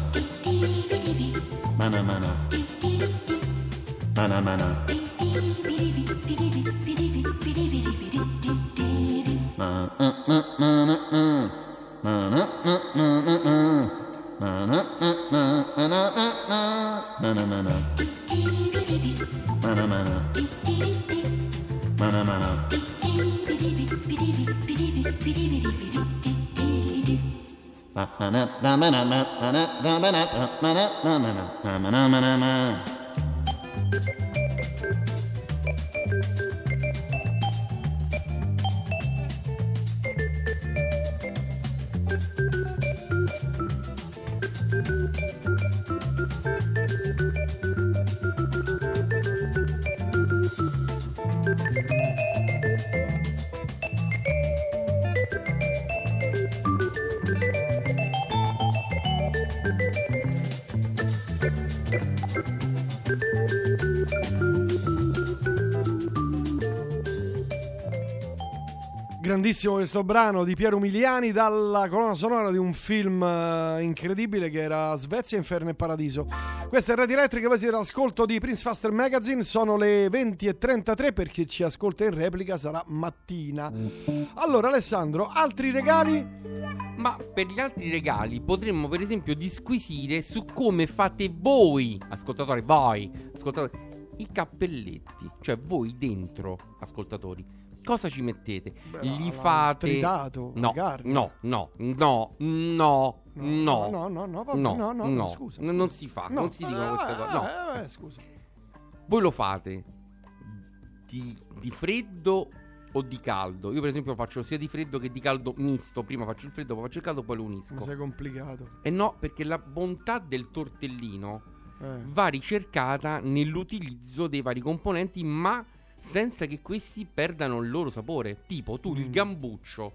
Mana 1.79 2.03
mana. 2.03 2.64
Mana 4.17 4.41
mana. 4.41 4.69
Mana 21.99 22.25
mana. 22.25 22.65
Grandissimo 69.25 69.77
questo 69.77 70.05
brano 70.05 70.45
di 70.45 70.55
Piero 70.55 70.77
Umiliani 70.77 71.33
dalla 71.33 71.89
colonna 71.89 72.13
sonora 72.13 72.51
di 72.51 72.59
un 72.59 72.75
film 72.75 73.23
eh, 73.23 73.81
incredibile 73.81 74.51
che 74.51 74.61
era 74.61 74.95
Svezia, 74.97 75.39
Inferno 75.39 75.71
e 75.71 75.75
Paradiso. 75.75 76.27
Questa 76.69 76.93
è 76.93 76.95
Radio 76.95 77.17
Elettrica, 77.17 77.49
voi 77.49 77.57
siete 77.57 77.75
all'ascolto 77.75 78.27
di 78.27 78.39
Prince 78.39 78.61
Faster 78.61 78.91
Magazine, 78.91 79.43
sono 79.43 79.79
le 79.79 80.09
20.33 80.09 81.15
per 81.15 81.29
chi 81.29 81.47
ci 81.47 81.63
ascolta 81.63 82.05
in 82.05 82.13
replica 82.13 82.59
sarà 82.59 82.85
mattina. 82.89 83.73
Allora 84.35 84.69
Alessandro, 84.69 85.31
altri 85.33 85.71
regali? 85.71 86.23
Ma 86.99 87.17
per 87.17 87.47
gli 87.47 87.59
altri 87.59 87.91
regali 87.91 88.43
potremmo 88.43 88.89
per 88.89 89.01
esempio 89.01 89.35
disquisire 89.35 90.21
su 90.21 90.45
come 90.53 90.87
fate 90.87 91.33
voi, 91.35 91.99
ascoltatori, 92.11 92.61
voi, 92.61 93.11
ascoltatori, 93.35 93.73
i 94.19 94.29
cappelletti. 94.31 95.31
Cioè 95.41 95.57
voi 95.57 95.95
dentro, 95.97 96.77
ascoltatori. 96.81 97.64
Cosa 97.85 98.09
ci 98.09 98.23
mettete? 98.23 98.73
Li 99.03 99.31
fate 99.31 99.89
tritato, 99.91 100.53
No, 100.55 100.69
magari. 100.69 101.11
no, 101.13 101.33
no, 101.43 101.71
no, 101.77 102.35
no, 102.39 102.39
no, 102.39 103.23
no, 103.35 103.89
no, 103.91 104.09
no, 104.09 104.27
no, 104.27 104.43
vabbè, 104.45 104.59
no, 104.59 104.93
no, 104.93 105.07
no, 105.09 105.29
scusa, 105.29 105.61
N- 105.63 105.75
Non 105.77 105.91
si 105.91 106.09
fa, 106.09 106.29
No, 106.29 106.41
non 106.41 106.51
si 106.51 106.65
dicono 106.65 106.85
eh, 106.85 106.97
queste 106.97 107.17
cose. 107.17 107.33
No. 107.33 107.45
eh, 107.75 107.83
eh, 107.83 107.89
scusa. 107.89 108.21
Voi 109.07 109.21
lo 109.21 109.31
fate 109.31 109.85
di, 111.07 111.37
di 111.61 111.71
freddo 111.71 112.49
o 112.93 113.03
di 113.03 113.21
caldo? 113.21 113.73
Io 113.73 113.81
per 113.81 113.91
esempio 113.91 114.15
faccio 114.15 114.43
sia 114.43 114.57
di 114.57 114.69
freddo 114.69 114.99
che 114.99 115.11
di 115.11 115.21
caldo 115.21 115.53
misto. 115.59 116.03
Prima 116.03 116.25
faccio 116.25 116.47
il 116.47 116.53
freddo, 116.53 116.75
poi 116.75 116.85
faccio 116.85 116.99
il 116.99 117.05
caldo, 117.05 117.23
poi 117.23 117.37
lo 117.37 117.43
unisco. 117.43 117.75
Mi 117.75 117.83
sei 117.83 117.97
complicato. 117.97 118.69
E 118.83 118.91
no, 118.91 119.15
perché 119.19 119.45
la 119.45 119.59
bontà 119.59 120.19
del 120.19 120.51
tortellino 120.51 121.43
Eh. 121.83 121.99
va 122.07 122.29
ricercata 122.29 123.19
nell'utilizzo 123.21 124.27
dei 124.27 124.41
vari 124.43 124.61
componenti, 124.61 125.23
ma 125.25 125.63
senza 126.05 126.47
che 126.47 126.61
questi 126.61 127.07
perdano 127.13 127.61
il 127.61 127.71
loro 127.71 127.91
sapore. 127.91 128.37
Tipo, 128.47 128.79
tu 128.79 128.93
Mm. 128.93 128.97
il 128.99 129.11
gambuccio, 129.11 129.93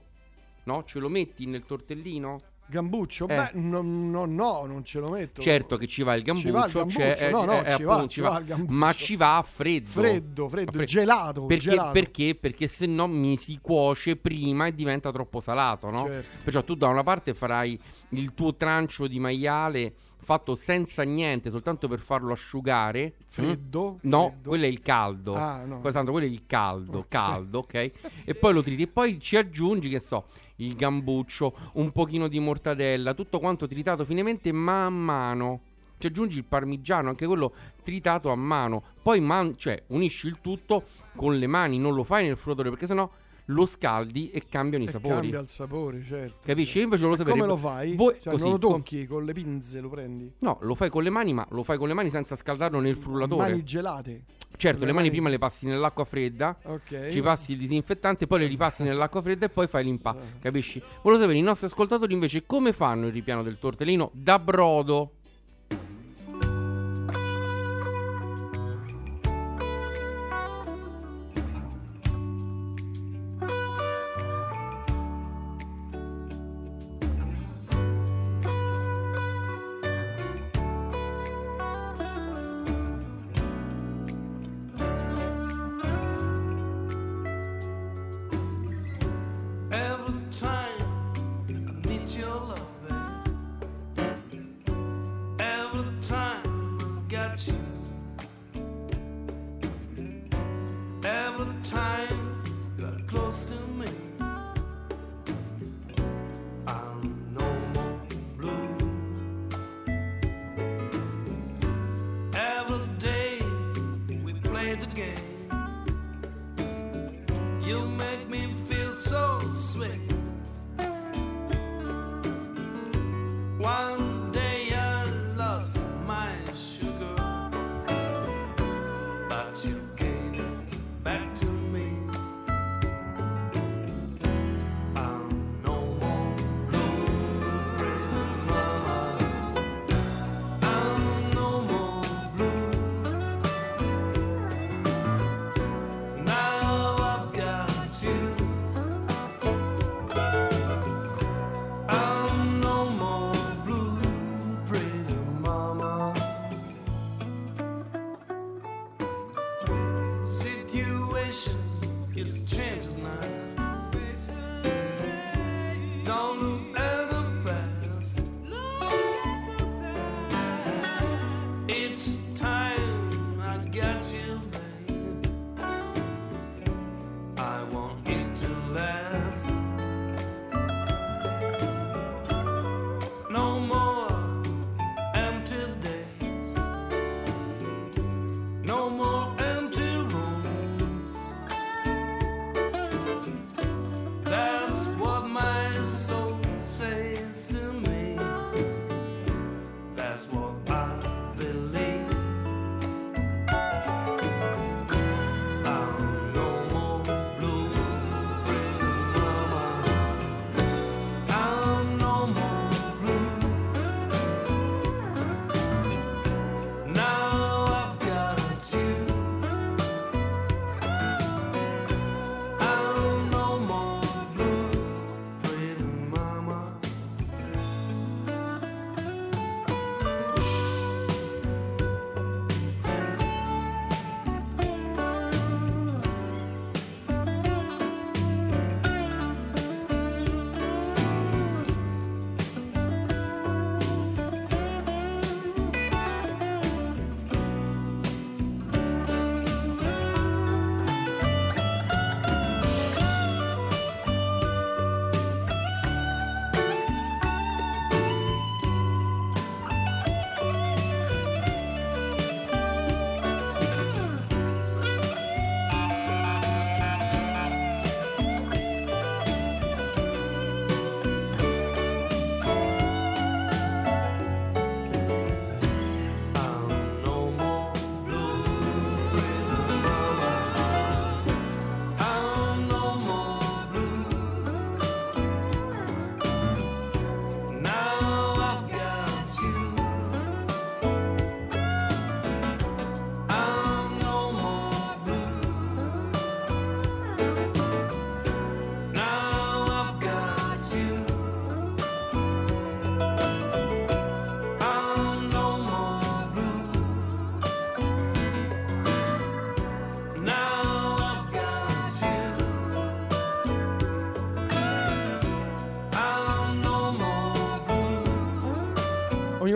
no? 0.63 0.83
Ce 0.85 0.99
lo 0.99 1.09
metti 1.09 1.45
nel 1.45 1.65
tortellino? 1.65 2.41
Gambuccio? 2.69 3.27
Eh. 3.27 3.35
Beh, 3.35 3.49
no, 3.53 3.81
no, 3.81 4.25
no, 4.25 4.65
non 4.67 4.85
ce 4.85 4.99
lo 4.99 5.09
metto. 5.09 5.41
Certo 5.41 5.75
che 5.77 5.87
ci 5.87 6.03
va 6.03 6.13
il 6.13 6.21
gambuccio, 6.21 6.47
Ci 6.49 6.53
va 6.53 6.65
il 6.67 6.71
gambuccio, 6.71 6.99
c'è- 6.99 7.31
no, 7.31 7.43
no, 7.43 7.63
eh, 7.63 7.75
ci 7.77 7.83
va, 7.83 8.07
ci 8.07 8.21
va 8.21 8.41
gambuccio. 8.41 8.71
ma 8.73 8.93
ci 8.93 9.15
va 9.15 9.37
a 9.37 9.41
freddo. 9.41 9.89
Freddo, 9.89 10.49
freddo, 10.49 10.69
A 10.69 10.73
fre- 10.73 10.85
gelato, 10.85 11.45
Perché, 11.45 11.63
gelato. 11.69 11.91
perché? 11.93 12.35
Perché 12.35 12.67
se 12.67 12.85
no 12.85 13.07
mi 13.07 13.37
si 13.37 13.57
cuoce 13.59 14.17
prima 14.17 14.67
e 14.67 14.75
diventa 14.75 15.11
troppo 15.11 15.39
salato, 15.39 15.89
no? 15.89 16.05
Certo. 16.05 16.43
Perciò 16.43 16.63
tu 16.63 16.75
da 16.75 16.87
una 16.89 17.01
parte 17.01 17.33
farai 17.33 17.79
il 18.09 18.35
tuo 18.35 18.53
trancio 18.55 19.07
di 19.07 19.19
maiale 19.19 19.93
fatto 20.21 20.55
senza 20.55 21.03
niente, 21.03 21.49
soltanto 21.49 21.87
per 21.87 21.99
farlo 21.99 22.33
asciugare. 22.33 23.15
Freddo? 23.25 23.93
Mm? 23.93 24.09
No, 24.09 24.29
Freddo. 24.29 24.49
quello 24.49 24.65
è 24.65 24.67
il 24.67 24.81
caldo. 24.81 25.35
Ah, 25.35 25.63
no. 25.65 25.81
Tanto, 25.81 26.11
quello 26.11 26.27
è 26.27 26.29
il 26.29 26.45
caldo, 26.45 27.05
caldo, 27.07 27.59
ok? 27.59 27.91
E 28.25 28.35
poi 28.35 28.53
lo 28.53 28.61
triti 28.61 28.83
e 28.83 28.87
poi 28.87 29.19
ci 29.19 29.37
aggiungi, 29.37 29.89
che 29.89 29.99
so, 29.99 30.25
il 30.57 30.75
gambuccio, 30.75 31.55
un 31.73 31.91
pochino 31.91 32.27
di 32.27 32.39
mortadella, 32.39 33.13
tutto 33.13 33.39
quanto 33.39 33.67
tritato 33.67 34.05
finemente 34.05 34.51
man 34.51 34.93
mano. 34.93 35.61
Ci 35.97 36.07
aggiungi 36.07 36.37
il 36.37 36.45
parmigiano, 36.45 37.09
anche 37.09 37.25
quello 37.25 37.53
tritato 37.83 38.29
a 38.31 38.35
mano. 38.35 38.83
Poi 39.01 39.19
man- 39.19 39.57
cioè, 39.57 39.83
unisci 39.87 40.27
il 40.27 40.37
tutto 40.41 40.83
con 41.15 41.37
le 41.37 41.47
mani, 41.47 41.77
non 41.77 41.93
lo 41.93 42.03
fai 42.05 42.25
nel 42.25 42.37
frullatore 42.37 42.69
perché 42.69 42.87
sennò 42.87 43.09
lo 43.49 43.65
scaldi 43.65 44.29
e 44.31 44.43
cambiano 44.47 44.83
i 44.83 44.87
E 44.87 44.91
sapori. 44.91 45.13
cambia 45.13 45.39
il 45.39 45.47
sapore, 45.47 46.03
certo. 46.07 46.37
Capisci? 46.45 46.77
Io 46.77 46.83
invece 46.85 47.03
lo 47.05 47.15
sapere. 47.15 47.31
come 47.35 47.47
lo 47.47 47.57
fai? 47.57 47.95
Voi, 47.95 48.15
Cioè, 48.21 48.31
così, 48.33 48.43
non 48.43 48.51
lo 48.53 48.57
tocchi 48.59 49.05
con 49.07 49.25
le 49.25 49.33
pinze, 49.33 49.79
lo 49.81 49.89
prendi? 49.89 50.31
No, 50.39 50.57
lo 50.61 50.75
fai 50.75 50.89
con 50.89 51.03
le 51.03 51.09
mani, 51.09 51.33
ma 51.33 51.45
lo 51.51 51.63
fai 51.63 51.77
con 51.77 51.87
le 51.87 51.93
mani 51.93 52.09
senza 52.11 52.35
scaldarlo 52.35 52.79
nel 52.79 52.95
frullatore. 52.95 53.49
Mani 53.49 53.63
gelate. 53.63 54.23
Certo, 54.57 54.79
Le 54.81 54.87
le 54.87 54.91
mani 54.91 55.05
mani- 55.07 55.09
prima 55.11 55.29
le 55.29 55.37
passi 55.37 55.67
nell'acqua 55.67 56.03
fredda, 56.05 56.57
Ok. 56.65 57.09
ci 57.11 57.21
passi 57.21 57.51
il 57.53 57.59
disinfettante, 57.59 58.27
poi 58.27 58.39
le 58.39 58.47
ripassi 58.47 58.83
nell'acqua 58.83 59.21
fredda 59.21 59.45
e 59.45 59.49
poi 59.49 59.67
fai 59.67 59.81
Eh. 59.81 59.85
l'impatto. 59.85 60.19
Capisci? 60.41 60.81
Volevo 61.01 61.21
sapere 61.21 61.37
i 61.39 61.41
nostri 61.41 61.67
ascoltatori 61.67 62.13
invece 62.13 62.45
come 62.45 62.73
fanno 62.73 63.07
il 63.07 63.13
ripiano 63.13 63.41
del 63.43 63.57
tortellino 63.57 64.09
da 64.13 64.37
brodo. 64.39 65.13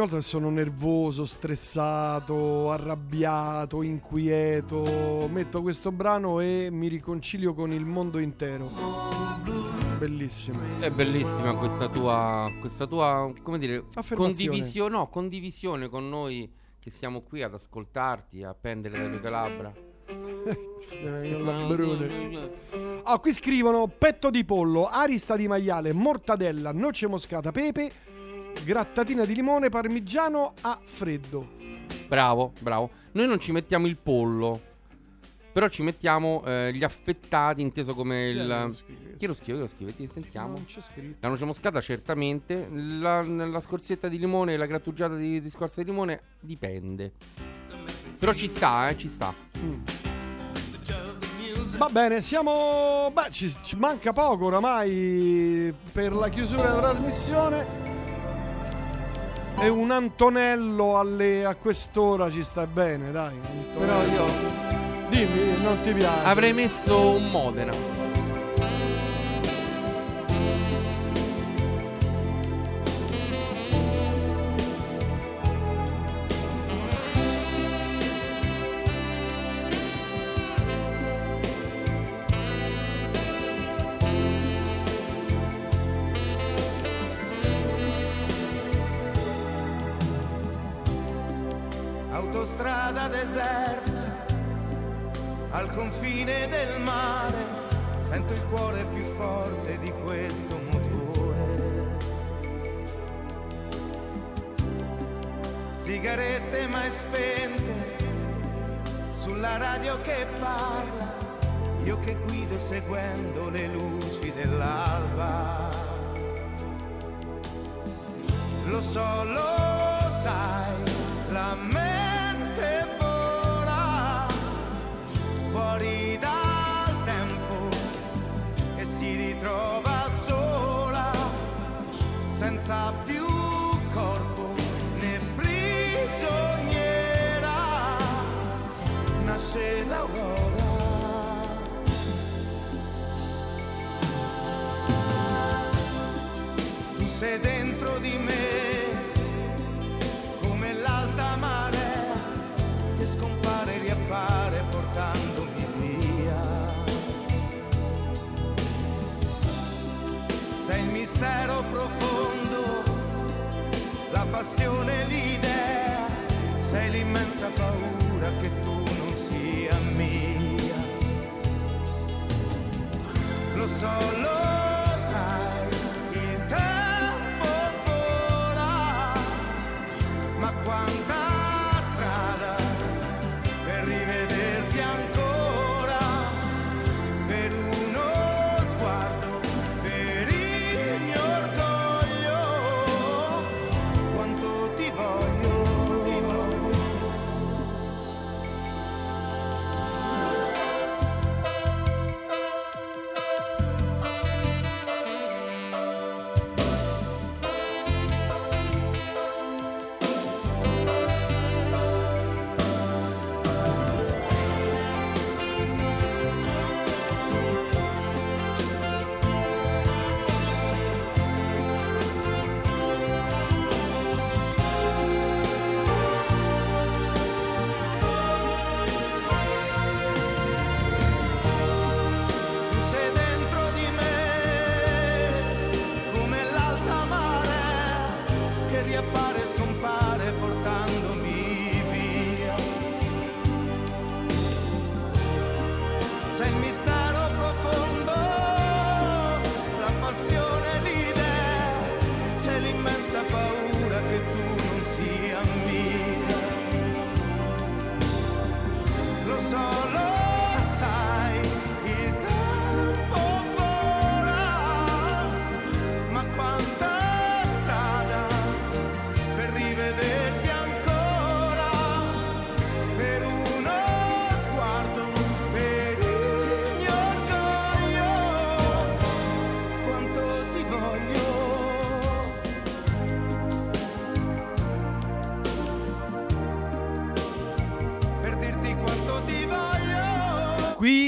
Volta 0.03 0.17
che 0.17 0.23
sono 0.23 0.49
nervoso, 0.49 1.23
stressato, 1.23 2.71
arrabbiato, 2.71 3.81
inquieto, 3.81 5.29
metto 5.31 5.61
questo 5.61 5.93
brano 5.93 6.41
e 6.41 6.67
mi 6.69 6.89
riconcilio 6.89 7.53
con 7.53 7.71
il 7.71 7.85
mondo 7.85 8.19
intero. 8.19 8.69
Bellissimo. 9.97 10.59
È 10.79 10.89
bellissima 10.89 11.53
questa 11.55 11.87
tua, 11.87 12.51
questa 12.59 12.85
tua, 12.85 13.31
come 13.41 13.57
dire, 13.57 13.85
condivisione, 14.13 14.93
no, 14.93 15.07
condivisione 15.07 15.87
con 15.87 16.09
noi 16.09 16.51
che 16.79 16.89
siamo 16.91 17.21
qui 17.21 17.41
ad 17.41 17.53
ascoltarti, 17.53 18.43
a 18.43 18.53
pendere 18.53 19.01
dalle 19.01 19.19
tue 19.21 19.29
labbra. 19.29 19.73
Ah, 23.03 23.19
qui 23.19 23.31
scrivono 23.31 23.87
petto 23.87 24.29
di 24.29 24.43
pollo, 24.43 24.87
arista 24.87 25.37
di 25.37 25.47
maiale, 25.47 25.93
mortadella, 25.93 26.73
noce 26.73 27.07
moscata, 27.07 27.51
pepe, 27.51 27.91
grattatina 28.63 29.25
di 29.25 29.35
limone, 29.35 29.69
parmigiano 29.69 30.53
a 30.61 30.79
freddo. 30.83 31.51
Bravo, 32.07 32.53
bravo. 32.59 32.89
Noi 33.13 33.27
non 33.27 33.39
ci 33.39 33.51
mettiamo 33.51 33.87
il 33.87 33.97
pollo, 33.97 34.61
però 35.51 35.67
ci 35.67 35.83
mettiamo 35.83 36.43
eh, 36.45 36.71
gli 36.73 36.83
affettati, 36.83 37.61
inteso 37.61 37.93
come 37.93 38.31
Chi 38.31 38.37
il... 38.37 39.17
Chi 39.17 39.25
lo 39.27 39.33
scrive? 39.33 39.53
Chi 39.53 39.59
lo 39.59 39.67
scrive? 39.67 39.95
Ti 39.95 40.09
sentiamo. 40.11 40.53
Non 40.53 40.65
c'è 40.65 40.81
scritto. 40.81 41.17
La 41.21 41.29
noce 41.29 41.45
moscata 41.45 41.79
certamente, 41.81 42.67
la, 42.69 43.21
la 43.21 43.61
scorzetta 43.61 44.07
di 44.07 44.17
limone 44.17 44.53
e 44.53 44.57
la 44.57 44.65
grattugiata 44.65 45.15
di, 45.15 45.41
di 45.41 45.49
scorza 45.49 45.81
di 45.81 45.89
limone 45.89 46.21
dipende. 46.39 47.11
Però 48.19 48.33
ci 48.33 48.47
sta, 48.47 48.89
eh, 48.89 48.97
ci 48.97 49.07
sta. 49.07 49.33
Va 51.77 51.89
bene, 51.89 52.21
siamo. 52.21 53.11
Beh, 53.11 53.31
ci, 53.31 53.53
ci 53.61 53.75
manca 53.75 54.13
poco 54.13 54.45
oramai 54.45 55.73
per 55.91 56.13
la 56.13 56.29
chiusura 56.29 56.63
della 56.63 56.81
trasmissione. 56.81 58.02
E 59.59 59.69
un 59.69 59.91
Antonello 59.91 60.97
alle- 60.99 61.45
a 61.45 61.55
quest'ora 61.55 62.29
ci 62.29 62.43
sta 62.43 62.67
bene, 62.67 63.11
dai. 63.11 63.33
Antonello. 63.35 63.79
Però 63.79 64.03
io 64.05 64.25
Dimmi, 65.09 65.61
non 65.63 65.77
ti 65.83 65.93
piace. 65.93 66.25
avrei 66.27 66.53
messo 66.53 67.11
un 67.11 67.27
Modena. 67.29 67.71
Confine 96.23 96.47
del 96.47 96.79
mare, 96.79 97.35
sento 97.97 98.33
il 98.33 98.45
cuore 98.45 98.85
più 98.93 99.03
forte 99.03 99.77
di 99.79 99.91
questo 100.03 100.57
motore. 100.71 101.97
Sigarette 105.71 106.67
mai 106.67 106.89
spente, 106.89 107.97
sulla 109.11 109.57
radio 109.57 109.99
che 110.01 110.25
parla, 110.39 111.13
io 111.83 111.99
che 111.99 112.15
guido 112.15 112.57
seguendo 112.57 113.49
le 113.49 113.67
luci 113.67 114.31
dell'alba. 114.33 115.69
Lo 118.67 118.79
so, 118.79 119.23
lo 119.25 120.09
sai, 120.09 120.73
la 121.31 121.55
mente 121.59 122.02
fuori 125.53 126.17
dal 126.17 127.03
tempo 127.05 127.69
e 128.75 128.83
si 128.83 129.15
ritrova 129.15 130.09
sola, 130.09 131.11
senza 132.25 132.91
più 133.05 133.23
corpo 133.93 134.55
né 134.99 135.19
prigioniera. 135.35 136.79
Nasce 139.25 139.85
l'aurora. 139.85 140.71
Tu 146.97 147.05
sei 147.05 147.39
dentro 147.39 147.99
di 147.99 148.17
me 148.17 148.81
come 150.41 150.73
l'alta 150.73 151.35
marea 151.35 151.91
che 152.97 153.05
scompare 153.05 153.75
e 153.75 153.79
riappare 153.79 154.63
portandomi 154.71 155.12
mistero 161.23 161.63
profondo, 161.71 162.83
la 164.11 164.25
passione, 164.29 165.05
l'idea, 165.05 166.07
sei 166.59 166.89
l'immensa 166.91 167.47
paura 167.55 168.29
che 168.41 168.49
tu 168.63 168.83
non 168.97 169.15
sia 169.15 169.77
mia. 169.95 170.75
Lo 173.55 173.67
so, 173.67 173.87
lo 174.19 174.33
sai, 174.33 174.62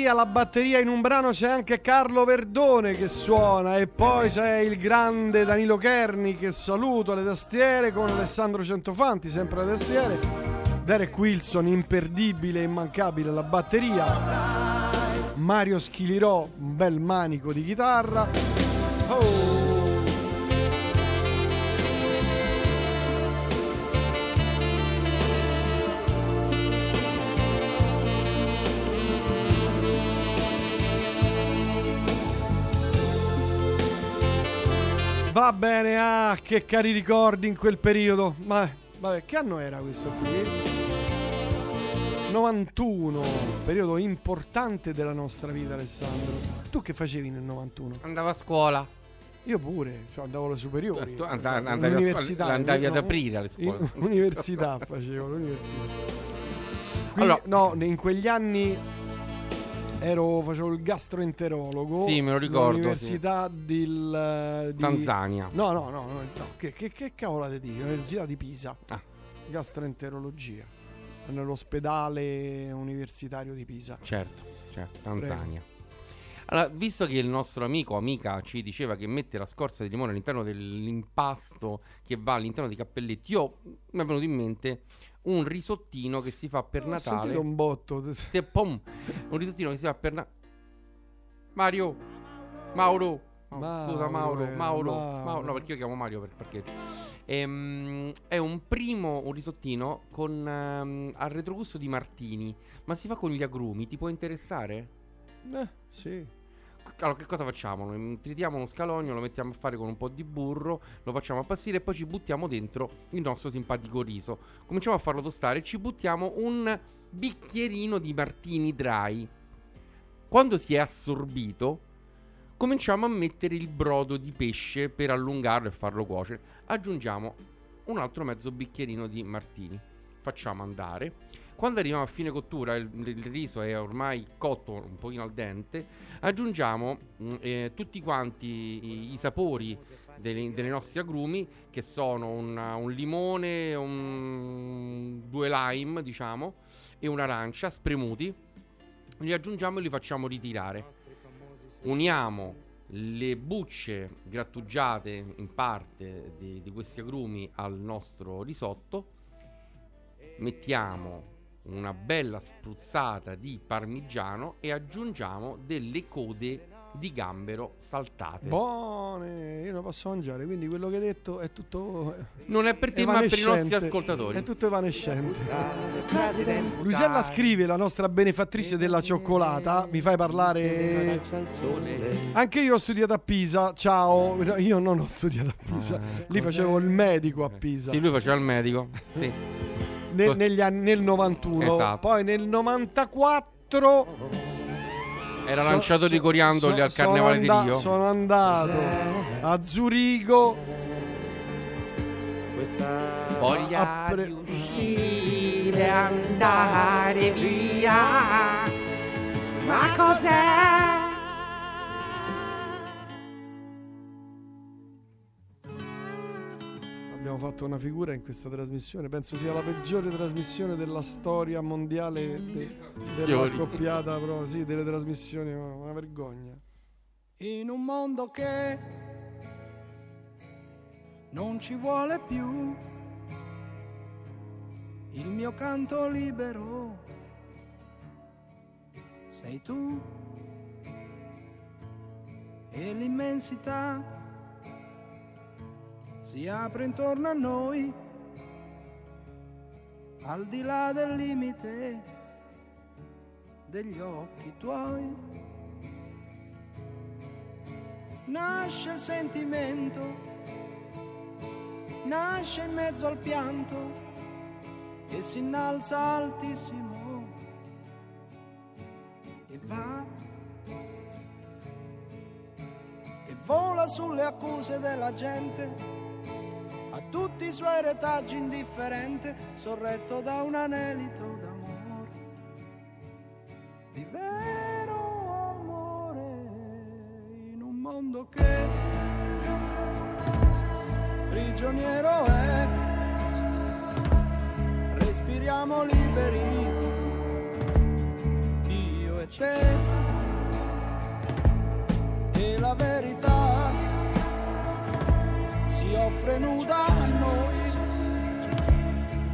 Alla 0.08 0.26
batteria 0.28 0.80
in 0.80 0.88
un 0.88 1.02
brano 1.02 1.32
c'è 1.32 1.50
anche 1.50 1.82
Carlo 1.82 2.26
Verdone 2.26 2.94
che 2.94 3.08
suona 3.08 3.78
e 3.78 3.88
poi 3.88 4.30
c'è 4.30 4.58
il 4.58 4.78
grande 4.78 5.46
Danilo 5.46 5.78
Kerni 5.78 6.38
che 6.38 6.52
saluto 6.52 7.12
alle 7.12 7.24
tastiere 7.24 7.92
con 7.92 8.08
Alessandro 8.08 8.64
Centofanti, 8.64 9.30
sempre 9.30 9.62
alle 9.62 9.72
tastiere. 9.72 10.20
Derek 10.84 11.18
Wilson, 11.18 11.68
imperdibile 11.68 12.60
e 12.60 12.64
immancabile 12.64 13.30
alla 13.30 13.44
batteria. 13.44 14.06
Mario 15.34 15.80
Schilirò, 15.80 16.48
un 16.60 16.76
bel 16.76 17.00
manico 17.00 17.52
di 17.52 17.64
chitarra. 17.64 18.28
Oh. 19.08 19.65
Va 35.36 35.52
bene, 35.52 35.98
ah, 36.00 36.38
che 36.42 36.64
cari 36.64 36.94
ricordi 36.94 37.50
in 37.50 37.58
quel 37.58 37.78
periodo. 37.78 38.36
Ma 38.46 38.70
vabbè, 39.00 39.26
che 39.26 39.36
anno 39.36 39.60
era 39.60 39.80
questo 39.80 40.10
qui? 40.12 40.30
91, 42.32 43.22
periodo 43.66 43.98
importante 43.98 44.94
della 44.94 45.12
nostra 45.12 45.52
vita, 45.52 45.74
Alessandro. 45.74 46.32
Tu 46.70 46.82
che 46.82 46.94
facevi 46.94 47.30
nel 47.32 47.42
91? 47.42 47.98
Andavo 48.04 48.30
a 48.30 48.34
scuola. 48.34 48.88
Io 49.44 49.60
pure, 49.60 50.06
cioè 50.14 50.24
andavo 50.24 50.46
alle 50.46 50.56
superiori. 50.56 51.16
Tu 51.16 51.24
andavi- 51.24 51.68
andavi 51.68 51.94
a 51.94 51.98
All'università, 51.98 52.44
scuola- 52.44 52.54
andavi 52.58 52.86
ad 52.86 52.96
aprire 52.96 53.36
alle 53.36 53.50
scuole. 53.50 53.78
in- 53.78 53.90
Università 54.04 54.80
facevo, 54.88 55.28
l'università. 55.28 55.82
Qui- 57.12 57.22
Allora- 57.22 57.42
no, 57.48 57.76
in 57.82 57.96
quegli 57.98 58.28
anni 58.30 58.78
ero, 60.06 60.42
facevo 60.42 60.72
il 60.74 60.82
gastroenterologo. 60.82 62.06
Sì, 62.06 62.22
me 62.22 62.32
lo 62.32 62.38
ricordo, 62.38 62.78
All'università 62.78 63.48
del, 63.48 64.72
di 64.74 64.82
Tanzania. 64.82 65.50
No, 65.54 65.72
no, 65.72 65.90
no, 65.90 66.06
no, 66.06 66.22
no, 66.22 66.48
Che, 66.58 66.72
che, 66.74 66.92
che 66.92 67.14
cavolo 67.16 67.50
ti 67.50 67.60
dico? 67.60 67.84
Università 67.84 68.26
di 68.26 68.38
Pisa. 68.38 68.78
Ah. 68.90 69.02
Gastroenterologia. 69.50 70.64
Nell'ospedale 71.28 72.72
universitario 72.72 73.56
di 73.56 73.66
Pisa. 73.66 73.98
Certo, 74.02 74.44
certo, 74.72 75.00
Prego. 75.02 75.20
Tanzania. 75.20 75.62
Allora, 76.48 76.68
visto 76.68 77.08
che 77.08 77.18
il 77.18 77.28
nostro 77.28 77.66
amico 77.66 77.96
o 77.96 77.98
amica 77.98 78.40
ci 78.42 78.62
diceva 78.62 78.96
che 78.96 79.08
mette 79.08 79.40
la 79.40 79.48
scorza 79.48 79.84
di 79.84 79.90
limone 79.90 80.12
all'interno 80.12 80.44
dell'impasto 80.44 81.82
che 82.06 82.18
va 82.20 82.36
all'interno 82.36 82.68
dei 82.68 82.78
cappelletti, 82.78 83.32
io 83.32 83.58
mi 83.64 84.02
è 84.02 84.06
venuto 84.06 84.24
in 84.24 84.36
mente 84.36 84.82
un 85.26 85.44
risottino 85.44 86.22
che 86.22 86.32
si 86.32 86.48
fa 86.50 86.64
per 86.64 86.86
Ho 86.86 86.90
Natale. 86.90 87.36
un 87.36 87.56
botto. 87.56 88.02
Sì, 88.14 88.42
pom, 88.44 88.80
un 89.30 89.38
risottino 89.38 89.70
che 89.72 89.78
si 89.78 89.86
fa 89.86 89.94
per 89.94 90.14
Natale. 90.14 90.34
Mario, 91.54 91.96
Mauro, 92.74 93.34
Oh, 93.50 93.60
Mauro, 93.60 93.92
scusa 93.94 94.10
Mauro, 94.10 94.44
eh, 94.44 94.56
Mauro, 94.56 94.92
Mauro. 94.92 95.24
Mauro, 95.24 95.46
no 95.46 95.54
perché 95.54 95.72
io 95.74 95.78
chiamo 95.78 95.96
Mario 95.96 96.20
per 96.20 96.30
parcheggio. 96.36 96.72
Ehm, 97.26 98.12
è 98.28 98.38
un 98.38 98.68
primo, 98.68 99.22
un 99.24 99.32
risottino 99.32 100.02
con 100.12 100.46
ehm, 100.48 101.14
al 101.16 101.30
retrogusto 101.30 101.78
di 101.78 101.88
Martini, 101.88 102.54
ma 102.86 102.96
si 102.96 103.08
fa 103.08 103.16
con 103.16 103.30
gli 103.30 103.44
agrumi, 103.44 103.88
ti 103.88 103.98
può 103.98 104.10
interessare? 104.10 104.90
Eh, 105.54 105.68
sì. 105.92 106.26
Allora, 107.00 107.18
che 107.18 107.26
cosa 107.26 107.44
facciamo? 107.44 107.86
Noi 107.86 108.20
tritiamo 108.22 108.56
uno 108.56 108.68
scalogno, 108.68 109.14
lo 109.14 109.20
mettiamo 109.20 109.52
a 109.52 109.56
fare 109.60 109.76
con 109.76 109.88
un 109.88 109.98
po' 109.98 110.08
di 110.08 110.24
burro, 110.24 110.82
lo 111.04 111.12
facciamo 111.12 111.42
appassire 111.42 111.78
e 111.78 111.82
poi 111.82 111.94
ci 111.94 112.06
buttiamo 112.06 112.48
dentro 112.48 112.90
il 113.10 113.22
nostro 113.22 113.50
simpatico 113.50 114.02
riso. 114.02 114.38
Cominciamo 114.66 114.96
a 114.96 115.00
farlo 115.00 115.22
tostare 115.22 115.60
e 115.60 115.64
ci 115.64 115.78
buttiamo 115.78 116.34
un 116.38 116.80
bicchierino 117.10 117.98
di 117.98 118.14
martini 118.14 118.74
dry. 118.74 119.28
Quando 120.30 120.58
si 120.58 120.76
è 120.76 120.78
assorbito, 120.80 121.80
cominciamo 122.56 123.06
a 123.06 123.10
mettere 123.10 123.56
il 123.56 123.68
brodo 123.68 124.16
di 124.16 124.32
pesce 124.32 124.88
per 124.88 125.10
allungarlo 125.10 125.68
e 125.68 125.72
farlo 125.72 126.06
cuocere. 126.06 126.40
Aggiungiamo 126.66 127.36
un 127.86 127.98
altro 127.98 128.24
mezzo 128.24 128.52
bicchierino 128.52 129.08
di 129.08 129.22
martini. 129.22 129.78
Facciamo 130.22 130.64
andare. 130.64 131.25
Quando 131.56 131.80
arriviamo 131.80 132.04
a 132.04 132.08
fine 132.08 132.32
cottura, 132.32 132.76
il, 132.76 132.90
il 132.94 133.24
riso 133.24 133.62
è 133.62 133.80
ormai 133.80 134.28
cotto 134.38 134.74
un 134.74 134.98
pochino 134.98 135.24
al 135.24 135.32
dente, 135.32 135.88
aggiungiamo 136.20 136.98
mm, 137.24 137.30
eh, 137.40 137.72
tutti 137.74 138.02
quanti 138.02 138.46
i, 138.46 139.14
i 139.14 139.18
sapori 139.18 139.78
dei, 140.18 140.54
dei 140.54 140.68
nostri 140.68 141.00
agrumi, 141.00 141.48
che 141.70 141.82
sono 141.82 142.30
un, 142.32 142.58
un 142.58 142.92
limone, 142.92 143.74
un, 143.74 145.22
due 145.30 145.50
lime, 145.50 146.04
diciamo, 146.04 146.56
e 147.00 147.08
un'arancia 147.08 147.70
spremuti. 147.70 148.34
Li 149.20 149.32
aggiungiamo 149.32 149.80
e 149.80 149.82
li 149.82 149.90
facciamo 149.90 150.28
ritirare. 150.28 150.86
Uniamo 151.84 152.64
le 152.88 153.38
bucce 153.38 154.18
grattugiate 154.24 155.36
in 155.38 155.54
parte 155.54 156.34
di, 156.38 156.62
di 156.62 156.72
questi 156.72 157.00
agrumi 157.00 157.50
al 157.56 157.78
nostro 157.78 158.44
risotto. 158.44 159.14
Mettiamo 160.40 161.35
una 161.68 161.94
bella 161.94 162.40
spruzzata 162.40 163.36
di 163.36 163.60
parmigiano 163.66 164.56
e 164.60 164.72
aggiungiamo 164.72 165.58
delle 165.66 166.08
code 166.08 166.68
di 166.98 167.12
gambero 167.12 167.76
saltate. 167.80 168.48
Buone, 168.48 169.62
io 169.64 169.74
lo 169.74 169.82
posso 169.82 170.10
mangiare, 170.10 170.46
quindi 170.46 170.68
quello 170.68 170.90
che 170.90 170.96
hai 170.96 171.02
detto 171.02 171.40
è 171.40 171.52
tutto. 171.52 172.16
Non 172.46 172.68
è 172.68 172.76
per 172.76 172.94
te, 172.94 173.06
ma 173.06 173.20
per 173.20 173.38
i 173.38 173.44
nostri 173.44 173.76
ascoltatori. 173.76 174.38
È 174.38 174.44
tutto 174.44 174.68
evanescente. 174.68 175.40
Luisella 176.82 177.24
scrive, 177.24 177.66
la 177.66 177.76
nostra 177.76 178.08
benefattrice 178.10 178.78
della 178.78 179.02
cioccolata. 179.02 179.88
Mi 179.92 180.02
fai 180.02 180.16
parlare. 180.16 181.22
Anche 182.34 182.62
io 182.62 182.76
ho 182.76 182.80
studiato 182.80 183.14
a 183.14 183.20
Pisa. 183.20 183.74
Ciao. 183.74 184.42
No, 184.42 184.56
Io 184.58 184.80
non 184.80 185.00
ho 185.00 185.08
studiato 185.08 185.50
a 185.50 185.56
Pisa. 185.64 186.00
Lì 186.28 186.42
facevo 186.42 186.78
il 186.78 186.86
medico 186.86 187.44
a 187.44 187.50
Pisa. 187.50 187.92
Sì, 187.92 188.00
lui 188.00 188.12
faceva 188.12 188.36
il 188.36 188.42
medico. 188.42 188.90
Sì. 189.12 189.65
Ne- 190.16 190.34
negli 190.34 190.62
anni, 190.62 190.82
nel 190.82 191.02
91. 191.02 191.74
Esatto. 191.76 191.98
Poi 192.00 192.24
nel 192.24 192.42
94. 192.48 194.08
Era 195.48 195.62
So- 195.64 195.70
lanciato 195.70 196.08
di 196.08 196.16
so- 196.18 196.22
coriandoli 196.24 196.78
so- 196.78 196.84
al 196.84 196.94
carnevale 196.94 197.36
anda- 197.38 197.60
di 197.62 197.68
Rio. 197.70 197.80
Sono 197.80 198.06
andato 198.08 198.72
a 199.42 199.60
Zurigo. 199.64 200.58
Voglia 203.40 204.06
a 204.06 204.10
pre- 204.12 204.26
di 204.26 204.52
uscire, 204.52 205.90
andare 205.90 207.32
via. 207.32 207.94
Ma 209.68 209.94
cos'è? 209.96 211.05
Abbiamo 217.26 217.44
fatto 217.44 217.66
una 217.66 217.80
figura 217.80 218.14
in 218.14 218.22
questa 218.22 218.50
trasmissione. 218.50 219.10
Penso 219.10 219.36
sia 219.36 219.52
la 219.52 219.62
peggiore 219.62 220.10
trasmissione 220.10 220.76
della 220.76 221.02
storia 221.02 221.60
mondiale 221.60 222.40
de- 222.54 222.78
della 223.16 223.50
coppiata, 223.50 224.16
proprio, 224.20 224.48
sì, 224.48 224.64
delle 224.64 224.84
trasmissioni. 224.84 225.52
Una 225.52 225.92
vergogna. 225.92 226.56
In 227.38 227.72
un 227.72 227.84
mondo 227.84 228.30
che 228.30 228.78
non 231.32 231.60
ci 231.60 231.74
vuole 231.74 232.22
più 232.28 232.76
il 235.14 235.28
mio 235.28 235.52
canto 235.56 236.08
libero 236.08 237.00
sei 239.32 239.64
tu 239.64 240.00
e 242.70 242.94
l'immensità 242.94 244.15
si 246.26 246.48
apre 246.48 246.86
intorno 246.86 247.30
a 247.30 247.34
noi 247.34 247.94
al 250.24 250.48
di 250.48 250.64
là 250.64 250.92
del 250.92 251.14
limite 251.14 252.02
degli 253.68 254.00
occhi 254.00 254.52
tuoi. 254.58 255.16
Nasce 258.26 258.94
il 258.94 258.98
sentimento, 258.98 260.02
nasce 262.06 262.64
in 262.64 262.74
mezzo 262.74 263.06
al 263.06 263.18
pianto 263.18 263.94
e 265.10 265.22
si 265.22 265.38
innalza 265.38 266.00
altissimo 266.00 267.24
e 269.48 269.60
va 269.62 270.04
e 273.28 273.36
vola 273.46 273.86
sulle 273.86 274.24
accuse 274.24 274.80
della 274.80 275.14
gente 275.14 275.95
a 276.96 277.02
tutti 277.12 277.46
i 277.46 277.52
suoi 277.52 277.82
retaggi 277.82 278.38
indifferente 278.38 279.36
sorretto 279.54 280.22
da 280.22 280.44
un 280.44 280.56
anelito 280.56 281.38
d'amore. 281.42 282.10
Di 283.92 284.08
vero 284.10 284.94
amore 285.50 286.20
in 287.52 287.62
un 287.62 287.76
mondo 287.76 288.30
che 288.30 288.68
prigioniero 291.32 292.24
è. 292.24 292.68
Respiriamo 295.00 295.84
liberi 295.84 296.40
io 298.70 299.20
e 299.20 299.28
te 299.28 299.65
venuta 306.26 306.86
a 306.88 307.08
noi. 307.20 307.54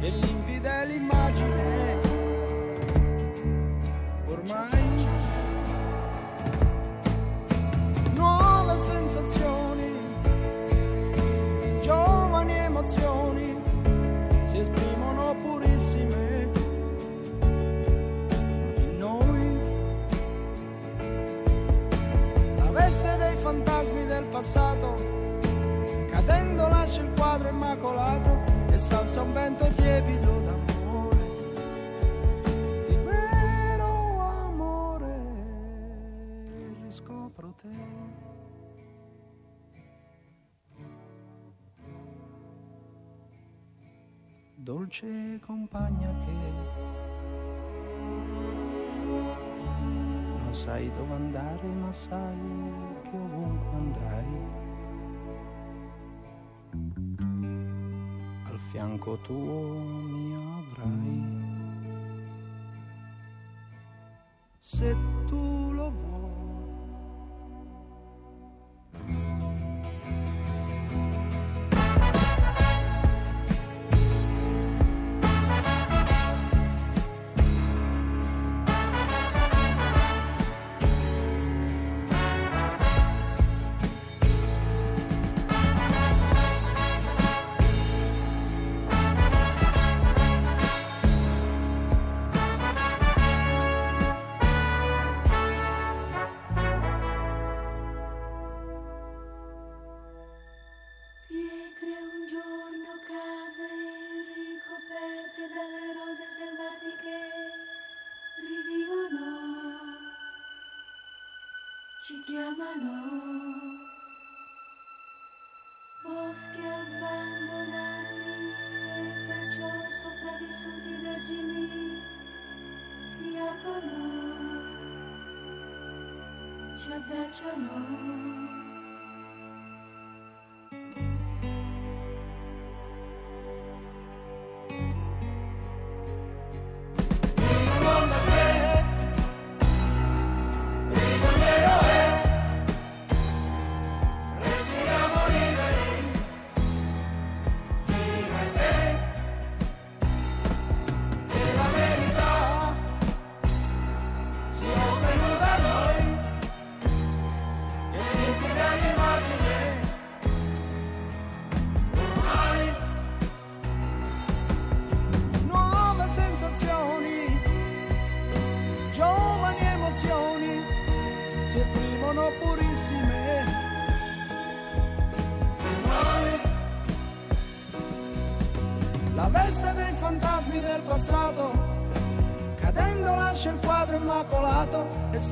E 0.00 0.10
limpida 0.10 0.84
l'immagine. 0.84 2.00
Ormai 4.26 5.06
nuove 8.14 8.78
sensazioni 8.78 9.90
giovani 11.80 12.54
emozioni 12.54 13.56
si 14.44 14.58
esprimono 14.58 15.36
purissime 15.42 16.48
in 18.76 18.96
noi. 18.98 19.58
La 22.58 22.70
veste 22.70 23.16
dei 23.16 23.36
fantasmi 23.36 24.04
del 24.04 24.24
passato 24.24 25.21
cadendo 26.52 26.68
lascia 26.68 27.00
il 27.02 27.12
quadro 27.14 27.48
immacolato 27.48 28.40
e 28.70 28.78
salza 28.78 29.22
un 29.22 29.32
vento 29.32 29.64
tiepido 29.72 30.40
d'amore. 30.40 31.30
Di 32.88 32.96
vero 32.96 34.20
amore 34.20 35.14
riscopro 36.84 37.54
te. 37.56 38.10
Dolce 44.54 45.40
compagna 45.40 46.08
che 46.24 46.32
non 50.38 50.54
sai 50.54 50.92
dove 50.94 51.14
andare 51.14 51.66
ma 51.66 51.90
sai 51.90 52.36
che 53.02 53.16
ovunque 53.16 53.76
andrai 53.76 54.51
fianco 58.72 59.18
tuo 59.18 59.74
mi 60.08 60.34
avrai. 60.34 61.40
Se 64.58 64.96
tu 65.26 65.72
lo 65.74 65.90
vuoi 65.90 66.41
ci 112.52 112.56
chiamano. 112.56 113.11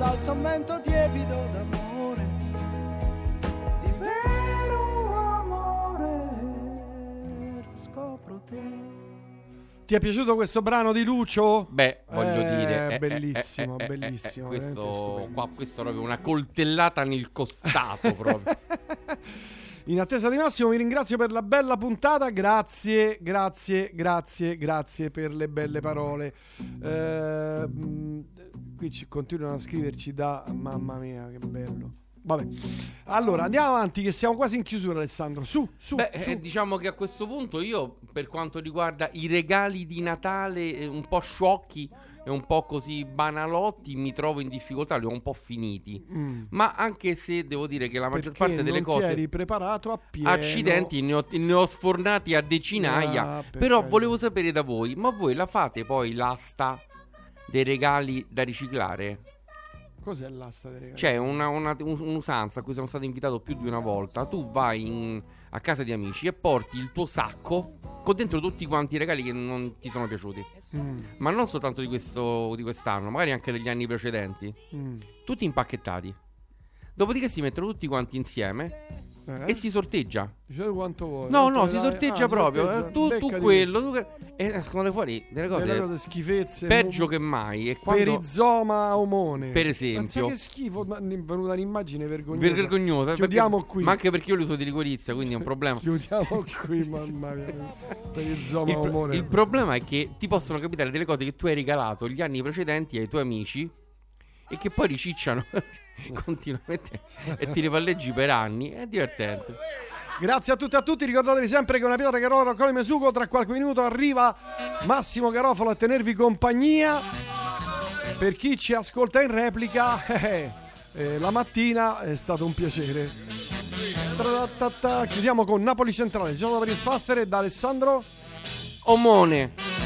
Salza 0.01 0.33
un 0.33 0.41
vento 0.41 0.81
tiepido 0.81 1.47
d'amore. 1.53 2.25
Di 3.83 3.93
vero 3.99 5.15
amore 5.15 6.19
scopro 7.75 8.41
te. 8.47 8.63
Ti 9.85 9.95
è 9.95 10.01
piaciuto 10.01 10.37
questo 10.37 10.63
brano 10.63 10.95
di 10.95 11.05
Lucio? 11.05 11.67
Beh, 11.69 12.05
voglio 12.13 12.41
Eh, 12.41 12.57
dire, 12.57 12.95
eh, 12.95 12.99
bellissimo, 12.99 13.77
eh, 13.77 13.83
eh, 13.83 13.85
eh, 13.85 13.89
bellissimo, 13.89 14.47
eh, 14.47 14.57
questo, 14.57 15.29
qua, 15.35 15.49
questo 15.55 15.81
è 15.81 15.85
proprio 15.85 16.03
una 16.03 16.19
coltellata 16.21 17.05
nel 17.05 17.31
costato 17.31 18.15
proprio. 18.17 18.57
In 19.85 20.01
attesa 20.01 20.31
di 20.31 20.37
Massimo, 20.39 20.71
vi 20.71 20.79
ringrazio 20.79 21.19
per 21.19 21.31
la 21.31 21.43
bella 21.43 21.77
puntata. 21.77 22.31
Grazie, 22.31 23.19
grazie, 23.21 23.91
grazie, 23.93 24.57
grazie 24.57 25.11
per 25.11 25.35
le 25.35 25.49
belle 25.49 25.81
parole. 25.81 26.33
Eh, 26.83 27.67
mh, 27.69 28.25
qui 28.81 28.91
ci 28.91 29.09
continuano 29.09 29.57
a 29.57 29.59
scriverci 29.59 30.15
da 30.15 30.43
mamma 30.55 30.97
mia, 30.97 31.29
che 31.29 31.47
bello. 31.47 31.93
Vabbè, 32.23 32.47
allora 33.05 33.43
andiamo 33.43 33.75
avanti, 33.77 34.01
che 34.01 34.11
siamo 34.11 34.35
quasi 34.37 34.57
in 34.57 34.63
chiusura, 34.63 34.97
Alessandro. 35.01 35.45
Su, 35.45 35.69
su, 35.77 35.97
Beh, 35.97 36.13
su. 36.15 36.31
eh, 36.31 36.41
diciamo 36.41 36.79
che 36.79 36.89
a 36.89 36.95
questo 36.95 37.27
punto 37.27 37.61
io, 37.61 37.99
per 38.11 38.27
quanto 38.27 38.59
riguarda 38.59 39.11
i 39.13 39.27
regali 39.27 39.85
di 39.85 40.01
Natale 40.01 40.79
eh, 40.79 40.87
un 40.87 41.07
po' 41.07 41.21
sciocchi 41.21 41.91
e 42.25 42.31
un 42.31 42.47
po' 42.47 42.63
così 42.63 43.05
banalotti, 43.05 43.97
mi 43.97 44.15
trovo 44.15 44.41
in 44.41 44.49
difficoltà, 44.49 44.97
li 44.97 45.05
ho 45.05 45.11
un 45.11 45.21
po' 45.21 45.35
finiti. 45.35 46.03
Mm. 46.11 46.45
Ma 46.49 46.73
anche 46.75 47.17
se 47.17 47.47
devo 47.47 47.67
dire 47.67 47.89
che 47.89 47.99
la 47.99 48.09
maggior 48.09 48.33
Perché 48.33 48.39
parte 48.39 48.63
delle 48.63 48.81
cose... 48.81 49.11
eri 49.11 49.29
preparato 49.29 49.93
a 49.93 49.99
pieno. 49.99 50.31
Accidenti, 50.31 51.03
ne 51.03 51.13
ho, 51.13 51.27
ne 51.29 51.53
ho 51.53 51.67
sfornati 51.67 52.35
a 52.35 52.41
decinaia. 52.41 53.37
Ah, 53.37 53.43
per 53.43 53.61
però 53.61 53.87
volevo 53.87 54.17
sapere 54.17 54.53
da 54.53 54.63
voi, 54.63 54.95
ma 54.95 55.11
voi 55.11 55.35
la 55.35 55.45
fate 55.45 55.85
poi 55.85 56.15
l'asta 56.15 56.81
dei 57.51 57.65
regali 57.65 58.25
da 58.29 58.43
riciclare? 58.43 59.19
Cos'è 60.03 60.29
l'asta 60.31 60.71
dei 60.71 60.79
regali? 60.79 60.97
C'è 60.99 61.17
una- 61.19 61.49
una- 61.49 61.77
un- 61.81 62.01
un'usanza 62.01 62.61
a 62.61 62.63
cui 62.63 62.73
sono 62.73 62.87
stato 62.87 63.05
invitato 63.05 63.41
più 63.41 63.55
di 63.55 63.67
una 63.67 63.81
volta. 63.81 64.25
Tu 64.27 64.51
vai 64.51 64.87
in- 64.87 65.23
a 65.51 65.61
casa 65.61 65.83
di 65.83 65.93
amici 65.93 66.27
e 66.27 66.33
porti 66.33 66.79
il 66.79 66.91
tuo 66.93 67.05
sacco 67.07 67.79
con 68.05 68.15
dentro 68.17 68.41
tutti 68.41 68.65
quanti 68.67 68.95
i 68.95 68.99
regali 68.99 69.23
che 69.23 69.33
non 69.33 69.79
ti 69.79 69.91
sono 69.91 70.07
piaciuti. 70.07 70.43
Mm, 70.77 70.99
Ma 71.19 71.31
non 71.31 71.49
soltanto 71.49 71.81
di, 71.81 71.87
questo, 71.89 72.55
di 72.55 72.63
quest'anno, 72.63 73.11
magari 73.11 73.33
anche 73.33 73.53
degli 73.53 73.69
anni 73.69 73.87
precedenti. 73.87 74.53
mm. 74.75 75.01
Tutti 75.25 75.45
impacchettati. 75.45 76.15
Dopodiché 76.95 77.29
si 77.29 77.41
mettono 77.43 77.67
tutti 77.67 77.87
quanti 77.87 78.17
insieme 78.17 78.71
Eh? 79.47 79.51
e 79.51 79.55
si 79.55 79.71
sorteggia. 79.71 80.33
Dicevo 80.47 80.75
quanto 80.75 81.07
vuoi. 81.07 81.31
No, 81.31 81.49
no, 81.49 81.67
si 81.69 81.75
dai? 81.75 81.83
sorteggia 81.85 82.25
Ah, 82.25 82.29
proprio. 82.29 82.63
sorteggia. 82.63 82.89
eh, 82.89 82.93
Tu, 83.19 83.29
tu 83.29 83.39
quello, 83.39 83.81
tu 83.83 83.91
que- 83.91 84.07
e 84.37 84.47
escono 84.47 84.91
fuori 84.91 85.23
delle 85.31 85.49
cose, 85.49 85.65
Delle 85.67 85.81
cose 85.81 85.99
schifezze. 85.99 86.67
peggio 86.67 87.05
mo- 87.05 87.09
che 87.09 87.19
mai. 87.19 87.69
E 87.71 87.77
quando, 87.77 88.03
Perizoma 88.05 88.97
omone. 88.97 89.51
Per 89.51 89.63
Pensa 89.65 89.85
esempio. 89.85 90.27
che 90.27 90.35
schifo, 90.35 90.85
ma 90.85 90.99
mi 91.01 91.15
è 91.15 91.19
venuta 91.21 91.53
un'immagine 91.53 92.07
vergognosa. 92.07 92.53
vergognosa. 92.53 93.15
Chiudiamo 93.15 93.57
perché- 93.59 93.73
qui. 93.73 93.83
Ma 93.85 93.91
anche 93.93 94.11
perché 94.11 94.31
io 94.31 94.37
lo 94.37 94.43
uso 94.43 94.57
di 94.57 94.65
liquirizia, 94.65 95.15
quindi 95.15 95.35
è 95.35 95.37
un 95.37 95.43
problema. 95.45 95.79
Chiudiamo 95.81 96.45
qui, 96.65 96.89
mamma 96.89 97.33
mia. 97.35 97.75
Perizoma 98.13 98.71
Il, 98.71 98.77
omone. 98.77 99.15
il 99.17 99.25
problema 99.25 99.75
è 99.75 99.85
che 99.85 100.11
ti 100.19 100.27
possono 100.27 100.59
capitare 100.59 100.91
delle 100.91 101.05
cose 101.05 101.25
che 101.25 101.37
tu 101.37 101.47
hai 101.47 101.55
regalato 101.55 102.09
gli 102.09 102.21
anni 102.23 102.43
precedenti 102.43 102.99
ai 102.99 103.09
tuoi 103.09 103.23
amici 103.23 103.71
e 104.51 104.59
che 104.59 104.69
poi 104.69 104.89
ricicciano 104.89 105.47
continuamente 106.25 107.01
e 107.39 107.51
ti 107.51 107.61
ripalleggi 107.61 108.13
per 108.13 108.31
anni. 108.31 108.71
È 108.71 108.87
divertente. 108.87 109.57
Grazie 110.21 110.53
a 110.53 110.57
tutti 110.57 110.75
e 110.75 110.79
a 110.79 110.83
tutti. 110.83 111.07
Ricordatevi 111.07 111.49
sempre 111.49 111.79
che 111.79 111.85
una 111.87 111.97
pietra 111.97 112.19
che 112.19 112.29
rola 112.29 112.51
raccoglie 112.51 112.73
Mesugo. 112.73 113.11
Tra 113.11 113.27
qualche 113.27 113.53
minuto 113.53 113.83
arriva 113.83 114.37
Massimo 114.83 115.31
Garofalo 115.31 115.71
a 115.71 115.75
tenervi 115.75 116.13
compagnia. 116.13 117.01
Per 118.19 118.35
chi 118.35 118.59
ci 118.59 118.75
ascolta 118.75 119.23
in 119.23 119.31
replica, 119.31 120.05
eh, 120.05 120.51
eh, 120.93 121.19
la 121.19 121.31
mattina 121.31 122.01
è 122.01 122.17
stato 122.17 122.45
un 122.45 122.53
piacere. 122.53 123.09
Chiudiamo 125.09 125.45
con 125.45 125.63
Napoli 125.63 125.93
Centrale. 125.93 126.37
Giorno 126.37 126.59
per 126.59 126.69
il 126.69 126.77
Sfastere 126.77 127.27
da 127.27 127.39
Alessandro 127.39 128.03
Omone. 128.85 129.80